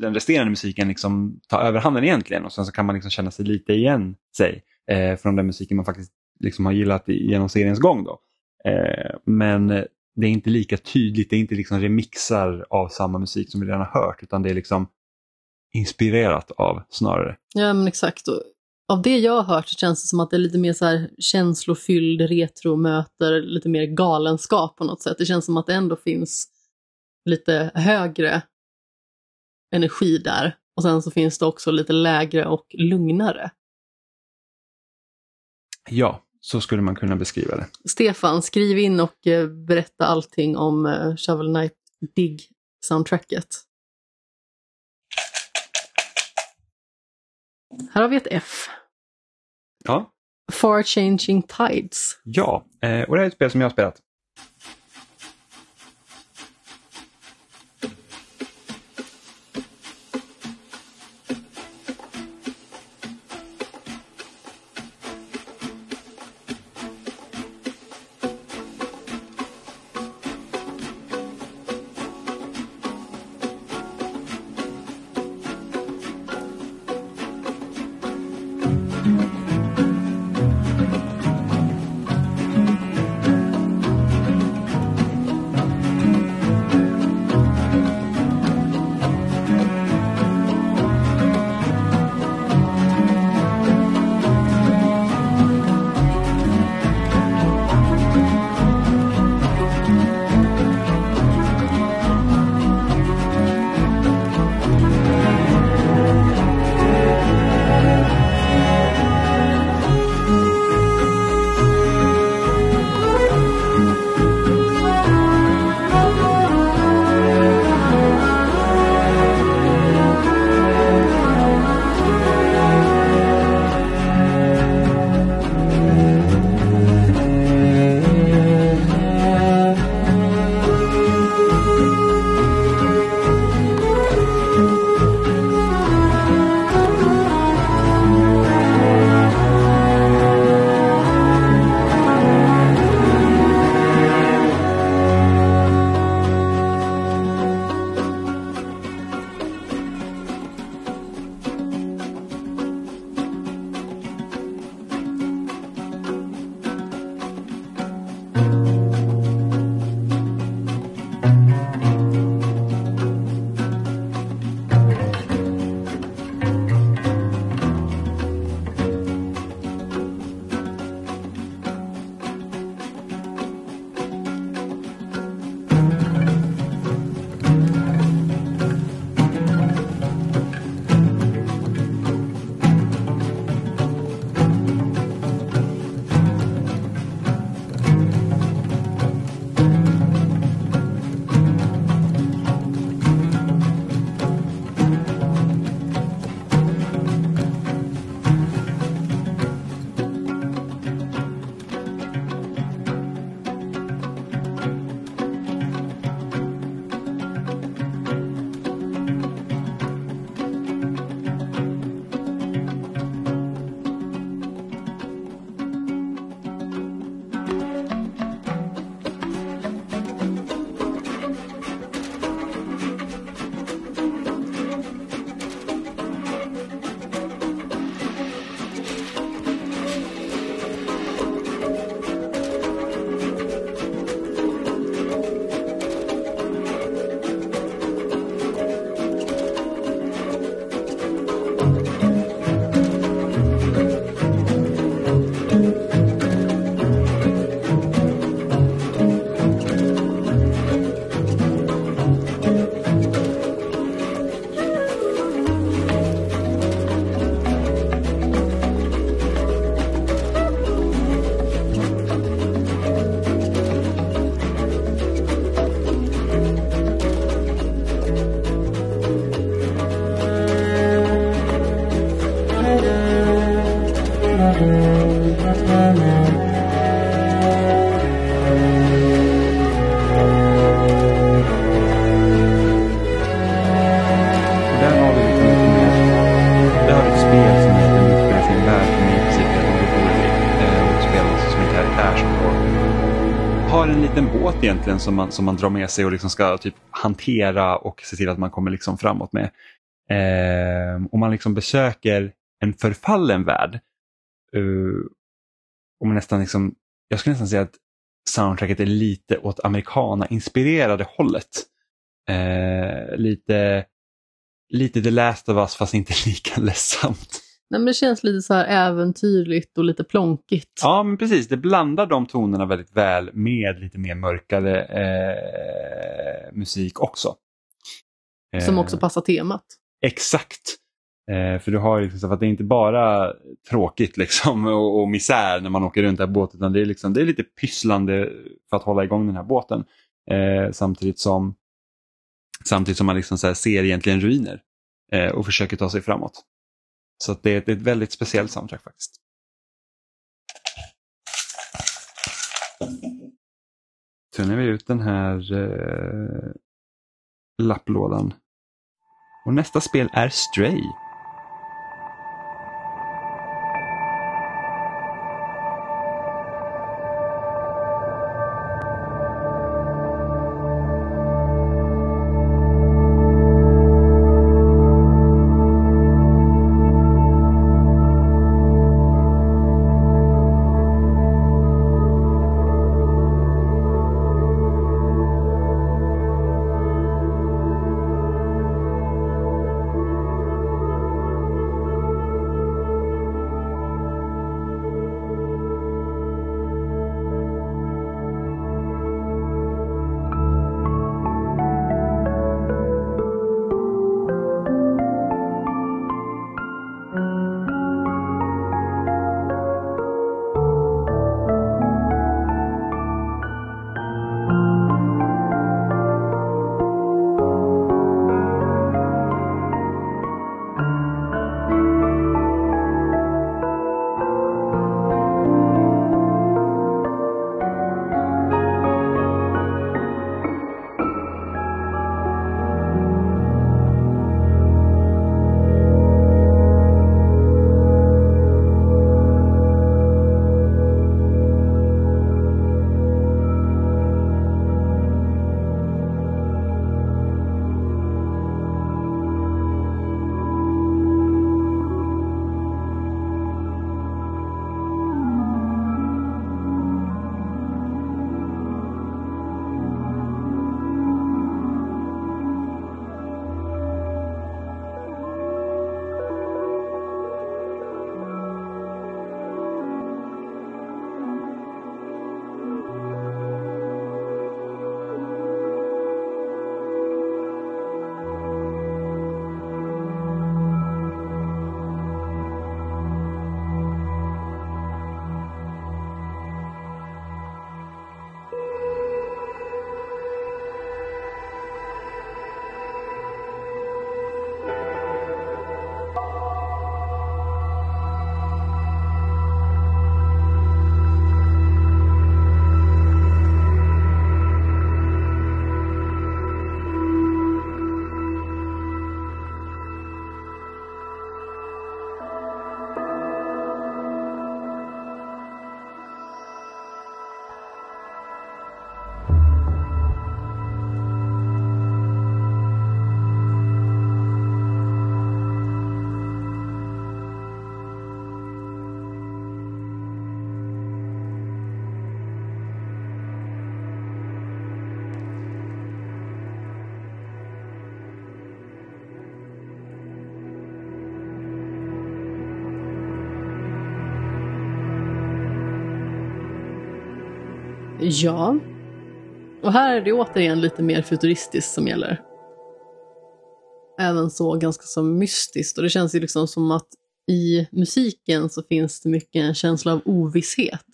den 0.00 0.14
resterande 0.14 0.50
musiken 0.50 0.88
liksom 0.88 1.40
ta 1.48 1.60
överhanden 1.60 2.04
egentligen 2.04 2.44
och 2.44 2.52
sen 2.52 2.66
så 2.66 2.72
kan 2.72 2.86
man 2.86 2.94
liksom 2.94 3.10
känna 3.10 3.30
sig 3.30 3.44
lite 3.44 3.72
igen 3.72 4.16
sig 4.36 4.62
eh, 4.90 5.16
från 5.16 5.36
den 5.36 5.46
musiken 5.46 5.76
man 5.76 5.86
faktiskt 5.86 6.12
liksom 6.40 6.66
har 6.66 6.72
gillat 6.72 7.04
genom 7.06 7.48
seriens 7.48 7.78
gång. 7.78 8.04
Då. 8.04 8.20
Eh, 8.64 9.16
men 9.26 9.68
det 10.16 10.26
är 10.26 10.30
inte 10.30 10.50
lika 10.50 10.76
tydligt, 10.76 11.30
det 11.30 11.36
är 11.36 11.40
inte 11.40 11.54
liksom 11.54 11.80
remixar 11.80 12.66
av 12.70 12.88
samma 12.88 13.18
musik 13.18 13.50
som 13.50 13.60
vi 13.60 13.66
redan 13.66 13.80
har 13.80 14.02
hört 14.02 14.22
utan 14.22 14.42
det 14.42 14.50
är 14.50 14.54
liksom 14.54 14.88
inspirerat 15.72 16.50
av 16.50 16.82
snarare. 16.88 17.36
Ja 17.54 17.72
men 17.72 17.88
exakt. 17.88 18.28
Och 18.28 18.42
av 18.92 19.02
det 19.02 19.18
jag 19.18 19.42
har 19.42 19.54
hört 19.54 19.68
så 19.68 19.74
känns 19.74 20.02
det 20.02 20.08
som 20.08 20.20
att 20.20 20.30
det 20.30 20.36
är 20.36 20.38
lite 20.38 20.58
mer 20.58 20.72
så 20.72 20.84
här 20.84 21.10
känslofylld 21.18 22.20
retro 22.20 22.76
möter 22.76 23.42
lite 23.42 23.68
mer 23.68 23.86
galenskap 23.86 24.76
på 24.76 24.84
något 24.84 25.02
sätt. 25.02 25.18
Det 25.18 25.24
känns 25.24 25.44
som 25.44 25.56
att 25.56 25.66
det 25.66 25.74
ändå 25.74 25.96
finns 25.96 26.48
lite 27.24 27.70
högre 27.74 28.42
energi 29.70 30.18
där. 30.18 30.56
Och 30.76 30.82
sen 30.82 31.02
så 31.02 31.10
finns 31.10 31.38
det 31.38 31.46
också 31.46 31.70
lite 31.70 31.92
lägre 31.92 32.46
och 32.46 32.66
lugnare. 32.78 33.50
Ja, 35.90 36.24
så 36.40 36.60
skulle 36.60 36.82
man 36.82 36.94
kunna 36.96 37.16
beskriva 37.16 37.56
det. 37.56 37.66
Stefan, 37.88 38.42
skriv 38.42 38.78
in 38.78 39.00
och 39.00 39.26
eh, 39.26 39.48
berätta 39.48 40.06
allting 40.06 40.56
om 40.56 40.86
eh, 40.86 41.16
Shovel 41.16 41.54
Knight 41.54 41.74
Dig-soundtracket. 42.16 43.46
Här 47.92 48.02
har 48.02 48.08
vi 48.08 48.16
ett 48.16 48.26
F. 48.30 48.68
Ja, 49.84 50.12
Far 50.52 50.82
Changing 50.82 51.42
Tides. 51.42 52.20
ja. 52.24 52.66
Eh, 52.82 53.02
och 53.02 53.14
det 53.14 53.20
här 53.20 53.24
är 53.24 53.26
ett 53.26 53.34
spel 53.34 53.50
som 53.50 53.60
jag 53.60 53.68
har 53.68 53.72
spelat. 53.72 54.02
Egentligen 294.90 295.04
som 295.04 295.14
man, 295.14 295.32
som 295.32 295.44
man 295.44 295.56
drar 295.56 295.70
med 295.70 295.90
sig 295.90 296.04
och 296.04 296.12
liksom 296.12 296.30
ska 296.30 296.58
typ 296.58 296.74
hantera 296.90 297.76
och 297.76 298.00
se 298.04 298.16
till 298.16 298.28
att 298.28 298.38
man 298.38 298.50
kommer 298.50 298.70
liksom 298.70 298.98
framåt 298.98 299.32
med. 299.32 299.50
Eh, 300.10 301.04
och 301.12 301.18
man 301.18 301.30
liksom 301.30 301.54
besöker 301.54 302.32
en 302.60 302.74
förfallen 302.74 303.44
värld. 303.44 303.80
Eh, 304.52 304.60
uh, 304.60 305.06
och 306.00 306.06
man 306.06 306.14
nästan 306.14 306.40
liksom, 306.40 306.74
jag 307.08 307.20
skulle 307.20 307.32
nästan 307.32 307.48
säga 307.48 307.62
att 307.62 307.74
soundtracket 308.30 308.80
är 308.80 308.86
lite 308.86 309.38
åt 309.38 309.60
americana-inspirerade 309.64 311.06
hållet. 311.08 311.66
Eh, 312.28 313.16
lite, 313.16 313.86
lite 314.68 315.02
The 315.02 315.10
Last 315.10 315.48
of 315.48 315.56
Us 315.56 315.76
fast 315.76 315.94
inte 315.94 316.14
lika 316.26 316.60
ledsamt. 316.60 317.39
Nej, 317.70 317.80
men 317.80 317.86
det 317.86 317.94
känns 317.94 318.24
lite 318.24 318.42
så 318.42 318.54
här 318.54 318.88
äventyrligt 318.88 319.78
och 319.78 319.84
lite 319.84 320.04
plonkigt. 320.04 320.80
Ja, 320.82 321.02
men 321.02 321.16
precis. 321.16 321.48
Det 321.48 321.56
blandar 321.56 322.06
de 322.06 322.26
tonerna 322.26 322.66
väldigt 322.66 322.96
väl 322.96 323.30
med 323.32 323.80
lite 323.80 323.98
mer 323.98 324.14
mörkare 324.14 324.82
eh, 324.82 326.52
musik 326.52 327.00
också. 327.00 327.34
Som 328.64 328.74
Eh, 328.74 328.80
också 328.80 328.98
passar 328.98 329.20
temat. 329.20 329.64
Exakt. 330.06 330.76
Eh, 331.30 331.60
för 331.60 331.70
du 331.70 331.78
har 331.78 332.00
liksom, 332.00 332.20
så 332.20 332.32
att 332.32 332.40
det 332.40 332.46
är 332.46 332.50
inte 332.50 332.64
bara 332.64 333.32
tråkigt 333.70 334.16
liksom, 334.16 334.66
och, 334.74 335.00
och 335.00 335.08
misär 335.08 335.60
när 335.60 335.70
man 335.70 335.84
åker 335.84 336.02
runt 336.02 336.18
den 336.18 336.28
här 336.28 336.34
båten 336.34 336.60
utan 336.60 336.72
det 336.72 336.80
är, 336.80 336.86
liksom, 336.86 337.12
det 337.12 337.20
är 337.20 337.26
lite 337.26 337.42
pysslande 337.42 338.30
för 338.70 338.76
att 338.76 338.82
hålla 338.82 339.04
igång 339.04 339.26
den 339.26 339.36
här 339.36 339.44
båten. 339.44 339.84
Eh, 340.30 340.72
samtidigt 340.72 341.18
som 341.18 341.54
samtidigt 342.64 342.98
som 342.98 343.06
man 343.06 343.16
liksom 343.16 343.38
ser 343.38 343.84
egentligen 343.84 344.20
ruiner 344.20 344.60
eh, 345.12 345.32
och 345.32 345.46
försöker 345.46 345.76
ta 345.76 345.90
sig 345.90 346.00
framåt. 346.00 346.44
Så 347.24 347.32
att 347.32 347.42
det, 347.42 347.50
är, 347.50 347.62
det 347.66 347.72
är 347.72 347.76
ett 347.76 347.82
väldigt 347.82 348.12
speciellt 348.12 348.50
soundtrack 348.50 348.82
faktiskt. 348.82 349.16
Tunnar 354.36 354.56
vi 354.56 354.64
ut 354.64 354.86
den 354.86 355.00
här 355.00 355.52
eh, 355.52 356.52
lapplådan. 357.62 358.34
Och 359.46 359.54
nästa 359.54 359.80
spel 359.80 360.08
är 360.12 360.28
Stray. 360.28 360.82
Ja. 548.10 548.58
Och 549.62 549.72
här 549.72 549.96
är 549.96 550.00
det 550.00 550.12
återigen 550.12 550.60
lite 550.60 550.82
mer 550.82 551.02
futuristiskt 551.02 551.72
som 551.72 551.88
gäller. 551.88 552.22
Även 554.00 554.30
så 554.30 554.56
ganska 554.56 554.82
så 554.82 555.02
mystiskt. 555.02 555.78
Och 555.78 555.82
det 555.82 555.90
känns 555.90 556.14
ju 556.14 556.20
liksom 556.20 556.48
som 556.48 556.70
att 556.70 556.88
i 557.30 557.68
musiken 557.72 558.50
så 558.50 558.62
finns 558.62 559.00
det 559.00 559.08
mycket 559.08 559.42
en 559.42 559.54
känsla 559.54 559.92
av 559.92 560.00
ovisshet. 560.04 560.86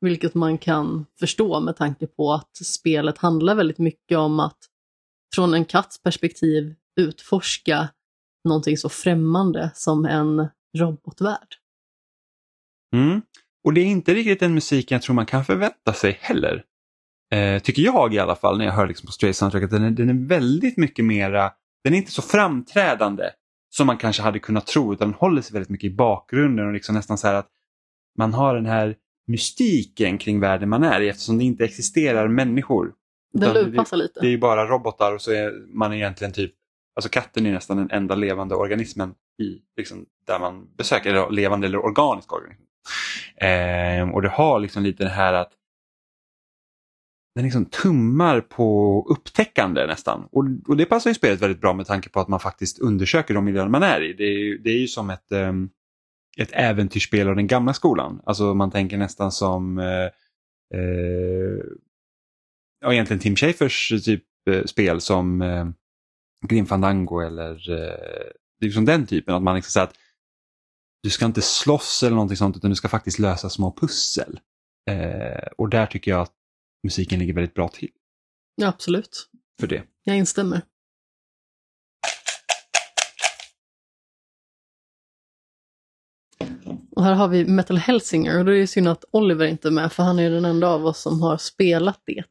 Vilket 0.00 0.34
man 0.34 0.58
kan 0.58 1.06
förstå 1.18 1.60
med 1.60 1.76
tanke 1.76 2.06
på 2.06 2.32
att 2.32 2.56
spelet 2.64 3.18
handlar 3.18 3.54
väldigt 3.54 3.78
mycket 3.78 4.18
om 4.18 4.40
att 4.40 4.58
från 5.34 5.54
en 5.54 5.64
katts 5.64 6.02
perspektiv 6.02 6.74
utforska 7.00 7.88
någonting 8.48 8.76
så 8.76 8.88
främmande 8.88 9.70
som 9.74 10.04
en 10.04 10.48
robotvärld. 10.78 11.48
Mm. 12.94 13.22
Och 13.64 13.74
det 13.74 13.80
är 13.80 13.86
inte 13.86 14.14
riktigt 14.14 14.40
den 14.40 14.54
musiken 14.54 14.96
jag 14.96 15.02
tror 15.02 15.14
man 15.14 15.26
kan 15.26 15.44
förvänta 15.44 15.92
sig 15.92 16.18
heller. 16.20 16.64
Eh, 17.32 17.62
tycker 17.62 17.82
jag 17.82 18.14
i 18.14 18.18
alla 18.18 18.36
fall 18.36 18.58
när 18.58 18.64
jag 18.64 18.72
hör 18.72 18.86
liksom 18.86 19.06
på 19.06 19.12
Stray 19.12 19.32
Soundtrack 19.32 19.70
den 19.70 19.84
är, 19.84 19.90
den 19.90 20.08
är 20.08 20.28
väldigt 20.28 20.76
mycket 20.76 21.04
mera, 21.04 21.52
den 21.84 21.94
är 21.94 21.98
inte 21.98 22.12
så 22.12 22.22
framträdande 22.22 23.30
som 23.70 23.86
man 23.86 23.96
kanske 23.96 24.22
hade 24.22 24.38
kunnat 24.38 24.66
tro 24.66 24.92
utan 24.92 25.08
den 25.08 25.18
håller 25.18 25.42
sig 25.42 25.52
väldigt 25.52 25.70
mycket 25.70 25.92
i 25.92 25.94
bakgrunden 25.94 26.66
och 26.66 26.72
liksom 26.72 26.94
nästan 26.94 27.18
så 27.18 27.26
här 27.26 27.34
att 27.34 27.48
man 28.18 28.34
har 28.34 28.54
den 28.54 28.66
här 28.66 28.96
mystiken 29.26 30.18
kring 30.18 30.40
världen 30.40 30.68
man 30.68 30.82
är 30.82 31.00
i 31.00 31.08
eftersom 31.08 31.38
det 31.38 31.44
inte 31.44 31.64
existerar 31.64 32.28
människor. 32.28 32.92
Den 33.32 33.54
lurpassar 33.54 33.96
lite. 33.96 34.20
Det 34.20 34.26
är 34.26 34.30
ju 34.30 34.38
bara 34.38 34.66
robotar 34.66 35.14
och 35.14 35.22
så 35.22 35.32
är 35.32 35.76
man 35.76 35.92
egentligen 35.92 36.32
typ, 36.32 36.54
alltså 36.96 37.08
katten 37.08 37.46
är 37.46 37.52
nästan 37.52 37.76
den 37.76 37.90
enda 37.90 38.14
levande 38.14 38.54
organismen 38.54 39.14
i, 39.42 39.62
liksom, 39.76 40.06
där 40.26 40.38
man 40.38 40.74
besöker, 40.76 41.10
eller 41.10 41.30
levande 41.30 41.66
eller 41.66 41.84
organisk 41.84 42.32
organism. 42.32 42.62
Eh, 43.36 44.10
och 44.10 44.22
det 44.22 44.28
har 44.28 44.60
liksom 44.60 44.82
lite 44.82 45.04
det 45.04 45.10
här 45.10 45.32
att 45.32 45.52
den 47.34 47.44
liksom 47.44 47.64
tummar 47.64 48.40
på 48.40 49.06
upptäckande 49.10 49.86
nästan. 49.86 50.28
Och, 50.32 50.44
och 50.68 50.76
det 50.76 50.86
passar 50.86 51.10
ju 51.10 51.14
spelet 51.14 51.42
väldigt 51.42 51.60
bra 51.60 51.72
med 51.72 51.86
tanke 51.86 52.08
på 52.08 52.20
att 52.20 52.28
man 52.28 52.40
faktiskt 52.40 52.78
undersöker 52.78 53.34
de 53.34 53.44
miljöer 53.44 53.68
man 53.68 53.82
är 53.82 54.00
i. 54.00 54.12
Det 54.12 54.24
är 54.24 54.38
ju, 54.38 54.58
det 54.58 54.70
är 54.70 54.78
ju 54.78 54.88
som 54.88 55.10
ett, 55.10 55.32
um, 55.32 55.70
ett 56.38 56.50
äventyrsspel 56.52 57.28
av 57.28 57.36
den 57.36 57.46
gamla 57.46 57.74
skolan. 57.74 58.20
Alltså 58.24 58.54
man 58.54 58.70
tänker 58.70 58.96
nästan 58.98 59.32
som 59.32 59.78
uh, 59.78 60.08
uh, 60.74 61.62
ja, 62.80 62.92
egentligen 62.92 63.20
Tim 63.20 63.36
Schafers 63.36 63.92
eh, 63.92 63.98
typ 63.98 64.24
uh, 64.50 64.64
spel 64.64 65.00
som 65.00 65.42
eh, 65.42 65.66
Grim 66.48 66.66
Fandango 66.66 67.20
eller 67.20 67.70
eh, 67.70 68.32
det 68.60 68.64
är 68.64 68.68
liksom 68.68 68.84
den 68.84 69.06
typen. 69.06 69.34
Att 69.34 69.42
man 69.42 69.56
liksom 69.56 69.70
så 69.70 69.80
att 69.80 69.94
du 71.02 71.10
ska 71.10 71.24
inte 71.24 71.42
slåss 71.42 72.02
eller 72.02 72.14
någonting 72.14 72.36
sånt 72.36 72.56
utan 72.56 72.70
du 72.70 72.76
ska 72.76 72.88
faktiskt 72.88 73.18
lösa 73.18 73.50
små 73.50 73.76
pussel. 73.80 74.40
Eh, 74.90 75.46
och 75.58 75.68
där 75.68 75.86
tycker 75.86 76.10
jag 76.10 76.20
att 76.20 76.32
musiken 76.84 77.18
ligger 77.18 77.34
väldigt 77.34 77.54
bra 77.54 77.68
till 77.68 77.90
Ja, 78.56 78.68
absolut. 78.68 79.28
för 79.60 79.66
det. 79.66 79.82
Jag 80.04 80.16
instämmer. 80.16 80.62
Och 86.96 87.04
här 87.04 87.14
har 87.14 87.28
vi 87.28 87.44
Metal 87.44 87.76
Hellsinger 87.78 88.38
och 88.38 88.44
då 88.44 88.52
är 88.52 88.58
det 88.58 88.66
synd 88.66 88.88
att 88.88 89.04
Oliver 89.10 89.46
inte 89.46 89.68
är 89.68 89.72
med 89.72 89.92
för 89.92 90.02
han 90.02 90.18
är 90.18 90.30
den 90.30 90.44
enda 90.44 90.68
av 90.68 90.86
oss 90.86 91.00
som 91.00 91.22
har 91.22 91.36
spelat 91.38 92.02
det. 92.06 92.24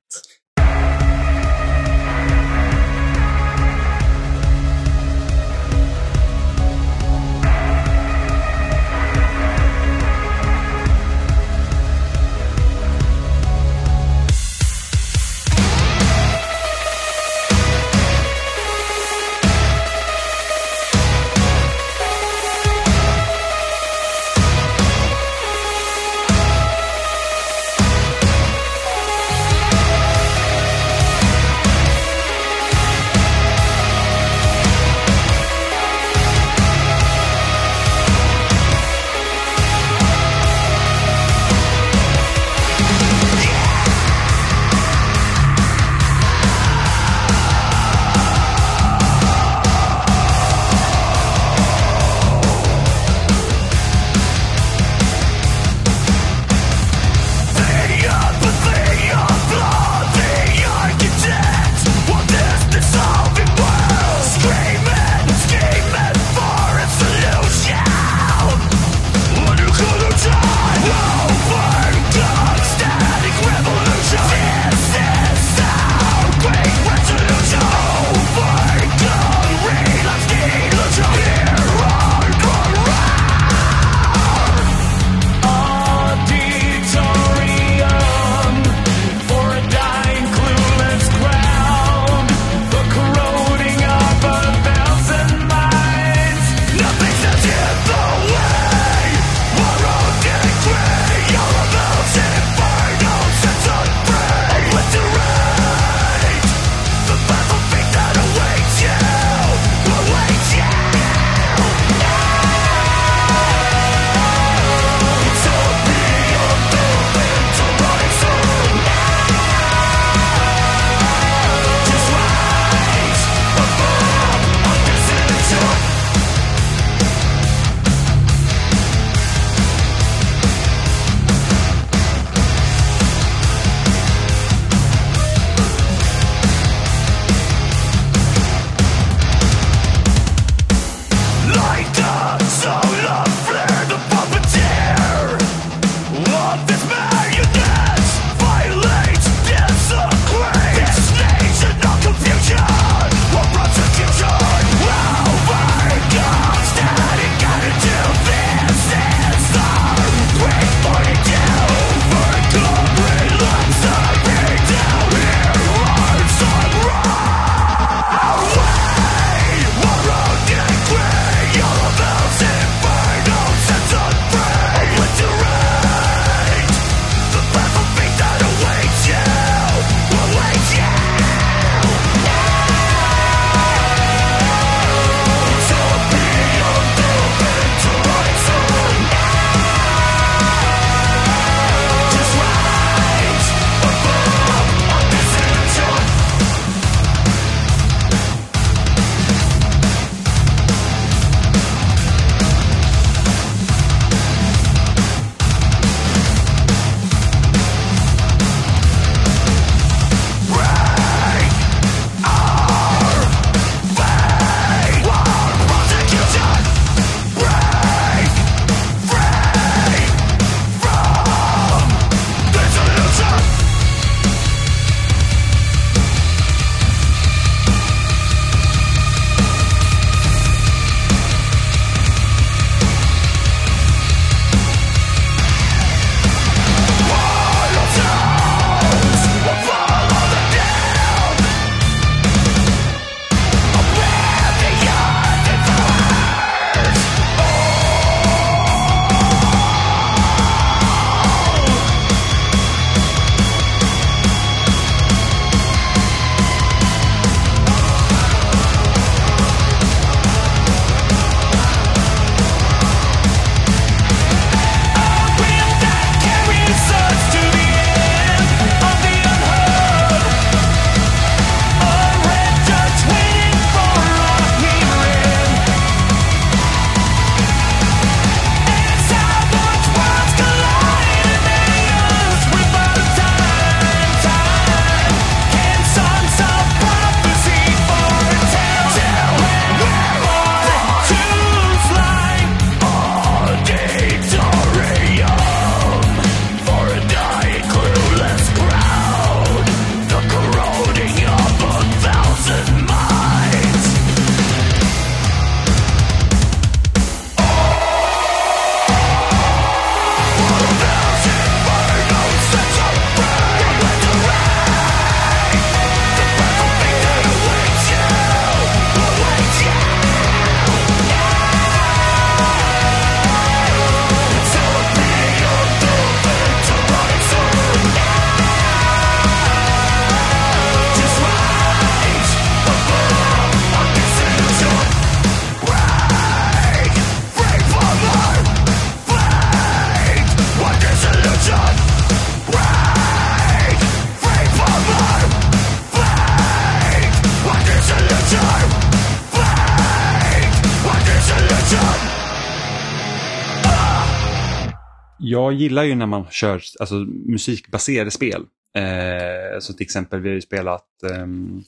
Jag 355.51 355.59
gillar 355.59 355.83
ju 355.83 355.95
när 355.95 356.05
man 356.05 356.25
kör 356.29 356.61
alltså, 356.79 356.95
musikbaserade 357.25 358.11
spel. 358.11 358.45
Eh, 358.75 359.59
så 359.59 359.73
till 359.73 359.83
exempel, 359.83 360.19
vi 360.19 360.29
har 360.29 360.35
ju 360.35 360.41
spelat 360.41 361.03
ehm, 361.11 361.63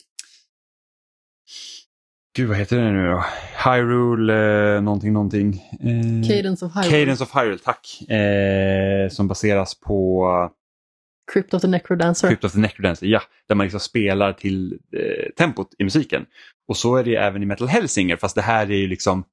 Gud, 2.36 2.50
vad 2.50 2.58
heter 2.58 2.78
det 2.78 2.92
nu 2.92 3.08
då? 3.08 3.24
Hyrule 3.66 4.76
eh, 4.76 4.82
någonting 4.82 5.14
någonting. 5.14 5.64
Eh, 5.80 6.30
Cadence 6.30 6.66
of 6.66 6.76
Hyrule. 6.76 7.00
Cadence 7.00 7.24
of 7.24 7.36
Hyrule, 7.36 7.58
tack. 7.58 8.10
Eh, 8.10 9.10
som 9.10 9.28
baseras 9.28 9.80
på 9.80 10.28
Crypt 11.34 11.54
of 11.54 11.62
the 11.62 11.68
Necrodancer. 11.68 12.28
Crypt 12.28 12.44
of 12.44 12.52
the 12.52 12.60
Necrodancer, 12.60 13.08
ja. 13.08 13.22
Där 13.48 13.56
man 13.56 13.64
liksom 13.64 13.80
spelar 13.80 14.34
till 14.34 14.74
eh, 14.74 15.32
tempot 15.38 15.68
i 15.78 15.84
musiken. 15.84 16.26
Och 16.68 16.78
så 16.78 16.96
är 16.96 17.04
det 17.04 17.16
även 17.16 17.44
i 17.44 17.46
Metal 17.46 17.68
Hellsinger, 17.68 18.18
fast 18.18 18.36
det 18.36 18.42
här 18.42 18.72
är 18.72 18.76
ju 18.76 18.88
liksom 18.88 19.24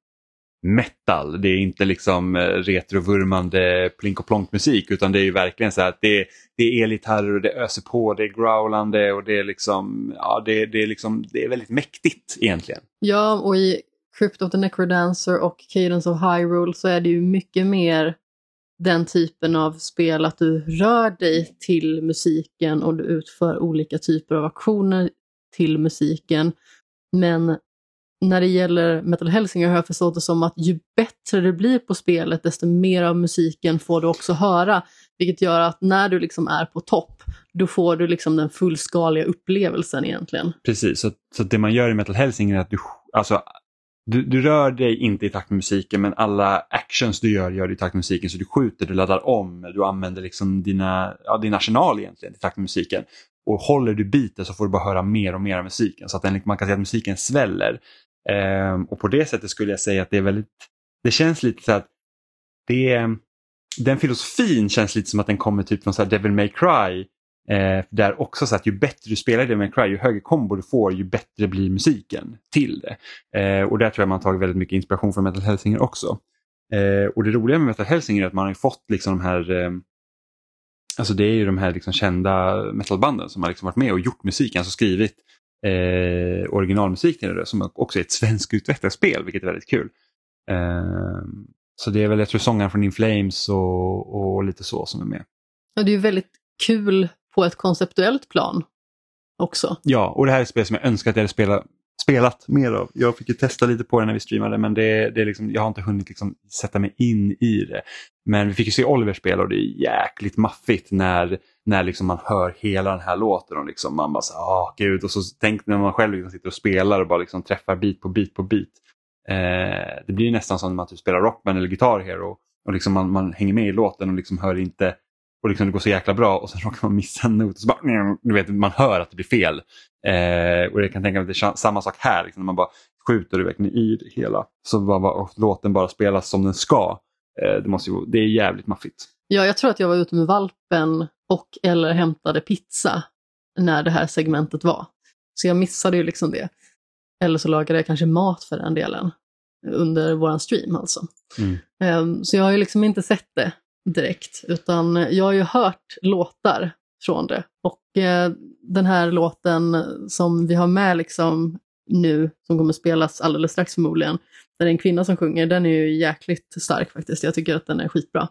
metal. 0.61 1.41
Det 1.41 1.47
är 1.47 1.57
inte 1.57 1.85
liksom 1.85 2.35
eh, 2.35 2.41
retrovurmande 2.41 3.89
plink 3.99 4.19
och 4.19 4.27
plonk 4.27 4.51
musik 4.51 4.91
utan 4.91 5.11
det 5.11 5.19
är 5.19 5.23
ju 5.23 5.31
verkligen 5.31 5.71
så 5.71 5.81
här 5.81 5.89
att 5.89 6.01
det, 6.01 6.25
det 6.57 6.63
är 6.63 6.83
elgitarrer 6.83 7.35
och 7.35 7.41
det 7.41 7.51
öser 7.51 7.81
på, 7.81 8.13
det 8.13 8.23
är 8.23 8.27
growlande 8.27 9.13
och 9.13 9.23
det 9.23 9.39
är 9.39 9.43
liksom, 9.43 10.13
ja 10.15 10.43
det, 10.45 10.65
det 10.65 10.81
är 10.81 10.87
liksom, 10.87 11.23
det 11.31 11.43
är 11.43 11.49
väldigt 11.49 11.69
mäktigt 11.69 12.37
egentligen. 12.39 12.81
Ja, 12.99 13.39
och 13.39 13.57
i 13.57 13.81
Crypt 14.19 14.41
of 14.41 14.51
the 14.51 14.57
Necrodancer 14.57 15.39
och 15.39 15.57
Cadence 15.73 16.09
of 16.09 16.21
Hyrule 16.21 16.73
så 16.73 16.87
är 16.87 17.01
det 17.01 17.09
ju 17.09 17.21
mycket 17.21 17.65
mer 17.65 18.15
den 18.79 19.05
typen 19.05 19.55
av 19.55 19.71
spel 19.71 20.25
att 20.25 20.37
du 20.37 20.59
rör 20.59 21.09
dig 21.19 21.57
till 21.59 22.01
musiken 22.01 22.83
och 22.83 22.95
du 22.95 23.03
utför 23.03 23.59
olika 23.59 23.97
typer 23.97 24.35
av 24.35 24.45
aktioner 24.45 25.09
till 25.55 25.77
musiken. 25.77 26.51
Men 27.11 27.57
när 28.21 28.41
det 28.41 28.47
gäller 28.47 29.01
Metal 29.01 29.27
Hellsinger 29.27 29.67
har 29.67 29.75
jag 29.75 29.87
förstått 29.87 30.15
det 30.15 30.21
som 30.21 30.43
att 30.43 30.53
ju 30.57 30.79
bättre 30.95 31.41
det 31.41 31.53
blir 31.53 31.79
på 31.79 31.95
spelet 31.95 32.43
desto 32.43 32.65
mer 32.65 33.03
av 33.03 33.17
musiken 33.17 33.79
får 33.79 34.01
du 34.01 34.07
också 34.07 34.33
höra. 34.33 34.83
Vilket 35.17 35.41
gör 35.41 35.59
att 35.59 35.81
när 35.81 36.09
du 36.09 36.19
liksom 36.19 36.47
är 36.47 36.65
på 36.65 36.79
topp 36.79 37.23
då 37.53 37.67
får 37.67 37.95
du 37.95 38.07
liksom 38.07 38.35
den 38.35 38.49
fullskaliga 38.49 39.25
upplevelsen 39.25 40.05
egentligen. 40.05 40.53
Precis, 40.65 40.99
så, 40.99 41.11
så 41.35 41.43
det 41.43 41.57
man 41.57 41.73
gör 41.73 41.89
i 41.89 41.93
Metal 41.93 42.15
Helsing 42.15 42.51
är 42.51 42.59
att 42.59 42.69
du, 42.69 42.77
alltså, 43.13 43.41
du, 44.05 44.23
du 44.23 44.41
rör 44.41 44.71
dig 44.71 44.95
inte 44.95 45.25
i 45.25 45.29
takt 45.29 45.49
med 45.49 45.55
musiken 45.55 46.01
men 46.01 46.13
alla 46.13 46.59
actions 46.69 47.19
du 47.19 47.31
gör 47.31 47.51
gör 47.51 47.67
du 47.67 47.73
i 47.73 47.77
takt 47.77 47.93
med 47.93 47.99
musiken. 47.99 48.29
Så 48.29 48.37
du 48.37 48.45
skjuter, 48.45 48.85
du 48.85 48.93
laddar 48.93 49.27
om, 49.27 49.61
du 49.61 49.85
använder 49.85 50.21
liksom 50.21 50.63
dina, 50.63 51.13
ja, 51.23 51.37
din 51.37 51.53
arsenal 51.53 51.99
egentligen 51.99 52.35
i 52.35 52.37
takt 52.37 52.57
med 52.57 52.61
musiken. 52.61 53.03
Och 53.45 53.59
håller 53.59 53.93
du 53.93 54.05
biten 54.05 54.45
så 54.45 54.53
får 54.53 54.65
du 54.65 54.71
bara 54.71 54.83
höra 54.83 55.03
mer 55.03 55.35
och 55.35 55.41
mer 55.41 55.57
av 55.57 55.63
musiken 55.63 56.09
så 56.09 56.17
att 56.17 56.23
den, 56.23 56.41
man 56.45 56.57
kan 56.57 56.67
säga 56.67 56.73
att 56.73 56.79
musiken 56.79 57.17
sväller. 57.17 57.79
Ehm, 58.29 58.85
och 58.85 58.99
på 58.99 59.07
det 59.07 59.25
sättet 59.25 59.49
skulle 59.49 59.71
jag 59.71 59.79
säga 59.79 60.01
att 60.01 60.09
det 60.09 60.17
är 60.17 60.21
väldigt, 60.21 60.47
det 61.03 61.11
känns 61.11 61.43
lite 61.43 61.63
så 61.63 61.71
att 61.71 61.87
det 62.67 63.07
den 63.77 63.97
filosofin 63.97 64.69
känns 64.69 64.95
lite 64.95 65.09
som 65.09 65.19
att 65.19 65.27
den 65.27 65.37
kommer 65.37 65.63
typ 65.63 65.83
från 65.83 65.93
så 65.93 66.03
här 66.03 66.09
Devil 66.09 66.31
May 66.31 66.49
Cry. 66.49 67.05
Eh, 67.49 67.85
där 67.89 68.21
också 68.21 68.47
så 68.47 68.55
att 68.55 68.67
ju 68.67 68.71
bättre 68.71 69.09
du 69.09 69.15
spelar 69.15 69.43
Devil 69.43 69.57
May 69.57 69.71
Cry, 69.71 69.87
ju 69.87 69.97
högre 69.97 70.19
kombo 70.19 70.55
du 70.55 70.61
får, 70.61 70.93
ju 70.93 71.03
bättre 71.03 71.47
blir 71.47 71.69
musiken 71.69 72.37
till 72.51 72.79
det. 72.79 72.97
Eh, 73.39 73.63
och 73.63 73.77
där 73.77 73.89
tror 73.89 74.01
jag 74.01 74.09
man 74.09 74.19
tagit 74.19 74.41
väldigt 74.41 74.57
mycket 74.57 74.75
inspiration 74.75 75.13
från 75.13 75.23
Metal 75.23 75.41
Helsinger 75.41 75.81
också. 75.81 76.19
Eh, 76.73 77.09
och 77.15 77.23
det 77.23 77.31
roliga 77.31 77.57
med 77.57 77.67
Metal 77.67 77.85
Helsinger 77.85 78.23
är 78.23 78.27
att 78.27 78.33
man 78.33 78.47
har 78.47 78.53
fått 78.53 78.83
liksom 78.89 79.17
de 79.17 79.23
här 79.23 79.51
eh, 79.51 79.71
Alltså 80.97 81.13
det 81.13 81.23
är 81.23 81.33
ju 81.33 81.45
de 81.45 81.57
här 81.57 81.73
liksom 81.73 81.93
kända 81.93 82.63
metalbanden 82.73 83.29
som 83.29 83.43
har 83.43 83.49
liksom 83.49 83.65
varit 83.65 83.75
med 83.75 83.91
och 83.91 83.99
gjort 83.99 84.23
musiken, 84.23 84.59
alltså 84.59 84.71
skrivit 84.71 85.15
eh, 85.65 86.53
originalmusik 86.53 87.19
till 87.19 87.35
det 87.35 87.45
som 87.45 87.71
också 87.75 87.99
är 87.99 88.03
ett 88.03 88.11
svenskutvecklat 88.11 88.93
spel, 88.93 89.23
vilket 89.23 89.41
är 89.41 89.47
väldigt 89.47 89.69
kul. 89.69 89.89
Eh, 90.51 91.23
så 91.75 91.89
det 91.89 92.03
är 92.03 92.07
väl, 92.07 92.19
jag 92.19 92.29
tror 92.29 92.39
sångaren 92.39 92.71
från 92.71 92.83
In 92.83 92.91
Flames 92.91 93.49
och, 93.49 94.15
och 94.15 94.43
lite 94.43 94.63
så 94.63 94.85
som 94.85 95.01
är 95.01 95.05
med. 95.05 95.23
Och 95.79 95.85
det 95.85 95.91
är 95.91 95.95
ju 95.95 95.97
väldigt 95.97 96.31
kul 96.65 97.07
på 97.35 97.45
ett 97.45 97.55
konceptuellt 97.55 98.29
plan 98.29 98.63
också. 99.37 99.77
Ja, 99.83 100.09
och 100.09 100.25
det 100.25 100.31
här 100.31 100.39
är 100.39 100.43
ett 100.43 100.49
spel 100.49 100.65
som 100.65 100.75
jag 100.75 100.85
önskar 100.85 101.11
att 101.11 101.15
jag 101.15 101.21
hade 101.21 101.29
spelat, 101.29 101.65
spelat 102.01 102.47
mer 102.47 102.71
av. 102.71 102.89
Jag 102.93 103.17
fick 103.17 103.29
ju 103.29 103.35
testa 103.35 103.65
lite 103.65 103.83
på 103.83 103.99
det 103.99 104.05
när 104.05 104.13
vi 104.13 104.19
streamade 104.19 104.57
men 104.57 104.73
det, 104.73 105.09
det 105.09 105.21
är 105.21 105.25
liksom, 105.25 105.51
jag 105.51 105.61
har 105.61 105.67
inte 105.67 105.81
hunnit 105.81 106.09
liksom 106.09 106.35
sätta 106.61 106.79
mig 106.79 106.95
in 106.97 107.31
i 107.31 107.65
det. 107.69 107.81
Men 108.25 108.47
vi 108.47 108.53
fick 108.53 108.65
ju 108.65 108.71
se 108.71 108.85
Oliver 108.85 109.13
spela 109.13 109.43
och 109.43 109.49
det 109.49 109.55
är 109.55 109.81
jäkligt 109.81 110.37
maffigt 110.37 110.91
när, 110.91 111.39
när 111.65 111.83
liksom 111.83 112.07
man 112.07 112.19
hör 112.23 112.55
hela 112.57 112.91
den 112.91 112.99
här 112.99 113.17
låten 113.17 113.57
och 113.57 113.65
liksom 113.65 113.95
man 113.95 114.13
bara 114.13 114.21
så 114.21 114.33
åh 114.33 114.39
ah, 114.39 114.75
gud 114.77 115.03
och 115.03 115.11
så 115.11 115.21
tänk 115.39 115.65
när 115.65 115.77
man 115.77 115.93
själv 115.93 116.13
liksom 116.13 116.31
sitter 116.31 116.47
och 116.47 116.53
spelar 116.53 117.01
och 117.01 117.07
bara 117.07 117.19
liksom 117.19 117.43
träffar 117.43 117.75
bit 117.75 118.01
på 118.01 118.09
bit 118.09 118.33
på 118.33 118.43
bit. 118.43 118.73
Eh, 119.29 120.03
det 120.07 120.13
blir 120.13 120.31
nästan 120.31 120.59
som 120.59 120.69
när 120.69 120.75
man 120.75 120.87
typ 120.87 120.99
spelar 120.99 121.19
Rockman 121.19 121.57
eller 121.57 121.67
Guitar 121.67 121.99
Hero 121.99 122.37
och 122.65 122.73
liksom 122.73 122.93
man, 122.93 123.11
man 123.11 123.33
hänger 123.33 123.53
med 123.53 123.67
i 123.67 123.71
låten 123.71 124.09
och 124.09 124.15
liksom 124.15 124.37
hör 124.37 124.55
inte 124.55 124.95
och 125.43 125.49
liksom 125.49 125.65
det 125.67 125.71
går 125.71 125.79
så 125.79 125.89
jäkla 125.89 126.13
bra 126.13 126.37
och 126.37 126.49
sen 126.49 126.61
råkar 126.63 126.87
man 126.87 126.95
missa 126.95 127.27
en 127.27 127.37
not 127.37 127.55
och 127.55 127.59
så 127.59 127.67
bara, 127.67 128.17
du 128.21 128.33
vet, 128.33 128.49
man 128.49 128.71
hör 128.71 128.99
att 128.99 129.09
det 129.09 129.15
blir 129.15 129.25
fel. 129.25 129.61
Eh, 130.07 130.73
och 130.73 130.81
jag 130.81 130.93
kan 130.93 131.03
tänka 131.03 131.19
mig 131.19 131.21
att 131.21 131.39
det 131.39 131.47
är 131.47 131.55
samma 131.55 131.81
sak 131.81 131.95
här, 131.97 132.25
liksom, 132.25 132.41
när 132.41 132.45
man 132.45 132.55
bara 132.55 132.67
skjuter 133.07 133.37
du 133.37 133.43
verkligen 133.43 133.71
i 133.71 133.95
det 133.95 134.21
hela. 134.21 134.45
Så 134.67 134.79
bara, 134.79 135.11
och 135.11 135.31
låten 135.37 135.73
bara 135.73 135.87
spelas 135.87 136.29
som 136.29 136.43
den 136.43 136.53
ska. 136.53 136.99
Eh, 137.41 137.63
det, 137.63 137.69
måste 137.69 137.89
ju, 137.89 138.05
det 138.05 138.17
är 138.17 138.27
jävligt 138.27 138.67
maffigt. 138.67 139.05
Ja, 139.27 139.45
jag 139.45 139.57
tror 139.57 139.71
att 139.71 139.79
jag 139.79 139.87
var 139.87 139.95
ute 139.95 140.15
med 140.15 140.27
valpen 140.27 141.07
och 141.29 141.47
eller 141.63 141.93
hämtade 141.93 142.41
pizza 142.41 143.03
när 143.59 143.83
det 143.83 143.91
här 143.91 144.07
segmentet 144.07 144.63
var. 144.63 144.85
Så 145.33 145.47
jag 145.47 145.57
missade 145.57 145.97
ju 145.97 146.03
liksom 146.03 146.31
det. 146.31 146.49
Eller 147.23 147.37
så 147.37 147.47
lagade 147.47 147.79
jag 147.79 147.85
kanske 147.85 148.05
mat 148.05 148.43
för 148.43 148.57
den 148.57 148.73
delen 148.73 149.11
under 149.67 150.13
våran 150.15 150.39
stream 150.39 150.75
alltså. 150.75 151.01
Mm. 151.37 151.57
Ehm, 151.83 152.23
Så 152.23 152.37
jag 152.37 152.43
har 152.43 152.51
ju 152.51 152.57
liksom 152.57 152.83
inte 152.83 153.01
sett 153.01 153.27
det 153.35 153.51
direkt, 153.93 154.43
utan 154.47 154.95
jag 154.95 155.25
har 155.25 155.31
ju 155.31 155.41
hört 155.41 155.97
låtar 156.01 156.71
från 157.05 157.27
det. 157.27 157.43
Och 157.63 158.01
eh, 158.01 158.31
den 158.61 158.85
här 158.85 159.11
låten 159.11 159.85
som 160.09 160.47
vi 160.47 160.55
har 160.55 160.67
med 160.67 160.97
liksom 160.97 161.59
nu, 161.89 162.29
som 162.47 162.57
kommer 162.57 162.73
spelas 162.73 163.21
alldeles 163.21 163.51
strax 163.51 163.73
förmodligen, 163.73 164.17
där 164.59 164.65
det 164.65 164.69
är 164.69 164.71
en 164.71 164.77
kvinna 164.77 165.05
som 165.05 165.17
sjunger, 165.17 165.45
den 165.45 165.65
är 165.65 165.69
ju 165.69 165.95
jäkligt 165.95 166.55
stark 166.61 166.91
faktiskt. 166.91 167.23
Jag 167.23 167.33
tycker 167.33 167.55
att 167.55 167.65
den 167.65 167.79
är 167.79 167.87
skitbra. 167.87 168.27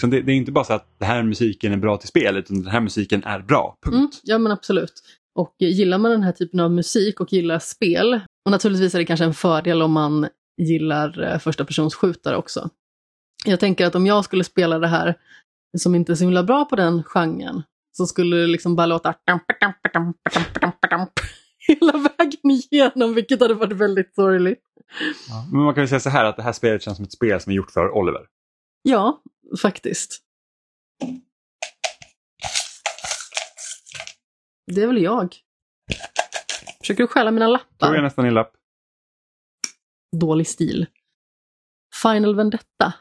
Liksom, 0.00 0.10
det, 0.10 0.22
det 0.22 0.32
är 0.32 0.36
inte 0.36 0.52
bara 0.52 0.64
så 0.64 0.72
att 0.72 0.86
den 0.98 1.08
här 1.08 1.22
musiken 1.22 1.72
är 1.72 1.76
bra 1.76 1.96
till 1.96 2.08
spel 2.08 2.36
utan 2.36 2.62
den 2.62 2.72
här 2.72 2.80
musiken 2.80 3.24
är 3.24 3.40
bra. 3.40 3.78
Punkt. 3.84 3.94
Mm, 3.94 4.08
ja 4.22 4.38
men 4.38 4.52
absolut. 4.52 4.92
Och 5.34 5.54
gillar 5.58 5.98
man 5.98 6.10
den 6.10 6.22
här 6.22 6.32
typen 6.32 6.60
av 6.60 6.70
musik 6.70 7.20
och 7.20 7.32
gillar 7.32 7.58
spel, 7.58 8.20
och 8.44 8.50
naturligtvis 8.50 8.94
är 8.94 8.98
det 8.98 9.04
kanske 9.04 9.24
en 9.24 9.34
fördel 9.34 9.82
om 9.82 9.92
man 9.92 10.28
gillar 10.62 11.22
eh, 11.22 11.38
första 11.38 11.64
persons 11.64 11.94
skjutare 11.94 12.36
också. 12.36 12.68
Jag 13.44 13.60
tänker 13.60 13.86
att 13.86 13.94
om 13.94 14.06
jag 14.06 14.24
skulle 14.24 14.44
spela 14.44 14.78
det 14.78 14.86
här 14.86 15.14
som 15.78 15.94
inte 15.94 16.12
är 16.12 16.14
så 16.14 16.24
himla 16.24 16.42
bra 16.42 16.64
på 16.64 16.76
den 16.76 17.02
genren, 17.02 17.62
så 17.96 18.06
skulle 18.06 18.36
det 18.36 18.46
liksom 18.46 18.76
bara 18.76 18.86
låta 18.86 19.14
hela 21.68 21.92
vägen 21.92 22.50
igenom, 22.50 23.14
vilket 23.14 23.40
hade 23.40 23.54
varit 23.54 23.72
väldigt 23.72 24.14
sorgligt. 24.14 24.62
Men 25.52 25.62
man 25.62 25.74
kan 25.74 25.84
ju 25.84 25.88
säga 25.88 26.00
så 26.00 26.10
här 26.10 26.24
att 26.24 26.36
det 26.36 26.42
här 26.42 26.52
spelet 26.52 26.82
känns 26.82 26.96
som 26.96 27.04
ett 27.04 27.12
spel 27.12 27.40
som 27.40 27.50
är 27.50 27.56
gjort 27.56 27.70
för 27.70 27.90
Oliver. 27.90 28.22
Ja, 28.82 29.22
faktiskt. 29.62 30.18
Det 34.66 34.82
är 34.82 34.86
väl 34.86 35.02
jag. 35.02 35.36
Försöker 36.80 37.02
du 37.02 37.06
stjäla 37.06 37.30
mina 37.30 37.46
Tror 37.46 37.58
jag 37.78 37.88
lappar? 37.90 38.02
nästan 38.02 38.26
i 38.26 38.30
lapp. 38.30 38.52
Dålig 40.20 40.46
stil. 40.48 40.86
Final 42.02 42.36
Vendetta. 42.36 42.92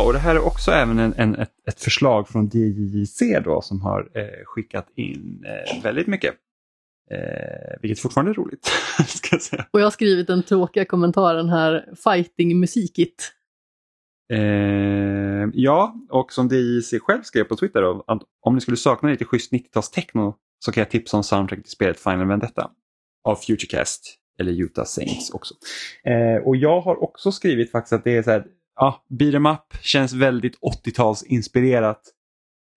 Ja, 0.00 0.06
och 0.06 0.12
det 0.12 0.18
här 0.18 0.34
är 0.34 0.46
också 0.46 0.70
även 0.70 0.98
en, 0.98 1.14
en, 1.16 1.34
ett, 1.34 1.52
ett 1.68 1.80
förslag 1.80 2.28
från 2.28 2.50
DJC 2.52 3.22
då 3.44 3.62
som 3.62 3.80
har 3.80 4.10
eh, 4.14 4.44
skickat 4.44 4.86
in 4.94 5.44
eh, 5.46 5.82
väldigt 5.82 6.06
mycket. 6.06 6.34
Eh, 7.10 7.80
vilket 7.82 8.00
fortfarande 8.00 8.32
är 8.32 8.34
roligt. 8.34 8.64
ska 9.06 9.28
jag 9.30 9.42
säga. 9.42 9.66
Och 9.70 9.80
jag 9.80 9.86
har 9.86 9.90
skrivit 9.90 10.26
den 10.26 10.42
tråkiga 10.42 10.84
kommentaren 10.84 11.48
här, 11.48 11.94
fighting-musikigt. 12.04 13.32
Eh, 14.32 15.48
ja, 15.52 15.94
och 16.10 16.32
som 16.32 16.48
DJC 16.48 16.98
själv 17.00 17.22
skrev 17.22 17.44
på 17.44 17.56
Twitter 17.56 17.82
då, 17.82 18.04
att 18.06 18.22
om 18.40 18.54
ni 18.54 18.60
skulle 18.60 18.76
sakna 18.76 19.08
lite 19.08 19.24
schysst 19.24 19.52
90-tals-techno 19.52 20.34
så 20.58 20.72
kan 20.72 20.80
jag 20.80 20.90
tipsa 20.90 21.16
om 21.16 21.24
soundtracket 21.24 21.64
till 21.64 21.72
spelet 21.72 22.00
Final 22.00 22.28
Vendetta 22.28 22.70
av 23.24 23.36
Futurecast 23.36 24.16
eller 24.40 24.52
Utah 24.52 24.84
Saints 24.84 25.30
också. 25.30 25.54
Eh, 26.04 26.46
och 26.46 26.56
jag 26.56 26.80
har 26.80 27.02
också 27.02 27.32
skrivit 27.32 27.70
faktiskt 27.70 27.92
att 27.92 28.04
det 28.04 28.16
är 28.16 28.22
så 28.22 28.30
här, 28.30 28.46
ja, 28.80 29.04
beat 29.08 29.34
'em 29.34 29.46
up 29.46 29.74
känns 29.82 30.12
väldigt 30.12 30.58
80-talsinspirerat 30.60 32.00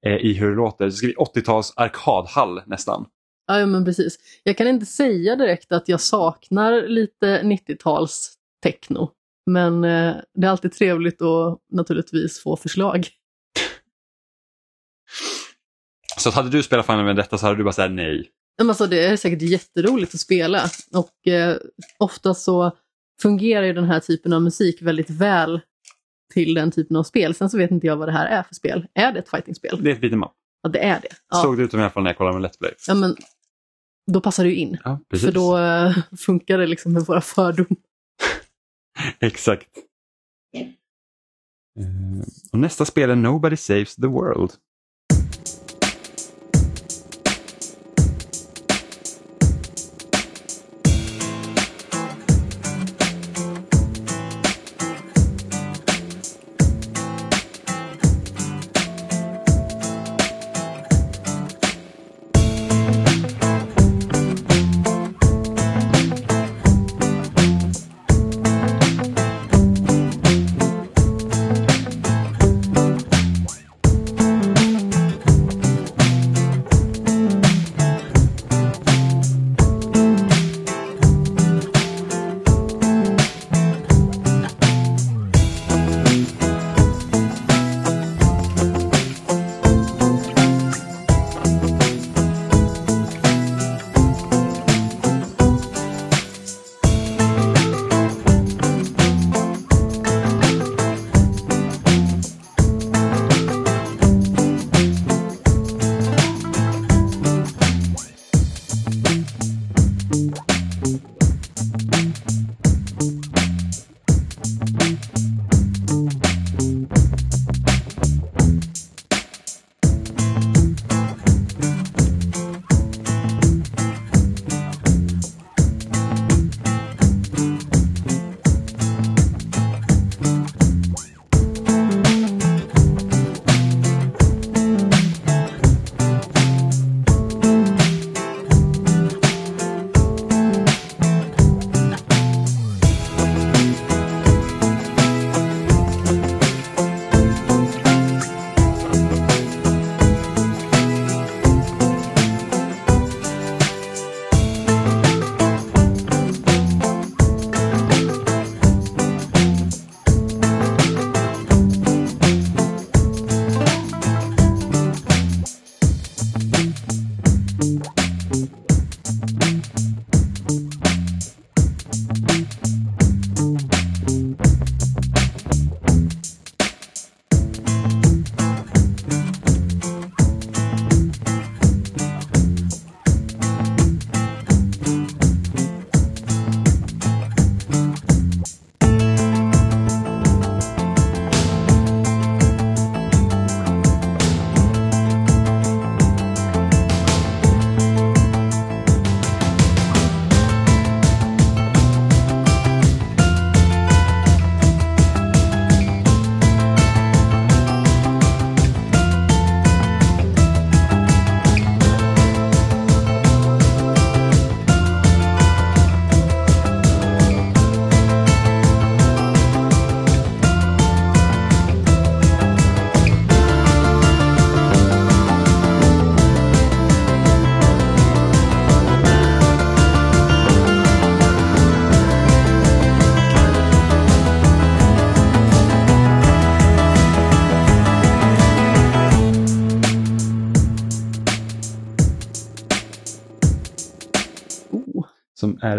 eh, 0.05 0.15
i 0.15 0.33
hur 0.33 0.49
det 0.49 0.55
låter. 0.55 0.85
Jag 0.85 0.93
skriver 0.93 1.15
80-tals 1.15 1.73
arkadhall 1.75 2.61
nästan. 2.65 3.05
Ja, 3.47 3.59
ja, 3.59 3.65
men 3.65 3.85
precis. 3.85 4.17
Jag 4.43 4.57
kan 4.57 4.67
inte 4.67 4.85
säga 4.85 5.35
direkt 5.35 5.71
att 5.71 5.87
jag 5.87 6.01
saknar 6.01 6.87
lite 6.87 7.41
90-tals 7.41 8.33
techno. 8.63 9.11
Men 9.45 9.83
eh, 9.83 10.15
det 10.33 10.47
är 10.47 10.51
alltid 10.51 10.71
trevligt 10.71 11.21
att 11.21 11.59
naturligtvis 11.71 12.43
få 12.43 12.57
förslag. 12.57 13.07
Så 16.17 16.29
hade 16.29 16.49
du 16.49 16.63
spelat 16.63 16.85
Final 16.85 17.05
Vendetta 17.05 17.37
så 17.37 17.45
hade 17.45 17.57
du 17.57 17.63
bara 17.63 17.73
sagt 17.73 17.93
nej. 17.93 18.29
Men 18.57 18.69
alltså, 18.69 18.87
det 18.87 19.05
är 19.05 19.17
säkert 19.17 19.41
jätteroligt 19.41 20.13
att 20.13 20.19
spela 20.19 20.63
och 20.93 21.27
eh, 21.27 21.57
ofta 21.97 22.33
så 22.33 22.77
fungerar 23.21 23.63
ju 23.63 23.73
den 23.73 23.83
här 23.83 23.99
typen 23.99 24.33
av 24.33 24.41
musik 24.41 24.81
väldigt 24.81 25.09
väl 25.09 25.61
till 26.33 26.53
den 26.53 26.71
typen 26.71 26.95
av 26.95 27.03
spel. 27.03 27.35
Sen 27.35 27.49
så 27.49 27.57
vet 27.57 27.71
inte 27.71 27.87
jag 27.87 27.97
vad 27.97 28.07
det 28.07 28.11
här 28.11 28.25
är 28.25 28.43
för 28.43 28.55
spel. 28.55 28.87
Är 28.93 29.11
det 29.13 29.19
ett 29.19 29.29
fightingspel? 29.29 29.83
Det 29.83 29.91
är 29.91 29.95
ett 29.95 30.01
beat'em 30.01 30.25
up. 30.25 30.31
Ja, 30.61 30.69
det 30.69 30.79
är 30.79 31.01
det. 31.01 31.07
Ja, 31.29 31.37
Såg 31.37 31.57
det 31.57 31.63
ut 31.63 31.71
som 31.71 31.79
i 31.79 31.83
alla 31.83 31.89
fall 31.89 32.03
när 32.03 32.09
jag 32.09 32.17
kollade 32.17 32.39
med 32.39 32.51
Let's 32.51 32.59
Play. 32.59 32.73
ja 32.87 32.93
men 32.93 33.15
då 34.11 34.21
passar 34.21 34.43
det 34.43 34.49
ju 34.49 34.55
in. 34.55 34.77
Ja. 34.83 34.99
För 35.15 35.31
då 35.31 35.57
eh, 35.57 35.97
funkar 36.17 36.57
det 36.57 36.67
liksom 36.67 36.93
med 36.93 37.01
våra 37.05 37.21
fördomar. 37.21 37.77
Exakt. 39.19 39.69
Eh, 40.57 40.67
och 42.51 42.59
nästa 42.59 42.85
spel 42.85 43.09
är 43.09 43.15
Nobody 43.15 43.55
Saves 43.57 43.95
the 43.95 44.07
World. 44.07 44.51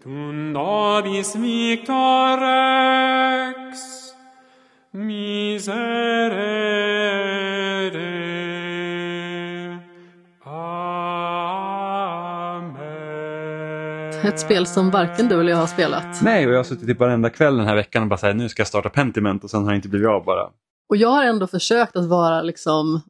tu 0.00 0.08
nobis 0.08 1.34
victor 1.34 2.38
rex, 2.38 4.14
miserere. 4.94 5.80
Ett 14.24 14.40
spel 14.40 14.66
som 14.66 14.90
varken 14.90 15.28
du 15.28 15.40
eller 15.40 15.50
jag 15.50 15.58
har 15.58 15.66
spelat. 15.66 16.22
Nej, 16.22 16.46
och 16.46 16.52
jag 16.52 16.58
har 16.58 16.64
suttit 16.64 16.88
i 16.88 16.92
varenda 16.92 17.30
kväll 17.30 17.56
den 17.56 17.66
här 17.66 17.74
veckan 17.74 18.02
och 18.02 18.08
bara 18.08 18.16
säger 18.16 18.34
nu 18.34 18.48
ska 18.48 18.60
jag 18.60 18.66
starta 18.66 18.88
Pentiment 18.88 19.44
och 19.44 19.50
sen 19.50 19.62
har 19.64 19.70
det 19.70 19.76
inte 19.76 19.88
blivit 19.88 20.08
av 20.08 20.24
bara. 20.24 20.50
Och 20.88 20.96
jag 20.96 21.08
har 21.08 21.24
ändå 21.24 21.46
försökt 21.46 21.96
att 21.96 22.08
vara 22.08 22.42
liksom 22.42 23.00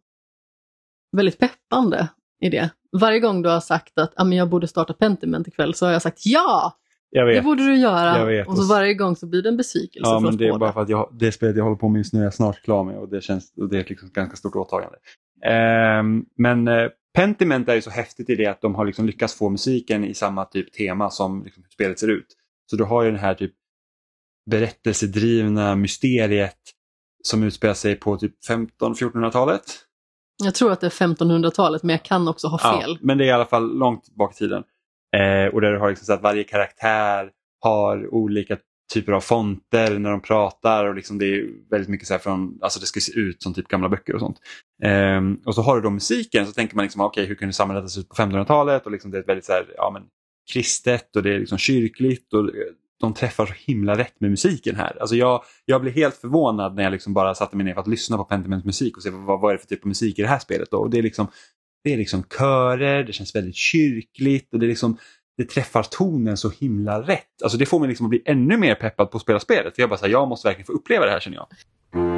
väldigt 1.17 1.39
peppande 1.39 2.09
i 2.43 2.49
det. 2.49 2.71
Varje 3.01 3.21
gång 3.21 3.43
du 3.43 3.49
har 3.49 3.61
sagt 3.61 3.99
att 3.99 4.13
ah, 4.17 4.25
men 4.25 4.39
jag 4.39 4.49
borde 4.49 4.69
starta 4.69 4.93
Pentiment 4.93 5.49
ikväll 5.49 5.75
så 5.75 5.87
har 5.87 5.93
jag 5.93 6.03
sagt 6.03 6.27
ja, 6.27 6.77
Jag 7.11 7.27
det 7.29 7.35
vet. 7.35 7.45
borde 7.45 7.67
du 7.67 7.77
göra. 7.77 8.19
Jag 8.19 8.27
vet. 8.27 8.49
Och 8.49 8.57
så 8.59 8.75
varje 8.75 8.95
gång 8.95 9.17
så 9.17 9.27
blir 9.27 9.43
det 9.43 9.49
en 9.49 9.57
besvikelse 9.57 10.11
Ja, 10.11 10.21
men 10.21 10.37
det 10.37 10.45
är 10.47 10.49
båda. 10.51 10.59
bara 10.59 10.73
för 10.73 10.81
att 10.83 10.89
jag, 10.89 11.09
det 11.13 11.33
spelet 11.33 11.57
jag 11.57 11.65
håller 11.65 11.77
på 11.77 11.89
med 11.89 11.99
just 11.99 12.13
nu 12.13 12.21
är 12.21 12.25
jag 12.25 12.35
snart 12.35 12.63
klar 12.63 12.85
med 12.85 12.99
och 12.99 13.09
det, 13.09 13.21
känns, 13.21 13.53
och 13.57 13.69
det 13.69 13.77
är 13.77 13.81
ett 13.81 13.91
liksom 13.91 14.11
ganska 14.13 14.37
stort 14.37 14.57
åtagande. 14.57 14.97
Ehm, 15.47 16.25
men 16.37 16.69
eh, 16.69 16.87
Pentiment 17.15 17.69
är 17.69 17.75
ju 17.75 17.83
så 17.83 17.91
häftigt 17.91 18.31
i 18.31 18.35
det 18.35 18.47
att 18.47 18.61
de 18.61 18.75
har 18.75 18.85
liksom 18.85 19.07
lyckats 19.07 19.35
få 19.35 19.49
musiken 19.49 20.05
i 20.05 20.15
samma 20.15 20.45
typ 20.45 20.73
tema 20.73 21.11
som 21.11 21.45
liksom 21.45 21.65
spelet 21.71 21.99
ser 21.99 22.09
ut. 22.09 22.37
Så 22.71 22.77
du 22.77 22.85
har 22.85 23.03
ju 23.03 23.11
den 23.11 23.21
här 23.21 23.35
typ 23.35 23.55
berättelsedrivna 24.51 25.77
mysteriet 25.77 26.59
som 27.23 27.43
utspelar 27.43 27.75
sig 27.75 27.97
på 27.97 28.17
typ 28.17 28.35
15-1400-talet. 28.49 29.63
Jag 30.43 30.55
tror 30.55 30.73
att 30.73 30.81
det 30.81 30.87
är 30.87 30.91
1500-talet 30.91 31.83
men 31.83 31.91
jag 31.91 32.03
kan 32.03 32.29
också 32.29 32.49
ha 32.49 32.59
fel. 32.59 32.91
Ja, 32.91 32.99
men 33.01 33.19
det 33.19 33.25
är 33.25 33.29
i 33.29 33.33
alla 33.33 33.47
fall 33.47 33.79
långt 33.79 34.09
bak 34.15 34.33
i 34.33 34.39
tiden. 34.39 34.63
Eh, 35.17 35.55
och 35.55 35.61
där 35.61 35.73
du 35.73 35.79
har 35.79 35.89
liksom 35.89 36.07
så 36.07 36.13
att 36.13 36.23
varje 36.23 36.45
karaktär 36.45 37.31
har 37.61 38.15
olika 38.15 38.57
typer 38.93 39.13
av 39.13 39.21
fonter 39.21 39.99
när 39.99 40.11
de 40.11 40.21
pratar 40.21 40.85
och 40.85 40.95
liksom 40.95 41.19
det 41.19 41.27
är 41.27 41.47
väldigt 41.71 41.89
mycket 41.89 42.09
så 42.09 42.15
här 42.15 42.19
från, 42.19 42.59
alltså 42.61 42.81
det 42.81 42.87
ska 42.87 43.01
se 43.01 43.13
ut 43.13 43.43
som 43.43 43.55
typ 43.55 43.69
gamla 43.69 43.89
böcker 43.89 44.15
och 44.15 44.21
sånt. 44.21 44.37
Ehm, 44.83 45.41
och 45.45 45.55
så 45.55 45.63
har 45.63 45.77
du 45.77 45.83
då 45.83 45.91
musiken 45.91 46.47
så 46.47 46.53
tänker 46.53 46.77
man 46.77 46.83
liksom, 46.83 47.01
ah, 47.01 47.07
okej 47.07 47.27
hur 47.27 47.35
kunde 47.35 47.53
samhället 47.53 47.91
se 47.91 48.01
ut 48.01 48.09
på 48.09 48.15
1500-talet 48.15 48.87
och 48.87 48.93
liksom 48.93 49.11
det 49.11 49.19
är 49.19 49.21
ett 49.21 49.29
väldigt 49.29 49.45
så 49.45 49.53
här, 49.53 49.67
ja 49.77 49.91
men 49.95 50.03
kristet 50.53 51.17
och 51.17 51.23
det 51.23 51.35
är 51.35 51.39
liksom 51.39 51.59
kyrkligt 51.59 52.33
och 52.33 52.41
eh, 52.41 52.51
de 53.01 53.15
träffar 53.15 53.47
så 53.47 53.53
himla 53.57 53.99
rätt 53.99 54.21
med 54.21 54.31
musiken 54.31 54.77
här. 54.77 54.97
Alltså 55.01 55.17
jag, 55.17 55.43
jag 55.65 55.81
blev 55.81 55.95
helt 55.95 56.15
förvånad 56.15 56.75
när 56.75 56.83
jag 56.83 56.91
liksom 56.91 57.15
bara 57.15 57.35
satte 57.35 57.57
mig 57.57 57.67
ner 57.67 57.75
för 57.75 57.81
att 57.81 57.89
lyssna 57.89 58.17
på 58.17 58.25
Pentiments 58.25 58.67
musik 58.67 58.97
och 58.97 59.03
se 59.03 59.11
vad, 59.11 59.41
vad 59.41 59.51
är 59.51 59.57
det 59.57 59.61
för 59.61 59.67
typ 59.67 59.83
av 59.83 59.89
musik 59.89 60.19
i 60.19 60.23
det 60.23 60.29
här 60.29 60.39
spelet. 60.39 60.71
Då. 60.71 60.79
Och 60.79 60.91
det, 60.91 60.99
är 60.99 61.03
liksom, 61.03 61.27
det 61.85 61.93
är 61.93 61.97
liksom 61.97 62.23
körer, 62.39 63.05
det 63.05 63.13
känns 63.13 63.35
väldigt 63.35 63.57
kyrkligt 63.57 64.53
och 64.53 64.61
det, 64.61 64.67
är 64.67 64.69
liksom, 64.69 64.97
det 65.37 65.45
träffar 65.45 65.83
tonen 65.83 66.37
så 66.37 66.51
himla 66.51 67.03
rätt. 67.03 67.43
Alltså 67.43 67.59
det 67.59 67.67
får 67.67 67.81
mig 67.81 67.89
liksom 67.89 68.07
att 68.07 68.11
bli 68.11 68.23
ännu 68.25 68.57
mer 68.57 68.75
peppad 68.75 69.11
på 69.11 69.17
att 69.17 69.23
spela 69.23 69.41
spelet. 69.41 69.75
För 69.75 69.83
jag 69.83 69.91
bara 69.91 69.99
så 69.99 70.05
här, 70.05 70.13
jag 70.13 70.29
måste 70.29 70.49
verkligen 70.49 70.67
få 70.67 70.73
uppleva 70.73 71.05
det 71.05 71.11
här 71.11 71.21
känner 71.21 71.37
jag. 71.37 72.10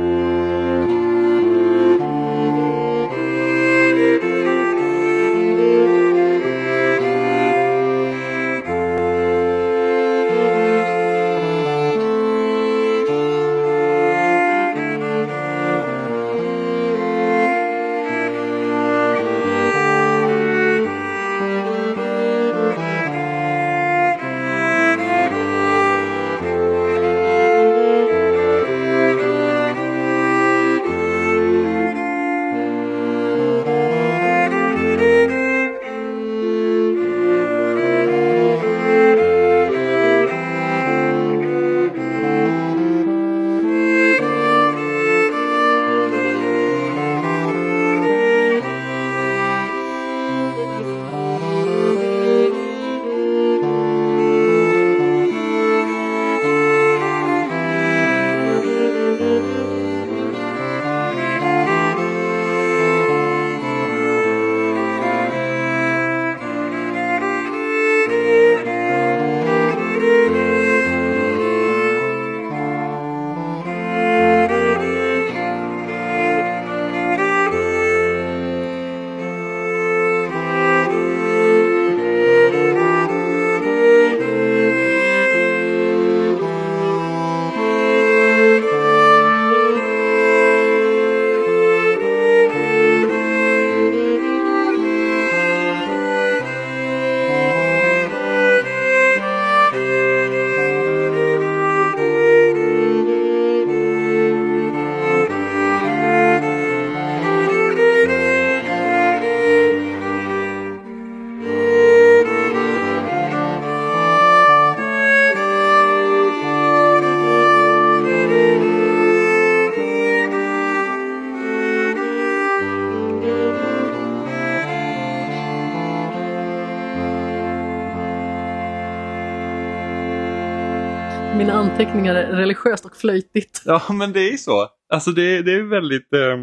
Flöjtigt. 133.02 133.62
Ja, 133.64 133.82
men 133.92 134.12
det 134.12 134.20
är 134.20 134.30
ju 134.30 134.38
så. 134.38 134.68
Alltså 134.92 135.10
det, 135.10 135.42
det 135.42 135.52
är 135.52 135.62
väldigt... 135.62 136.12
Eh, 136.12 136.38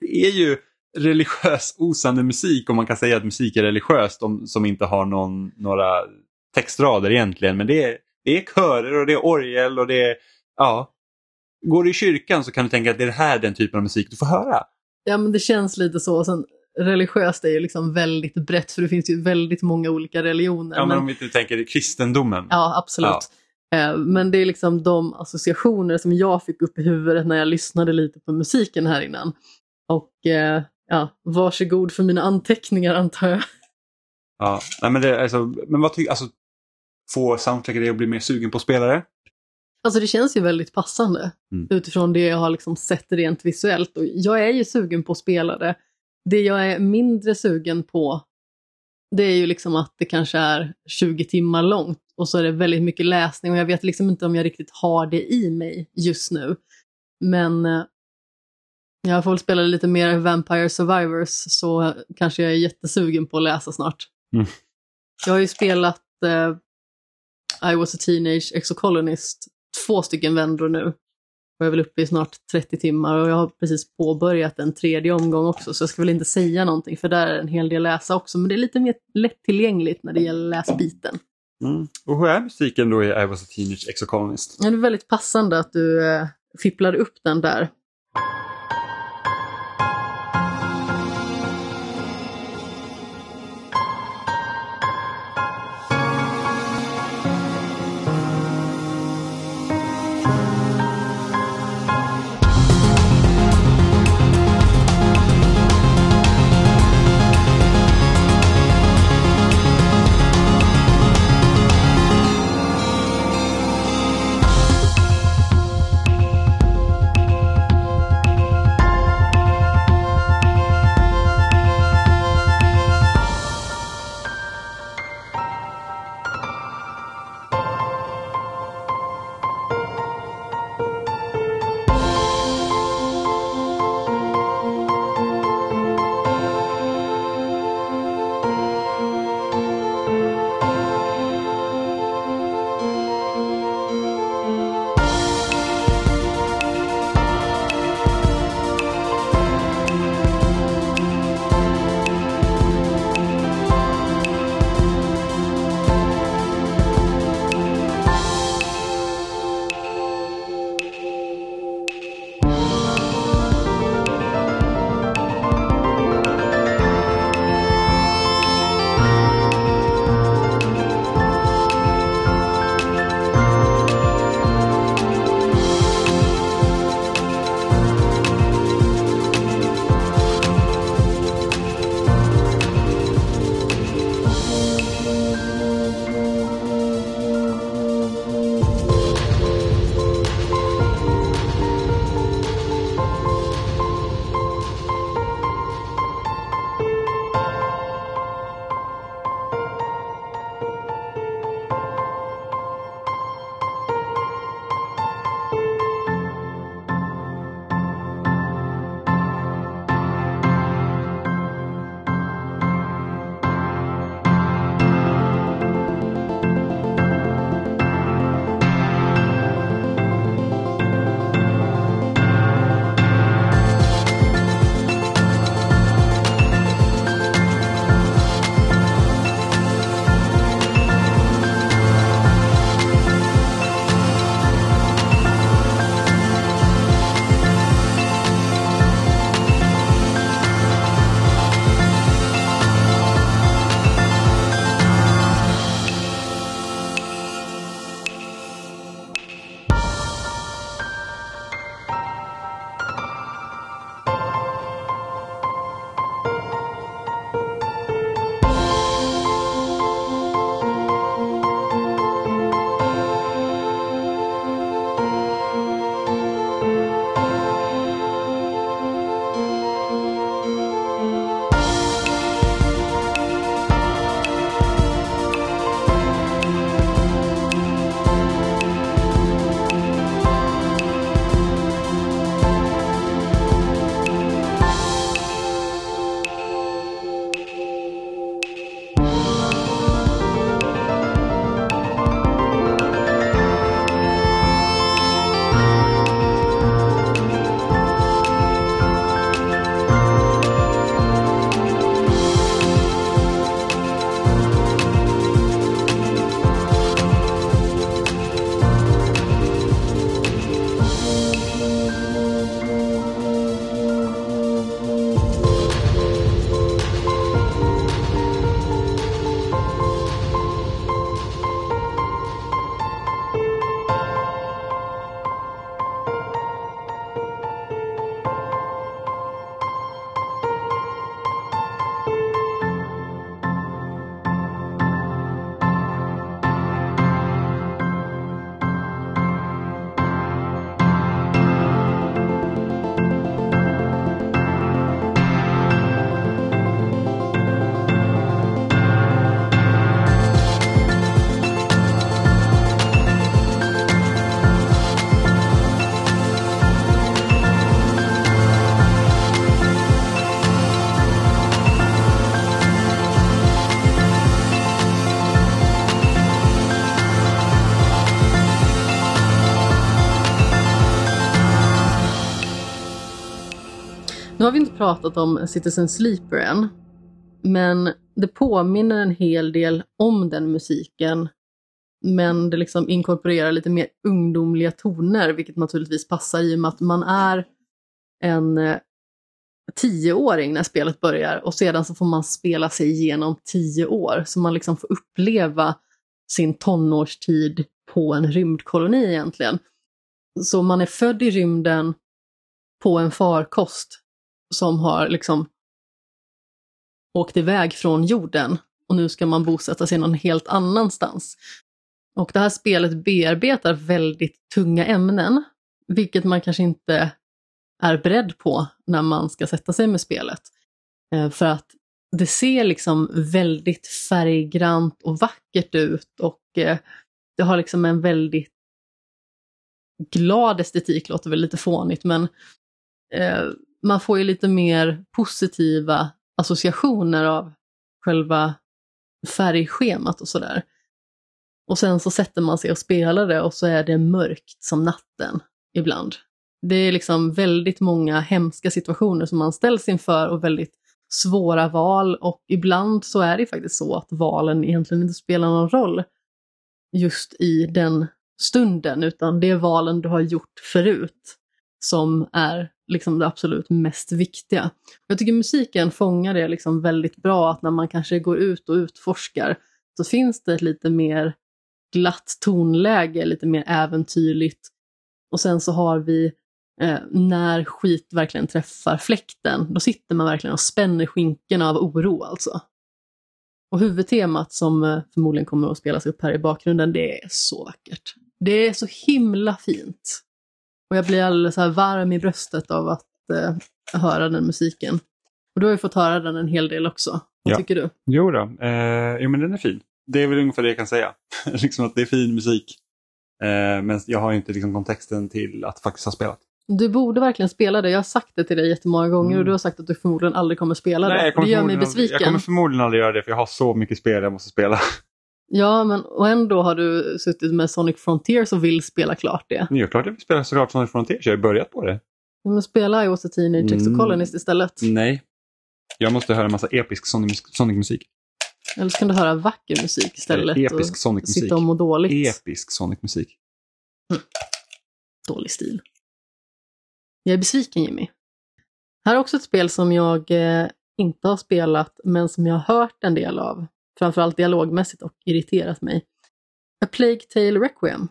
det 0.00 0.26
är 0.26 0.30
ju 0.30 0.56
religiös 0.98 1.74
osande 1.78 2.22
musik 2.22 2.70
om 2.70 2.76
man 2.76 2.86
kan 2.86 2.96
säga 2.96 3.16
att 3.16 3.24
musik 3.24 3.56
är 3.56 3.62
religiöst 3.62 4.22
om, 4.22 4.46
som 4.46 4.64
inte 4.66 4.84
har 4.84 5.04
någon, 5.06 5.52
några 5.56 5.90
textrader 6.54 7.10
egentligen. 7.10 7.56
Men 7.56 7.66
det 7.66 7.82
är, 7.82 7.98
det 8.24 8.38
är 8.38 8.44
körer 8.54 9.00
och 9.00 9.06
det 9.06 9.12
är 9.12 9.24
orgel 9.24 9.78
och 9.78 9.86
det 9.86 10.02
är... 10.02 10.16
Ja. 10.56 10.90
Går 11.66 11.84
du 11.84 11.90
i 11.90 11.92
kyrkan 11.92 12.44
så 12.44 12.52
kan 12.52 12.64
du 12.64 12.70
tänka 12.70 12.90
att 12.90 12.98
det 12.98 13.04
är 13.04 13.06
det 13.06 13.12
här 13.12 13.38
den 13.38 13.54
typen 13.54 13.78
av 13.78 13.82
musik 13.82 14.10
du 14.10 14.16
får 14.16 14.26
höra. 14.26 14.62
Ja, 15.04 15.18
men 15.18 15.32
det 15.32 15.38
känns 15.38 15.76
lite 15.76 16.00
så. 16.00 16.24
Sen, 16.24 16.44
religiöst 16.80 17.44
är 17.44 17.48
ju 17.48 17.60
liksom 17.60 17.94
väldigt 17.94 18.34
brett 18.34 18.72
för 18.72 18.82
det 18.82 18.88
finns 18.88 19.10
ju 19.10 19.22
väldigt 19.22 19.62
många 19.62 19.90
olika 19.90 20.22
religioner. 20.22 20.76
Ja, 20.76 20.82
men 20.82 20.88
men- 20.88 20.98
om 20.98 21.06
vi 21.06 21.12
inte 21.12 21.28
tänker 21.28 21.66
kristendomen. 21.66 22.46
Ja, 22.50 22.78
absolut. 22.78 23.10
Eh, 23.10 23.18
Men 23.96 24.30
det 24.30 24.38
är 24.38 24.46
liksom 24.46 24.82
de 24.82 25.14
associationer 25.14 25.98
som 25.98 26.12
jag 26.12 26.44
fick 26.44 26.62
upp 26.62 26.78
i 26.78 26.82
huvudet 26.82 27.26
när 27.26 27.36
jag 27.36 27.48
lyssnade 27.48 27.92
lite 27.92 28.20
på 28.20 28.32
musiken 28.32 28.86
här 28.86 29.00
innan. 29.00 29.32
Och 29.88 30.26
eh, 30.26 30.62
ja, 30.90 31.08
varsågod 31.22 31.92
för 31.92 32.02
mina 32.02 32.22
anteckningar 32.22 32.94
antar 32.94 33.28
jag. 33.28 33.42
Ja, 34.38 34.60
nej, 34.82 34.90
men, 34.90 35.02
det, 35.02 35.22
alltså, 35.22 35.54
men 35.68 35.80
vad 35.80 35.92
tycker 35.92 36.10
alltså, 36.10 36.24
Får 37.10 37.36
soundtracket 37.36 37.82
dig 37.82 37.90
att 37.90 37.96
bli 37.96 38.06
mer 38.06 38.18
sugen 38.20 38.50
på 38.50 38.58
spelare? 38.58 39.02
Alltså 39.84 40.00
det 40.00 40.06
känns 40.06 40.36
ju 40.36 40.40
väldigt 40.40 40.72
passande 40.72 41.32
Mm. 41.52 41.66
utifrån 41.70 42.12
det 42.12 42.20
jag 42.20 42.36
har 42.36 42.50
liksom 42.50 42.76
sett 42.76 43.12
rent 43.12 43.44
visuellt. 43.44 43.96
Och 43.96 44.04
jag 44.04 44.44
är 44.48 44.52
ju 44.52 44.64
sugen 44.64 45.02
på 45.02 45.12
att 45.12 45.18
spela 45.18 45.58
det. 45.58 45.74
Det 46.30 46.40
jag 46.40 46.72
är 46.72 46.78
mindre 46.78 47.34
sugen 47.34 47.82
på 47.82 48.24
det 49.16 49.22
är 49.22 49.36
ju 49.36 49.46
liksom 49.46 49.76
att 49.76 49.94
det 49.98 50.04
kanske 50.04 50.38
är 50.38 50.74
20 50.88 51.24
timmar 51.24 51.62
långt 51.62 51.98
och 52.16 52.28
så 52.28 52.38
är 52.38 52.42
det 52.42 52.52
väldigt 52.52 52.82
mycket 52.82 53.06
läsning 53.06 53.52
och 53.52 53.58
jag 53.58 53.66
vet 53.66 53.84
liksom 53.84 54.10
inte 54.10 54.26
om 54.26 54.34
jag 54.34 54.44
riktigt 54.44 54.70
har 54.70 55.06
det 55.06 55.32
i 55.32 55.50
mig 55.50 55.90
just 55.96 56.32
nu. 56.32 56.56
Men 57.20 57.66
eh, 57.66 57.82
jag 59.02 59.24
får 59.24 59.30
väl 59.30 59.38
spela 59.38 59.62
lite 59.62 59.88
mer 59.88 60.18
Vampire 60.18 60.68
Survivors 60.68 61.28
så 61.30 61.94
kanske 62.16 62.42
jag 62.42 62.52
är 62.52 62.56
jättesugen 62.56 63.26
på 63.26 63.36
att 63.36 63.42
läsa 63.42 63.72
snart. 63.72 64.08
Mm. 64.34 64.46
Jag 65.26 65.32
har 65.32 65.40
ju 65.40 65.48
spelat 65.48 66.02
eh, 66.24 67.70
I 67.72 67.74
was 67.74 67.94
a 67.94 67.98
teenage 68.00 68.52
exocolonist 68.54 69.46
två 69.86 70.02
stycken 70.02 70.34
vändor 70.34 70.68
nu. 70.68 70.92
Och 71.58 71.64
jag 71.64 71.66
är 71.66 71.70
väl 71.70 71.80
uppe 71.80 72.02
i 72.02 72.06
snart 72.06 72.36
30 72.52 72.76
timmar 72.76 73.18
och 73.18 73.28
jag 73.28 73.34
har 73.34 73.46
precis 73.46 73.96
påbörjat 73.96 74.58
en 74.58 74.74
tredje 74.74 75.12
omgång 75.12 75.46
också 75.46 75.74
så 75.74 75.82
jag 75.82 75.88
ska 75.88 76.02
väl 76.02 76.08
inte 76.08 76.24
säga 76.24 76.64
någonting 76.64 76.96
för 76.96 77.08
där 77.08 77.26
är 77.26 77.38
en 77.38 77.48
hel 77.48 77.68
del 77.68 77.82
läsa 77.82 78.16
också 78.16 78.38
men 78.38 78.48
det 78.48 78.54
är 78.54 78.58
lite 78.58 78.80
mer 78.80 78.94
lättillgängligt 79.14 80.02
när 80.02 80.12
det 80.12 80.20
gäller 80.20 80.48
läsbiten. 80.48 81.18
Mm. 81.64 81.88
Och 82.06 82.18
hur 82.18 82.26
är 82.26 82.40
musiken 82.40 82.90
då 82.90 83.04
i 83.04 83.06
I 83.06 83.26
was 83.26 83.42
a 83.42 83.46
teenage 83.56 83.86
exocolonist? 83.88 84.62
Det 84.62 84.68
är 84.68 84.76
väldigt 84.76 85.08
passande 85.08 85.58
att 85.58 85.72
du 85.72 86.06
eh, 86.06 86.26
fipplar 86.58 86.94
upp 86.94 87.14
den 87.24 87.40
där. 87.40 87.68
Pratat 374.84 375.16
om 375.16 375.46
Citizen 375.46 375.88
Sleeper 375.88 376.36
än, 376.36 376.68
men 377.42 377.92
det 378.16 378.26
påminner 378.26 379.02
en 379.02 379.10
hel 379.10 379.52
del 379.52 379.82
om 379.98 380.30
den 380.30 380.52
musiken. 380.52 381.28
Men 382.04 382.50
det 382.50 382.56
liksom 382.56 382.88
inkorporerar 382.88 383.52
lite 383.52 383.70
mer 383.70 383.86
ungdomliga 384.08 384.70
toner, 384.70 385.32
vilket 385.32 385.56
naturligtvis 385.56 386.08
passar 386.08 386.40
i 386.40 386.54
och 386.54 386.58
med 386.58 386.68
att 386.68 386.80
man 386.80 387.02
är 387.02 387.46
en 388.24 388.58
eh, 388.58 388.76
tioåring 389.74 390.52
när 390.52 390.62
spelet 390.62 391.00
börjar 391.00 391.44
och 391.44 391.54
sedan 391.54 391.84
så 391.84 391.94
får 391.94 392.06
man 392.06 392.24
spela 392.24 392.70
sig 392.70 392.90
igenom 392.90 393.36
tio 393.44 393.86
år. 393.86 394.24
Så 394.26 394.40
man 394.40 394.54
liksom 394.54 394.76
får 394.76 394.92
uppleva 394.92 395.74
sin 396.30 396.54
tonårstid 396.54 397.64
på 397.92 398.14
en 398.14 398.32
rymdkoloni 398.32 399.04
egentligen. 399.04 399.58
Så 400.40 400.62
man 400.62 400.80
är 400.80 400.86
född 400.86 401.22
i 401.22 401.30
rymden 401.30 401.94
på 402.82 402.98
en 402.98 403.10
farkost 403.10 404.03
som 404.54 404.78
har 404.78 405.08
liksom 405.08 405.48
åkt 407.18 407.36
iväg 407.36 407.72
från 407.72 408.04
jorden 408.04 408.58
och 408.88 408.96
nu 408.96 409.08
ska 409.08 409.26
man 409.26 409.44
bosätta 409.44 409.86
sig 409.86 409.98
någon 409.98 410.14
helt 410.14 410.48
annanstans. 410.48 411.36
Och 412.16 412.30
det 412.32 412.38
här 412.38 412.48
spelet 412.48 413.04
bearbetar 413.04 413.74
väldigt 413.74 414.48
tunga 414.54 414.86
ämnen, 414.86 415.44
vilket 415.88 416.24
man 416.24 416.40
kanske 416.40 416.62
inte 416.62 417.12
är 417.82 417.98
beredd 417.98 418.38
på 418.38 418.66
när 418.86 419.02
man 419.02 419.30
ska 419.30 419.46
sätta 419.46 419.72
sig 419.72 419.86
med 419.86 420.00
spelet. 420.00 420.40
Eh, 421.14 421.30
för 421.30 421.46
att 421.46 421.66
det 422.16 422.26
ser 422.26 422.64
liksom 422.64 423.10
väldigt 423.32 423.86
färggrant 423.86 425.02
och 425.02 425.18
vackert 425.18 425.74
ut 425.74 426.20
och 426.20 426.58
eh, 426.58 426.78
det 427.36 427.42
har 427.42 427.56
liksom 427.56 427.84
en 427.84 428.00
väldigt 428.00 428.52
glad 430.10 430.60
estetik, 430.60 431.08
låter 431.08 431.30
väl 431.30 431.40
lite 431.40 431.56
fånigt, 431.56 432.04
men 432.04 432.28
eh, 433.14 433.44
man 433.84 434.00
får 434.00 434.18
ju 434.18 434.24
lite 434.24 434.48
mer 434.48 435.04
positiva 435.16 436.10
associationer 436.36 437.24
av 437.24 437.52
själva 438.04 438.54
färgschemat 439.36 440.20
och 440.20 440.28
sådär. 440.28 440.62
Och 441.66 441.78
sen 441.78 442.00
så 442.00 442.10
sätter 442.10 442.42
man 442.42 442.58
sig 442.58 442.70
och 442.70 442.78
spelar 442.78 443.26
det 443.26 443.40
och 443.40 443.54
så 443.54 443.66
är 443.66 443.84
det 443.84 443.98
mörkt 443.98 444.62
som 444.62 444.84
natten 444.84 445.40
ibland. 445.74 446.14
Det 446.62 446.74
är 446.74 446.92
liksom 446.92 447.32
väldigt 447.32 447.80
många 447.80 448.20
hemska 448.20 448.70
situationer 448.70 449.26
som 449.26 449.38
man 449.38 449.52
ställs 449.52 449.88
inför 449.88 450.28
och 450.28 450.44
väldigt 450.44 450.74
svåra 451.08 451.68
val 451.68 452.14
och 452.14 452.44
ibland 452.48 453.04
så 453.04 453.20
är 453.20 453.38
det 453.38 453.46
faktiskt 453.46 453.76
så 453.76 453.96
att 453.96 454.08
valen 454.10 454.64
egentligen 454.64 455.02
inte 455.02 455.14
spelar 455.14 455.48
någon 455.48 455.68
roll 455.68 456.02
just 456.92 457.34
i 457.40 457.66
den 457.66 458.06
stunden 458.40 459.02
utan 459.02 459.40
det 459.40 459.50
är 459.50 459.56
valen 459.56 460.00
du 460.00 460.08
har 460.08 460.20
gjort 460.20 460.60
förut 460.72 461.36
som 461.84 462.28
är 462.32 462.73
liksom 462.86 463.18
det 463.18 463.26
absolut 463.26 463.70
mest 463.70 464.12
viktiga. 464.12 464.70
Jag 465.06 465.18
tycker 465.18 465.32
musiken 465.32 465.90
fångar 465.90 466.34
det 466.34 466.48
liksom 466.48 466.82
väldigt 466.82 467.16
bra 467.16 467.50
att 467.50 467.62
när 467.62 467.70
man 467.70 467.88
kanske 467.88 468.18
går 468.18 468.38
ut 468.38 468.68
och 468.68 468.74
utforskar 468.74 469.58
så 469.96 470.04
finns 470.04 470.42
det 470.44 470.54
ett 470.54 470.62
lite 470.62 470.90
mer 470.90 471.34
glatt 471.92 472.38
tonläge, 472.40 473.24
lite 473.24 473.46
mer 473.46 473.64
äventyrligt. 473.66 474.68
Och 475.30 475.40
sen 475.40 475.60
så 475.60 475.72
har 475.72 475.98
vi 475.98 476.32
eh, 476.80 476.98
när 477.10 477.64
skit 477.64 478.08
verkligen 478.12 478.46
träffar 478.46 478.96
fläkten, 478.96 479.74
då 479.74 479.80
sitter 479.80 480.14
man 480.14 480.26
verkligen 480.26 480.52
och 480.52 480.60
spänner 480.60 481.06
skinkorna 481.06 481.70
av 481.70 481.76
oro 481.76 482.22
alltså. 482.22 482.60
Och 483.70 483.80
huvudtemat 483.80 484.52
som 484.52 484.84
eh, 484.84 484.98
förmodligen 485.14 485.46
kommer 485.46 485.70
att 485.70 485.78
spelas 485.78 486.06
upp 486.06 486.22
här 486.22 486.32
i 486.32 486.38
bakgrunden, 486.38 486.92
det 486.92 487.22
är 487.22 487.28
så 487.30 487.64
vackert. 487.64 488.14
Det 488.40 488.66
är 488.66 488.72
så 488.72 488.86
himla 489.06 489.56
fint. 489.56 490.20
Och 490.94 490.98
jag 490.98 491.06
blir 491.06 491.22
alldeles 491.22 491.54
så 491.54 491.68
varm 491.68 492.12
i 492.12 492.18
bröstet 492.18 492.70
av 492.70 492.88
att 492.88 493.02
eh, 493.34 494.00
höra 494.00 494.28
den 494.28 494.46
musiken. 494.46 494.94
Och 495.54 495.60
du 495.60 495.66
har 495.66 495.70
ju 495.72 495.78
fått 495.78 495.94
höra 495.94 496.20
den 496.20 496.36
en 496.36 496.48
hel 496.48 496.68
del 496.68 496.86
också. 496.86 497.10
Vad 497.42 497.52
Ja. 497.52 497.56
tycker 497.56 497.74
du? 497.74 497.90
Jo 498.06 498.30
då, 498.30 498.40
eh, 498.42 499.16
jo 499.20 499.30
men 499.30 499.40
den 499.40 499.52
är 499.52 499.56
fin. 499.56 499.80
Det 500.06 500.22
är 500.22 500.26
väl 500.26 500.38
ungefär 500.38 500.62
det 500.62 500.68
jag 500.68 500.76
kan 500.76 500.86
säga. 500.86 501.12
liksom 501.52 501.84
att 501.86 501.94
det 501.94 502.00
är 502.00 502.06
fin 502.06 502.34
musik. 502.34 502.74
Eh, 503.42 503.82
men 503.82 504.00
jag 504.06 504.18
har 504.20 504.32
inte 504.32 504.52
liksom 504.52 504.74
kontexten 504.74 505.28
till 505.28 505.64
att 505.64 505.80
faktiskt 505.80 506.04
ha 506.04 506.12
spelat. 506.12 506.38
Du 506.68 506.88
borde 506.88 507.20
verkligen 507.20 507.48
spela 507.48 507.82
det. 507.82 507.90
Jag 507.90 507.98
har 507.98 508.02
sagt 508.02 508.32
det 508.36 508.44
till 508.44 508.56
dig 508.56 508.68
jättemånga 508.68 509.08
gånger 509.08 509.30
Mm. 509.30 509.38
och 509.38 509.44
du 509.44 509.50
har 509.50 509.58
sagt 509.58 509.80
att 509.80 509.86
du 509.86 509.94
förmodligen 509.94 510.34
aldrig 510.34 510.58
kommer 510.58 510.74
spela 510.74 511.08
det. 511.08 511.24
jag 511.24 511.34
kommer 511.34 511.46
det 511.46 511.52
gör 511.52 511.64
mig 511.64 511.76
besviken. 511.76 512.16
Jag 512.20 512.24
kommer 512.26 512.38
förmodligen 512.38 512.84
aldrig 512.84 513.00
göra 513.02 513.12
det 513.12 513.22
för 513.22 513.30
jag 513.30 513.36
har 513.36 513.46
så 513.46 513.74
mycket 513.74 513.98
spel 513.98 514.22
jag 514.22 514.32
måste 514.32 514.48
spela. 514.48 514.78
Ja, 515.46 515.84
men 515.84 516.00
och 516.04 516.28
ändå 516.28 516.62
har 516.62 516.74
du 516.74 517.18
suttit 517.18 517.54
med 517.54 517.70
Sonic 517.70 517.96
Frontiers 518.00 518.52
och 518.52 518.64
vill 518.64 518.82
spela 518.82 519.14
klart 519.14 519.44
det. 519.48 519.54
Är 519.70 519.86
klart 519.86 520.06
jag 520.06 520.12
vill 520.12 520.20
spela 520.20 520.44
såklart 520.44 520.70
Sonic 520.70 520.90
Frontiers, 520.92 521.26
jag 521.26 521.32
har 521.32 521.42
börjat 521.42 521.70
på 521.70 521.84
det. 521.84 522.00
Ja, 522.42 522.50
Men 522.50 522.62
spela 522.62 523.04
I 523.04 523.08
was 523.08 523.24
a 523.24 523.28
teenage 523.28 523.72
Mm. 523.72 523.76
Exocolonist 523.78 524.34
istället. 524.34 524.72
Nej. 524.82 525.22
Jag 525.98 526.12
måste 526.12 526.34
höra 526.34 526.44
en 526.46 526.52
massa 526.52 526.66
episk 526.66 527.04
Sonic- 527.14 527.48
Sonic-musik. 527.56 528.02
Eller 528.76 528.88
så 528.88 528.98
kan 528.98 529.08
du 529.08 529.14
höra 529.14 529.34
vacker 529.34 529.82
musik 529.82 530.18
istället 530.18 530.56
Episk 530.56 530.90
och 530.90 530.96
Sonic-musik. 530.96 531.42
sitta 531.42 531.54
och 531.56 531.62
må 531.62 531.74
dåligt. 531.74 532.36
Episk 532.36 532.72
Sonic-musik. 532.72 533.36
Dålig 535.28 535.50
stil. 535.50 535.80
Jag 537.22 537.32
är 537.34 537.38
besviken 537.38 537.82
Jimmy. 537.84 538.08
Här 539.04 539.14
är 539.14 539.18
också 539.18 539.36
ett 539.36 539.42
spel 539.42 539.70
som 539.70 539.92
jag 539.92 540.30
eh, 540.30 540.66
inte 540.98 541.28
har 541.28 541.36
spelat 541.36 542.00
men 542.04 542.28
som 542.28 542.46
jag 542.46 542.54
har 542.58 542.74
hört 542.80 543.04
en 543.04 543.14
del 543.14 543.38
av. 543.38 543.66
Framförallt 543.98 544.36
dialogmässigt 544.36 545.02
och 545.02 545.12
irriterat 545.24 545.82
mig. 545.82 546.06
A 546.84 546.88
Plague 546.92 547.20
Tale 547.34 547.60
Requiem. 547.60 548.08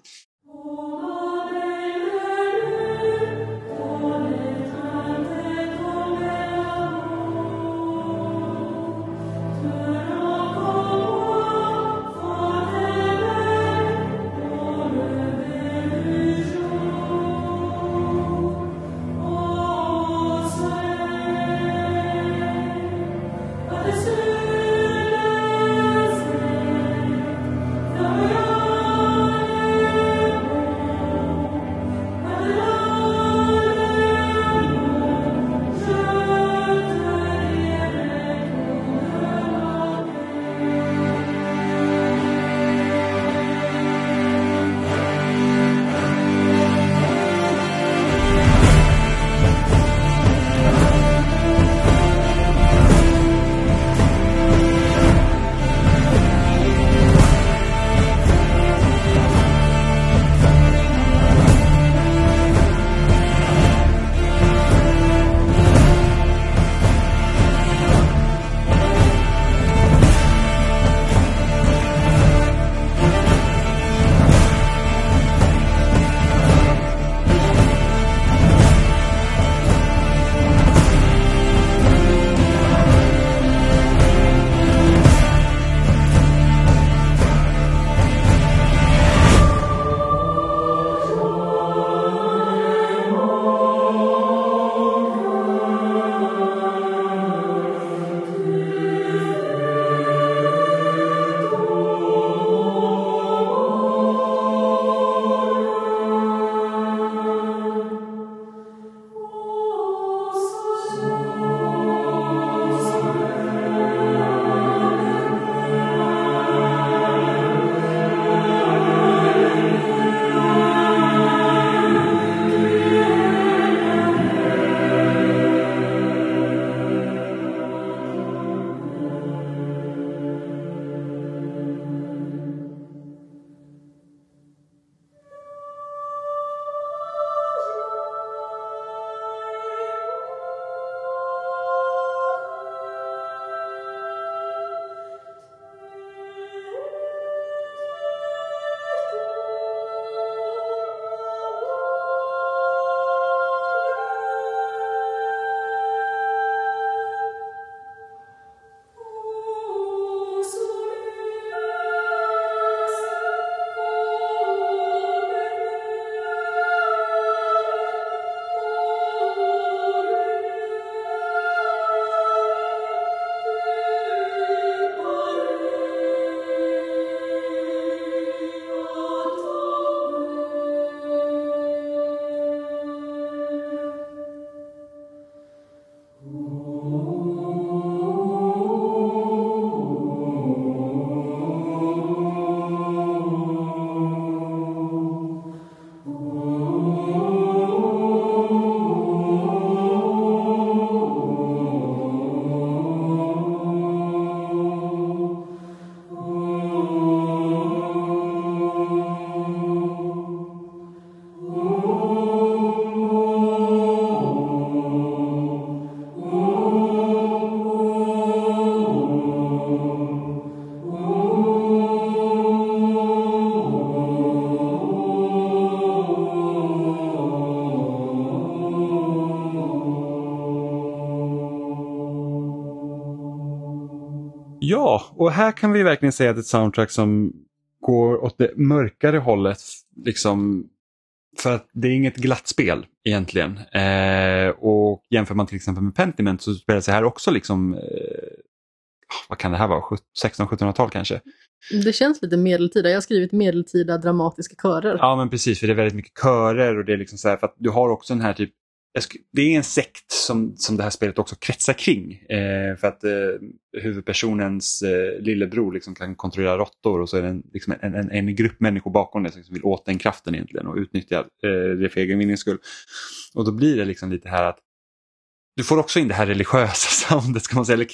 Ja, 234.94 235.04
och 235.16 235.32
här 235.32 235.52
kan 235.52 235.72
vi 235.72 235.84
verkligen 235.84 236.14
säga 236.14 236.32
att 236.32 236.38
ett 236.38 236.46
soundtrack 236.46 236.92
som 236.92 237.34
går 237.82 238.24
åt 238.24 238.38
det 238.38 238.58
mörkare 238.58 239.18
hållet. 239.18 239.58
Liksom, 240.06 240.68
för 241.38 241.56
att 241.56 241.70
det 241.74 241.88
är 241.88 241.92
inget 241.92 242.16
glatt 242.16 242.48
spel 242.48 242.86
egentligen. 243.04 243.58
Eh, 243.58 244.50
och 244.50 245.04
jämför 245.10 245.36
man 245.36 245.48
till 245.48 245.56
exempel 245.56 245.84
med 245.84 245.96
Pentiment 245.96 246.42
så 246.42 246.54
spelar 246.54 246.82
sig 246.82 246.94
här 246.94 247.04
också 247.04 247.32
liksom, 247.32 247.74
eh, 247.74 247.80
vad 249.30 249.38
kan 249.38 249.52
det 249.52 249.58
här 249.58 249.68
vara, 249.68 249.82
16-1700-tal 250.24 250.90
kanske? 250.90 251.22
Det 251.86 251.94
känns 251.94 252.22
lite 252.22 252.38
medeltida. 252.38 252.90
Jag 252.90 252.96
har 252.96 253.02
skrivit 253.02 253.32
medeltida 253.32 253.98
dramatiska 253.98 254.56
körer. 254.62 254.98
Ja 254.98 255.16
men 255.16 255.30
precis, 255.30 255.60
för 255.60 255.68
det 255.68 255.74
är 255.74 255.78
väldigt 255.78 255.96
mycket 255.96 256.22
körer 256.24 256.78
och 256.78 256.86
det 256.86 256.94
är 256.94 256.98
liksom 256.98 257.18
så 257.18 257.30
här 257.30 257.38
för 257.38 257.48
att 257.48 257.56
du 257.58 257.70
har 257.70 257.90
också 257.90 258.14
den 258.14 258.22
här 258.22 258.34
typ 258.34 258.54
det 259.32 259.42
är 259.42 259.58
en 259.58 259.64
sekt 259.64 260.12
som, 260.12 260.58
som 260.58 260.78
det 260.78 260.84
här 260.84 260.90
spelet 260.90 261.20
också 261.20 261.36
kretsar 261.36 261.74
kring. 261.74 262.14
Eh, 262.14 262.76
för 262.76 262.88
att 262.88 263.04
eh, 263.04 263.82
huvudpersonens 263.82 264.82
eh, 264.82 265.22
lillebror 265.22 265.74
liksom 265.74 265.96
kan 265.96 266.16
kontrollera 266.16 266.58
råttor 266.58 267.02
och 267.02 267.10
så 267.10 267.18
är 267.18 267.22
det 267.22 267.28
en, 267.28 267.44
liksom 267.54 267.74
en, 267.82 267.96
en, 267.96 268.12
en 268.12 268.36
grupp 268.36 268.60
människor 268.60 268.92
bakom 268.92 269.24
det 269.24 269.32
som 269.32 269.44
vill 269.50 269.64
åt 269.64 269.86
den 269.86 269.98
kraften 269.98 270.36
egentligen 270.36 270.68
och 270.68 270.76
utnyttja 270.76 271.20
eh, 271.20 271.78
det 271.80 271.90
för 271.90 272.00
egen 272.00 272.20
vinnings 272.20 272.40
skull. 272.40 272.58
Och 273.34 273.46
då 273.46 273.52
blir 273.52 273.78
det 273.78 273.86
liksom 273.86 274.12
lite 274.12 274.30
här 274.30 274.44
att 274.44 274.60
du 275.56 275.64
får 275.64 275.78
också 275.78 276.00
in 276.00 276.08
det 276.08 276.14
här 276.14 276.28
religiösa 276.28 276.90
soundet 277.10 277.44
ska 277.44 277.56
man 277.56 277.66
säga, 277.66 277.74
eller, 277.74 277.88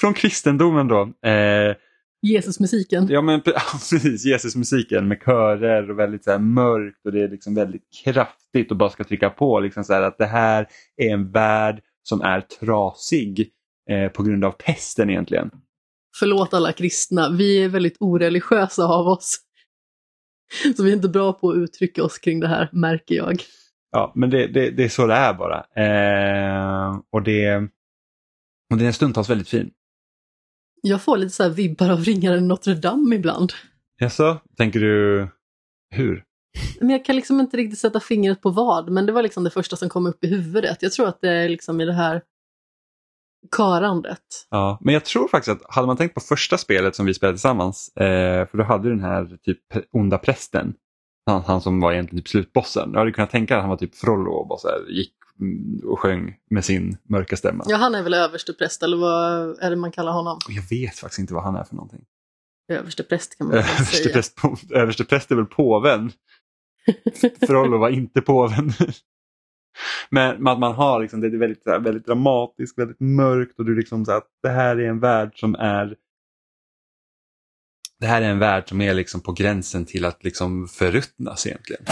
från 0.00 0.14
kristendomen 0.14 0.88
då. 0.88 1.02
Eh, 1.28 1.76
Jesusmusiken. 2.22 3.08
Ja 3.10 3.22
men 3.22 3.40
precis, 3.90 4.24
Jesusmusiken 4.24 5.08
med 5.08 5.18
körer 5.24 5.90
och 5.90 5.98
väldigt 5.98 6.24
så 6.24 6.30
här 6.30 6.38
mörkt 6.38 7.06
och 7.06 7.12
det 7.12 7.22
är 7.22 7.28
liksom 7.28 7.54
väldigt 7.54 7.82
kraftigt 8.04 8.70
och 8.70 8.76
bara 8.76 8.90
ska 8.90 9.04
trycka 9.04 9.30
på 9.30 9.60
liksom 9.60 9.84
så 9.84 9.92
att 9.92 10.18
det 10.18 10.26
här 10.26 10.66
är 10.96 11.12
en 11.12 11.30
värld 11.30 11.82
som 12.02 12.20
är 12.20 12.40
trasig 12.40 13.50
eh, 13.90 14.08
på 14.08 14.22
grund 14.22 14.44
av 14.44 14.50
pesten 14.50 15.10
egentligen. 15.10 15.50
Förlåt 16.18 16.54
alla 16.54 16.72
kristna, 16.72 17.30
vi 17.30 17.64
är 17.64 17.68
väldigt 17.68 17.96
oreligiösa 18.00 18.84
av 18.84 19.06
oss. 19.06 19.38
Så 20.76 20.82
vi 20.82 20.90
är 20.90 20.96
inte 20.96 21.08
bra 21.08 21.32
på 21.32 21.50
att 21.50 21.56
uttrycka 21.56 22.04
oss 22.04 22.18
kring 22.18 22.40
det 22.40 22.48
här, 22.48 22.68
märker 22.72 23.14
jag. 23.14 23.42
Ja, 23.90 24.12
men 24.14 24.30
det, 24.30 24.46
det, 24.46 24.70
det 24.70 24.84
är 24.84 24.88
så 24.88 25.06
det 25.06 25.14
är 25.14 25.34
bara. 25.34 25.58
Eh, 25.58 27.00
och, 27.12 27.22
det, 27.22 27.56
och 28.70 28.78
det 28.78 28.86
är 28.86 28.92
stundtals 28.92 29.30
väldigt 29.30 29.48
fin. 29.48 29.70
Jag 30.82 31.02
får 31.02 31.16
lite 31.16 31.34
så 31.34 31.42
här 31.42 31.50
vibbar 31.50 31.90
av 31.90 32.04
Ringaren 32.04 32.48
Notre 32.48 32.74
Dame 32.74 33.16
ibland. 33.16 33.52
Jaså, 34.00 34.40
tänker 34.56 34.80
du 34.80 35.28
hur? 35.90 36.24
Men 36.80 36.90
jag 36.90 37.04
kan 37.04 37.16
liksom 37.16 37.40
inte 37.40 37.56
riktigt 37.56 37.78
sätta 37.78 38.00
fingret 38.00 38.42
på 38.42 38.50
vad, 38.50 38.90
men 38.90 39.06
det 39.06 39.12
var 39.12 39.22
liksom 39.22 39.44
det 39.44 39.50
första 39.50 39.76
som 39.76 39.88
kom 39.88 40.06
upp 40.06 40.24
i 40.24 40.28
huvudet. 40.28 40.78
Jag 40.80 40.92
tror 40.92 41.08
att 41.08 41.20
det 41.20 41.30
är 41.30 41.48
liksom 41.48 41.80
i 41.80 41.84
det 41.84 41.92
här 41.92 42.22
körandet. 43.56 44.46
Ja, 44.50 44.78
men 44.80 44.94
jag 44.94 45.04
tror 45.04 45.28
faktiskt 45.28 45.56
att 45.56 45.74
hade 45.74 45.86
man 45.86 45.96
tänkt 45.96 46.14
på 46.14 46.20
första 46.20 46.58
spelet 46.58 46.96
som 46.96 47.06
vi 47.06 47.14
spelade 47.14 47.36
tillsammans, 47.36 47.96
eh, 47.96 48.48
för 48.48 48.58
då 48.58 48.64
hade 48.64 48.84
du 48.84 48.90
den 48.90 49.04
här 49.04 49.38
typ 49.44 49.60
onda 49.92 50.18
prästen, 50.18 50.74
han, 51.26 51.42
han 51.42 51.60
som 51.60 51.80
var 51.80 51.92
egentligen 51.92 52.22
typ 52.22 52.28
slutbossen. 52.28 52.90
Jag 52.92 52.98
hade 52.98 53.12
kunnat 53.12 53.30
tänka 53.30 53.56
att 53.56 53.60
han 53.60 53.70
var 53.70 53.76
typ 53.76 53.94
Frollo 53.94 54.30
och 54.30 54.48
bara 54.48 54.58
så 54.58 54.68
här, 54.68 54.90
gick 54.90 55.14
och 55.84 56.00
sjöng 56.00 56.36
med 56.50 56.64
sin 56.64 56.96
mörka 57.08 57.36
stämma. 57.36 57.64
Ja, 57.68 57.76
han 57.76 57.94
är 57.94 58.02
väl 58.02 58.14
överstepräst, 58.14 58.82
eller 58.82 58.96
vad 58.96 59.58
är 59.58 59.70
det 59.70 59.76
man 59.76 59.92
kallar 59.92 60.12
honom? 60.12 60.38
Och 60.46 60.52
Jag 60.52 60.62
vet 60.70 60.98
faktiskt 60.98 61.18
inte 61.18 61.34
vad 61.34 61.42
han 61.42 61.56
är 61.56 61.64
för 61.64 61.74
någonting. 61.74 62.04
Överstepräst 62.68 63.38
kan 63.38 63.46
man 63.46 63.56
väl 63.56 63.64
säga. 63.64 63.78
Överstepräst, 63.80 64.38
överstepräst 64.70 65.30
är 65.30 65.36
väl 65.36 65.46
påven? 65.46 66.12
Frollo 67.46 67.78
var 67.78 67.90
inte 67.90 68.20
påven. 68.20 68.72
Men 70.10 70.46
att 70.46 70.58
man 70.58 70.74
har 70.74 71.00
liksom, 71.00 71.20
det 71.20 71.26
är 71.26 71.38
väldigt, 71.38 71.66
väldigt 71.66 72.06
dramatiskt, 72.06 72.78
väldigt 72.78 73.00
mörkt 73.00 73.58
och 73.58 73.64
du 73.64 73.76
liksom 73.76 74.04
så 74.04 74.12
att 74.12 74.26
det 74.42 74.48
här 74.48 74.76
är 74.76 74.88
en 74.88 75.00
värld 75.00 75.32
som 75.34 75.54
är 75.54 75.96
det 78.00 78.06
här 78.06 78.22
är 78.22 78.30
en 78.30 78.38
värld 78.38 78.68
som 78.68 78.80
är 78.80 78.94
liksom 78.94 79.20
på 79.20 79.32
gränsen 79.32 79.84
till 79.84 80.04
att 80.04 80.24
liksom 80.24 80.68
förruttnas 80.68 81.46
egentligen. 81.46 81.84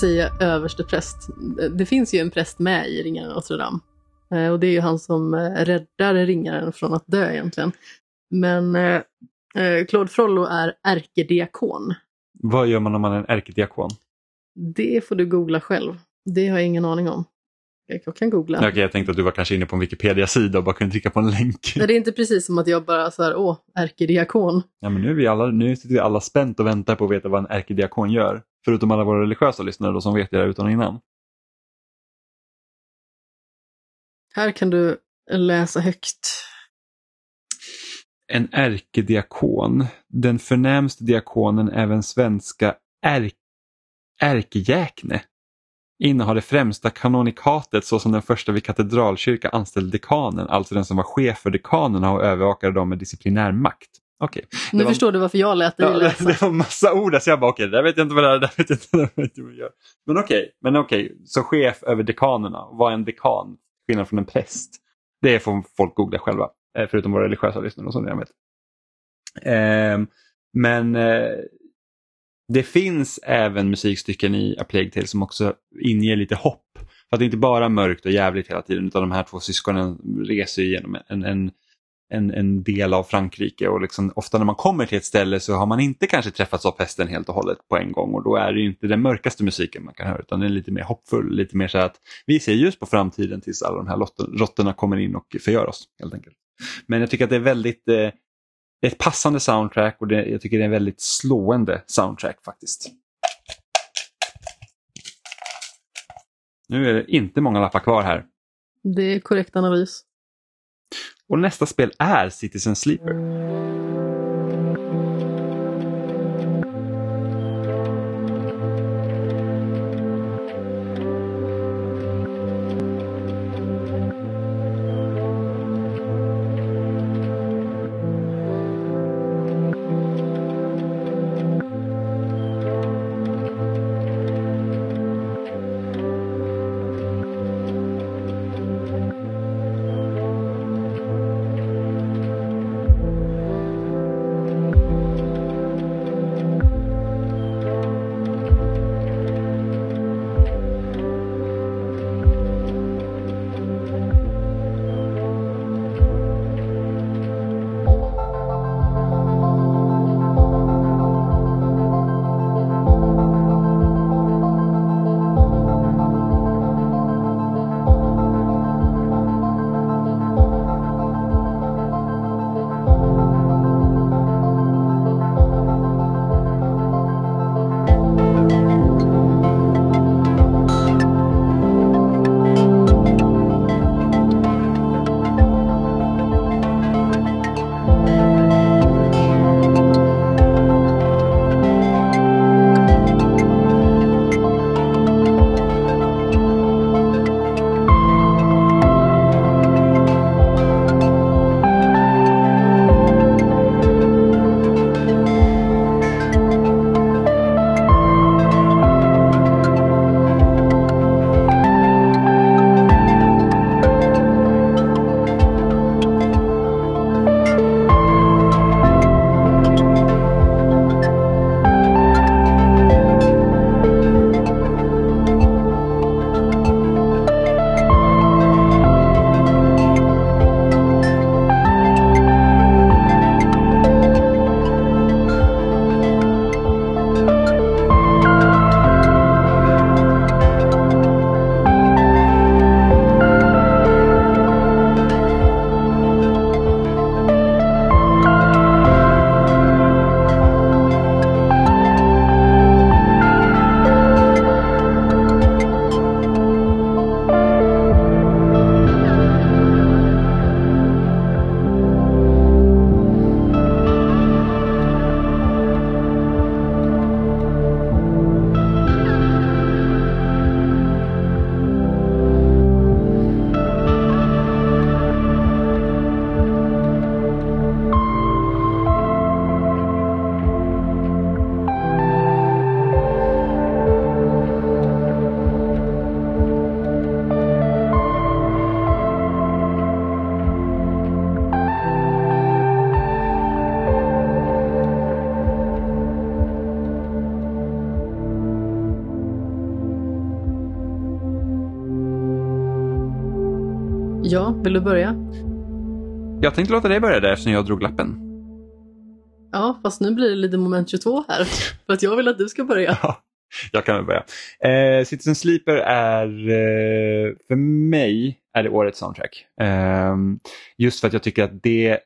Säga 0.00 0.30
överste 0.40 0.84
präst. 0.84 1.16
Det 1.76 1.86
finns 1.86 2.14
ju 2.14 2.18
en 2.18 2.30
präst 2.30 2.58
med 2.58 2.88
i 2.88 3.02
Ringaren 3.02 3.28
Notre 3.32 3.56
Dame. 3.56 3.78
Eh, 4.34 4.52
Och 4.52 4.60
det 4.60 4.66
är 4.66 4.70
ju 4.70 4.80
han 4.80 4.98
som 4.98 5.34
eh, 5.34 5.64
räddar 5.64 6.14
ringaren 6.14 6.72
från 6.72 6.94
att 6.94 7.04
dö 7.06 7.32
egentligen. 7.32 7.72
Men 8.30 8.76
eh, 8.76 9.00
Claude 9.88 10.10
Frollo 10.10 10.44
är 10.44 10.74
ärkediakon. 10.88 11.94
Vad 12.42 12.66
gör 12.66 12.80
man 12.80 12.94
om 12.94 13.00
man 13.02 13.12
är 13.12 13.18
en 13.18 13.24
ärkediakon? 13.28 13.90
Det 14.76 15.04
får 15.08 15.14
du 15.16 15.26
googla 15.26 15.60
själv. 15.60 15.94
Det 16.24 16.48
har 16.48 16.58
jag 16.58 16.66
ingen 16.66 16.84
aning 16.84 17.08
om. 17.08 17.24
Jag 18.04 18.16
kan 18.16 18.30
googla. 18.30 18.58
Okej, 18.68 18.80
jag 18.80 18.92
tänkte 18.92 19.10
att 19.10 19.16
du 19.16 19.22
var 19.22 19.30
kanske 19.30 19.54
inne 19.54 19.66
på 19.66 19.76
en 19.76 19.80
Wikipedia-sida 19.80 20.58
och 20.58 20.64
bara 20.64 20.74
kunde 20.74 20.92
trycka 20.92 21.10
på 21.10 21.20
en 21.20 21.30
länk. 21.30 21.72
Nej, 21.76 21.86
Det 21.86 21.94
är 21.94 21.96
inte 21.96 22.12
precis 22.12 22.46
som 22.46 22.58
att 22.58 22.66
jag 22.66 22.84
bara 22.84 23.10
så 23.10 23.22
här, 23.22 23.36
åh, 23.36 23.56
ärkediakon. 23.74 24.62
Ja, 24.80 24.88
men 24.88 25.02
nu, 25.02 25.10
är 25.10 25.14
vi 25.14 25.26
alla, 25.26 25.46
nu 25.46 25.76
sitter 25.76 25.94
vi 25.94 25.98
alla 26.00 26.20
spänt 26.20 26.60
och 26.60 26.66
väntar 26.66 26.96
på 26.96 27.04
att 27.04 27.10
veta 27.10 27.28
vad 27.28 27.40
en 27.40 27.50
ärkediakon 27.50 28.10
gör. 28.10 28.42
Förutom 28.64 28.90
alla 28.90 29.04
våra 29.04 29.22
religiösa 29.22 29.62
lyssnare 29.62 29.92
då, 29.92 30.00
som 30.00 30.14
vet 30.14 30.30
det 30.30 30.38
här 30.38 30.46
utan 30.46 30.66
och 30.66 30.72
innan. 30.72 31.00
Här 34.34 34.52
kan 34.52 34.70
du 34.70 34.98
läsa 35.30 35.80
högt. 35.80 36.44
En 38.32 38.48
ärkediakon. 38.52 39.86
Den 40.08 40.38
förnämste 40.38 41.04
diakonen, 41.04 41.68
även 41.68 42.02
svenska 42.02 42.74
ärk, 43.02 43.34
ärkejäkne. 44.20 45.22
Innehar 46.04 46.34
det 46.34 46.40
främsta 46.40 46.90
kanonikatet 46.90 47.84
såsom 47.84 48.12
den 48.12 48.22
första 48.22 48.52
vid 48.52 48.64
katedralkyrka 48.64 49.48
anställde 49.48 49.90
dekanen, 49.90 50.48
alltså 50.48 50.74
den 50.74 50.84
som 50.84 50.96
var 50.96 51.04
chef 51.04 51.38
för 51.38 51.50
dekanerna 51.50 52.12
och 52.12 52.24
övervakade 52.24 52.72
dem 52.72 52.88
med 52.88 52.98
disciplinär 52.98 53.52
makt. 53.52 53.90
Okej. 54.20 54.44
Nu 54.72 54.78
Det 54.78 54.84
var- 54.84 54.90
förstår 54.90 55.12
du 55.12 55.18
varför 55.18 55.38
jag 55.38 55.58
lät 55.58 55.76
dig 55.76 55.86
Ja, 55.86 55.92
det, 55.92 55.98
läsa. 55.98 56.24
det 56.24 56.42
var 56.42 56.50
massa 56.50 56.92
ord 56.94 57.12
där, 57.12 57.18
så 57.18 57.30
jag 57.30 57.40
bara 57.40 57.50
okej, 57.50 57.66
det 57.66 57.76
där 57.76 57.82
vet 57.82 57.96
jag 57.96 58.04
inte 58.04 58.14
vad 58.14 58.24
det 58.24 58.30
är, 58.30 58.38
det 58.40 58.58
vet 58.58 58.70
jag 58.70 58.76
inte, 58.76 58.86
det 58.96 58.98
där 58.98 59.22
vet 59.22 59.36
jag 59.38 59.44
vad 59.44 59.52
jag 59.52 59.58
gör. 59.58 59.70
Men 60.06 60.18
okej, 60.18 60.50
men 60.60 60.76
okej, 60.76 61.16
så 61.24 61.42
chef 61.42 61.82
över 61.82 62.02
dekanerna, 62.02 62.68
vad 62.72 62.90
är 62.90 62.94
en 62.94 63.04
dekan? 63.04 63.56
Skillnad 63.86 64.08
från 64.08 64.18
en 64.18 64.24
präst. 64.24 64.70
Det 65.22 65.40
får 65.40 65.64
folk 65.76 65.94
googla 65.94 66.18
själva, 66.18 66.48
eh, 66.78 66.88
förutom 66.90 67.12
våra 67.12 67.24
religiösa 67.24 67.60
lyssnare 67.60 67.86
och 67.86 67.92
som 67.92 68.06
jag 68.06 68.16
vet. 68.18 68.28
Ehm, 69.42 70.06
men 70.52 70.96
eh, 70.96 71.28
det 72.52 72.62
finns 72.62 73.20
även 73.22 73.70
musikstycken 73.70 74.34
i 74.34 74.56
A 74.60 74.64
Plague 74.68 74.90
Tale 74.90 75.06
som 75.06 75.22
också 75.22 75.54
inger 75.80 76.16
lite 76.16 76.34
hopp. 76.34 76.64
För 77.08 77.16
att 77.16 77.18
det 77.18 77.22
är 77.22 77.26
inte 77.26 77.36
bara 77.36 77.68
mörkt 77.68 78.04
och 78.06 78.12
jävligt 78.12 78.50
hela 78.50 78.62
tiden 78.62 78.86
utan 78.86 79.02
de 79.02 79.10
här 79.10 79.22
två 79.22 79.40
syskonen 79.40 79.98
reser 80.26 80.62
igenom 80.62 80.96
en, 81.08 81.24
en, 81.24 81.50
en, 82.10 82.30
en 82.30 82.62
del 82.62 82.94
av 82.94 83.02
Frankrike 83.02 83.68
och 83.68 83.80
liksom, 83.80 84.12
ofta 84.16 84.38
när 84.38 84.44
man 84.44 84.54
kommer 84.54 84.86
till 84.86 84.98
ett 84.98 85.04
ställe 85.04 85.40
så 85.40 85.54
har 85.54 85.66
man 85.66 85.80
inte 85.80 86.06
kanske 86.06 86.30
träffats 86.30 86.66
av 86.66 86.70
pesten 86.70 87.08
helt 87.08 87.28
och 87.28 87.34
hållet 87.34 87.58
på 87.68 87.76
en 87.76 87.92
gång 87.92 88.14
och 88.14 88.24
då 88.24 88.36
är 88.36 88.52
det 88.52 88.60
ju 88.60 88.66
inte 88.66 88.86
den 88.86 89.02
mörkaste 89.02 89.44
musiken 89.44 89.84
man 89.84 89.94
kan 89.94 90.06
höra 90.06 90.18
utan 90.18 90.40
den 90.40 90.50
är 90.50 90.54
lite 90.54 90.72
mer 90.72 90.82
hoppfull, 90.82 91.36
lite 91.36 91.56
mer 91.56 91.68
så 91.68 91.78
att 91.78 91.96
vi 92.26 92.40
ser 92.40 92.52
ljus 92.52 92.78
på 92.78 92.86
framtiden 92.86 93.40
tills 93.40 93.62
alla 93.62 93.76
de 93.76 93.86
här 93.86 93.96
råttorna 94.38 94.72
kommer 94.72 94.96
in 94.96 95.16
och 95.16 95.36
förgör 95.44 95.66
oss 95.66 95.84
helt 95.98 96.14
enkelt. 96.14 96.36
Men 96.86 97.00
jag 97.00 97.10
tycker 97.10 97.24
att 97.24 97.30
det 97.30 97.36
är 97.36 97.40
väldigt 97.40 97.88
eh, 97.88 98.10
det 98.80 98.86
är 98.86 98.90
ett 98.90 98.98
passande 98.98 99.40
soundtrack 99.40 99.96
och 100.00 100.08
det, 100.08 100.26
jag 100.26 100.40
tycker 100.40 100.58
det 100.58 100.62
är 100.62 100.66
en 100.66 100.70
väldigt 100.70 101.00
slående 101.00 101.82
soundtrack 101.86 102.44
faktiskt. 102.44 102.90
Nu 106.68 106.90
är 106.90 106.94
det 106.94 107.10
inte 107.10 107.40
många 107.40 107.60
lappar 107.60 107.80
kvar 107.80 108.02
här. 108.02 108.24
Det 108.82 109.02
är 109.02 109.20
korrekt 109.20 109.56
analys. 109.56 110.04
Och 111.28 111.38
nästa 111.38 111.66
spel 111.66 111.92
är 111.98 112.28
Citizen 112.28 112.76
Sleeper. 112.76 113.14
Tänkte 306.58 306.74
låta 306.74 306.88
dig 306.88 307.00
börja 307.00 307.20
där 307.20 307.32
eftersom 307.32 307.52
jag 307.52 307.66
drog 307.66 307.82
lappen. 307.82 308.16
Ja, 309.52 309.80
fast 309.82 310.00
nu 310.00 310.14
blir 310.14 310.28
det 310.28 310.34
lite 310.34 310.56
moment 310.56 310.90
22 310.90 311.24
här. 311.28 311.44
För 311.86 311.92
att 311.92 312.02
jag 312.02 312.16
vill 312.16 312.28
att 312.28 312.38
du 312.38 312.48
ska 312.48 312.64
börja. 312.64 312.98
Ja, 313.02 313.22
jag 313.72 313.84
kan 313.84 313.96
väl 313.96 314.04
börja. 314.04 314.24
Eh, 314.98 315.04
Citizen 315.04 315.34
Sleeper 315.34 315.76
är, 315.76 316.26
eh, 316.26 317.34
för 317.48 317.56
mig, 317.90 318.38
är 318.54 318.62
det 318.62 318.70
årets 318.70 318.98
soundtrack. 318.98 319.46
Eh, 319.60 320.16
just 320.78 321.00
för 321.00 321.06
att 321.06 321.12
jag 321.12 321.22
tycker 321.22 321.44
att 321.44 321.62
det 321.62 321.98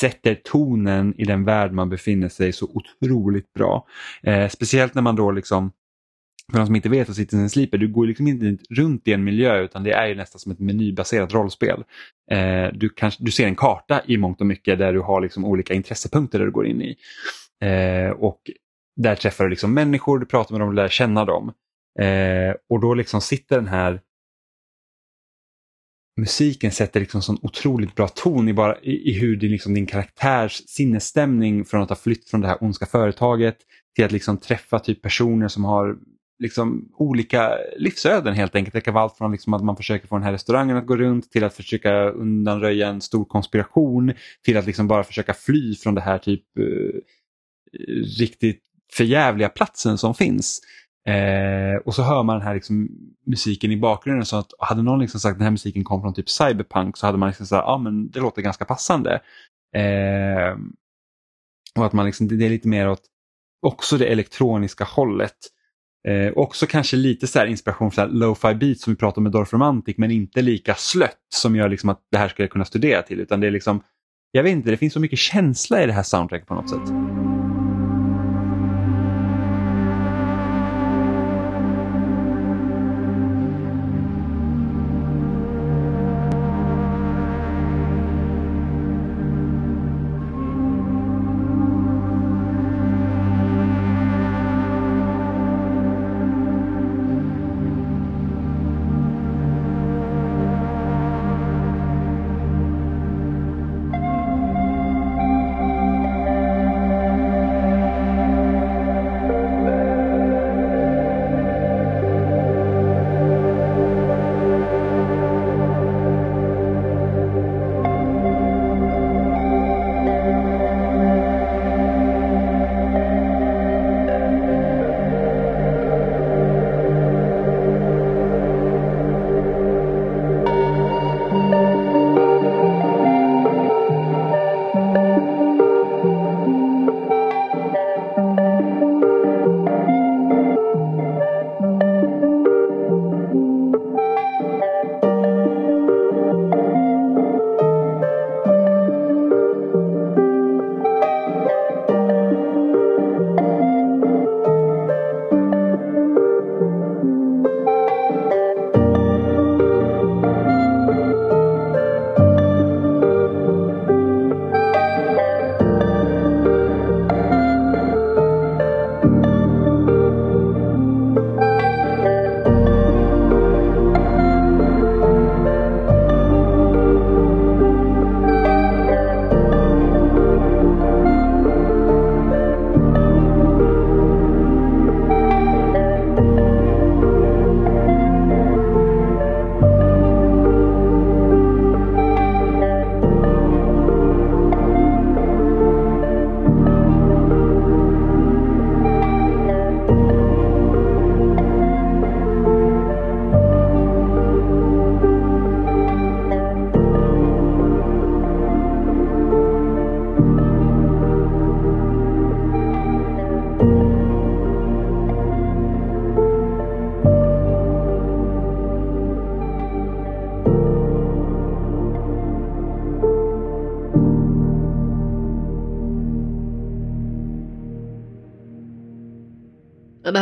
sätter 0.00 0.34
tonen 0.34 1.14
i 1.20 1.24
den 1.24 1.44
värld 1.44 1.72
man 1.72 1.88
befinner 1.88 2.28
sig 2.28 2.52
så 2.52 2.66
otroligt 2.74 3.52
bra. 3.52 3.86
Eh, 4.22 4.48
speciellt 4.48 4.94
när 4.94 5.02
man 5.02 5.16
då 5.16 5.30
liksom, 5.30 5.72
för 6.52 6.58
de 6.58 6.66
som 6.66 6.76
inte 6.76 6.88
vet 6.88 7.08
vad 7.08 7.16
Citizen 7.16 7.50
Sleeper, 7.50 7.78
du 7.78 7.88
går 7.88 8.06
liksom 8.06 8.26
inte 8.28 8.56
runt 8.70 9.08
i 9.08 9.12
en 9.12 9.24
miljö 9.24 9.60
utan 9.60 9.82
det 9.82 9.92
är 9.92 10.06
ju 10.06 10.14
nästan 10.14 10.38
som 10.38 10.52
ett 10.52 10.58
menybaserat 10.58 11.34
rollspel. 11.34 11.84
Eh, 12.30 12.66
du, 12.72 12.88
kanske, 12.88 13.24
du 13.24 13.30
ser 13.30 13.46
en 13.46 13.56
karta 13.56 14.02
i 14.06 14.16
mångt 14.16 14.40
och 14.40 14.46
mycket 14.46 14.78
där 14.78 14.92
du 14.92 15.00
har 15.00 15.20
liksom 15.20 15.44
olika 15.44 15.74
intressepunkter 15.74 16.38
där 16.38 16.46
du 16.46 16.52
går 16.52 16.66
in 16.66 16.82
i. 16.82 16.96
Eh, 17.64 18.10
och 18.10 18.40
där 18.96 19.14
träffar 19.14 19.44
du 19.44 19.50
liksom 19.50 19.74
människor, 19.74 20.18
du 20.18 20.26
pratar 20.26 20.52
med 20.52 20.60
dem 20.60 20.70
du 20.70 20.76
lär 20.76 20.88
känna 20.88 21.24
dem. 21.24 21.52
Eh, 22.00 22.54
och 22.68 22.80
då 22.80 22.94
liksom 22.94 23.20
sitter 23.20 23.56
den 23.56 23.68
här 23.68 24.00
musiken 26.18 26.72
sätter 26.72 27.00
liksom 27.00 27.22
sån 27.22 27.38
otroligt 27.42 27.94
bra 27.94 28.08
ton 28.08 28.48
i, 28.48 28.52
bara, 28.52 28.80
i, 28.80 29.10
i 29.10 29.18
hur 29.20 29.36
din, 29.36 29.50
liksom, 29.50 29.74
din 29.74 29.86
karaktärs 29.86 30.62
sinnesstämning 30.66 31.64
från 31.64 31.82
att 31.82 31.88
ha 31.88 31.96
flytt 31.96 32.30
från 32.30 32.40
det 32.40 32.48
här 32.48 32.58
ondska 32.60 32.86
företaget 32.86 33.56
till 33.96 34.04
att 34.04 34.12
liksom 34.12 34.38
träffa 34.38 34.78
typ 34.78 35.02
personer 35.02 35.48
som 35.48 35.64
har 35.64 35.96
liksom 36.38 36.92
olika 36.98 37.58
livsöden 37.76 38.34
helt 38.34 38.54
enkelt. 38.54 38.74
Det 38.74 38.80
kan 38.80 38.94
vara 38.94 39.04
allt 39.04 39.16
från 39.16 39.32
liksom 39.32 39.54
att 39.54 39.64
man 39.64 39.76
försöker 39.76 40.08
få 40.08 40.14
den 40.14 40.24
här 40.24 40.32
restaurangen 40.32 40.76
att 40.76 40.86
gå 40.86 40.96
runt 40.96 41.30
till 41.30 41.44
att 41.44 41.54
försöka 41.54 42.10
undanröja 42.10 42.88
en 42.88 43.00
stor 43.00 43.24
konspiration 43.24 44.12
till 44.44 44.56
att 44.56 44.66
liksom 44.66 44.88
bara 44.88 45.04
försöka 45.04 45.34
fly 45.34 45.74
från 45.74 45.94
det 45.94 46.00
här 46.00 46.18
typ 46.18 46.58
eh, 46.58 47.00
riktigt 48.18 48.62
förjävliga 48.92 49.48
platsen 49.48 49.98
som 49.98 50.14
finns. 50.14 50.60
Eh, 51.08 51.76
och 51.84 51.94
så 51.94 52.02
hör 52.02 52.22
man 52.22 52.38
den 52.38 52.46
här 52.46 52.54
liksom, 52.54 52.88
musiken 53.26 53.72
i 53.72 53.76
bakgrunden. 53.76 54.26
Så 54.26 54.36
att 54.36 54.52
hade 54.58 54.82
någon 54.82 55.00
liksom 55.00 55.20
sagt 55.20 55.32
att 55.32 55.38
den 55.38 55.44
här 55.44 55.50
musiken 55.50 55.84
kom 55.84 56.02
från 56.02 56.14
typ 56.14 56.28
cyberpunk 56.28 56.96
så 56.96 57.06
hade 57.06 57.18
man 57.18 57.28
liksom 57.28 57.46
sagt 57.46 57.62
att 57.62 57.68
ah, 57.68 57.78
men 57.78 58.10
det 58.10 58.20
låter 58.20 58.42
ganska 58.42 58.64
passande. 58.64 59.20
Eh, 59.74 60.56
och 61.76 61.86
att 61.86 61.92
man 61.92 62.06
liksom, 62.06 62.28
det 62.28 62.46
är 62.46 62.50
lite 62.50 62.68
mer 62.68 62.88
åt 62.88 63.02
också 63.62 63.98
det 63.98 64.06
elektroniska 64.06 64.84
hållet. 64.84 65.36
Eh, 66.08 66.32
också 66.36 66.66
kanske 66.66 66.96
lite 66.96 67.26
så 67.26 67.38
här 67.38 67.46
inspiration 67.46 67.90
för 67.90 68.08
lo-fi 68.08 68.54
beats 68.54 68.82
som 68.82 68.92
vi 68.92 68.96
pratade 68.96 69.16
om 69.16 69.22
med 69.22 69.32
Dorf 69.32 69.52
Romantic 69.52 69.98
men 69.98 70.10
inte 70.10 70.42
lika 70.42 70.74
slött 70.74 71.16
som 71.34 71.56
gör 71.56 71.68
liksom 71.68 71.88
att 71.88 72.00
det 72.12 72.18
här 72.18 72.28
ska 72.28 72.42
jag 72.42 72.50
kunna 72.50 72.64
studera 72.64 73.02
till. 73.02 73.20
Utan 73.20 73.40
det 73.40 73.46
är 73.46 73.50
liksom, 73.50 73.80
jag 74.32 74.42
vet 74.42 74.52
inte, 74.52 74.70
det 74.70 74.76
finns 74.76 74.92
så 74.92 75.00
mycket 75.00 75.18
känsla 75.18 75.82
i 75.82 75.86
det 75.86 75.92
här 75.92 76.02
soundtracket 76.02 76.48
på 76.48 76.54
något 76.54 76.70
sätt. 76.70 77.27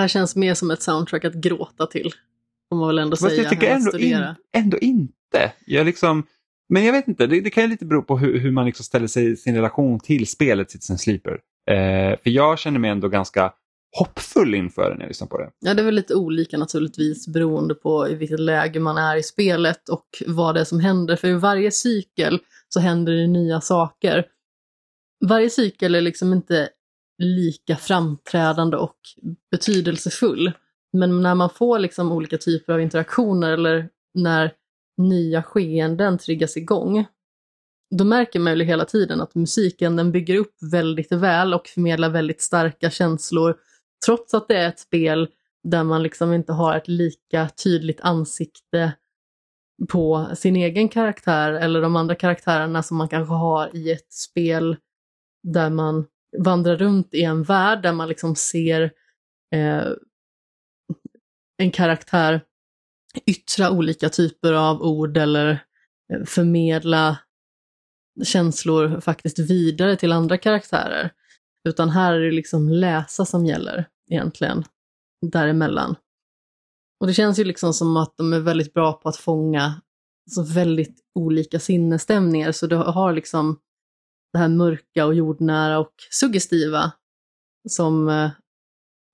Här 0.06 0.08
känns 0.08 0.36
mer 0.36 0.54
som 0.54 0.70
ett 0.70 0.82
soundtrack 0.82 1.24
att 1.24 1.34
gråta 1.34 1.86
till. 1.86 2.12
Får 2.68 2.76
man 2.76 2.88
väl 2.88 2.98
ändå 2.98 3.16
Fast 3.16 3.30
säga. 3.30 3.42
jag 3.42 3.50
tycker 3.50 3.70
ändå, 3.70 3.98
in, 3.98 4.24
ändå 4.52 4.78
inte. 4.78 5.52
Jag 5.66 5.86
liksom, 5.86 6.26
men 6.68 6.84
jag 6.84 6.92
vet 6.92 7.08
inte, 7.08 7.26
det, 7.26 7.40
det 7.40 7.50
kan 7.50 7.62
ju 7.62 7.70
lite 7.70 7.84
bero 7.84 8.02
på 8.02 8.18
hur, 8.18 8.38
hur 8.38 8.50
man 8.50 8.66
liksom 8.66 8.84
ställer 8.84 9.06
sig 9.06 9.32
i 9.32 9.36
sin 9.36 9.54
relation 9.54 10.00
till 10.00 10.26
spelet 10.26 10.70
Citizen 10.70 10.98
Sleeper. 10.98 11.32
Eh, 11.70 12.18
för 12.22 12.30
jag 12.30 12.58
känner 12.58 12.78
mig 12.78 12.90
ändå 12.90 13.08
ganska 13.08 13.52
hoppfull 13.98 14.54
inför 14.54 14.90
det 14.90 14.94
när 14.94 15.02
jag 15.02 15.08
lyssnar 15.08 15.28
på 15.28 15.38
det. 15.38 15.50
Ja, 15.60 15.74
det 15.74 15.82
är 15.82 15.84
väl 15.84 15.94
lite 15.94 16.14
olika 16.14 16.58
naturligtvis 16.58 17.28
beroende 17.28 17.74
på 17.74 18.08
i 18.08 18.14
vilket 18.14 18.40
läge 18.40 18.80
man 18.80 18.98
är 18.98 19.16
i 19.16 19.22
spelet 19.22 19.88
och 19.88 20.06
vad 20.26 20.54
det 20.54 20.60
är 20.60 20.64
som 20.64 20.80
händer. 20.80 21.16
För 21.16 21.28
i 21.28 21.32
varje 21.32 21.70
cykel 21.70 22.38
så 22.68 22.80
händer 22.80 23.12
det 23.12 23.26
nya 23.26 23.60
saker. 23.60 24.24
Varje 25.26 25.50
cykel 25.50 25.94
är 25.94 26.00
liksom 26.00 26.32
inte 26.32 26.68
lika 27.18 27.76
framträdande 27.76 28.76
och 28.76 28.96
betydelsefull. 29.50 30.52
Men 30.92 31.22
när 31.22 31.34
man 31.34 31.50
får 31.50 31.78
liksom 31.78 32.12
olika 32.12 32.38
typer 32.38 32.72
av 32.72 32.80
interaktioner 32.80 33.52
eller 33.52 33.88
när 34.14 34.52
nya 34.96 35.42
skeenden 35.42 36.18
triggas 36.18 36.56
igång, 36.56 37.06
då 37.98 38.04
märker 38.04 38.40
man 38.40 38.58
ju 38.58 38.64
hela 38.64 38.84
tiden 38.84 39.20
att 39.20 39.34
musiken 39.34 39.96
den 39.96 40.12
bygger 40.12 40.36
upp 40.36 40.54
väldigt 40.72 41.12
väl 41.12 41.54
och 41.54 41.66
förmedlar 41.66 42.10
väldigt 42.10 42.40
starka 42.40 42.90
känslor. 42.90 43.56
Trots 44.06 44.34
att 44.34 44.48
det 44.48 44.56
är 44.56 44.68
ett 44.68 44.78
spel 44.78 45.28
där 45.62 45.84
man 45.84 46.02
liksom 46.02 46.32
inte 46.32 46.52
har 46.52 46.76
ett 46.76 46.88
lika 46.88 47.48
tydligt 47.48 48.00
ansikte 48.00 48.92
på 49.88 50.28
sin 50.34 50.56
egen 50.56 50.88
karaktär 50.88 51.52
eller 51.52 51.82
de 51.82 51.96
andra 51.96 52.14
karaktärerna 52.14 52.82
som 52.82 52.96
man 52.96 53.08
kanske 53.08 53.34
har 53.34 53.76
i 53.76 53.92
ett 53.92 54.12
spel 54.12 54.76
där 55.42 55.70
man 55.70 56.06
vandra 56.38 56.76
runt 56.76 57.14
i 57.14 57.22
en 57.22 57.42
värld 57.42 57.82
där 57.82 57.92
man 57.92 58.08
liksom 58.08 58.36
ser 58.36 58.82
eh, 59.54 59.86
en 61.58 61.70
karaktär 61.70 62.40
yttra 63.26 63.70
olika 63.70 64.08
typer 64.08 64.52
av 64.52 64.82
ord 64.82 65.16
eller 65.16 65.64
eh, 66.12 66.24
förmedla 66.24 67.18
känslor 68.24 69.00
faktiskt 69.00 69.38
vidare 69.38 69.96
till 69.96 70.12
andra 70.12 70.38
karaktärer. 70.38 71.10
Utan 71.68 71.90
här 71.90 72.12
är 72.12 72.20
det 72.20 72.32
liksom 72.32 72.68
läsa 72.68 73.24
som 73.24 73.46
gäller 73.46 73.88
egentligen 74.10 74.64
däremellan. 75.26 75.96
Och 77.00 77.06
det 77.06 77.14
känns 77.14 77.38
ju 77.38 77.44
liksom 77.44 77.74
som 77.74 77.96
att 77.96 78.16
de 78.16 78.32
är 78.32 78.40
väldigt 78.40 78.74
bra 78.74 78.92
på 78.92 79.08
att 79.08 79.16
fånga 79.16 79.80
så 80.30 80.42
väldigt 80.42 81.00
olika 81.14 81.60
sinnesstämningar. 81.60 82.52
Så 82.52 82.66
du 82.66 82.76
har 82.76 83.12
liksom 83.12 83.60
det 84.32 84.38
här 84.38 84.48
mörka 84.48 85.06
och 85.06 85.14
jordnära 85.14 85.78
och 85.78 85.94
suggestiva 86.10 86.92
som 87.68 88.08
eh, 88.08 88.30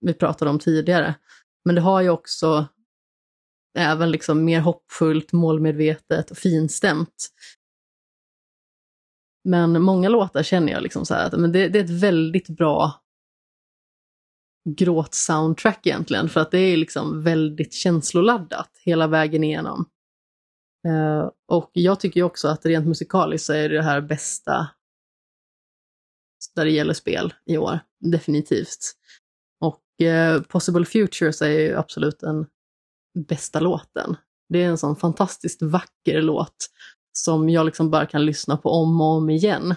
vi 0.01 0.15
pratade 0.15 0.51
om 0.51 0.59
tidigare. 0.59 1.15
Men 1.65 1.75
det 1.75 1.81
har 1.81 2.01
ju 2.01 2.11
också 2.11 2.67
även 3.79 4.11
liksom 4.11 4.45
mer 4.45 4.61
hoppfullt, 4.61 5.33
målmedvetet 5.33 6.31
och 6.31 6.39
finstämt. 6.39 7.29
Men 9.45 9.83
många 9.83 10.09
låtar 10.09 10.43
känner 10.43 10.73
jag 10.73 10.83
liksom 10.83 11.07
så 11.07 11.15
här 11.15 11.27
att 11.27 11.41
men 11.41 11.53
det, 11.53 11.69
det 11.69 11.79
är 11.79 11.85
ett 11.85 12.03
väldigt 12.03 12.49
bra 12.49 13.03
gråt-soundtrack 14.69 15.87
egentligen, 15.87 16.29
för 16.29 16.41
att 16.41 16.51
det 16.51 16.59
är 16.59 16.77
liksom 16.77 17.23
väldigt 17.23 17.75
känsloladdat 17.75 18.71
hela 18.85 19.07
vägen 19.07 19.45
igenom. 19.45 19.87
Eh, 20.89 21.31
och 21.49 21.71
jag 21.73 22.01
tycker 22.01 22.21
ju 22.21 22.25
också 22.25 22.49
att 22.49 22.67
rent 22.67 22.87
musikaliskt 22.87 23.47
så 23.47 23.53
är 23.53 23.69
det 23.69 23.83
här 23.83 24.01
bästa 24.01 24.69
där 26.55 26.65
det 26.65 26.71
gäller 26.71 26.95
spel 26.95 27.35
i 27.47 27.57
år, 27.57 27.79
definitivt. 28.01 28.93
Och 29.61 30.07
eh, 30.07 30.43
Possible 30.43 30.85
Futures 30.85 31.43
är 31.43 31.49
ju 31.49 31.77
absolut 31.77 32.21
den 32.21 32.47
bästa 33.29 33.61
låten. 33.61 34.17
Det 34.49 34.63
är 34.63 34.69
en 34.69 34.79
sån 34.79 34.97
fantastiskt 34.97 35.63
vacker 35.63 36.23
låt 36.23 36.57
som 37.13 37.49
jag 37.49 37.67
liksom 37.67 37.91
bara 37.91 38.07
kan 38.07 38.27
lyssna 38.27 38.57
på 38.57 38.71
om 38.71 39.01
och 39.01 39.07
om 39.07 39.31
igen. 39.31 39.75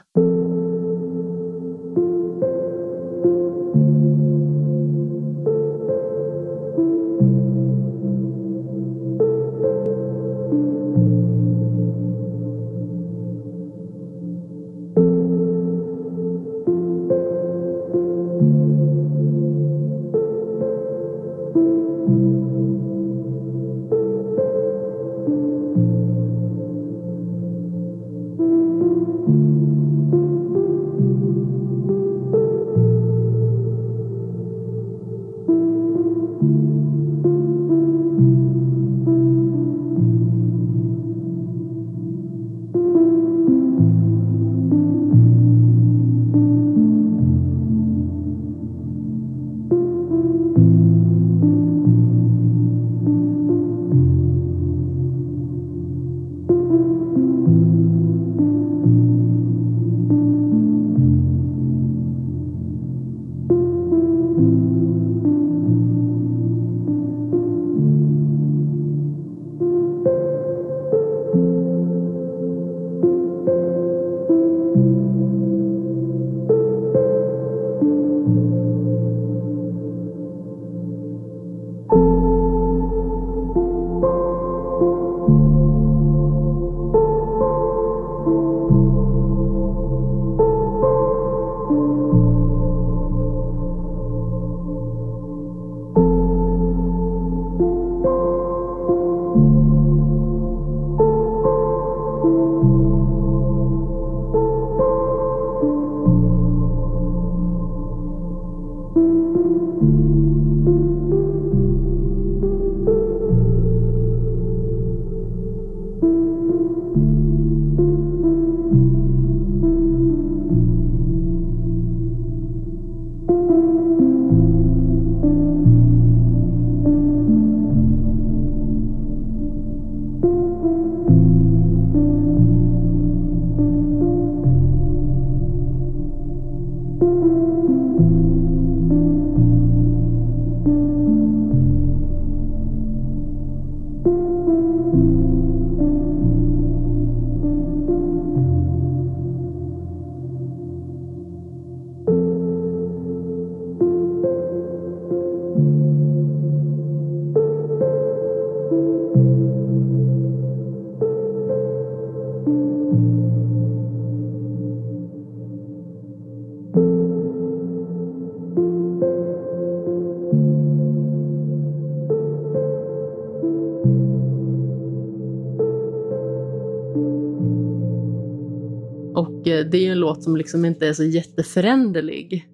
Låt 180.15 180.23
som 180.23 180.35
liksom 180.35 180.65
inte 180.65 180.87
är 180.87 180.93
så 180.93 181.03
jätteföränderlig 181.03 182.49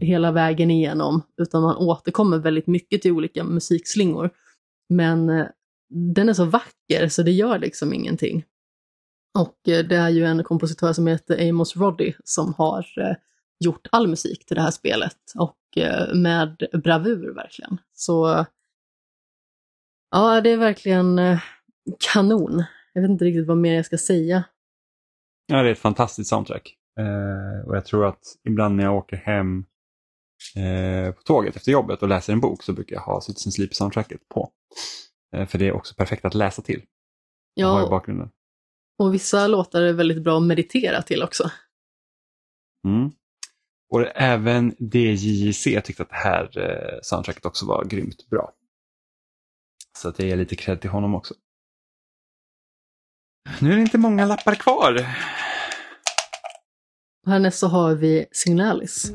hela 0.00 0.32
vägen 0.32 0.70
igenom, 0.70 1.22
utan 1.42 1.62
man 1.62 1.76
återkommer 1.76 2.38
väldigt 2.38 2.66
mycket 2.66 3.02
till 3.02 3.12
olika 3.12 3.44
musikslingor. 3.44 4.30
Men 4.88 5.30
eh, 5.30 5.46
den 6.14 6.28
är 6.28 6.32
så 6.32 6.44
vacker 6.44 7.08
så 7.08 7.22
det 7.22 7.30
gör 7.30 7.58
liksom 7.58 7.94
ingenting. 7.94 8.44
Och 9.38 9.68
eh, 9.68 9.86
det 9.86 9.96
är 9.96 10.08
ju 10.08 10.24
en 10.24 10.44
kompositör 10.44 10.92
som 10.92 11.06
heter 11.06 11.48
Amos 11.48 11.76
Roddy 11.76 12.12
som 12.24 12.54
har 12.54 12.86
eh, 12.96 13.16
gjort 13.64 13.86
all 13.92 14.08
musik 14.08 14.46
till 14.46 14.56
det 14.56 14.62
här 14.62 14.70
spelet 14.70 15.16
och 15.38 15.56
med 16.14 16.56
bravur 16.84 17.34
verkligen. 17.34 17.78
Så 17.92 18.46
ja, 20.10 20.40
det 20.40 20.50
är 20.50 20.56
verkligen 20.56 21.20
kanon. 22.12 22.64
Jag 22.92 23.02
vet 23.02 23.10
inte 23.10 23.24
riktigt 23.24 23.46
vad 23.46 23.56
mer 23.56 23.74
jag 23.74 23.86
ska 23.86 23.98
säga. 23.98 24.44
Ja, 25.50 25.62
det 25.62 25.68
är 25.68 25.72
ett 25.72 25.78
fantastiskt 25.78 26.30
soundtrack. 26.30 26.76
Eh, 26.98 27.68
och 27.68 27.76
jag 27.76 27.84
tror 27.84 28.06
att 28.06 28.22
ibland 28.48 28.76
när 28.76 28.84
jag 28.84 28.94
åker 28.96 29.16
hem 29.16 29.64
eh, 30.56 31.12
på 31.14 31.22
tåget 31.22 31.56
efter 31.56 31.72
jobbet 31.72 32.02
och 32.02 32.08
läser 32.08 32.32
en 32.32 32.40
bok 32.40 32.62
så 32.62 32.72
brukar 32.72 32.96
jag 32.96 33.02
ha 33.02 33.20
Citizen 33.20 33.52
Sleep 33.52 33.74
soundtracket 33.74 34.28
på. 34.28 34.52
Eh, 35.36 35.46
för 35.46 35.58
det 35.58 35.66
är 35.68 35.72
också 35.72 35.94
perfekt 35.94 36.24
att 36.24 36.34
läsa 36.34 36.62
till. 36.62 36.78
ha 36.80 36.84
i 37.80 37.82
Ja, 37.82 37.88
bakgrunden. 37.90 38.30
och 38.98 39.14
vissa 39.14 39.46
låtar 39.46 39.82
är 39.82 39.92
väldigt 39.92 40.22
bra 40.22 40.36
att 40.36 40.42
meditera 40.46 41.02
till 41.02 41.22
också. 41.22 41.50
Mm. 42.86 43.10
Och 43.92 44.06
även 44.14 44.74
DJJC 44.78 45.64
tyckte 45.84 46.02
att 46.02 46.08
det 46.10 46.16
här 46.16 46.58
eh, 46.58 46.98
soundtracket 47.02 47.46
också 47.46 47.66
var 47.66 47.84
grymt 47.84 48.28
bra. 48.30 48.52
Så 49.98 50.08
att 50.08 50.18
jag 50.18 50.28
ger 50.28 50.36
lite 50.36 50.56
cred 50.56 50.80
till 50.80 50.90
honom 50.90 51.14
också. 51.14 51.34
Nu 53.60 53.72
är 53.72 53.76
det 53.76 53.82
inte 53.82 53.98
många 53.98 54.24
lappar 54.26 54.54
kvar. 54.54 55.06
Härnäst 57.26 57.58
så 57.58 57.66
har 57.66 57.94
vi 57.94 58.26
Signalis. 58.32 59.12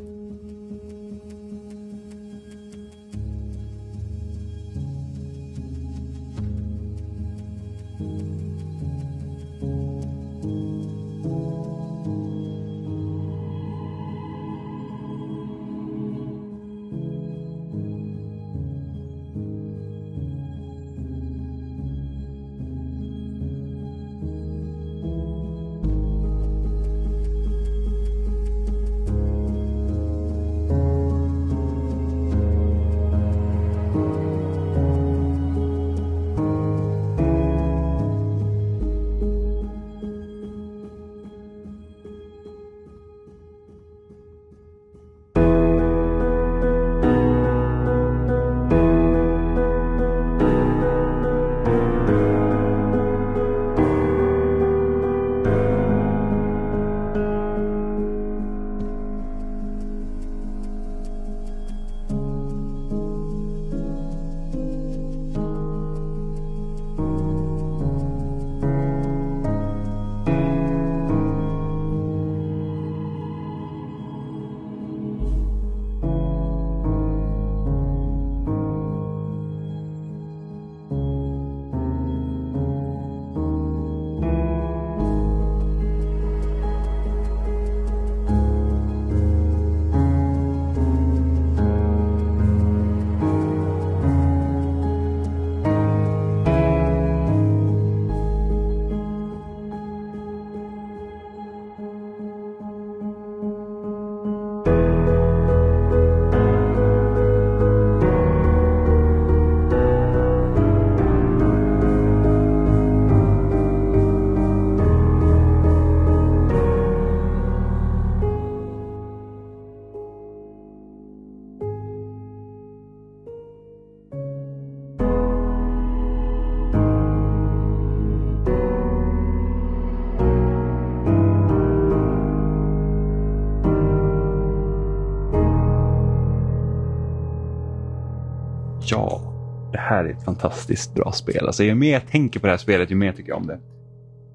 Här 140.05 140.13
är 140.13 140.17
ett 140.17 140.25
fantastiskt 140.25 140.95
bra 140.95 141.11
spel. 141.11 141.45
Alltså, 141.45 141.63
ju 141.63 141.75
mer 141.75 141.93
jag 141.93 142.07
tänker 142.07 142.39
på 142.39 142.47
det 142.47 142.53
här 142.53 142.57
spelet, 142.57 142.91
ju 142.91 142.95
mer 142.95 143.13
tycker 143.13 143.29
jag 143.29 143.37
om 143.37 143.47
det. 143.47 143.59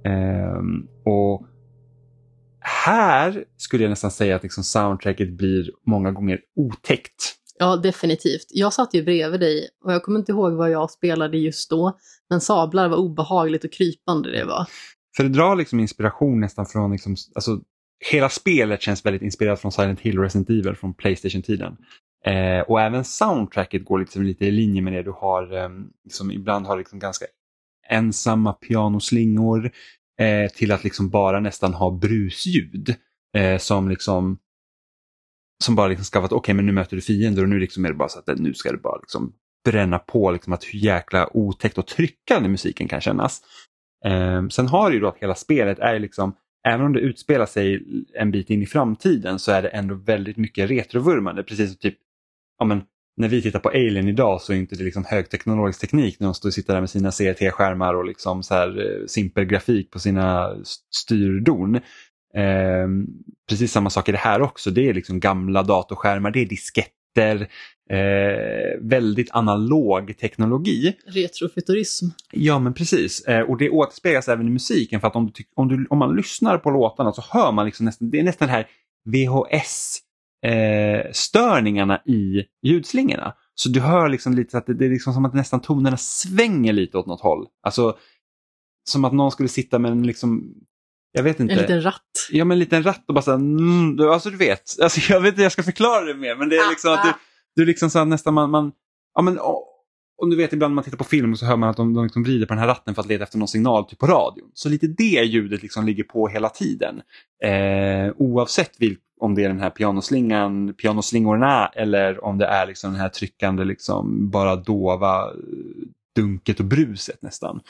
Ehm, 0.09 0.87
och 1.05 1.47
här 2.61 3.45
skulle 3.57 3.85
jag 3.85 3.91
nästan 3.91 4.11
säga 4.11 4.37
att 4.37 4.43
liksom 4.43 4.65
soundtracket 4.65 5.33
blir 5.33 5.71
många 5.87 6.13
gånger 6.13 6.41
otäckt. 6.57 7.37
Ja, 7.59 7.77
definitivt. 7.77 8.47
Jag 8.49 8.73
satt 8.73 8.95
ju 8.95 9.03
bredvid 9.03 9.41
dig 9.41 9.69
och 9.85 9.93
jag 9.93 10.03
kommer 10.03 10.19
inte 10.19 10.33
ihåg 10.33 10.53
vad 10.53 10.71
jag 10.71 10.91
spelade 10.91 11.39
just 11.39 11.71
då, 11.71 11.99
men 12.31 12.41
sablar 12.41 12.89
var 12.89 12.97
obehagligt 12.97 13.65
och 13.65 13.73
krypande 13.73 14.31
det 14.31 14.45
var. 14.45 14.67
För 15.17 15.23
det 15.23 15.29
drar 15.29 15.57
liksom 15.57 15.81
inspiration 15.81 16.41
nästan 16.41 16.67
från, 16.67 16.93
liksom, 16.93 17.17
alltså, 17.35 17.61
hela 18.11 18.29
spelet 18.29 18.83
känns 18.83 19.07
väldigt 19.07 19.23
inspirerat 19.23 19.61
från 19.61 19.73
Silent 19.73 20.01
Hill 20.01 20.19
och 20.19 20.25
Resident 20.25 20.51
Evil 20.51 20.75
från 20.75 20.95
Playstation-tiden. 20.95 21.77
Eh, 22.25 22.61
och 22.61 22.81
även 22.81 23.05
soundtracket 23.05 23.85
går 23.85 23.99
liksom 23.99 24.23
lite 24.23 24.47
i 24.47 24.51
linje 24.51 24.83
med 24.83 24.93
det. 24.93 25.03
Du 25.03 25.11
har, 25.11 25.57
eh, 25.57 25.69
liksom, 26.05 26.31
ibland 26.31 26.67
har 26.67 26.77
liksom 26.77 26.99
ganska 26.99 27.25
ensamma 27.89 28.53
pianoslingor 28.53 29.71
eh, 30.21 30.51
till 30.51 30.73
att 30.73 30.85
liksom 30.85 31.11
bara 31.11 31.41
nästan 31.41 31.75
ha 31.75 31.91
brusljud. 31.91 32.95
Eh, 33.37 33.59
som 33.59 33.89
liksom 33.89 34.39
som 35.65 35.75
bara 35.75 35.89
liksom 35.89 36.05
ska 36.05 36.19
vara 36.19 36.27
att 36.27 36.33
okej 36.33 36.55
men 36.55 36.67
nu 36.67 36.73
möter 36.73 36.97
du 36.97 37.03
fiender 37.03 37.43
och 37.43 37.49
nu 37.49 37.59
liksom 37.59 37.85
är 37.85 37.89
det 37.89 37.95
bara 37.95 38.09
så 38.09 38.19
att 38.19 38.39
nu 38.39 38.55
ska 38.55 38.73
det 38.73 38.79
bara 38.79 38.99
liksom 38.99 39.33
bränna 39.65 39.99
på 39.99 40.31
liksom 40.31 40.53
att 40.53 40.65
hur 40.65 40.79
jäkla 40.79 41.37
otäckt 41.37 41.79
och 41.79 41.87
tryckande 41.87 42.49
musiken 42.49 42.89
kan 42.89 43.01
kännas. 43.01 43.43
Eh, 44.05 44.49
sen 44.49 44.69
har 44.69 44.91
det 44.91 44.95
ju 44.95 45.01
då 45.01 45.09
att 45.09 45.19
hela 45.19 45.35
spelet 45.35 45.79
är 45.79 45.99
liksom, 45.99 46.35
även 46.69 46.87
om 46.87 46.93
det 46.93 47.01
utspelar 47.01 47.47
sig 47.47 47.83
en 48.15 48.31
bit 48.31 48.51
in 48.51 48.63
i 48.63 48.67
framtiden 48.67 49.39
så 49.39 49.53
är 49.53 49.63
det 49.63 49.69
ändå 49.69 49.95
väldigt 49.95 50.37
mycket 50.37 50.71
retrovurmande. 50.71 51.43
Precis 51.43 51.71
som 51.71 51.79
typ, 51.79 51.99
ja 52.61 52.67
men 52.67 52.83
när 53.17 53.29
vi 53.29 53.43
tittar 53.43 53.59
på 53.59 53.69
Alien 53.69 54.09
idag 54.09 54.41
så 54.41 54.53
är 54.53 54.57
inte 54.57 54.77
det 54.77 54.85
liksom 54.85 55.05
högteknologisk 55.05 55.81
teknik 55.81 56.21
när 56.21 56.27
de 56.27 56.35
står 56.35 56.49
och 56.49 56.55
sitter 56.55 56.75
där 56.75 56.81
med 56.81 56.91
sina 56.91 57.11
CRT-skärmar 57.11 57.95
och 57.95 58.05
liksom 58.05 58.43
så 58.43 58.55
här 58.55 58.69
eh, 58.69 59.07
simpel 59.07 59.45
grafik 59.45 59.91
på 59.91 59.99
sina 59.99 60.57
styrdon. 60.91 61.75
Eh, 62.35 62.89
precis 63.49 63.73
samma 63.73 63.91
sak 63.91 64.09
i 64.09 64.13
det 64.13 64.19
här 64.19 64.43
också. 64.43 64.71
Det 64.71 64.89
är 64.89 64.95
liksom 64.95 65.21
gamla 65.21 65.63
datorskärmar, 65.63 66.31
det 66.31 66.41
är 66.41 66.47
disketter, 66.47 67.49
eh, 67.91 68.81
väldigt 68.81 69.31
analog 69.31 70.19
teknologi. 70.19 70.97
Retrofuturism. 71.07 72.07
Ja 72.33 72.59
men 72.59 72.75
precis 72.75 73.25
eh, 73.25 73.41
och 73.41 73.59
det 73.59 73.71
återspeglas 73.71 74.29
även 74.29 74.47
i 74.49 74.51
musiken 74.51 75.01
för 75.01 75.09
att 75.09 75.17
om, 75.17 75.33
du, 75.35 75.45
om, 75.55 75.69
du, 75.69 75.87
om 75.91 75.99
man 75.99 76.17
lyssnar 76.17 76.59
på 76.59 76.71
låtarna 76.71 77.13
så 77.13 77.23
hör 77.31 77.53
man 77.53 77.67
liksom 77.67 77.87
nästan, 77.87 78.11
det 78.11 78.19
är 78.19 78.23
nästan 78.23 78.49
det 78.49 78.55
här 78.55 78.67
VHS 79.05 80.01
eh, 80.43 81.13
störningarna 81.13 82.03
i 82.07 82.45
ljudslingorna. 82.63 83.35
Så 83.55 83.69
du 83.69 83.81
hör 83.81 84.09
liksom 84.09 84.35
lite 84.35 84.59
att 84.59 84.67
det, 84.67 84.75
det 84.75 84.85
är 84.85 84.91
liksom 84.91 85.13
som 85.13 85.25
att 85.25 85.35
nästan 85.35 85.61
tonerna 85.61 85.97
svänger 85.97 86.73
lite 86.73 86.99
åt 86.99 87.07
något 87.07 87.21
håll. 87.21 87.47
Alltså 87.63 87.97
som 88.85 89.05
att 89.05 89.13
någon 89.13 89.31
skulle 89.31 89.49
sitta 89.49 89.79
med 89.79 89.91
en 89.91 90.07
liksom, 90.07 90.55
jag 91.13 91.23
vet 91.23 91.41
inte. 91.41 91.55
En 91.55 91.61
liten 91.61 91.83
ratt. 91.83 92.29
Ja 92.31 92.45
men 92.45 92.55
en 92.55 92.59
liten 92.59 92.83
ratt 92.83 93.05
och 93.09 93.15
bara 93.15 93.23
så 93.23 93.31
här, 93.31 93.39
mm, 93.39 93.97
du, 93.97 94.13
alltså 94.13 94.31
du 94.31 94.37
vet, 94.37 94.63
alltså, 94.83 95.01
jag 95.13 95.21
vet 95.21 95.29
inte 95.29 95.37
hur 95.37 95.45
jag 95.45 95.53
ska 95.53 95.63
förklara 95.63 96.05
det 96.05 96.15
mer 96.15 96.37
men 96.37 96.49
det 96.49 96.57
är 96.57 96.71
liksom 96.71 96.93
att 96.93 97.03
du, 97.05 97.13
du 97.63 97.67
liksom 97.67 97.91
så 97.91 97.99
här, 97.99 98.07
nästan 98.07 98.35
man, 98.35 98.51
man 98.51 98.73
ja 99.15 99.23
men 99.23 99.41
åh, 99.41 99.71
om 100.23 100.31
du 100.31 100.37
vet 100.37 100.53
ibland 100.53 100.71
när 100.71 100.75
man 100.75 100.85
tittar 100.85 100.99
på 100.99 101.05
film 101.05 101.37
så 101.37 101.47
hör 101.47 101.57
man 101.57 101.69
att 101.69 101.77
de, 101.77 101.95
de 101.95 102.05
liksom 102.05 102.23
vrider 102.23 102.47
på 102.47 102.55
den 102.55 102.59
här 102.59 102.67
ratten 102.67 102.95
för 102.95 103.03
att 103.03 103.09
leta 103.09 103.25
efter 103.25 103.39
någon 103.39 103.49
signal 103.49 103.85
typ 103.85 103.99
på 103.99 104.07
radion. 104.07 104.51
Så 104.55 104.69
lite 104.69 104.87
det 104.87 105.25
ljudet 105.25 105.63
liksom 105.63 105.87
ligger 105.87 106.05
på 106.05 106.29
hela 106.29 106.49
tiden. 106.49 107.03
Eh, 107.45 108.13
oavsett 108.17 108.71
vilk, 108.79 109.01
om 109.21 109.35
det 109.35 109.45
är 109.45 109.49
den 109.49 109.61
här 109.61 109.71
pianoslingan, 109.71 110.75
pianoslingorna 110.75 111.67
eller 111.67 112.25
om 112.25 112.39
det 112.39 112.47
är 112.47 112.67
liksom 112.67 112.93
den 112.93 113.01
här 113.01 113.09
tryckande 113.09 113.65
liksom 113.65 114.31
bara 114.31 114.57
dova 114.57 115.25
eh, 115.25 115.35
dunket 116.17 116.61
och 116.61 116.67
bruset 116.67 117.23
nästan. 117.23 117.61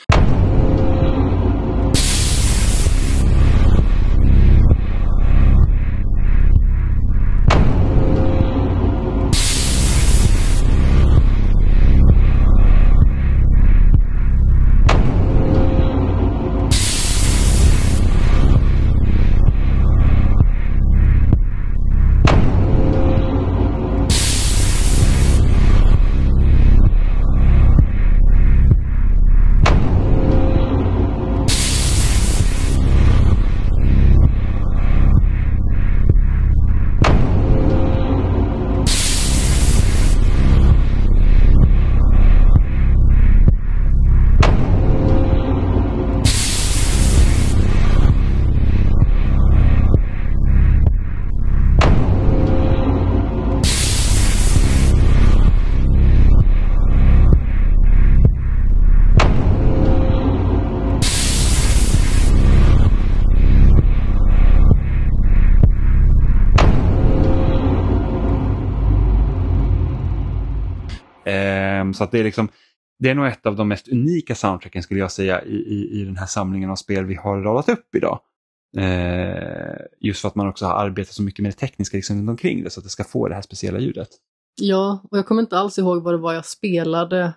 Så 72.01 72.05
att 72.05 72.11
det 72.11 72.19
är 72.19 72.23
liksom 72.23 72.49
det 72.99 73.09
är 73.09 73.15
nog 73.15 73.27
ett 73.27 73.45
av 73.45 73.55
de 73.55 73.67
mest 73.67 73.87
unika 73.87 74.35
soundtracken 74.35 74.83
skulle 74.83 74.99
jag 74.99 75.11
säga 75.11 75.43
i, 75.43 75.55
i, 75.55 76.01
i 76.01 76.05
den 76.05 76.17
här 76.17 76.25
samlingen 76.25 76.69
av 76.69 76.75
spel 76.75 77.05
vi 77.05 77.15
har 77.15 77.41
radat 77.41 77.69
upp 77.69 77.95
idag. 77.95 78.19
Eh, 78.77 79.75
just 79.99 80.21
för 80.21 80.27
att 80.27 80.35
man 80.35 80.47
också 80.47 80.65
har 80.65 80.73
arbetat 80.73 81.13
så 81.13 81.23
mycket 81.23 81.43
med 81.43 81.51
det 81.51 81.57
tekniska 81.57 81.97
liksom 81.97 82.17
runt 82.17 82.29
omkring 82.29 82.63
det 82.63 82.69
så 82.69 82.79
att 82.79 82.83
det 82.83 82.89
ska 82.89 83.03
få 83.03 83.27
det 83.27 83.35
här 83.35 83.41
speciella 83.41 83.79
ljudet. 83.79 84.09
Ja, 84.61 85.03
och 85.11 85.17
jag 85.17 85.25
kommer 85.25 85.41
inte 85.41 85.57
alls 85.57 85.77
ihåg 85.77 86.03
vad 86.03 86.13
det 86.13 86.17
var 86.17 86.33
jag 86.33 86.45
spelade 86.45 87.33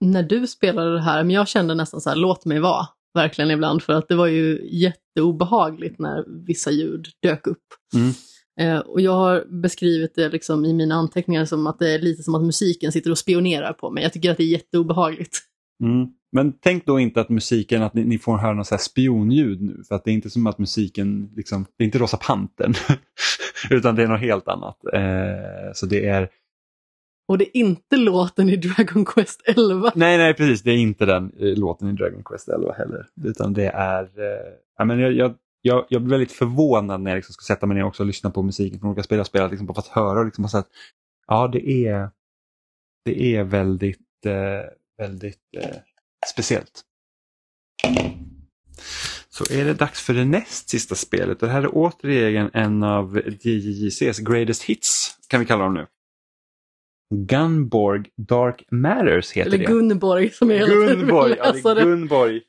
när 0.00 0.22
du 0.22 0.46
spelade 0.46 0.94
det 0.94 1.02
här, 1.02 1.24
men 1.24 1.34
jag 1.34 1.48
kände 1.48 1.74
nästan 1.74 2.00
så 2.00 2.08
här, 2.08 2.16
låt 2.16 2.44
mig 2.44 2.60
vara, 2.60 2.88
verkligen 3.14 3.50
ibland, 3.50 3.82
för 3.82 3.92
att 3.92 4.08
det 4.08 4.16
var 4.16 4.26
ju 4.26 4.68
jätteobehagligt 4.72 5.98
när 5.98 6.44
vissa 6.46 6.70
ljud 6.70 7.06
dök 7.22 7.46
upp. 7.46 7.64
Mm. 7.94 8.12
Eh, 8.60 8.78
och 8.78 9.00
jag 9.00 9.12
har 9.12 9.44
beskrivit 9.62 10.14
det 10.14 10.28
liksom 10.28 10.64
i 10.64 10.72
mina 10.72 10.94
anteckningar 10.94 11.44
som 11.44 11.66
att 11.66 11.78
det 11.78 11.94
är 11.94 11.98
lite 11.98 12.22
som 12.22 12.34
att 12.34 12.42
musiken 12.42 12.92
sitter 12.92 13.10
och 13.10 13.18
spionerar 13.18 13.72
på 13.72 13.90
mig. 13.90 14.02
Jag 14.02 14.12
tycker 14.12 14.30
att 14.30 14.36
det 14.36 14.42
är 14.42 14.52
jätteobehagligt. 14.52 15.38
Mm. 15.82 16.08
Men 16.32 16.52
tänk 16.60 16.86
då 16.86 17.00
inte 17.00 17.20
att 17.20 17.28
musiken, 17.28 17.82
att 17.82 17.94
ni, 17.94 18.04
ni 18.04 18.18
får 18.18 18.36
höra 18.36 18.54
något 18.54 18.66
så 18.66 18.78
spionljud 18.78 19.62
nu. 19.62 19.82
För 19.88 19.94
att 19.94 20.04
det 20.04 20.10
är 20.10 20.12
inte 20.12 20.30
som 20.30 20.46
att 20.46 20.58
musiken, 20.58 21.30
liksom, 21.36 21.66
det 21.76 21.84
är 21.84 21.86
inte 21.86 21.98
Rosa 21.98 22.16
Pantern. 22.16 22.74
utan 23.70 23.94
det 23.94 24.02
är 24.02 24.08
något 24.08 24.20
helt 24.20 24.48
annat. 24.48 24.78
Eh, 24.92 25.72
så 25.74 25.86
det 25.86 26.06
är, 26.06 26.28
Och 27.28 27.38
det 27.38 27.44
är 27.44 27.60
inte 27.60 27.96
låten 27.96 28.48
i 28.48 28.56
Dragon 28.56 29.04
Quest 29.04 29.42
11. 29.44 29.92
nej 29.94 30.18
nej 30.18 30.34
precis, 30.34 30.62
det 30.62 30.70
är 30.70 30.76
inte 30.76 31.06
den 31.06 31.32
eh, 31.38 31.58
låten 31.58 31.88
i 31.88 31.92
Dragon 31.92 32.24
Quest 32.24 32.48
11 32.48 32.72
heller. 32.72 33.06
Utan 33.24 33.52
det 33.52 33.66
är, 33.66 34.02
eh, 34.02 34.52
ja, 34.78 34.84
men 34.84 34.98
jag, 34.98 35.12
jag, 35.12 35.34
jag, 35.66 35.86
jag 35.88 36.02
blir 36.02 36.10
väldigt 36.10 36.32
förvånad 36.32 37.00
när 37.00 37.10
jag 37.10 37.16
liksom 37.16 37.32
ska 37.32 37.54
sätta 37.54 37.66
mig 37.66 37.74
ner 37.74 37.84
också 37.84 38.02
och 38.02 38.06
lyssna 38.06 38.30
på 38.30 38.42
musiken 38.42 38.80
från 38.80 38.90
olika 38.90 39.02
spel 39.02 39.20
och 39.20 39.26
spela, 39.26 39.48
liksom 39.48 39.66
bara 39.66 39.74
för 39.74 39.80
att 39.80 39.88
höra 39.88 40.18
och 40.18 40.24
liksom 40.24 40.42
bara 40.42 40.48
så 40.48 40.58
att, 40.58 40.68
ja 41.26 41.48
det 41.48 41.86
är, 41.86 42.10
det 43.04 43.36
är 43.36 43.44
väldigt, 43.44 44.26
eh, 44.26 44.70
väldigt 44.98 45.40
eh, 45.56 45.76
speciellt. 46.32 46.82
Så 49.28 49.44
är 49.54 49.64
det 49.64 49.74
dags 49.74 50.00
för 50.00 50.14
det 50.14 50.24
näst 50.24 50.68
sista 50.68 50.94
spelet 50.94 51.42
och 51.42 51.48
det 51.48 51.54
här 51.54 51.62
är 51.62 51.70
återigen 51.72 52.50
en 52.52 52.82
av 52.82 53.20
DJJCs 53.40 54.18
greatest 54.18 54.62
hits 54.62 55.18
kan 55.28 55.40
vi 55.40 55.46
kalla 55.46 55.64
dem 55.64 55.74
nu. 55.74 55.86
Gunborg 57.14 58.04
Dark 58.16 58.64
Matters 58.70 59.32
heter 59.32 59.48
Eller 59.50 59.58
det. 59.58 59.64
Gunborg 59.64 60.30
som 60.30 60.50
jag 60.50 60.68
Gunborg, 60.68 61.34
ja, 61.38 61.52
det 61.52 61.70
är. 61.70 61.84
Gunborg. 61.84 62.42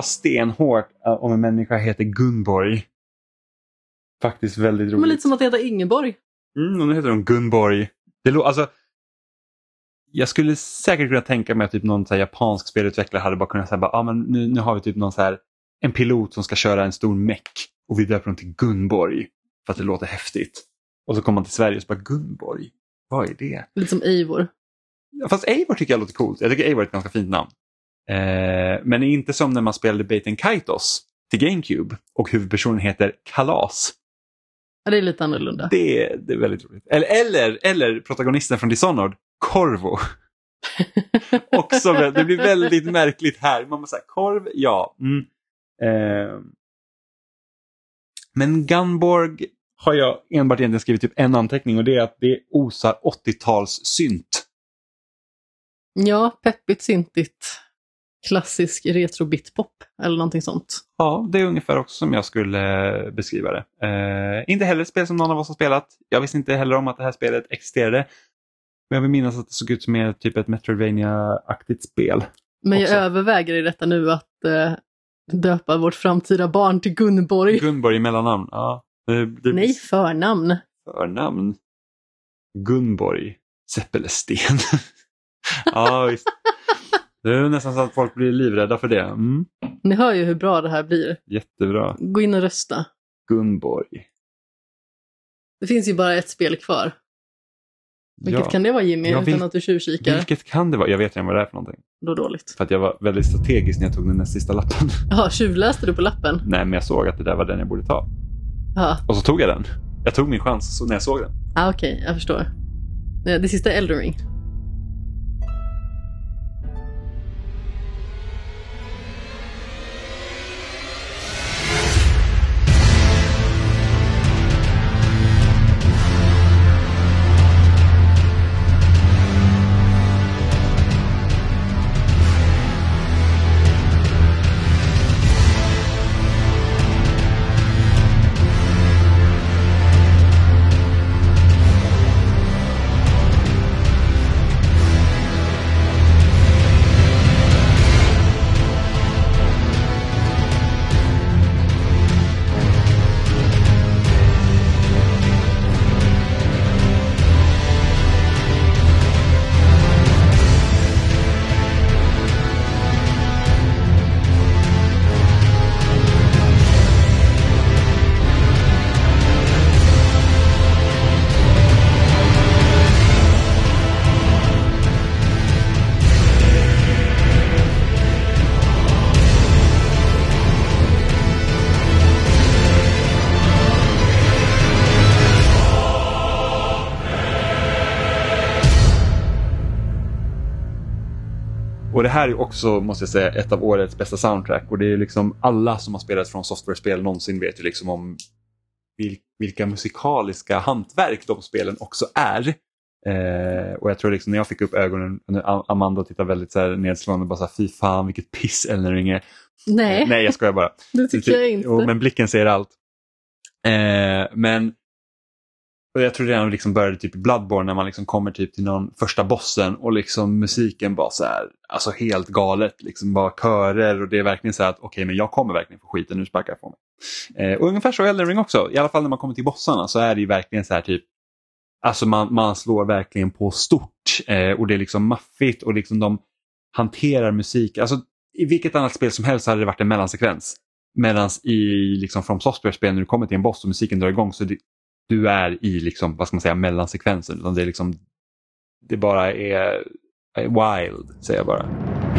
Vad 0.00 0.04
stenhårt 0.04 0.88
eh, 1.06 1.12
om 1.12 1.32
en 1.32 1.40
människa 1.40 1.76
heter 1.76 2.04
Gunborg. 2.04 2.86
Faktiskt 4.22 4.58
väldigt 4.58 4.86
Men 4.86 5.00
roligt. 5.00 5.08
lite 5.08 5.22
som 5.22 5.32
att 5.32 5.42
heta 5.42 5.58
Ingeborg. 5.58 6.16
Mm, 6.56 6.80
och 6.80 6.88
nu 6.88 6.94
heter 6.94 7.08
de 7.08 7.24
Gunborg. 7.24 7.88
Det 8.24 8.30
alltså, 8.30 8.68
jag 10.10 10.28
skulle 10.28 10.56
säkert 10.56 11.08
kunna 11.08 11.20
tänka 11.20 11.54
mig 11.54 11.64
att 11.64 11.70
typ 11.70 11.82
någon 11.82 12.06
så 12.06 12.14
här, 12.14 12.20
japansk 12.20 12.68
spelutvecklare 12.68 13.22
hade 13.22 13.36
bara 13.36 13.48
kunnat 13.48 13.68
säga 13.68 13.80
ah, 13.86 14.02
men 14.02 14.20
nu, 14.20 14.48
nu 14.48 14.60
har 14.60 14.74
vi 14.74 14.80
typ 14.80 14.96
någon 14.96 15.12
så 15.12 15.22
här, 15.22 15.38
en 15.80 15.92
pilot 15.92 16.34
som 16.34 16.44
ska 16.44 16.56
köra 16.56 16.84
en 16.84 16.92
stor 16.92 17.14
meck 17.14 17.50
och 17.88 17.98
vi 17.98 18.04
döper 18.04 18.26
dem 18.26 18.36
till 18.36 18.54
Gunborg 18.54 19.28
för 19.66 19.72
att 19.72 19.76
det 19.76 19.84
låter 19.84 20.06
häftigt. 20.06 20.62
Och 21.06 21.16
så 21.16 21.22
kommer 21.22 21.34
man 21.34 21.44
till 21.44 21.52
Sverige 21.52 21.76
och 21.76 21.82
så 21.82 21.86
bara 21.86 22.00
Gunborg, 22.04 22.70
vad 23.08 23.30
är 23.30 23.34
det? 23.34 23.64
Lite 23.74 23.90
som 23.90 24.02
Eivor. 24.02 24.48
Fast 25.30 25.44
Eivor 25.48 25.74
tycker 25.74 25.92
jag 25.92 26.00
låter 26.00 26.14
coolt. 26.14 26.40
Jag 26.40 26.50
tycker 26.50 26.64
Eivor 26.64 26.82
är 26.82 26.86
ett 26.86 26.92
ganska 26.92 27.10
fint 27.10 27.30
namn. 27.30 27.50
Eh, 28.10 28.80
men 28.84 29.02
inte 29.02 29.32
som 29.32 29.50
när 29.52 29.60
man 29.60 29.74
spelade 29.74 30.04
Baten 30.04 30.36
Kaitos 30.36 31.02
till 31.30 31.40
GameCube 31.40 31.96
och 32.14 32.30
huvudpersonen 32.30 32.78
heter 32.78 33.12
Kalas. 33.24 33.92
Ja, 34.84 34.90
det 34.90 34.98
är 34.98 35.02
lite 35.02 35.24
annorlunda. 35.24 35.68
Det, 35.70 36.04
är- 36.06 36.16
det 36.16 36.32
är 36.32 36.38
väldigt 36.38 36.64
roligt. 36.64 36.86
Eller, 36.90 37.06
eller, 37.20 37.58
eller 37.62 38.00
protagonisten 38.00 38.58
från 38.58 38.68
Dishonored, 38.68 39.12
Corvo. 39.38 39.98
Också, 41.56 41.92
det 41.92 42.24
blir 42.24 42.36
väldigt 42.36 42.84
märkligt 42.84 43.38
här. 43.38 43.66
Man 43.66 43.80
måste 43.80 43.96
säga 43.96 44.04
korv, 44.06 44.48
ja. 44.54 44.96
Mm. 45.00 45.24
Eh, 45.82 46.40
men 48.34 48.66
Gunborg 48.66 49.46
har 49.76 49.94
jag 49.94 50.18
enbart 50.30 50.60
egentligen 50.60 50.80
skrivit 50.80 51.00
typ 51.00 51.12
en 51.16 51.34
anteckning 51.34 51.78
och 51.78 51.84
det 51.84 51.96
är 51.96 52.00
att 52.00 52.16
det 52.20 52.40
osar 52.50 52.98
80-tals 53.26 53.70
synt. 53.84 54.46
Ja, 55.92 56.40
peppigt, 56.42 56.82
syntigt, 56.82 57.46
klassisk 58.28 58.86
retro 58.86 59.26
bitpop 59.26 59.72
eller 60.02 60.16
någonting 60.16 60.42
sånt. 60.42 60.80
Ja, 60.98 61.28
det 61.32 61.40
är 61.40 61.44
ungefär 61.44 61.78
också 61.78 61.94
som 61.94 62.12
jag 62.12 62.24
skulle 62.24 62.96
eh, 63.06 63.10
beskriva 63.10 63.52
det. 63.52 63.86
Eh, 63.86 64.52
inte 64.52 64.64
heller 64.64 64.82
ett 64.82 64.88
spel 64.88 65.06
som 65.06 65.16
någon 65.16 65.30
av 65.30 65.38
oss 65.38 65.48
har 65.48 65.54
spelat. 65.54 65.86
Jag 66.08 66.20
visste 66.20 66.36
inte 66.36 66.54
heller 66.54 66.76
om 66.76 66.88
att 66.88 66.96
det 66.96 67.02
här 67.02 67.12
spelet 67.12 67.46
existerade. 67.50 68.06
Men 68.90 68.96
jag 68.96 69.00
vill 69.00 69.10
minnas 69.10 69.38
att 69.38 69.46
det 69.46 69.52
såg 69.54 69.70
ut 69.70 69.82
som 69.82 69.94
ett, 69.94 70.20
typ 70.20 70.36
ett 70.36 70.46
Metroidvania-aktigt 70.46 71.82
spel. 71.82 72.24
Men 72.62 72.78
jag 72.78 72.86
Också. 72.86 72.94
överväger 72.94 73.54
i 73.54 73.62
detta 73.62 73.86
nu 73.86 74.10
att 74.10 74.44
eh, 74.44 74.72
döpa 75.32 75.76
vårt 75.76 75.94
framtida 75.94 76.48
barn 76.48 76.80
till 76.80 76.94
Gunborg. 76.94 77.58
Gunborg 77.58 77.96
i 77.96 78.00
mellannamn. 78.00 78.48
Ja, 78.50 78.84
det, 79.06 79.26
det 79.26 79.52
Nej, 79.52 79.74
förnamn. 79.74 80.56
Förnamn. 80.84 81.54
Gunborg 82.58 83.36
Zeppelesten. 83.70 84.36
ja, 85.64 86.04
visst. 86.10 86.26
Det 87.22 87.34
är 87.34 87.48
nästan 87.48 87.74
så 87.74 87.80
att 87.80 87.94
folk 87.94 88.14
blir 88.14 88.32
livrädda 88.32 88.78
för 88.78 88.88
det. 88.88 89.00
Mm. 89.00 89.44
Ni 89.82 89.94
hör 89.94 90.12
ju 90.14 90.24
hur 90.24 90.34
bra 90.34 90.60
det 90.60 90.70
här 90.70 90.82
blir. 90.82 91.16
Jättebra. 91.26 91.96
Gå 91.98 92.20
in 92.20 92.34
och 92.34 92.40
rösta. 92.40 92.84
Gunborg. 93.28 93.88
Det 95.60 95.66
finns 95.66 95.88
ju 95.88 95.94
bara 95.94 96.14
ett 96.14 96.28
spel 96.28 96.56
kvar. 96.56 96.92
Vilket 98.24 98.44
Ja. 98.44 98.50
kan 98.50 98.62
det 98.62 98.72
vara 98.72 98.82
Jimmy, 98.82 99.10
Ja, 99.10 99.22
utan 99.22 99.42
att 99.42 99.52
du 99.52 99.60
tjuvkikar? 99.60 100.16
Vilket 100.16 100.44
kan 100.44 100.70
det 100.70 100.76
vara? 100.76 100.88
Jag 100.88 100.98
vet 100.98 101.16
redan 101.16 101.26
vad 101.26 101.36
det 101.36 101.42
är 101.42 101.46
för 101.46 101.54
någonting. 101.54 101.80
Då 102.06 102.14
dåligt. 102.14 102.50
För 102.56 102.64
att 102.64 102.70
jag 102.70 102.78
var 102.78 102.98
väldigt 103.00 103.26
strategisk 103.26 103.80
när 103.80 103.86
jag 103.86 103.94
tog 103.96 104.06
den 104.08 104.16
näst 104.16 104.32
sista 104.32 104.52
lappen. 104.52 104.88
Jaha, 105.10 105.30
tjuvläste 105.30 105.86
du 105.86 105.94
på 105.94 106.00
lappen? 106.02 106.40
Nej, 106.46 106.64
men 106.64 106.72
jag 106.72 106.84
såg 106.84 107.08
att 107.08 107.18
det 107.18 107.24
där 107.24 107.36
var 107.36 107.44
den 107.44 107.58
jag 107.58 107.68
borde 107.68 107.86
ta. 107.86 108.06
Ja, 108.76 108.98
Och 109.08 109.16
så 109.16 109.22
tog 109.22 109.40
jag 109.40 109.48
den. 109.48 109.64
Jag 110.04 110.14
tog 110.14 110.28
min 110.28 110.40
chans 110.40 110.82
när 110.86 110.94
jag 110.94 111.02
såg 111.02 111.20
den. 111.20 111.30
ah, 111.54 111.70
okej, 111.70 112.02
jag 112.06 112.14
förstår. 112.14 112.46
Det, 113.24 113.38
det 113.38 113.48
sista 113.48 113.72
är 113.72 113.78
Elden 113.78 113.98
Ring. 113.98 114.16
Här 192.20 192.28
är 192.28 192.40
också, 192.40 192.80
måste 192.80 193.02
jag 193.02 193.08
säga, 193.08 193.28
ett 193.28 193.52
av 193.52 193.64
årets 193.64 193.98
bästa 193.98 194.16
soundtrack. 194.16 194.70
Och 194.70 194.78
det 194.78 194.92
är 194.92 194.96
liksom 194.96 195.36
alla 195.40 195.78
som 195.78 195.94
har 195.94 195.98
spelat 195.98 196.28
från 196.28 196.44
software-spel 196.44 197.02
någonsin 197.02 197.40
vet 197.40 197.60
ju 197.60 197.64
liksom 197.64 197.88
om 197.88 198.16
vil- 199.02 199.18
vilka 199.38 199.66
musikaliska 199.66 200.58
hantverk 200.58 201.26
de 201.26 201.42
spelen 201.42 201.76
också 201.80 202.06
är. 202.14 202.48
Eh, 203.06 203.74
och 203.74 203.90
jag 203.90 203.98
tror 203.98 204.10
liksom 204.10 204.30
när 204.30 204.38
jag 204.38 204.46
fick 204.46 204.60
upp 204.60 204.74
ögonen, 204.74 205.20
Amanda 205.68 206.04
tittade 206.04 206.28
väldigt 206.28 206.52
så 206.52 206.60
här 206.60 206.76
nedslående 206.76 207.22
och 207.24 207.28
bara 207.28 207.36
så 207.36 207.44
här, 207.44 207.52
fy 207.56 207.68
fan 207.68 208.06
vilket 208.06 208.30
piss 208.30 208.66
Elden 208.66 209.06
är. 209.06 209.24
Nej, 209.66 210.06
Nej, 210.08 210.24
jag 210.24 210.34
skojar 210.34 210.52
bara. 210.52 210.70
det 210.92 211.08
tycker 211.08 211.32
jag 211.32 211.50
inte. 211.50 211.68
Men 211.68 211.98
blicken 211.98 212.28
säger 212.28 212.46
allt. 212.46 212.68
Eh, 213.66 214.28
men 214.34 214.72
och 215.94 216.00
jag 216.00 216.14
tror 216.14 216.26
redan 216.26 216.50
liksom 216.50 216.74
började 216.74 216.96
typ 216.96 217.14
i 217.14 217.18
Bloodborne 217.18 217.66
när 217.66 217.74
man 217.74 217.86
liksom 217.86 218.06
kommer 218.06 218.30
typ 218.30 218.54
till 218.54 218.64
någon 218.64 218.90
första 218.98 219.24
bossen 219.24 219.76
och 219.76 219.92
liksom 219.92 220.38
musiken 220.38 220.94
bara 220.94 221.10
så 221.10 221.24
här, 221.24 221.44
alltså 221.68 221.90
helt 221.90 222.28
galet, 222.28 222.82
liksom 222.82 223.12
bara 223.14 223.30
körer 223.30 224.02
och 224.02 224.08
det 224.08 224.18
är 224.18 224.22
verkligen 224.22 224.54
så 224.54 224.62
här 224.62 224.70
att 224.70 224.78
okej 224.80 225.04
men 225.04 225.16
jag 225.16 225.30
kommer 225.30 225.54
verkligen 225.54 225.80
få 225.80 225.86
skiten, 225.86 226.18
nu 226.18 226.26
sparkar 226.26 226.52
jag 226.52 226.60
på 226.60 226.70
mig. 226.70 226.78
Eh, 227.52 227.58
och 227.60 227.68
ungefär 227.68 227.92
så 227.92 228.02
är 228.02 228.06
Elden 228.06 228.26
Ring 228.26 228.38
också, 228.38 228.70
i 228.72 228.78
alla 228.78 228.88
fall 228.88 229.02
när 229.02 229.08
man 229.08 229.18
kommer 229.18 229.34
till 229.34 229.44
bossarna 229.44 229.88
så 229.88 229.98
är 229.98 230.14
det 230.14 230.20
ju 230.20 230.26
verkligen 230.26 230.64
så 230.64 230.74
här 230.74 230.80
typ 230.80 231.04
Alltså 231.82 232.06
man, 232.06 232.34
man 232.34 232.56
slår 232.56 232.84
verkligen 232.84 233.30
på 233.30 233.50
stort 233.50 234.20
eh, 234.26 234.50
och 234.50 234.66
det 234.66 234.74
är 234.74 234.78
liksom 234.78 235.06
maffigt 235.06 235.62
och 235.62 235.74
liksom 235.74 235.98
de 235.98 236.18
hanterar 236.76 237.32
musik. 237.32 237.78
Alltså 237.78 238.00
i 238.38 238.44
vilket 238.44 238.74
annat 238.74 238.94
spel 238.94 239.10
som 239.10 239.24
helst 239.24 239.46
hade 239.46 239.60
det 239.60 239.66
varit 239.66 239.80
en 239.80 239.88
mellansekvens. 239.88 240.56
Medan 240.94 241.30
i 241.42 241.56
liksom 241.96 242.22
From 242.22 242.40
Software-spel 242.40 242.94
när 242.94 243.00
du 243.00 243.06
kommer 243.06 243.26
till 243.26 243.34
en 243.34 243.42
boss 243.42 243.64
och 243.64 243.68
musiken 243.68 243.98
drar 243.98 244.08
igång 244.08 244.32
så 244.32 244.44
det, 244.44 244.56
du 245.10 245.28
är 245.28 245.58
i 245.64 245.80
liksom, 245.80 246.16
vad 246.16 246.28
ska 246.28 246.36
man 246.36 246.40
säga, 246.40 246.54
mellansekvensen. 246.54 247.38
Utan 247.38 247.54
det 247.54 247.62
är 247.62 247.66
liksom, 247.66 247.94
det 248.88 248.96
bara 248.96 249.32
är, 249.32 249.84
är 250.36 250.42
wild, 250.42 251.24
säger 251.24 251.40
jag 251.40 251.46
bara. 251.46 252.09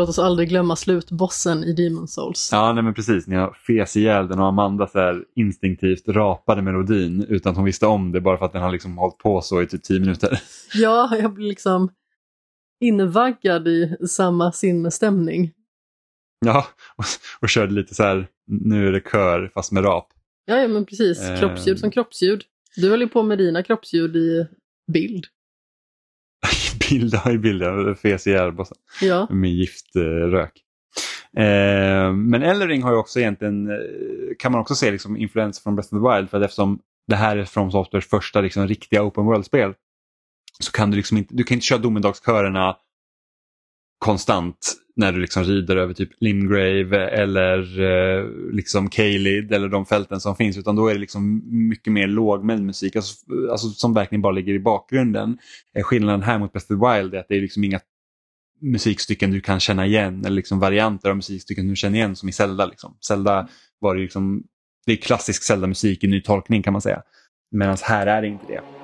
Låt 0.00 0.08
oss 0.08 0.18
aldrig 0.18 0.48
glömma 0.48 0.76
slutbossen 0.76 1.64
i 1.64 1.72
Demon 1.72 2.08
Souls. 2.08 2.48
Ja, 2.52 2.72
nej 2.72 2.84
men 2.84 2.94
precis. 2.94 3.26
När 3.26 3.36
jag 3.36 3.56
fes 3.56 3.96
ihjäl 3.96 4.28
den 4.28 4.38
och 4.38 4.46
Amanda 4.46 4.86
så 4.86 4.98
här 4.98 5.24
instinktivt 5.36 6.08
rapade 6.08 6.62
melodin 6.62 7.26
utan 7.28 7.50
att 7.50 7.56
hon 7.56 7.64
visste 7.64 7.86
om 7.86 8.12
det 8.12 8.20
bara 8.20 8.38
för 8.38 8.44
att 8.46 8.52
den 8.52 8.62
har 8.62 8.72
liksom 8.72 8.98
hållit 8.98 9.18
på 9.18 9.40
så 9.40 9.62
i 9.62 9.66
typ 9.66 9.82
tio 9.82 10.00
minuter. 10.00 10.42
Ja, 10.74 11.16
jag 11.16 11.34
blir 11.34 11.48
liksom 11.48 11.90
invaggad 12.80 13.68
i 13.68 13.96
samma 14.08 14.52
sinnesstämning. 14.52 15.52
Ja, 16.46 16.66
och, 16.96 17.04
och 17.40 17.48
körde 17.48 17.72
lite 17.72 17.94
så 17.94 18.02
här, 18.02 18.28
nu 18.46 18.88
är 18.88 18.92
det 18.92 19.02
kör 19.12 19.50
fast 19.54 19.72
med 19.72 19.84
rap. 19.84 20.08
Ja, 20.44 20.56
ja 20.56 20.68
men 20.68 20.86
precis. 20.86 21.20
Eh. 21.20 21.38
Kroppsljud 21.38 21.78
som 21.78 21.90
kroppsljud. 21.90 22.42
Du 22.76 22.90
höll 22.90 23.00
ju 23.00 23.08
på 23.08 23.22
med 23.22 23.38
dina 23.38 23.62
kroppsljud 23.62 24.16
i 24.16 24.46
bild. 24.92 25.26
bild, 26.90 27.14
ja, 27.14 27.30
i 27.32 27.38
bild, 27.38 27.62
jag 27.62 27.98
fes 27.98 28.26
ihjäl 28.26 28.52
bossen. 28.52 28.76
Ja, 29.00 29.26
med 29.30 29.50
giftrök. 29.50 30.52
Eh, 31.36 32.12
men 32.12 32.42
Eldering 32.42 32.82
har 32.82 32.92
ju 32.92 32.98
också 32.98 33.20
egentligen, 33.20 33.70
eh, 33.70 33.76
kan 34.38 34.52
man 34.52 34.60
också 34.60 34.74
se 34.74 34.90
liksom 34.90 35.16
influens 35.16 35.62
från 35.62 35.76
Breath 35.76 35.94
of 35.94 36.02
the 36.02 36.16
Wild 36.16 36.30
för 36.30 36.38
att 36.38 36.44
eftersom 36.44 36.78
det 37.06 37.16
här 37.16 37.36
är 37.36 37.44
From 37.44 37.70
Softwares 37.70 38.06
första 38.06 38.40
liksom, 38.40 38.68
riktiga 38.68 39.02
open 39.02 39.24
world-spel 39.24 39.74
så 40.60 40.72
kan 40.72 40.90
du 40.90 40.96
liksom 40.96 41.16
inte, 41.16 41.34
du 41.34 41.44
kan 41.44 41.54
inte 41.54 41.66
köra 41.66 41.78
domedagskörerna 41.78 42.76
konstant 44.00 44.74
när 44.96 45.12
du 45.12 45.20
liksom 45.20 45.44
rider 45.44 45.76
över 45.76 45.94
typ 45.94 46.10
Limgrave 46.20 47.08
eller 47.08 47.80
eh, 47.80 48.26
liksom 48.52 48.90
Caelid 48.90 49.52
eller 49.52 49.68
de 49.68 49.86
fälten 49.86 50.20
som 50.20 50.36
finns 50.36 50.58
utan 50.58 50.76
då 50.76 50.88
är 50.88 50.94
det 50.94 51.00
liksom 51.00 51.42
mycket 51.68 51.92
mer 51.92 52.06
lågmäld 52.06 52.62
musik 52.62 52.96
alltså, 52.96 53.14
alltså, 53.50 53.68
som 53.68 53.94
verkligen 53.94 54.22
bara 54.22 54.32
ligger 54.32 54.54
i 54.54 54.60
bakgrunden. 54.60 55.38
Eh, 55.74 55.82
skillnaden 55.82 56.22
här 56.22 56.38
mot 56.38 56.52
Breath 56.52 56.72
of 56.72 56.80
the 56.80 56.98
Wild 56.98 57.14
är 57.14 57.18
att 57.18 57.28
det 57.28 57.36
är 57.36 57.40
liksom 57.40 57.64
inga 57.64 57.80
musikstycken 58.60 59.30
du 59.30 59.40
kan 59.40 59.60
känna 59.60 59.86
igen 59.86 60.24
eller 60.24 60.36
liksom 60.36 60.58
varianter 60.58 61.10
av 61.10 61.16
musikstycken 61.16 61.68
du 61.68 61.76
känner 61.76 61.98
igen 61.98 62.16
som 62.16 62.28
i 62.28 62.32
Zelda. 62.32 62.66
Liksom. 62.66 62.96
Zelda 63.06 63.48
var 63.78 63.94
det 63.94 64.02
liksom, 64.02 64.42
det 64.86 64.92
är 64.92 64.96
klassisk 64.96 65.42
Zelda-musik 65.42 66.04
i 66.04 66.06
ny 66.06 66.20
tolkning 66.20 66.62
kan 66.62 66.72
man 66.72 66.82
säga. 66.82 67.02
Medan 67.50 67.76
här 67.82 68.06
är 68.06 68.22
det 68.22 68.28
inte 68.28 68.46
det. 68.46 68.79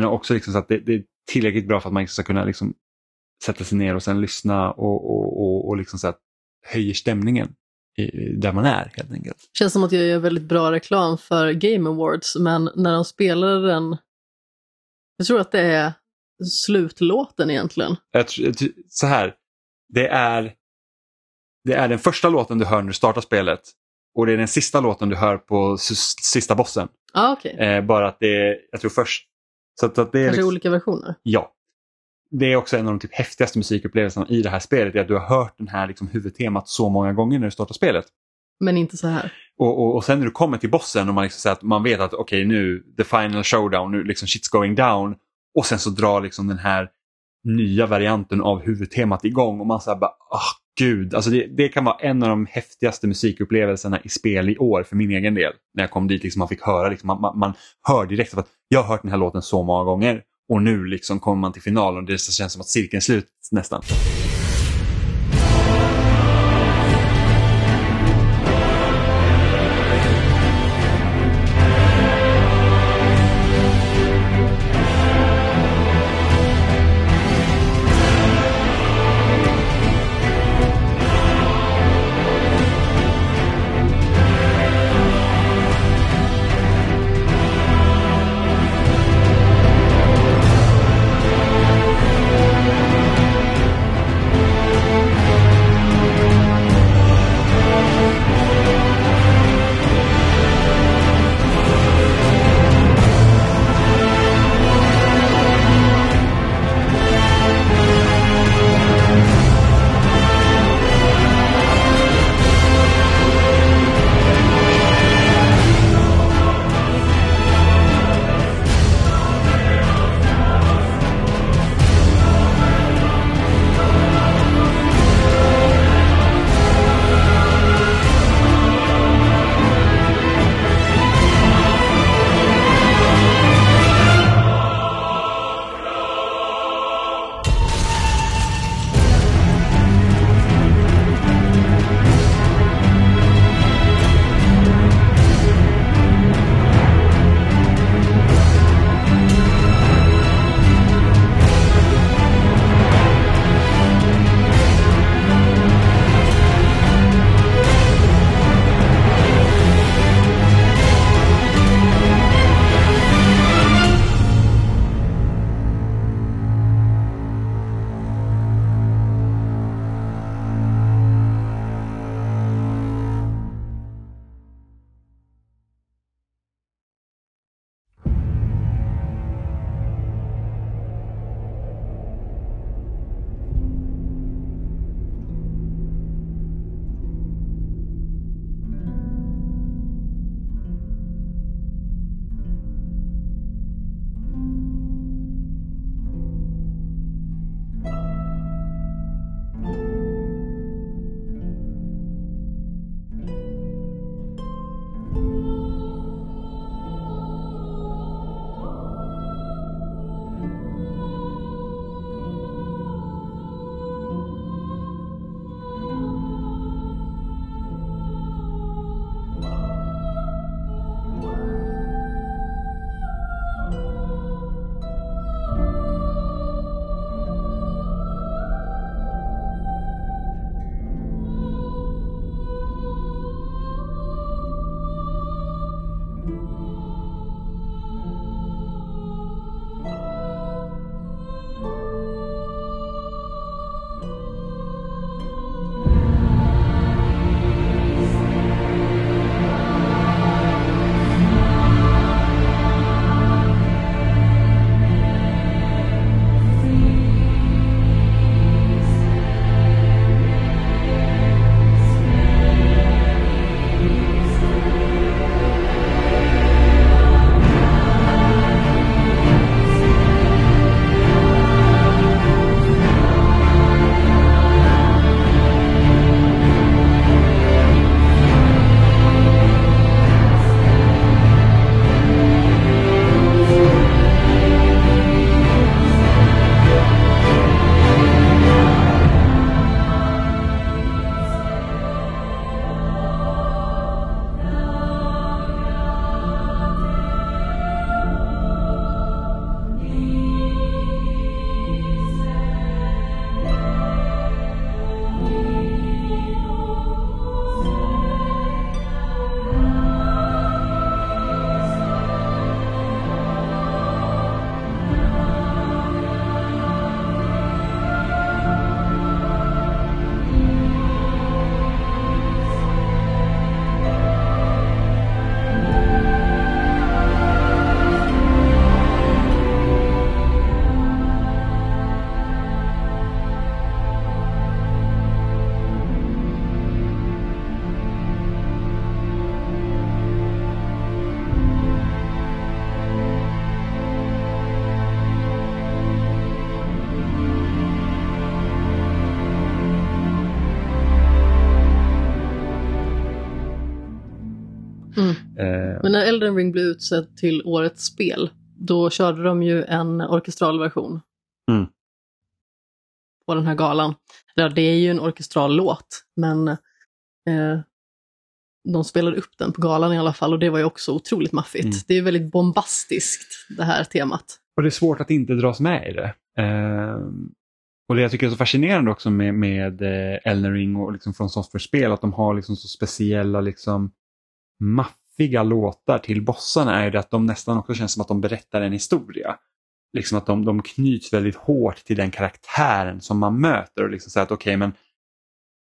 Men 0.00 0.04
också 0.04 0.34
liksom 0.34 0.52
så 0.52 0.58
att 0.58 0.68
det, 0.68 0.78
det, 0.78 0.94
är 0.94 1.04
tillräckligt 1.32 1.68
bra 1.68 1.80
för 1.80 1.88
att 1.88 1.92
man 1.92 2.08
ska 2.08 2.22
kunna 2.22 2.44
liksom 2.44 2.74
sätta 3.44 3.64
sig 3.64 3.78
ner 3.78 3.94
och 3.94 4.02
sen 4.02 4.20
lyssna 4.20 4.70
och, 4.70 5.10
och, 5.10 5.42
och, 5.42 5.68
och 5.68 5.76
liksom 5.76 5.98
så 5.98 6.08
att 6.08 6.20
höjer 6.66 6.94
stämningen 6.94 7.54
där 8.36 8.52
man 8.52 8.64
är 8.64 8.92
helt 8.96 9.12
enkelt. 9.12 9.36
Känns 9.58 9.72
som 9.72 9.84
att 9.84 9.92
jag 9.92 10.04
gör 10.04 10.18
väldigt 10.18 10.44
bra 10.44 10.72
reklam 10.72 11.18
för 11.18 11.52
Game 11.52 11.90
Awards, 11.90 12.36
men 12.36 12.70
när 12.76 12.92
de 12.92 13.04
spelade 13.04 13.66
den, 13.66 13.96
jag 15.16 15.26
tror 15.26 15.40
att 15.40 15.52
det 15.52 15.60
är 15.60 15.92
slutlåten 16.50 17.50
egentligen. 17.50 17.96
Jag 18.10 18.26
så 18.88 19.06
här, 19.06 19.34
det 19.88 20.08
är, 20.08 20.54
det 21.64 21.72
är 21.72 21.88
den 21.88 21.98
första 21.98 22.28
låten 22.28 22.58
du 22.58 22.64
hör 22.64 22.82
när 22.82 22.88
du 22.88 22.94
startar 22.94 23.20
spelet 23.20 23.60
och 24.14 24.26
det 24.26 24.32
är 24.32 24.36
den 24.36 24.48
sista 24.48 24.80
låten 24.80 25.08
du 25.08 25.16
hör 25.16 25.38
på 25.38 25.76
sista 25.78 26.54
bossen. 26.54 26.88
Ja, 27.12 27.36
okej. 27.38 27.56
Eh, 27.58 27.84
bara 27.84 28.08
att 28.08 28.16
det 28.20 28.36
är, 28.36 28.56
jag 28.70 28.80
tror 28.80 28.90
först, 28.90 29.28
så 29.80 29.86
att, 29.86 29.98
att 29.98 30.12
det 30.12 30.20
är 30.20 30.24
Kanske 30.24 30.36
liksom, 30.36 30.48
olika 30.48 30.70
versioner. 30.70 31.14
Ja. 31.22 31.52
det 32.30 32.52
är 32.52 32.56
också 32.56 32.76
en 32.76 32.86
av 32.86 32.92
de 32.92 32.98
typ 32.98 33.14
häftigaste 33.14 33.58
musikupplevelserna 33.58 34.26
i 34.28 34.42
det 34.42 34.50
här 34.50 34.60
spelet, 34.60 34.94
är 34.94 35.00
att 35.00 35.08
du 35.08 35.14
har 35.14 35.26
hört 35.26 35.54
den 35.58 35.68
här 35.68 35.86
liksom 35.86 36.08
huvudtemat 36.08 36.68
så 36.68 36.88
många 36.88 37.12
gånger 37.12 37.38
när 37.38 37.46
du 37.46 37.50
startar 37.50 37.74
spelet. 37.74 38.06
Men 38.60 38.76
inte 38.76 38.96
så 38.96 39.08
här. 39.08 39.32
Och, 39.58 39.82
och, 39.82 39.94
och 39.94 40.04
sen 40.04 40.18
när 40.18 40.26
du 40.26 40.32
kommer 40.32 40.58
till 40.58 40.70
bossen 40.70 41.08
och 41.08 41.14
man, 41.14 41.24
liksom 41.24 41.40
säger 41.40 41.56
att 41.56 41.62
man 41.62 41.82
vet 41.82 42.00
att 42.00 42.14
okej 42.14 42.44
nu, 42.44 42.84
the 42.96 43.04
final 43.04 43.44
showdown, 43.44 43.92
nu 43.92 44.04
liksom 44.04 44.26
shit's 44.26 44.50
going 44.50 44.74
down. 44.74 45.16
Och 45.54 45.66
sen 45.66 45.78
så 45.78 45.90
drar 45.90 46.20
liksom 46.20 46.48
den 46.48 46.58
här 46.58 46.90
nya 47.44 47.86
varianten 47.86 48.40
av 48.40 48.60
huvudtemat 48.60 49.24
igång 49.24 49.60
och 49.60 49.66
man 49.66 49.80
säger 49.80 49.98
bara, 49.98 50.10
ah 50.10 50.63
gud, 50.78 51.14
alltså 51.14 51.30
det, 51.30 51.46
det 51.46 51.68
kan 51.68 51.84
vara 51.84 51.96
en 52.00 52.22
av 52.22 52.28
de 52.28 52.46
häftigaste 52.46 53.06
musikupplevelserna 53.06 54.00
i 54.04 54.08
spel 54.08 54.48
i 54.48 54.58
år 54.58 54.82
för 54.82 54.96
min 54.96 55.10
egen 55.10 55.34
del. 55.34 55.52
När 55.74 55.82
jag 55.82 55.90
kom 55.90 56.08
dit, 56.08 56.22
liksom, 56.22 56.38
man 56.38 56.48
fick 56.48 56.62
höra, 56.62 56.88
liksom, 56.88 57.06
man, 57.06 57.20
man, 57.20 57.38
man 57.38 57.52
hör 57.82 58.06
direkt 58.06 58.34
att 58.34 58.48
jag 58.68 58.82
har 58.82 58.88
hört 58.88 59.02
den 59.02 59.10
här 59.10 59.18
låten 59.18 59.42
så 59.42 59.62
många 59.62 59.84
gånger 59.84 60.22
och 60.48 60.62
nu 60.62 60.84
liksom 60.84 61.20
kommer 61.20 61.40
man 61.40 61.52
till 61.52 61.62
finalen 61.62 61.98
och 61.98 62.04
det 62.04 62.18
känns 62.20 62.52
som 62.52 62.60
att 62.60 62.68
cirkeln 62.68 62.96
är 62.96 63.00
slut 63.00 63.28
nästan. 63.50 63.82
Elden 356.14 356.36
Ring 356.36 356.52
blev 356.52 356.64
utsedd 356.64 357.16
till 357.16 357.42
årets 357.44 357.84
spel, 357.84 358.30
då 358.56 358.90
körde 358.90 359.22
de 359.22 359.42
ju 359.42 359.64
en 359.64 360.00
orkestral 360.00 360.58
version. 360.58 361.00
Mm. 361.50 361.66
På 363.26 363.34
den 363.34 363.46
här 363.46 363.54
galan. 363.54 363.94
Ja, 364.34 364.48
det 364.48 364.62
är 364.62 364.74
ju 364.74 364.90
en 364.90 365.00
orkestral 365.00 365.56
låt, 365.56 366.04
men 366.16 366.48
eh, 366.48 367.60
de 368.72 368.84
spelade 368.84 369.16
upp 369.16 369.38
den 369.38 369.52
på 369.52 369.60
galan 369.60 369.92
i 369.92 369.98
alla 369.98 370.12
fall 370.12 370.32
och 370.32 370.38
det 370.38 370.50
var 370.50 370.58
ju 370.58 370.64
också 370.64 370.92
otroligt 370.92 371.32
maffigt. 371.32 371.64
Mm. 371.64 371.76
Det 371.88 371.98
är 371.98 372.02
väldigt 372.02 372.30
bombastiskt, 372.32 373.56
det 373.56 373.64
här 373.64 373.84
temat. 373.84 374.24
Och 374.56 374.62
det 374.62 374.68
är 374.68 374.70
svårt 374.70 375.00
att 375.00 375.10
inte 375.10 375.34
dras 375.34 375.60
med 375.60 375.90
i 375.90 375.92
det. 375.92 376.14
Ehm, 376.42 377.32
och 377.88 377.94
det 377.94 378.02
jag 378.02 378.10
tycker 378.10 378.26
är 378.26 378.30
så 378.30 378.36
fascinerande 378.36 378.90
också 378.90 379.10
med, 379.10 379.34
med 379.34 379.82
eh, 379.82 380.18
Elden 380.24 380.52
Ring 380.52 380.76
och 380.76 380.92
liksom 380.92 381.14
från 381.14 381.30
software-spel 381.30 381.92
att 381.92 382.00
de 382.00 382.12
har 382.12 382.34
liksom 382.34 382.56
så 382.56 382.68
speciella 382.68 383.40
liksom 383.40 383.92
maffiga 385.14 385.42
låtar 385.42 385.98
till 385.98 386.22
bossarna 386.22 386.80
är 386.80 386.84
ju 386.84 386.90
det 386.90 386.98
att 386.98 387.10
de 387.10 387.26
nästan 387.26 387.58
också 387.58 387.74
känns 387.74 387.92
som 387.92 388.02
att 388.02 388.08
de 388.08 388.20
berättar 388.20 388.60
en 388.62 388.72
historia. 388.72 389.36
Liksom 389.92 390.18
att 390.18 390.26
de, 390.26 390.44
de 390.44 390.62
knyts 390.62 391.12
väldigt 391.12 391.36
hårt 391.36 391.84
till 391.84 391.96
den 391.96 392.10
karaktären 392.10 393.00
som 393.00 393.18
man 393.18 393.40
möter 393.40 393.82
och 393.82 393.90
liksom 393.90 394.10
säger 394.10 394.24
att 394.24 394.32
okej 394.32 394.56
men 394.56 394.72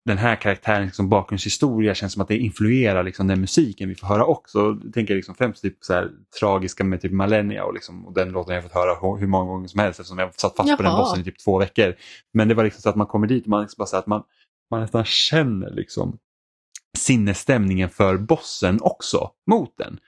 den 0.05 0.17
här 0.17 0.35
karaktärens 0.35 0.87
liksom 0.87 1.09
bakgrundshistoria 1.09 1.95
känns 1.95 2.13
som 2.13 2.21
att 2.21 2.27
det 2.27 2.37
influerar 2.37 3.03
liksom 3.03 3.27
den 3.27 3.41
musiken 3.41 3.89
vi 3.89 3.95
får 3.95 4.07
höra 4.07 4.25
också. 4.25 4.77
Jag 4.83 4.93
tänker 4.93 5.15
liksom 5.15 5.35
främst 5.35 5.61
typ 5.61 5.77
så 5.81 5.93
här, 5.93 6.11
tragiska 6.39 6.83
med 6.83 7.01
typ 7.01 7.11
Malenia 7.11 7.63
och, 7.63 7.73
liksom, 7.73 8.05
och 8.05 8.13
den 8.13 8.29
låten 8.29 8.55
jag 8.55 8.63
fått 8.63 8.73
höra 8.73 9.17
hur- 9.17 9.27
många 9.27 9.45
gånger 9.45 9.67
som 9.67 9.79
helst 9.79 9.99
eftersom 9.99 10.19
jag 10.19 10.35
satt 10.35 10.55
fast 10.55 10.77
på 10.77 10.83
den 10.83 10.91
Jaha. 10.91 11.01
bossen 11.01 11.21
i 11.21 11.23
typ 11.23 11.39
två 11.39 11.59
veckor. 11.59 11.95
Men 12.33 12.47
det 12.47 12.53
var 12.53 12.63
liksom 12.63 12.81
så 12.81 12.89
att 12.89 12.95
man 12.95 13.07
kommer 13.07 13.27
dit 13.27 13.43
och 13.43 13.49
man, 13.49 13.61
liksom 13.61 13.81
bara 13.81 13.85
så 13.85 13.95
här 13.95 14.01
att 14.01 14.07
man, 14.07 14.23
man 14.71 14.81
nästan 14.81 15.05
känner 15.05 15.69
liksom 15.71 16.17
sinnesstämningen 16.97 17.89
för 17.89 18.17
bossen 18.17 18.79
också 18.81 19.29
mot 19.51 19.77
den. 19.77 19.99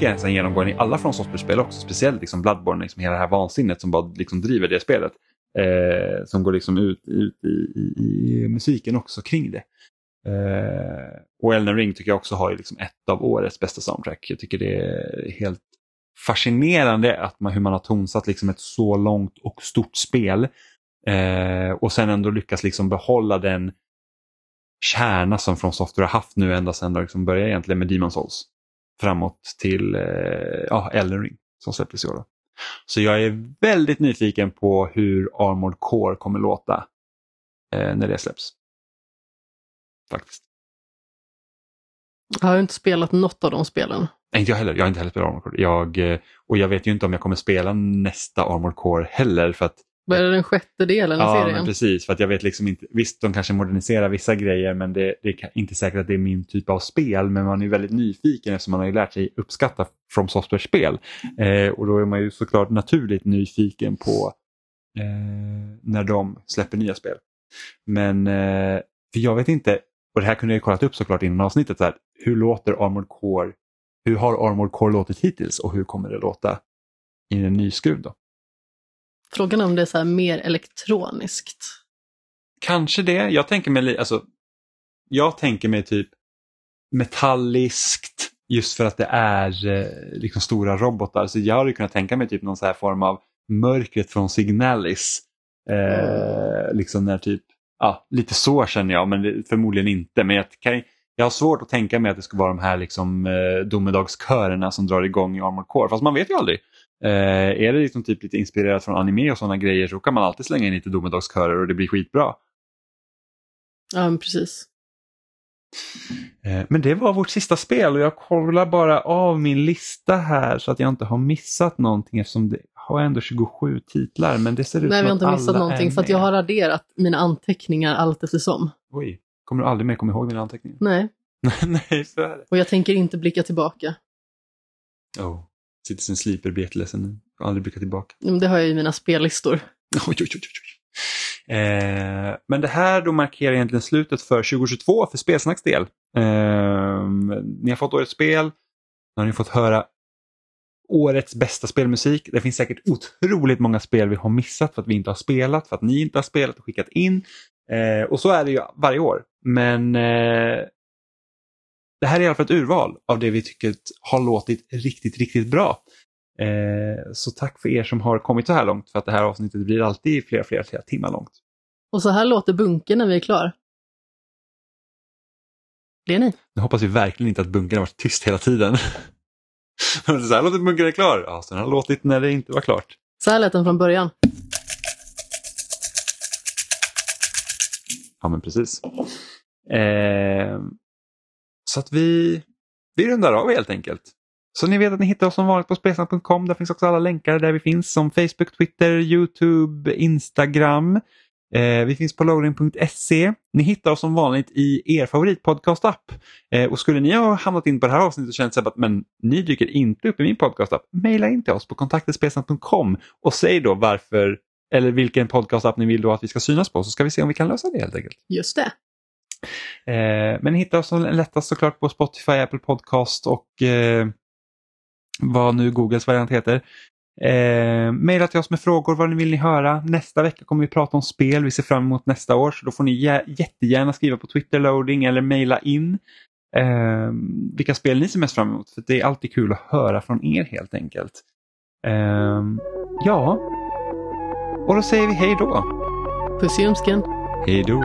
Tycker 0.00 0.06
jag 0.06 0.10
är 0.10 0.14
nästan 0.14 0.34
genomgående 0.34 0.72
i 0.72 0.76
alla 0.78 0.98
från 0.98 1.14
spel 1.14 1.60
också, 1.60 1.80
speciellt 1.80 2.20
liksom 2.20 2.42
Bloodborne, 2.42 2.82
liksom 2.82 3.02
hela 3.02 3.12
det 3.12 3.20
här 3.20 3.28
vansinnet 3.28 3.80
som 3.80 3.90
bara 3.90 4.12
liksom 4.16 4.40
driver 4.40 4.68
det 4.68 4.80
spelet. 4.80 5.12
Eh, 5.58 6.24
som 6.26 6.42
går 6.42 6.52
liksom 6.52 6.78
ut, 6.78 7.08
ut 7.08 7.44
i, 7.44 7.80
i, 7.80 7.94
i 8.02 8.48
musiken 8.48 8.96
också 8.96 9.22
kring 9.22 9.50
det. 9.50 9.62
Eh, 10.30 11.20
och 11.42 11.54
Elden 11.54 11.76
Ring 11.76 11.94
tycker 11.94 12.10
jag 12.10 12.16
också 12.16 12.34
har 12.34 12.56
liksom 12.56 12.78
ett 12.78 13.08
av 13.10 13.24
årets 13.24 13.60
bästa 13.60 13.80
soundtrack. 13.80 14.26
Jag 14.28 14.38
tycker 14.38 14.58
det 14.58 14.76
är 14.76 15.30
helt 15.30 15.60
fascinerande 16.26 17.20
att 17.20 17.40
man, 17.40 17.52
hur 17.52 17.60
man 17.60 17.72
har 17.72 17.80
tonsatt 17.80 18.26
liksom 18.26 18.48
ett 18.48 18.60
så 18.60 18.96
långt 18.96 19.38
och 19.42 19.62
stort 19.62 19.96
spel 19.96 20.48
Eh, 21.06 21.72
och 21.72 21.92
sen 21.92 22.08
ändå 22.08 22.30
lyckas 22.30 22.62
liksom 22.62 22.88
behålla 22.88 23.38
den 23.38 23.72
kärna 24.84 25.38
som 25.38 25.56
från 25.56 25.72
Software 25.72 26.06
har 26.06 26.12
haft 26.12 26.36
nu 26.36 26.54
ända 26.54 26.72
sedan 26.72 26.92
de 26.92 27.00
liksom 27.00 27.24
började 27.24 27.50
egentligen 27.50 27.78
med 27.78 27.88
Demon 27.88 28.10
Souls. 28.10 28.44
Framåt 29.00 29.40
till 29.58 29.94
eh, 29.94 30.00
ja, 30.68 30.90
Elden 30.92 31.22
Ring 31.22 31.36
som 31.58 31.72
släpptes 31.72 32.04
i 32.04 32.08
år. 32.08 32.14
Då. 32.14 32.24
Så 32.86 33.00
jag 33.00 33.24
är 33.24 33.54
väldigt 33.60 33.98
nyfiken 33.98 34.50
på 34.50 34.86
hur 34.86 35.30
Armored 35.34 35.76
Core 35.80 36.16
kommer 36.16 36.38
låta 36.38 36.86
eh, 37.74 37.96
när 37.96 38.08
det 38.08 38.18
släpps. 38.18 38.52
Faktiskt. 40.10 40.42
Jag 42.40 42.48
har 42.48 42.58
inte 42.58 42.74
spelat 42.74 43.12
något 43.12 43.44
av 43.44 43.50
de 43.50 43.64
spelen. 43.64 44.06
Nej, 44.32 44.40
inte 44.40 44.52
jag 44.52 44.56
heller. 44.56 44.74
Jag 44.74 44.82
har 44.82 44.88
inte 44.88 45.00
heller 45.00 45.10
spelat 45.10 45.26
Armored 45.26 45.42
Core. 45.42 45.62
Jag, 45.62 45.98
eh, 45.98 46.20
och 46.46 46.56
jag 46.56 46.68
vet 46.68 46.86
ju 46.86 46.90
inte 46.90 47.06
om 47.06 47.12
jag 47.12 47.20
kommer 47.20 47.36
spela 47.36 47.72
nästa 47.72 48.44
Armored 48.44 48.76
Core 48.76 49.06
heller. 49.10 49.52
För 49.52 49.66
att, 49.66 49.76
Vad 50.04 50.18
är 50.18 50.22
det, 50.22 50.30
den 50.30 50.42
sjätte 50.42 50.84
delen 50.86 51.20
av 51.20 51.26
ja, 51.26 51.42
serien? 51.42 51.56
men 51.56 51.66
precis. 51.66 52.06
För 52.06 52.12
att 52.12 52.20
jag 52.20 52.28
vet 52.28 52.42
liksom 52.42 52.68
inte. 52.68 52.86
Visst, 52.90 53.20
de 53.20 53.32
kanske 53.32 53.52
moderniserar 53.52 54.08
vissa 54.08 54.34
grejer 54.34 54.74
men 54.74 54.92
det, 54.92 55.14
det 55.22 55.28
är 55.28 55.50
inte 55.54 55.74
säkert 55.74 56.00
att 56.00 56.06
det 56.06 56.14
är 56.14 56.18
min 56.18 56.44
typ 56.44 56.70
av 56.70 56.78
spel. 56.78 57.30
Men 57.30 57.44
man 57.44 57.62
är 57.62 57.68
väldigt 57.68 57.90
nyfiken 57.90 58.54
eftersom 58.54 58.70
man 58.70 58.80
har 58.80 58.86
ju 58.86 58.92
lärt 58.92 59.12
sig 59.12 59.34
uppskatta 59.36 59.86
From 60.12 60.28
Software-spel. 60.28 60.98
Eh, 61.38 61.68
och 61.68 61.86
då 61.86 61.98
är 61.98 62.04
man 62.04 62.20
ju 62.20 62.30
såklart 62.30 62.70
naturligt 62.70 63.24
nyfiken 63.24 63.96
på 63.96 64.32
eh, 64.98 65.04
när 65.82 66.04
de 66.04 66.42
släpper 66.46 66.76
nya 66.76 66.94
spel. 66.94 67.16
Men 67.86 68.26
eh, 68.26 68.80
för 69.12 69.20
jag 69.20 69.36
vet 69.36 69.48
inte, 69.48 69.78
och 70.14 70.20
det 70.20 70.26
här 70.26 70.34
kunde 70.34 70.54
jag 70.54 70.56
ju 70.56 70.60
kollat 70.60 70.82
upp 70.82 70.94
såklart 70.94 71.22
innan 71.22 71.40
avsnittet, 71.40 71.78
så 71.78 71.84
här, 71.84 71.94
hur 72.24 72.36
låter 72.36 72.86
Armored 72.86 73.08
Core, 73.08 73.52
hur 74.04 74.16
har 74.16 74.48
Armored 74.50 74.72
Core 74.72 74.92
låtit 74.92 75.18
hittills 75.18 75.58
och 75.58 75.72
hur 75.74 75.84
kommer 75.84 76.08
det 76.08 76.18
låta 76.18 76.60
i 77.34 77.44
en 77.44 77.52
ny 77.52 77.70
skruv 77.70 78.02
då? 78.02 78.14
Frågan 79.32 79.60
är 79.60 79.64
om 79.64 79.76
det 79.76 79.82
är 79.82 79.86
så 79.86 80.04
mer 80.04 80.38
elektroniskt. 80.38 81.64
Kanske 82.60 83.02
det, 83.02 83.12
jag 83.12 83.48
tänker 83.48 83.70
mig, 83.70 83.98
alltså, 83.98 84.22
jag 85.08 85.38
tänker 85.38 85.68
mig 85.68 85.82
typ 85.82 86.08
metalliskt 86.90 88.30
just 88.48 88.76
för 88.76 88.84
att 88.84 88.96
det 88.96 89.08
är 89.10 89.66
eh, 89.66 89.86
liksom 90.12 90.40
stora 90.40 90.76
robotar. 90.76 91.26
Så 91.26 91.38
jag 91.38 91.58
hade 91.58 91.72
kunnat 91.72 91.92
tänka 91.92 92.16
mig 92.16 92.28
typ 92.28 92.42
någon 92.42 92.56
så 92.56 92.66
här 92.66 92.72
form 92.72 93.02
av 93.02 93.20
mörkret 93.48 94.10
från 94.10 94.28
Signalis. 94.28 95.20
Eh, 95.70 96.74
liksom 96.74 97.04
när 97.04 97.18
typ, 97.18 97.42
ja, 97.78 98.06
lite 98.10 98.34
så 98.34 98.66
känner 98.66 98.94
jag, 98.94 99.08
men 99.08 99.44
förmodligen 99.48 99.88
inte. 99.88 100.24
Men 100.24 100.36
jag, 100.36 100.44
kan, 100.60 100.82
jag 101.16 101.24
har 101.24 101.30
svårt 101.30 101.62
att 101.62 101.68
tänka 101.68 101.98
mig 101.98 102.10
att 102.10 102.16
det 102.16 102.22
ska 102.22 102.36
vara 102.36 102.48
de 102.48 102.58
här 102.58 102.76
liksom, 102.76 103.26
eh, 103.26 103.66
domedagskörerna 103.66 104.70
som 104.70 104.86
drar 104.86 105.02
igång 105.02 105.36
i 105.36 105.40
Armored 105.40 105.68
Core. 105.68 105.88
Fast 105.88 106.02
man 106.02 106.14
vet 106.14 106.30
ju 106.30 106.34
aldrig. 106.34 106.58
Eh, 107.04 107.10
är 107.66 107.72
det 107.72 107.78
liksom 107.78 108.02
typ 108.02 108.22
lite 108.22 108.36
inspirerat 108.36 108.84
från 108.84 108.96
anime 108.96 109.30
och 109.30 109.38
sådana 109.38 109.56
grejer 109.56 109.88
så 109.88 110.00
kan 110.00 110.14
man 110.14 110.24
alltid 110.24 110.46
slänga 110.46 110.66
in 110.66 110.74
lite 110.74 110.90
domedagskörer 110.90 111.60
och 111.60 111.66
det 111.66 111.74
blir 111.74 111.88
skitbra. 111.88 112.34
Ja, 113.94 114.18
precis. 114.20 114.66
Eh, 116.44 116.66
Men 116.68 116.80
det 116.80 116.94
var 116.94 117.12
vårt 117.12 117.30
sista 117.30 117.56
spel 117.56 117.94
och 117.94 118.00
jag 118.00 118.16
kollar 118.16 118.66
bara 118.66 119.00
av 119.00 119.40
min 119.40 119.64
lista 119.64 120.16
här 120.16 120.58
så 120.58 120.70
att 120.70 120.80
jag 120.80 120.88
inte 120.88 121.04
har 121.04 121.18
missat 121.18 121.78
någonting 121.78 122.20
eftersom 122.20 122.48
det 122.48 122.58
har 122.74 123.00
ändå 123.00 123.20
27 123.20 123.80
titlar. 123.80 124.38
Men 124.38 124.54
det 124.54 124.64
ser 124.64 124.84
ut 124.84 124.90
Nej, 124.90 124.98
som 124.98 125.04
vi 125.04 125.08
har 125.08 125.14
inte 125.14 125.30
missat 125.40 125.56
någonting 125.56 125.90
för 125.90 126.00
att 126.00 126.08
jag 126.08 126.18
har 126.18 126.32
raderat 126.32 126.84
mina 126.96 127.18
anteckningar 127.18 127.94
allt 127.94 128.22
eftersom. 128.24 128.70
Oj, 128.90 129.20
kommer 129.44 129.62
du 129.62 129.68
aldrig 129.68 129.86
mer 129.86 129.94
komma 129.94 130.12
ihåg 130.12 130.28
dina 130.28 130.40
anteckningar? 130.40 130.78
Nej, 130.80 131.08
Nej, 131.66 132.04
så 132.04 132.20
är 132.20 132.28
det. 132.28 132.44
och 132.50 132.56
jag 132.58 132.68
tänker 132.68 132.94
inte 132.94 133.18
blicka 133.18 133.42
tillbaka. 133.42 133.94
Oh. 135.20 135.44
Citizen 135.88 136.16
Sleeper 136.16 136.50
blir 136.50 136.64
jätteledsen 136.64 137.02
nu. 137.02 137.18
Aldrig 137.44 137.62
blickat 137.62 137.80
tillbaka. 137.80 138.14
Men 138.20 138.38
Det 138.38 138.48
har 138.48 138.58
jag 138.58 138.68
i 138.68 138.74
mina 138.74 138.92
spellistor. 138.92 139.54
Oj, 140.06 140.16
oj, 140.20 140.26
oj, 140.34 140.40
oj. 140.40 141.56
Eh, 141.56 142.36
men 142.48 142.60
det 142.60 142.68
här 142.68 143.02
då 143.02 143.12
markerar 143.12 143.52
egentligen 143.52 143.82
slutet 143.82 144.22
för 144.22 144.42
2022 144.42 145.06
för 145.06 145.18
Spelsnacks 145.18 145.62
del. 145.62 145.82
Eh, 146.16 147.08
ni 147.62 147.70
har 147.70 147.76
fått 147.76 147.94
årets 147.94 148.12
spel. 148.12 148.44
Nu 149.16 149.20
har 149.20 149.26
ni 149.26 149.32
fått 149.32 149.48
höra 149.48 149.84
årets 150.88 151.34
bästa 151.34 151.66
spelmusik. 151.66 152.28
Det 152.32 152.40
finns 152.40 152.56
säkert 152.56 152.88
otroligt 152.88 153.58
många 153.58 153.80
spel 153.80 154.08
vi 154.08 154.16
har 154.16 154.30
missat 154.30 154.74
för 154.74 154.82
att 154.82 154.88
vi 154.88 154.94
inte 154.94 155.10
har 155.10 155.14
spelat, 155.14 155.68
för 155.68 155.76
att 155.76 155.82
ni 155.82 156.00
inte 156.00 156.18
har 156.18 156.22
spelat 156.22 156.58
och 156.58 156.64
skickat 156.64 156.88
in. 156.88 157.24
Eh, 157.72 158.10
och 158.10 158.20
så 158.20 158.30
är 158.30 158.44
det 158.44 158.50
ju 158.50 158.60
varje 158.76 158.98
år. 158.98 159.22
Men 159.44 159.96
eh, 159.96 160.58
det 162.00 162.06
här 162.06 162.20
är 162.20 162.24
i 162.24 162.26
alla 162.26 162.34
fall 162.34 162.44
ett 162.44 162.50
urval 162.50 162.96
av 163.08 163.18
det 163.18 163.30
vi 163.30 163.42
tycker 163.42 163.74
har 164.00 164.20
låtit 164.20 164.72
riktigt, 164.72 165.18
riktigt 165.18 165.50
bra. 165.50 165.82
Eh, 166.38 167.12
så 167.12 167.30
tack 167.30 167.60
för 167.60 167.68
er 167.68 167.84
som 167.84 168.00
har 168.00 168.18
kommit 168.18 168.46
så 168.46 168.52
här 168.52 168.64
långt 168.64 168.90
för 168.90 168.98
att 168.98 169.06
det 169.06 169.12
här 169.12 169.22
avsnittet 169.22 169.60
blir 169.66 169.82
alltid 169.82 170.28
flera, 170.28 170.44
flera, 170.44 170.64
flera 170.64 170.82
timmar 170.82 171.12
långt. 171.12 171.32
Och 171.92 172.02
så 172.02 172.10
här 172.10 172.24
låter 172.24 172.52
bunken 172.52 172.98
när 172.98 173.06
vi 173.06 173.16
är 173.16 173.20
klar. 173.20 173.52
Det 176.06 176.14
är 176.14 176.18
ni. 176.18 176.32
Nu 176.54 176.62
hoppas 176.62 176.82
vi 176.82 176.86
verkligen 176.86 177.28
inte 177.28 177.40
att 177.40 177.48
bunkern 177.48 177.76
har 177.76 177.82
varit 177.82 177.96
tyst 177.96 178.24
hela 178.24 178.38
tiden. 178.38 178.76
Så 180.06 180.34
här 180.34 180.42
låter 180.42 180.58
bunkern 180.58 180.86
är 180.86 180.90
klar. 180.90 181.24
Ja, 181.26 181.42
så 181.42 181.54
den 181.54 181.64
har 181.64 181.70
låtit 181.70 182.04
när 182.04 182.20
det 182.20 182.32
inte 182.32 182.52
var 182.52 182.60
klart. 182.60 182.96
Så 183.24 183.30
här 183.30 183.38
lät 183.38 183.52
den 183.52 183.64
från 183.64 183.78
början. 183.78 184.10
Ja, 188.22 188.28
men 188.28 188.40
precis. 188.40 188.80
Eh, 189.70 190.60
så 191.70 191.80
att 191.80 191.92
vi, 191.92 192.42
vi 192.96 193.08
rundar 193.08 193.32
av 193.32 193.50
helt 193.50 193.70
enkelt. 193.70 194.02
Så 194.58 194.66
ni 194.66 194.78
vet 194.78 194.92
att 194.92 195.00
ni 195.00 195.06
hittar 195.06 195.26
oss 195.26 195.34
som 195.34 195.46
vanligt 195.46 195.68
på 195.68 195.74
spelsnack.com. 195.74 196.48
Där 196.48 196.54
finns 196.54 196.70
också 196.70 196.86
alla 196.86 196.98
länkar 196.98 197.38
där 197.38 197.52
vi 197.52 197.60
finns 197.60 197.92
som 197.92 198.10
Facebook, 198.10 198.56
Twitter, 198.58 198.90
Youtube, 198.90 199.94
Instagram. 199.94 200.96
Eh, 201.54 201.84
vi 201.86 201.96
finns 201.96 202.16
på 202.16 202.24
loading.se. 202.24 203.32
Ni 203.52 203.62
hittar 203.62 203.90
oss 203.90 204.00
som 204.00 204.14
vanligt 204.14 204.50
i 204.50 204.96
er 204.98 205.06
favoritpodcast-app. 205.06 206.12
Eh, 206.54 206.70
och 206.70 206.78
skulle 206.78 207.00
ni 207.00 207.12
ha 207.12 207.34
hamnat 207.34 207.66
in 207.66 207.80
på 207.80 207.86
det 207.86 207.92
här 207.92 208.00
avsnittet 208.00 208.28
och 208.28 208.34
känt 208.34 208.56
att 208.56 208.76
men, 208.76 209.04
ni 209.22 209.42
dyker 209.42 209.66
inte 209.66 210.08
upp 210.08 210.20
i 210.20 210.22
min 210.22 210.36
podcast-app, 210.36 210.82
mejla 210.92 211.28
in 211.28 211.44
till 211.44 211.52
oss 211.52 211.68
på 211.68 211.74
kontaktespelsnack.com 211.74 212.96
och 213.22 213.34
säg 213.34 213.60
då 213.60 213.74
varför 213.74 214.38
eller 214.74 214.92
vilken 214.92 215.28
podcast-app 215.28 215.76
ni 215.76 215.86
vill 215.86 216.00
då 216.00 216.12
att 216.12 216.22
vi 216.22 216.28
ska 216.28 216.40
synas 216.40 216.68
på 216.68 216.84
så 216.84 216.90
ska 216.90 217.04
vi 217.04 217.10
se 217.10 217.22
om 217.22 217.28
vi 217.28 217.34
kan 217.34 217.48
lösa 217.48 217.70
det 217.70 217.78
helt 217.78 217.94
enkelt. 217.94 218.16
Just 218.28 218.56
det. 218.56 218.72
Eh, 219.86 220.38
men 220.42 220.54
hitta 220.54 220.78
oss 220.78 220.86
som 220.86 221.02
lättast 221.02 221.48
såklart 221.48 221.80
på 221.80 221.88
Spotify, 221.88 222.32
Apple 222.32 222.58
Podcast 222.58 223.26
och 223.26 223.62
eh, 223.62 224.06
vad 225.22 225.54
nu 225.54 225.70
Googles 225.70 226.06
variant 226.06 226.30
heter. 226.30 226.60
Eh, 227.20 227.92
maila 227.92 228.26
till 228.26 228.40
oss 228.40 228.50
med 228.50 228.60
frågor, 228.60 228.94
vad 228.94 229.10
ni 229.10 229.16
vill 229.16 229.30
ni 229.30 229.36
höra. 229.36 229.82
Nästa 229.86 230.22
vecka 230.22 230.44
kommer 230.44 230.60
vi 230.60 230.68
prata 230.68 230.96
om 230.96 231.02
spel, 231.02 231.44
vi 231.44 231.50
ser 231.50 231.62
fram 231.62 231.82
emot 231.82 232.06
nästa 232.06 232.36
år. 232.36 232.50
Så 232.50 232.66
då 232.66 232.72
får 232.72 232.84
ni 232.84 232.92
jä- 233.06 233.24
jättegärna 233.26 233.92
skriva 233.92 234.16
på 234.16 234.26
Twitter 234.26 234.58
loading 234.58 235.04
eller 235.04 235.20
mejla 235.20 235.58
in 235.58 235.98
eh, 236.56 237.10
vilka 237.56 237.74
spel 237.74 238.00
ni 238.00 238.08
ser 238.08 238.18
mest 238.18 238.34
fram 238.34 238.48
emot. 238.48 238.70
För 238.70 238.82
det 238.86 239.00
är 239.00 239.04
alltid 239.04 239.32
kul 239.34 239.52
att 239.52 239.66
höra 239.68 240.00
från 240.00 240.24
er 240.24 240.44
helt 240.44 240.74
enkelt. 240.74 241.12
Eh, 241.86 242.42
ja, 243.04 243.38
och 244.68 244.74
då 244.74 244.82
säger 244.82 245.06
vi 245.06 245.14
hej 245.14 245.36
då. 245.38 245.64
Puss 246.40 246.58
i. 246.58 246.74
Hej 247.46 247.64
då. 247.66 247.82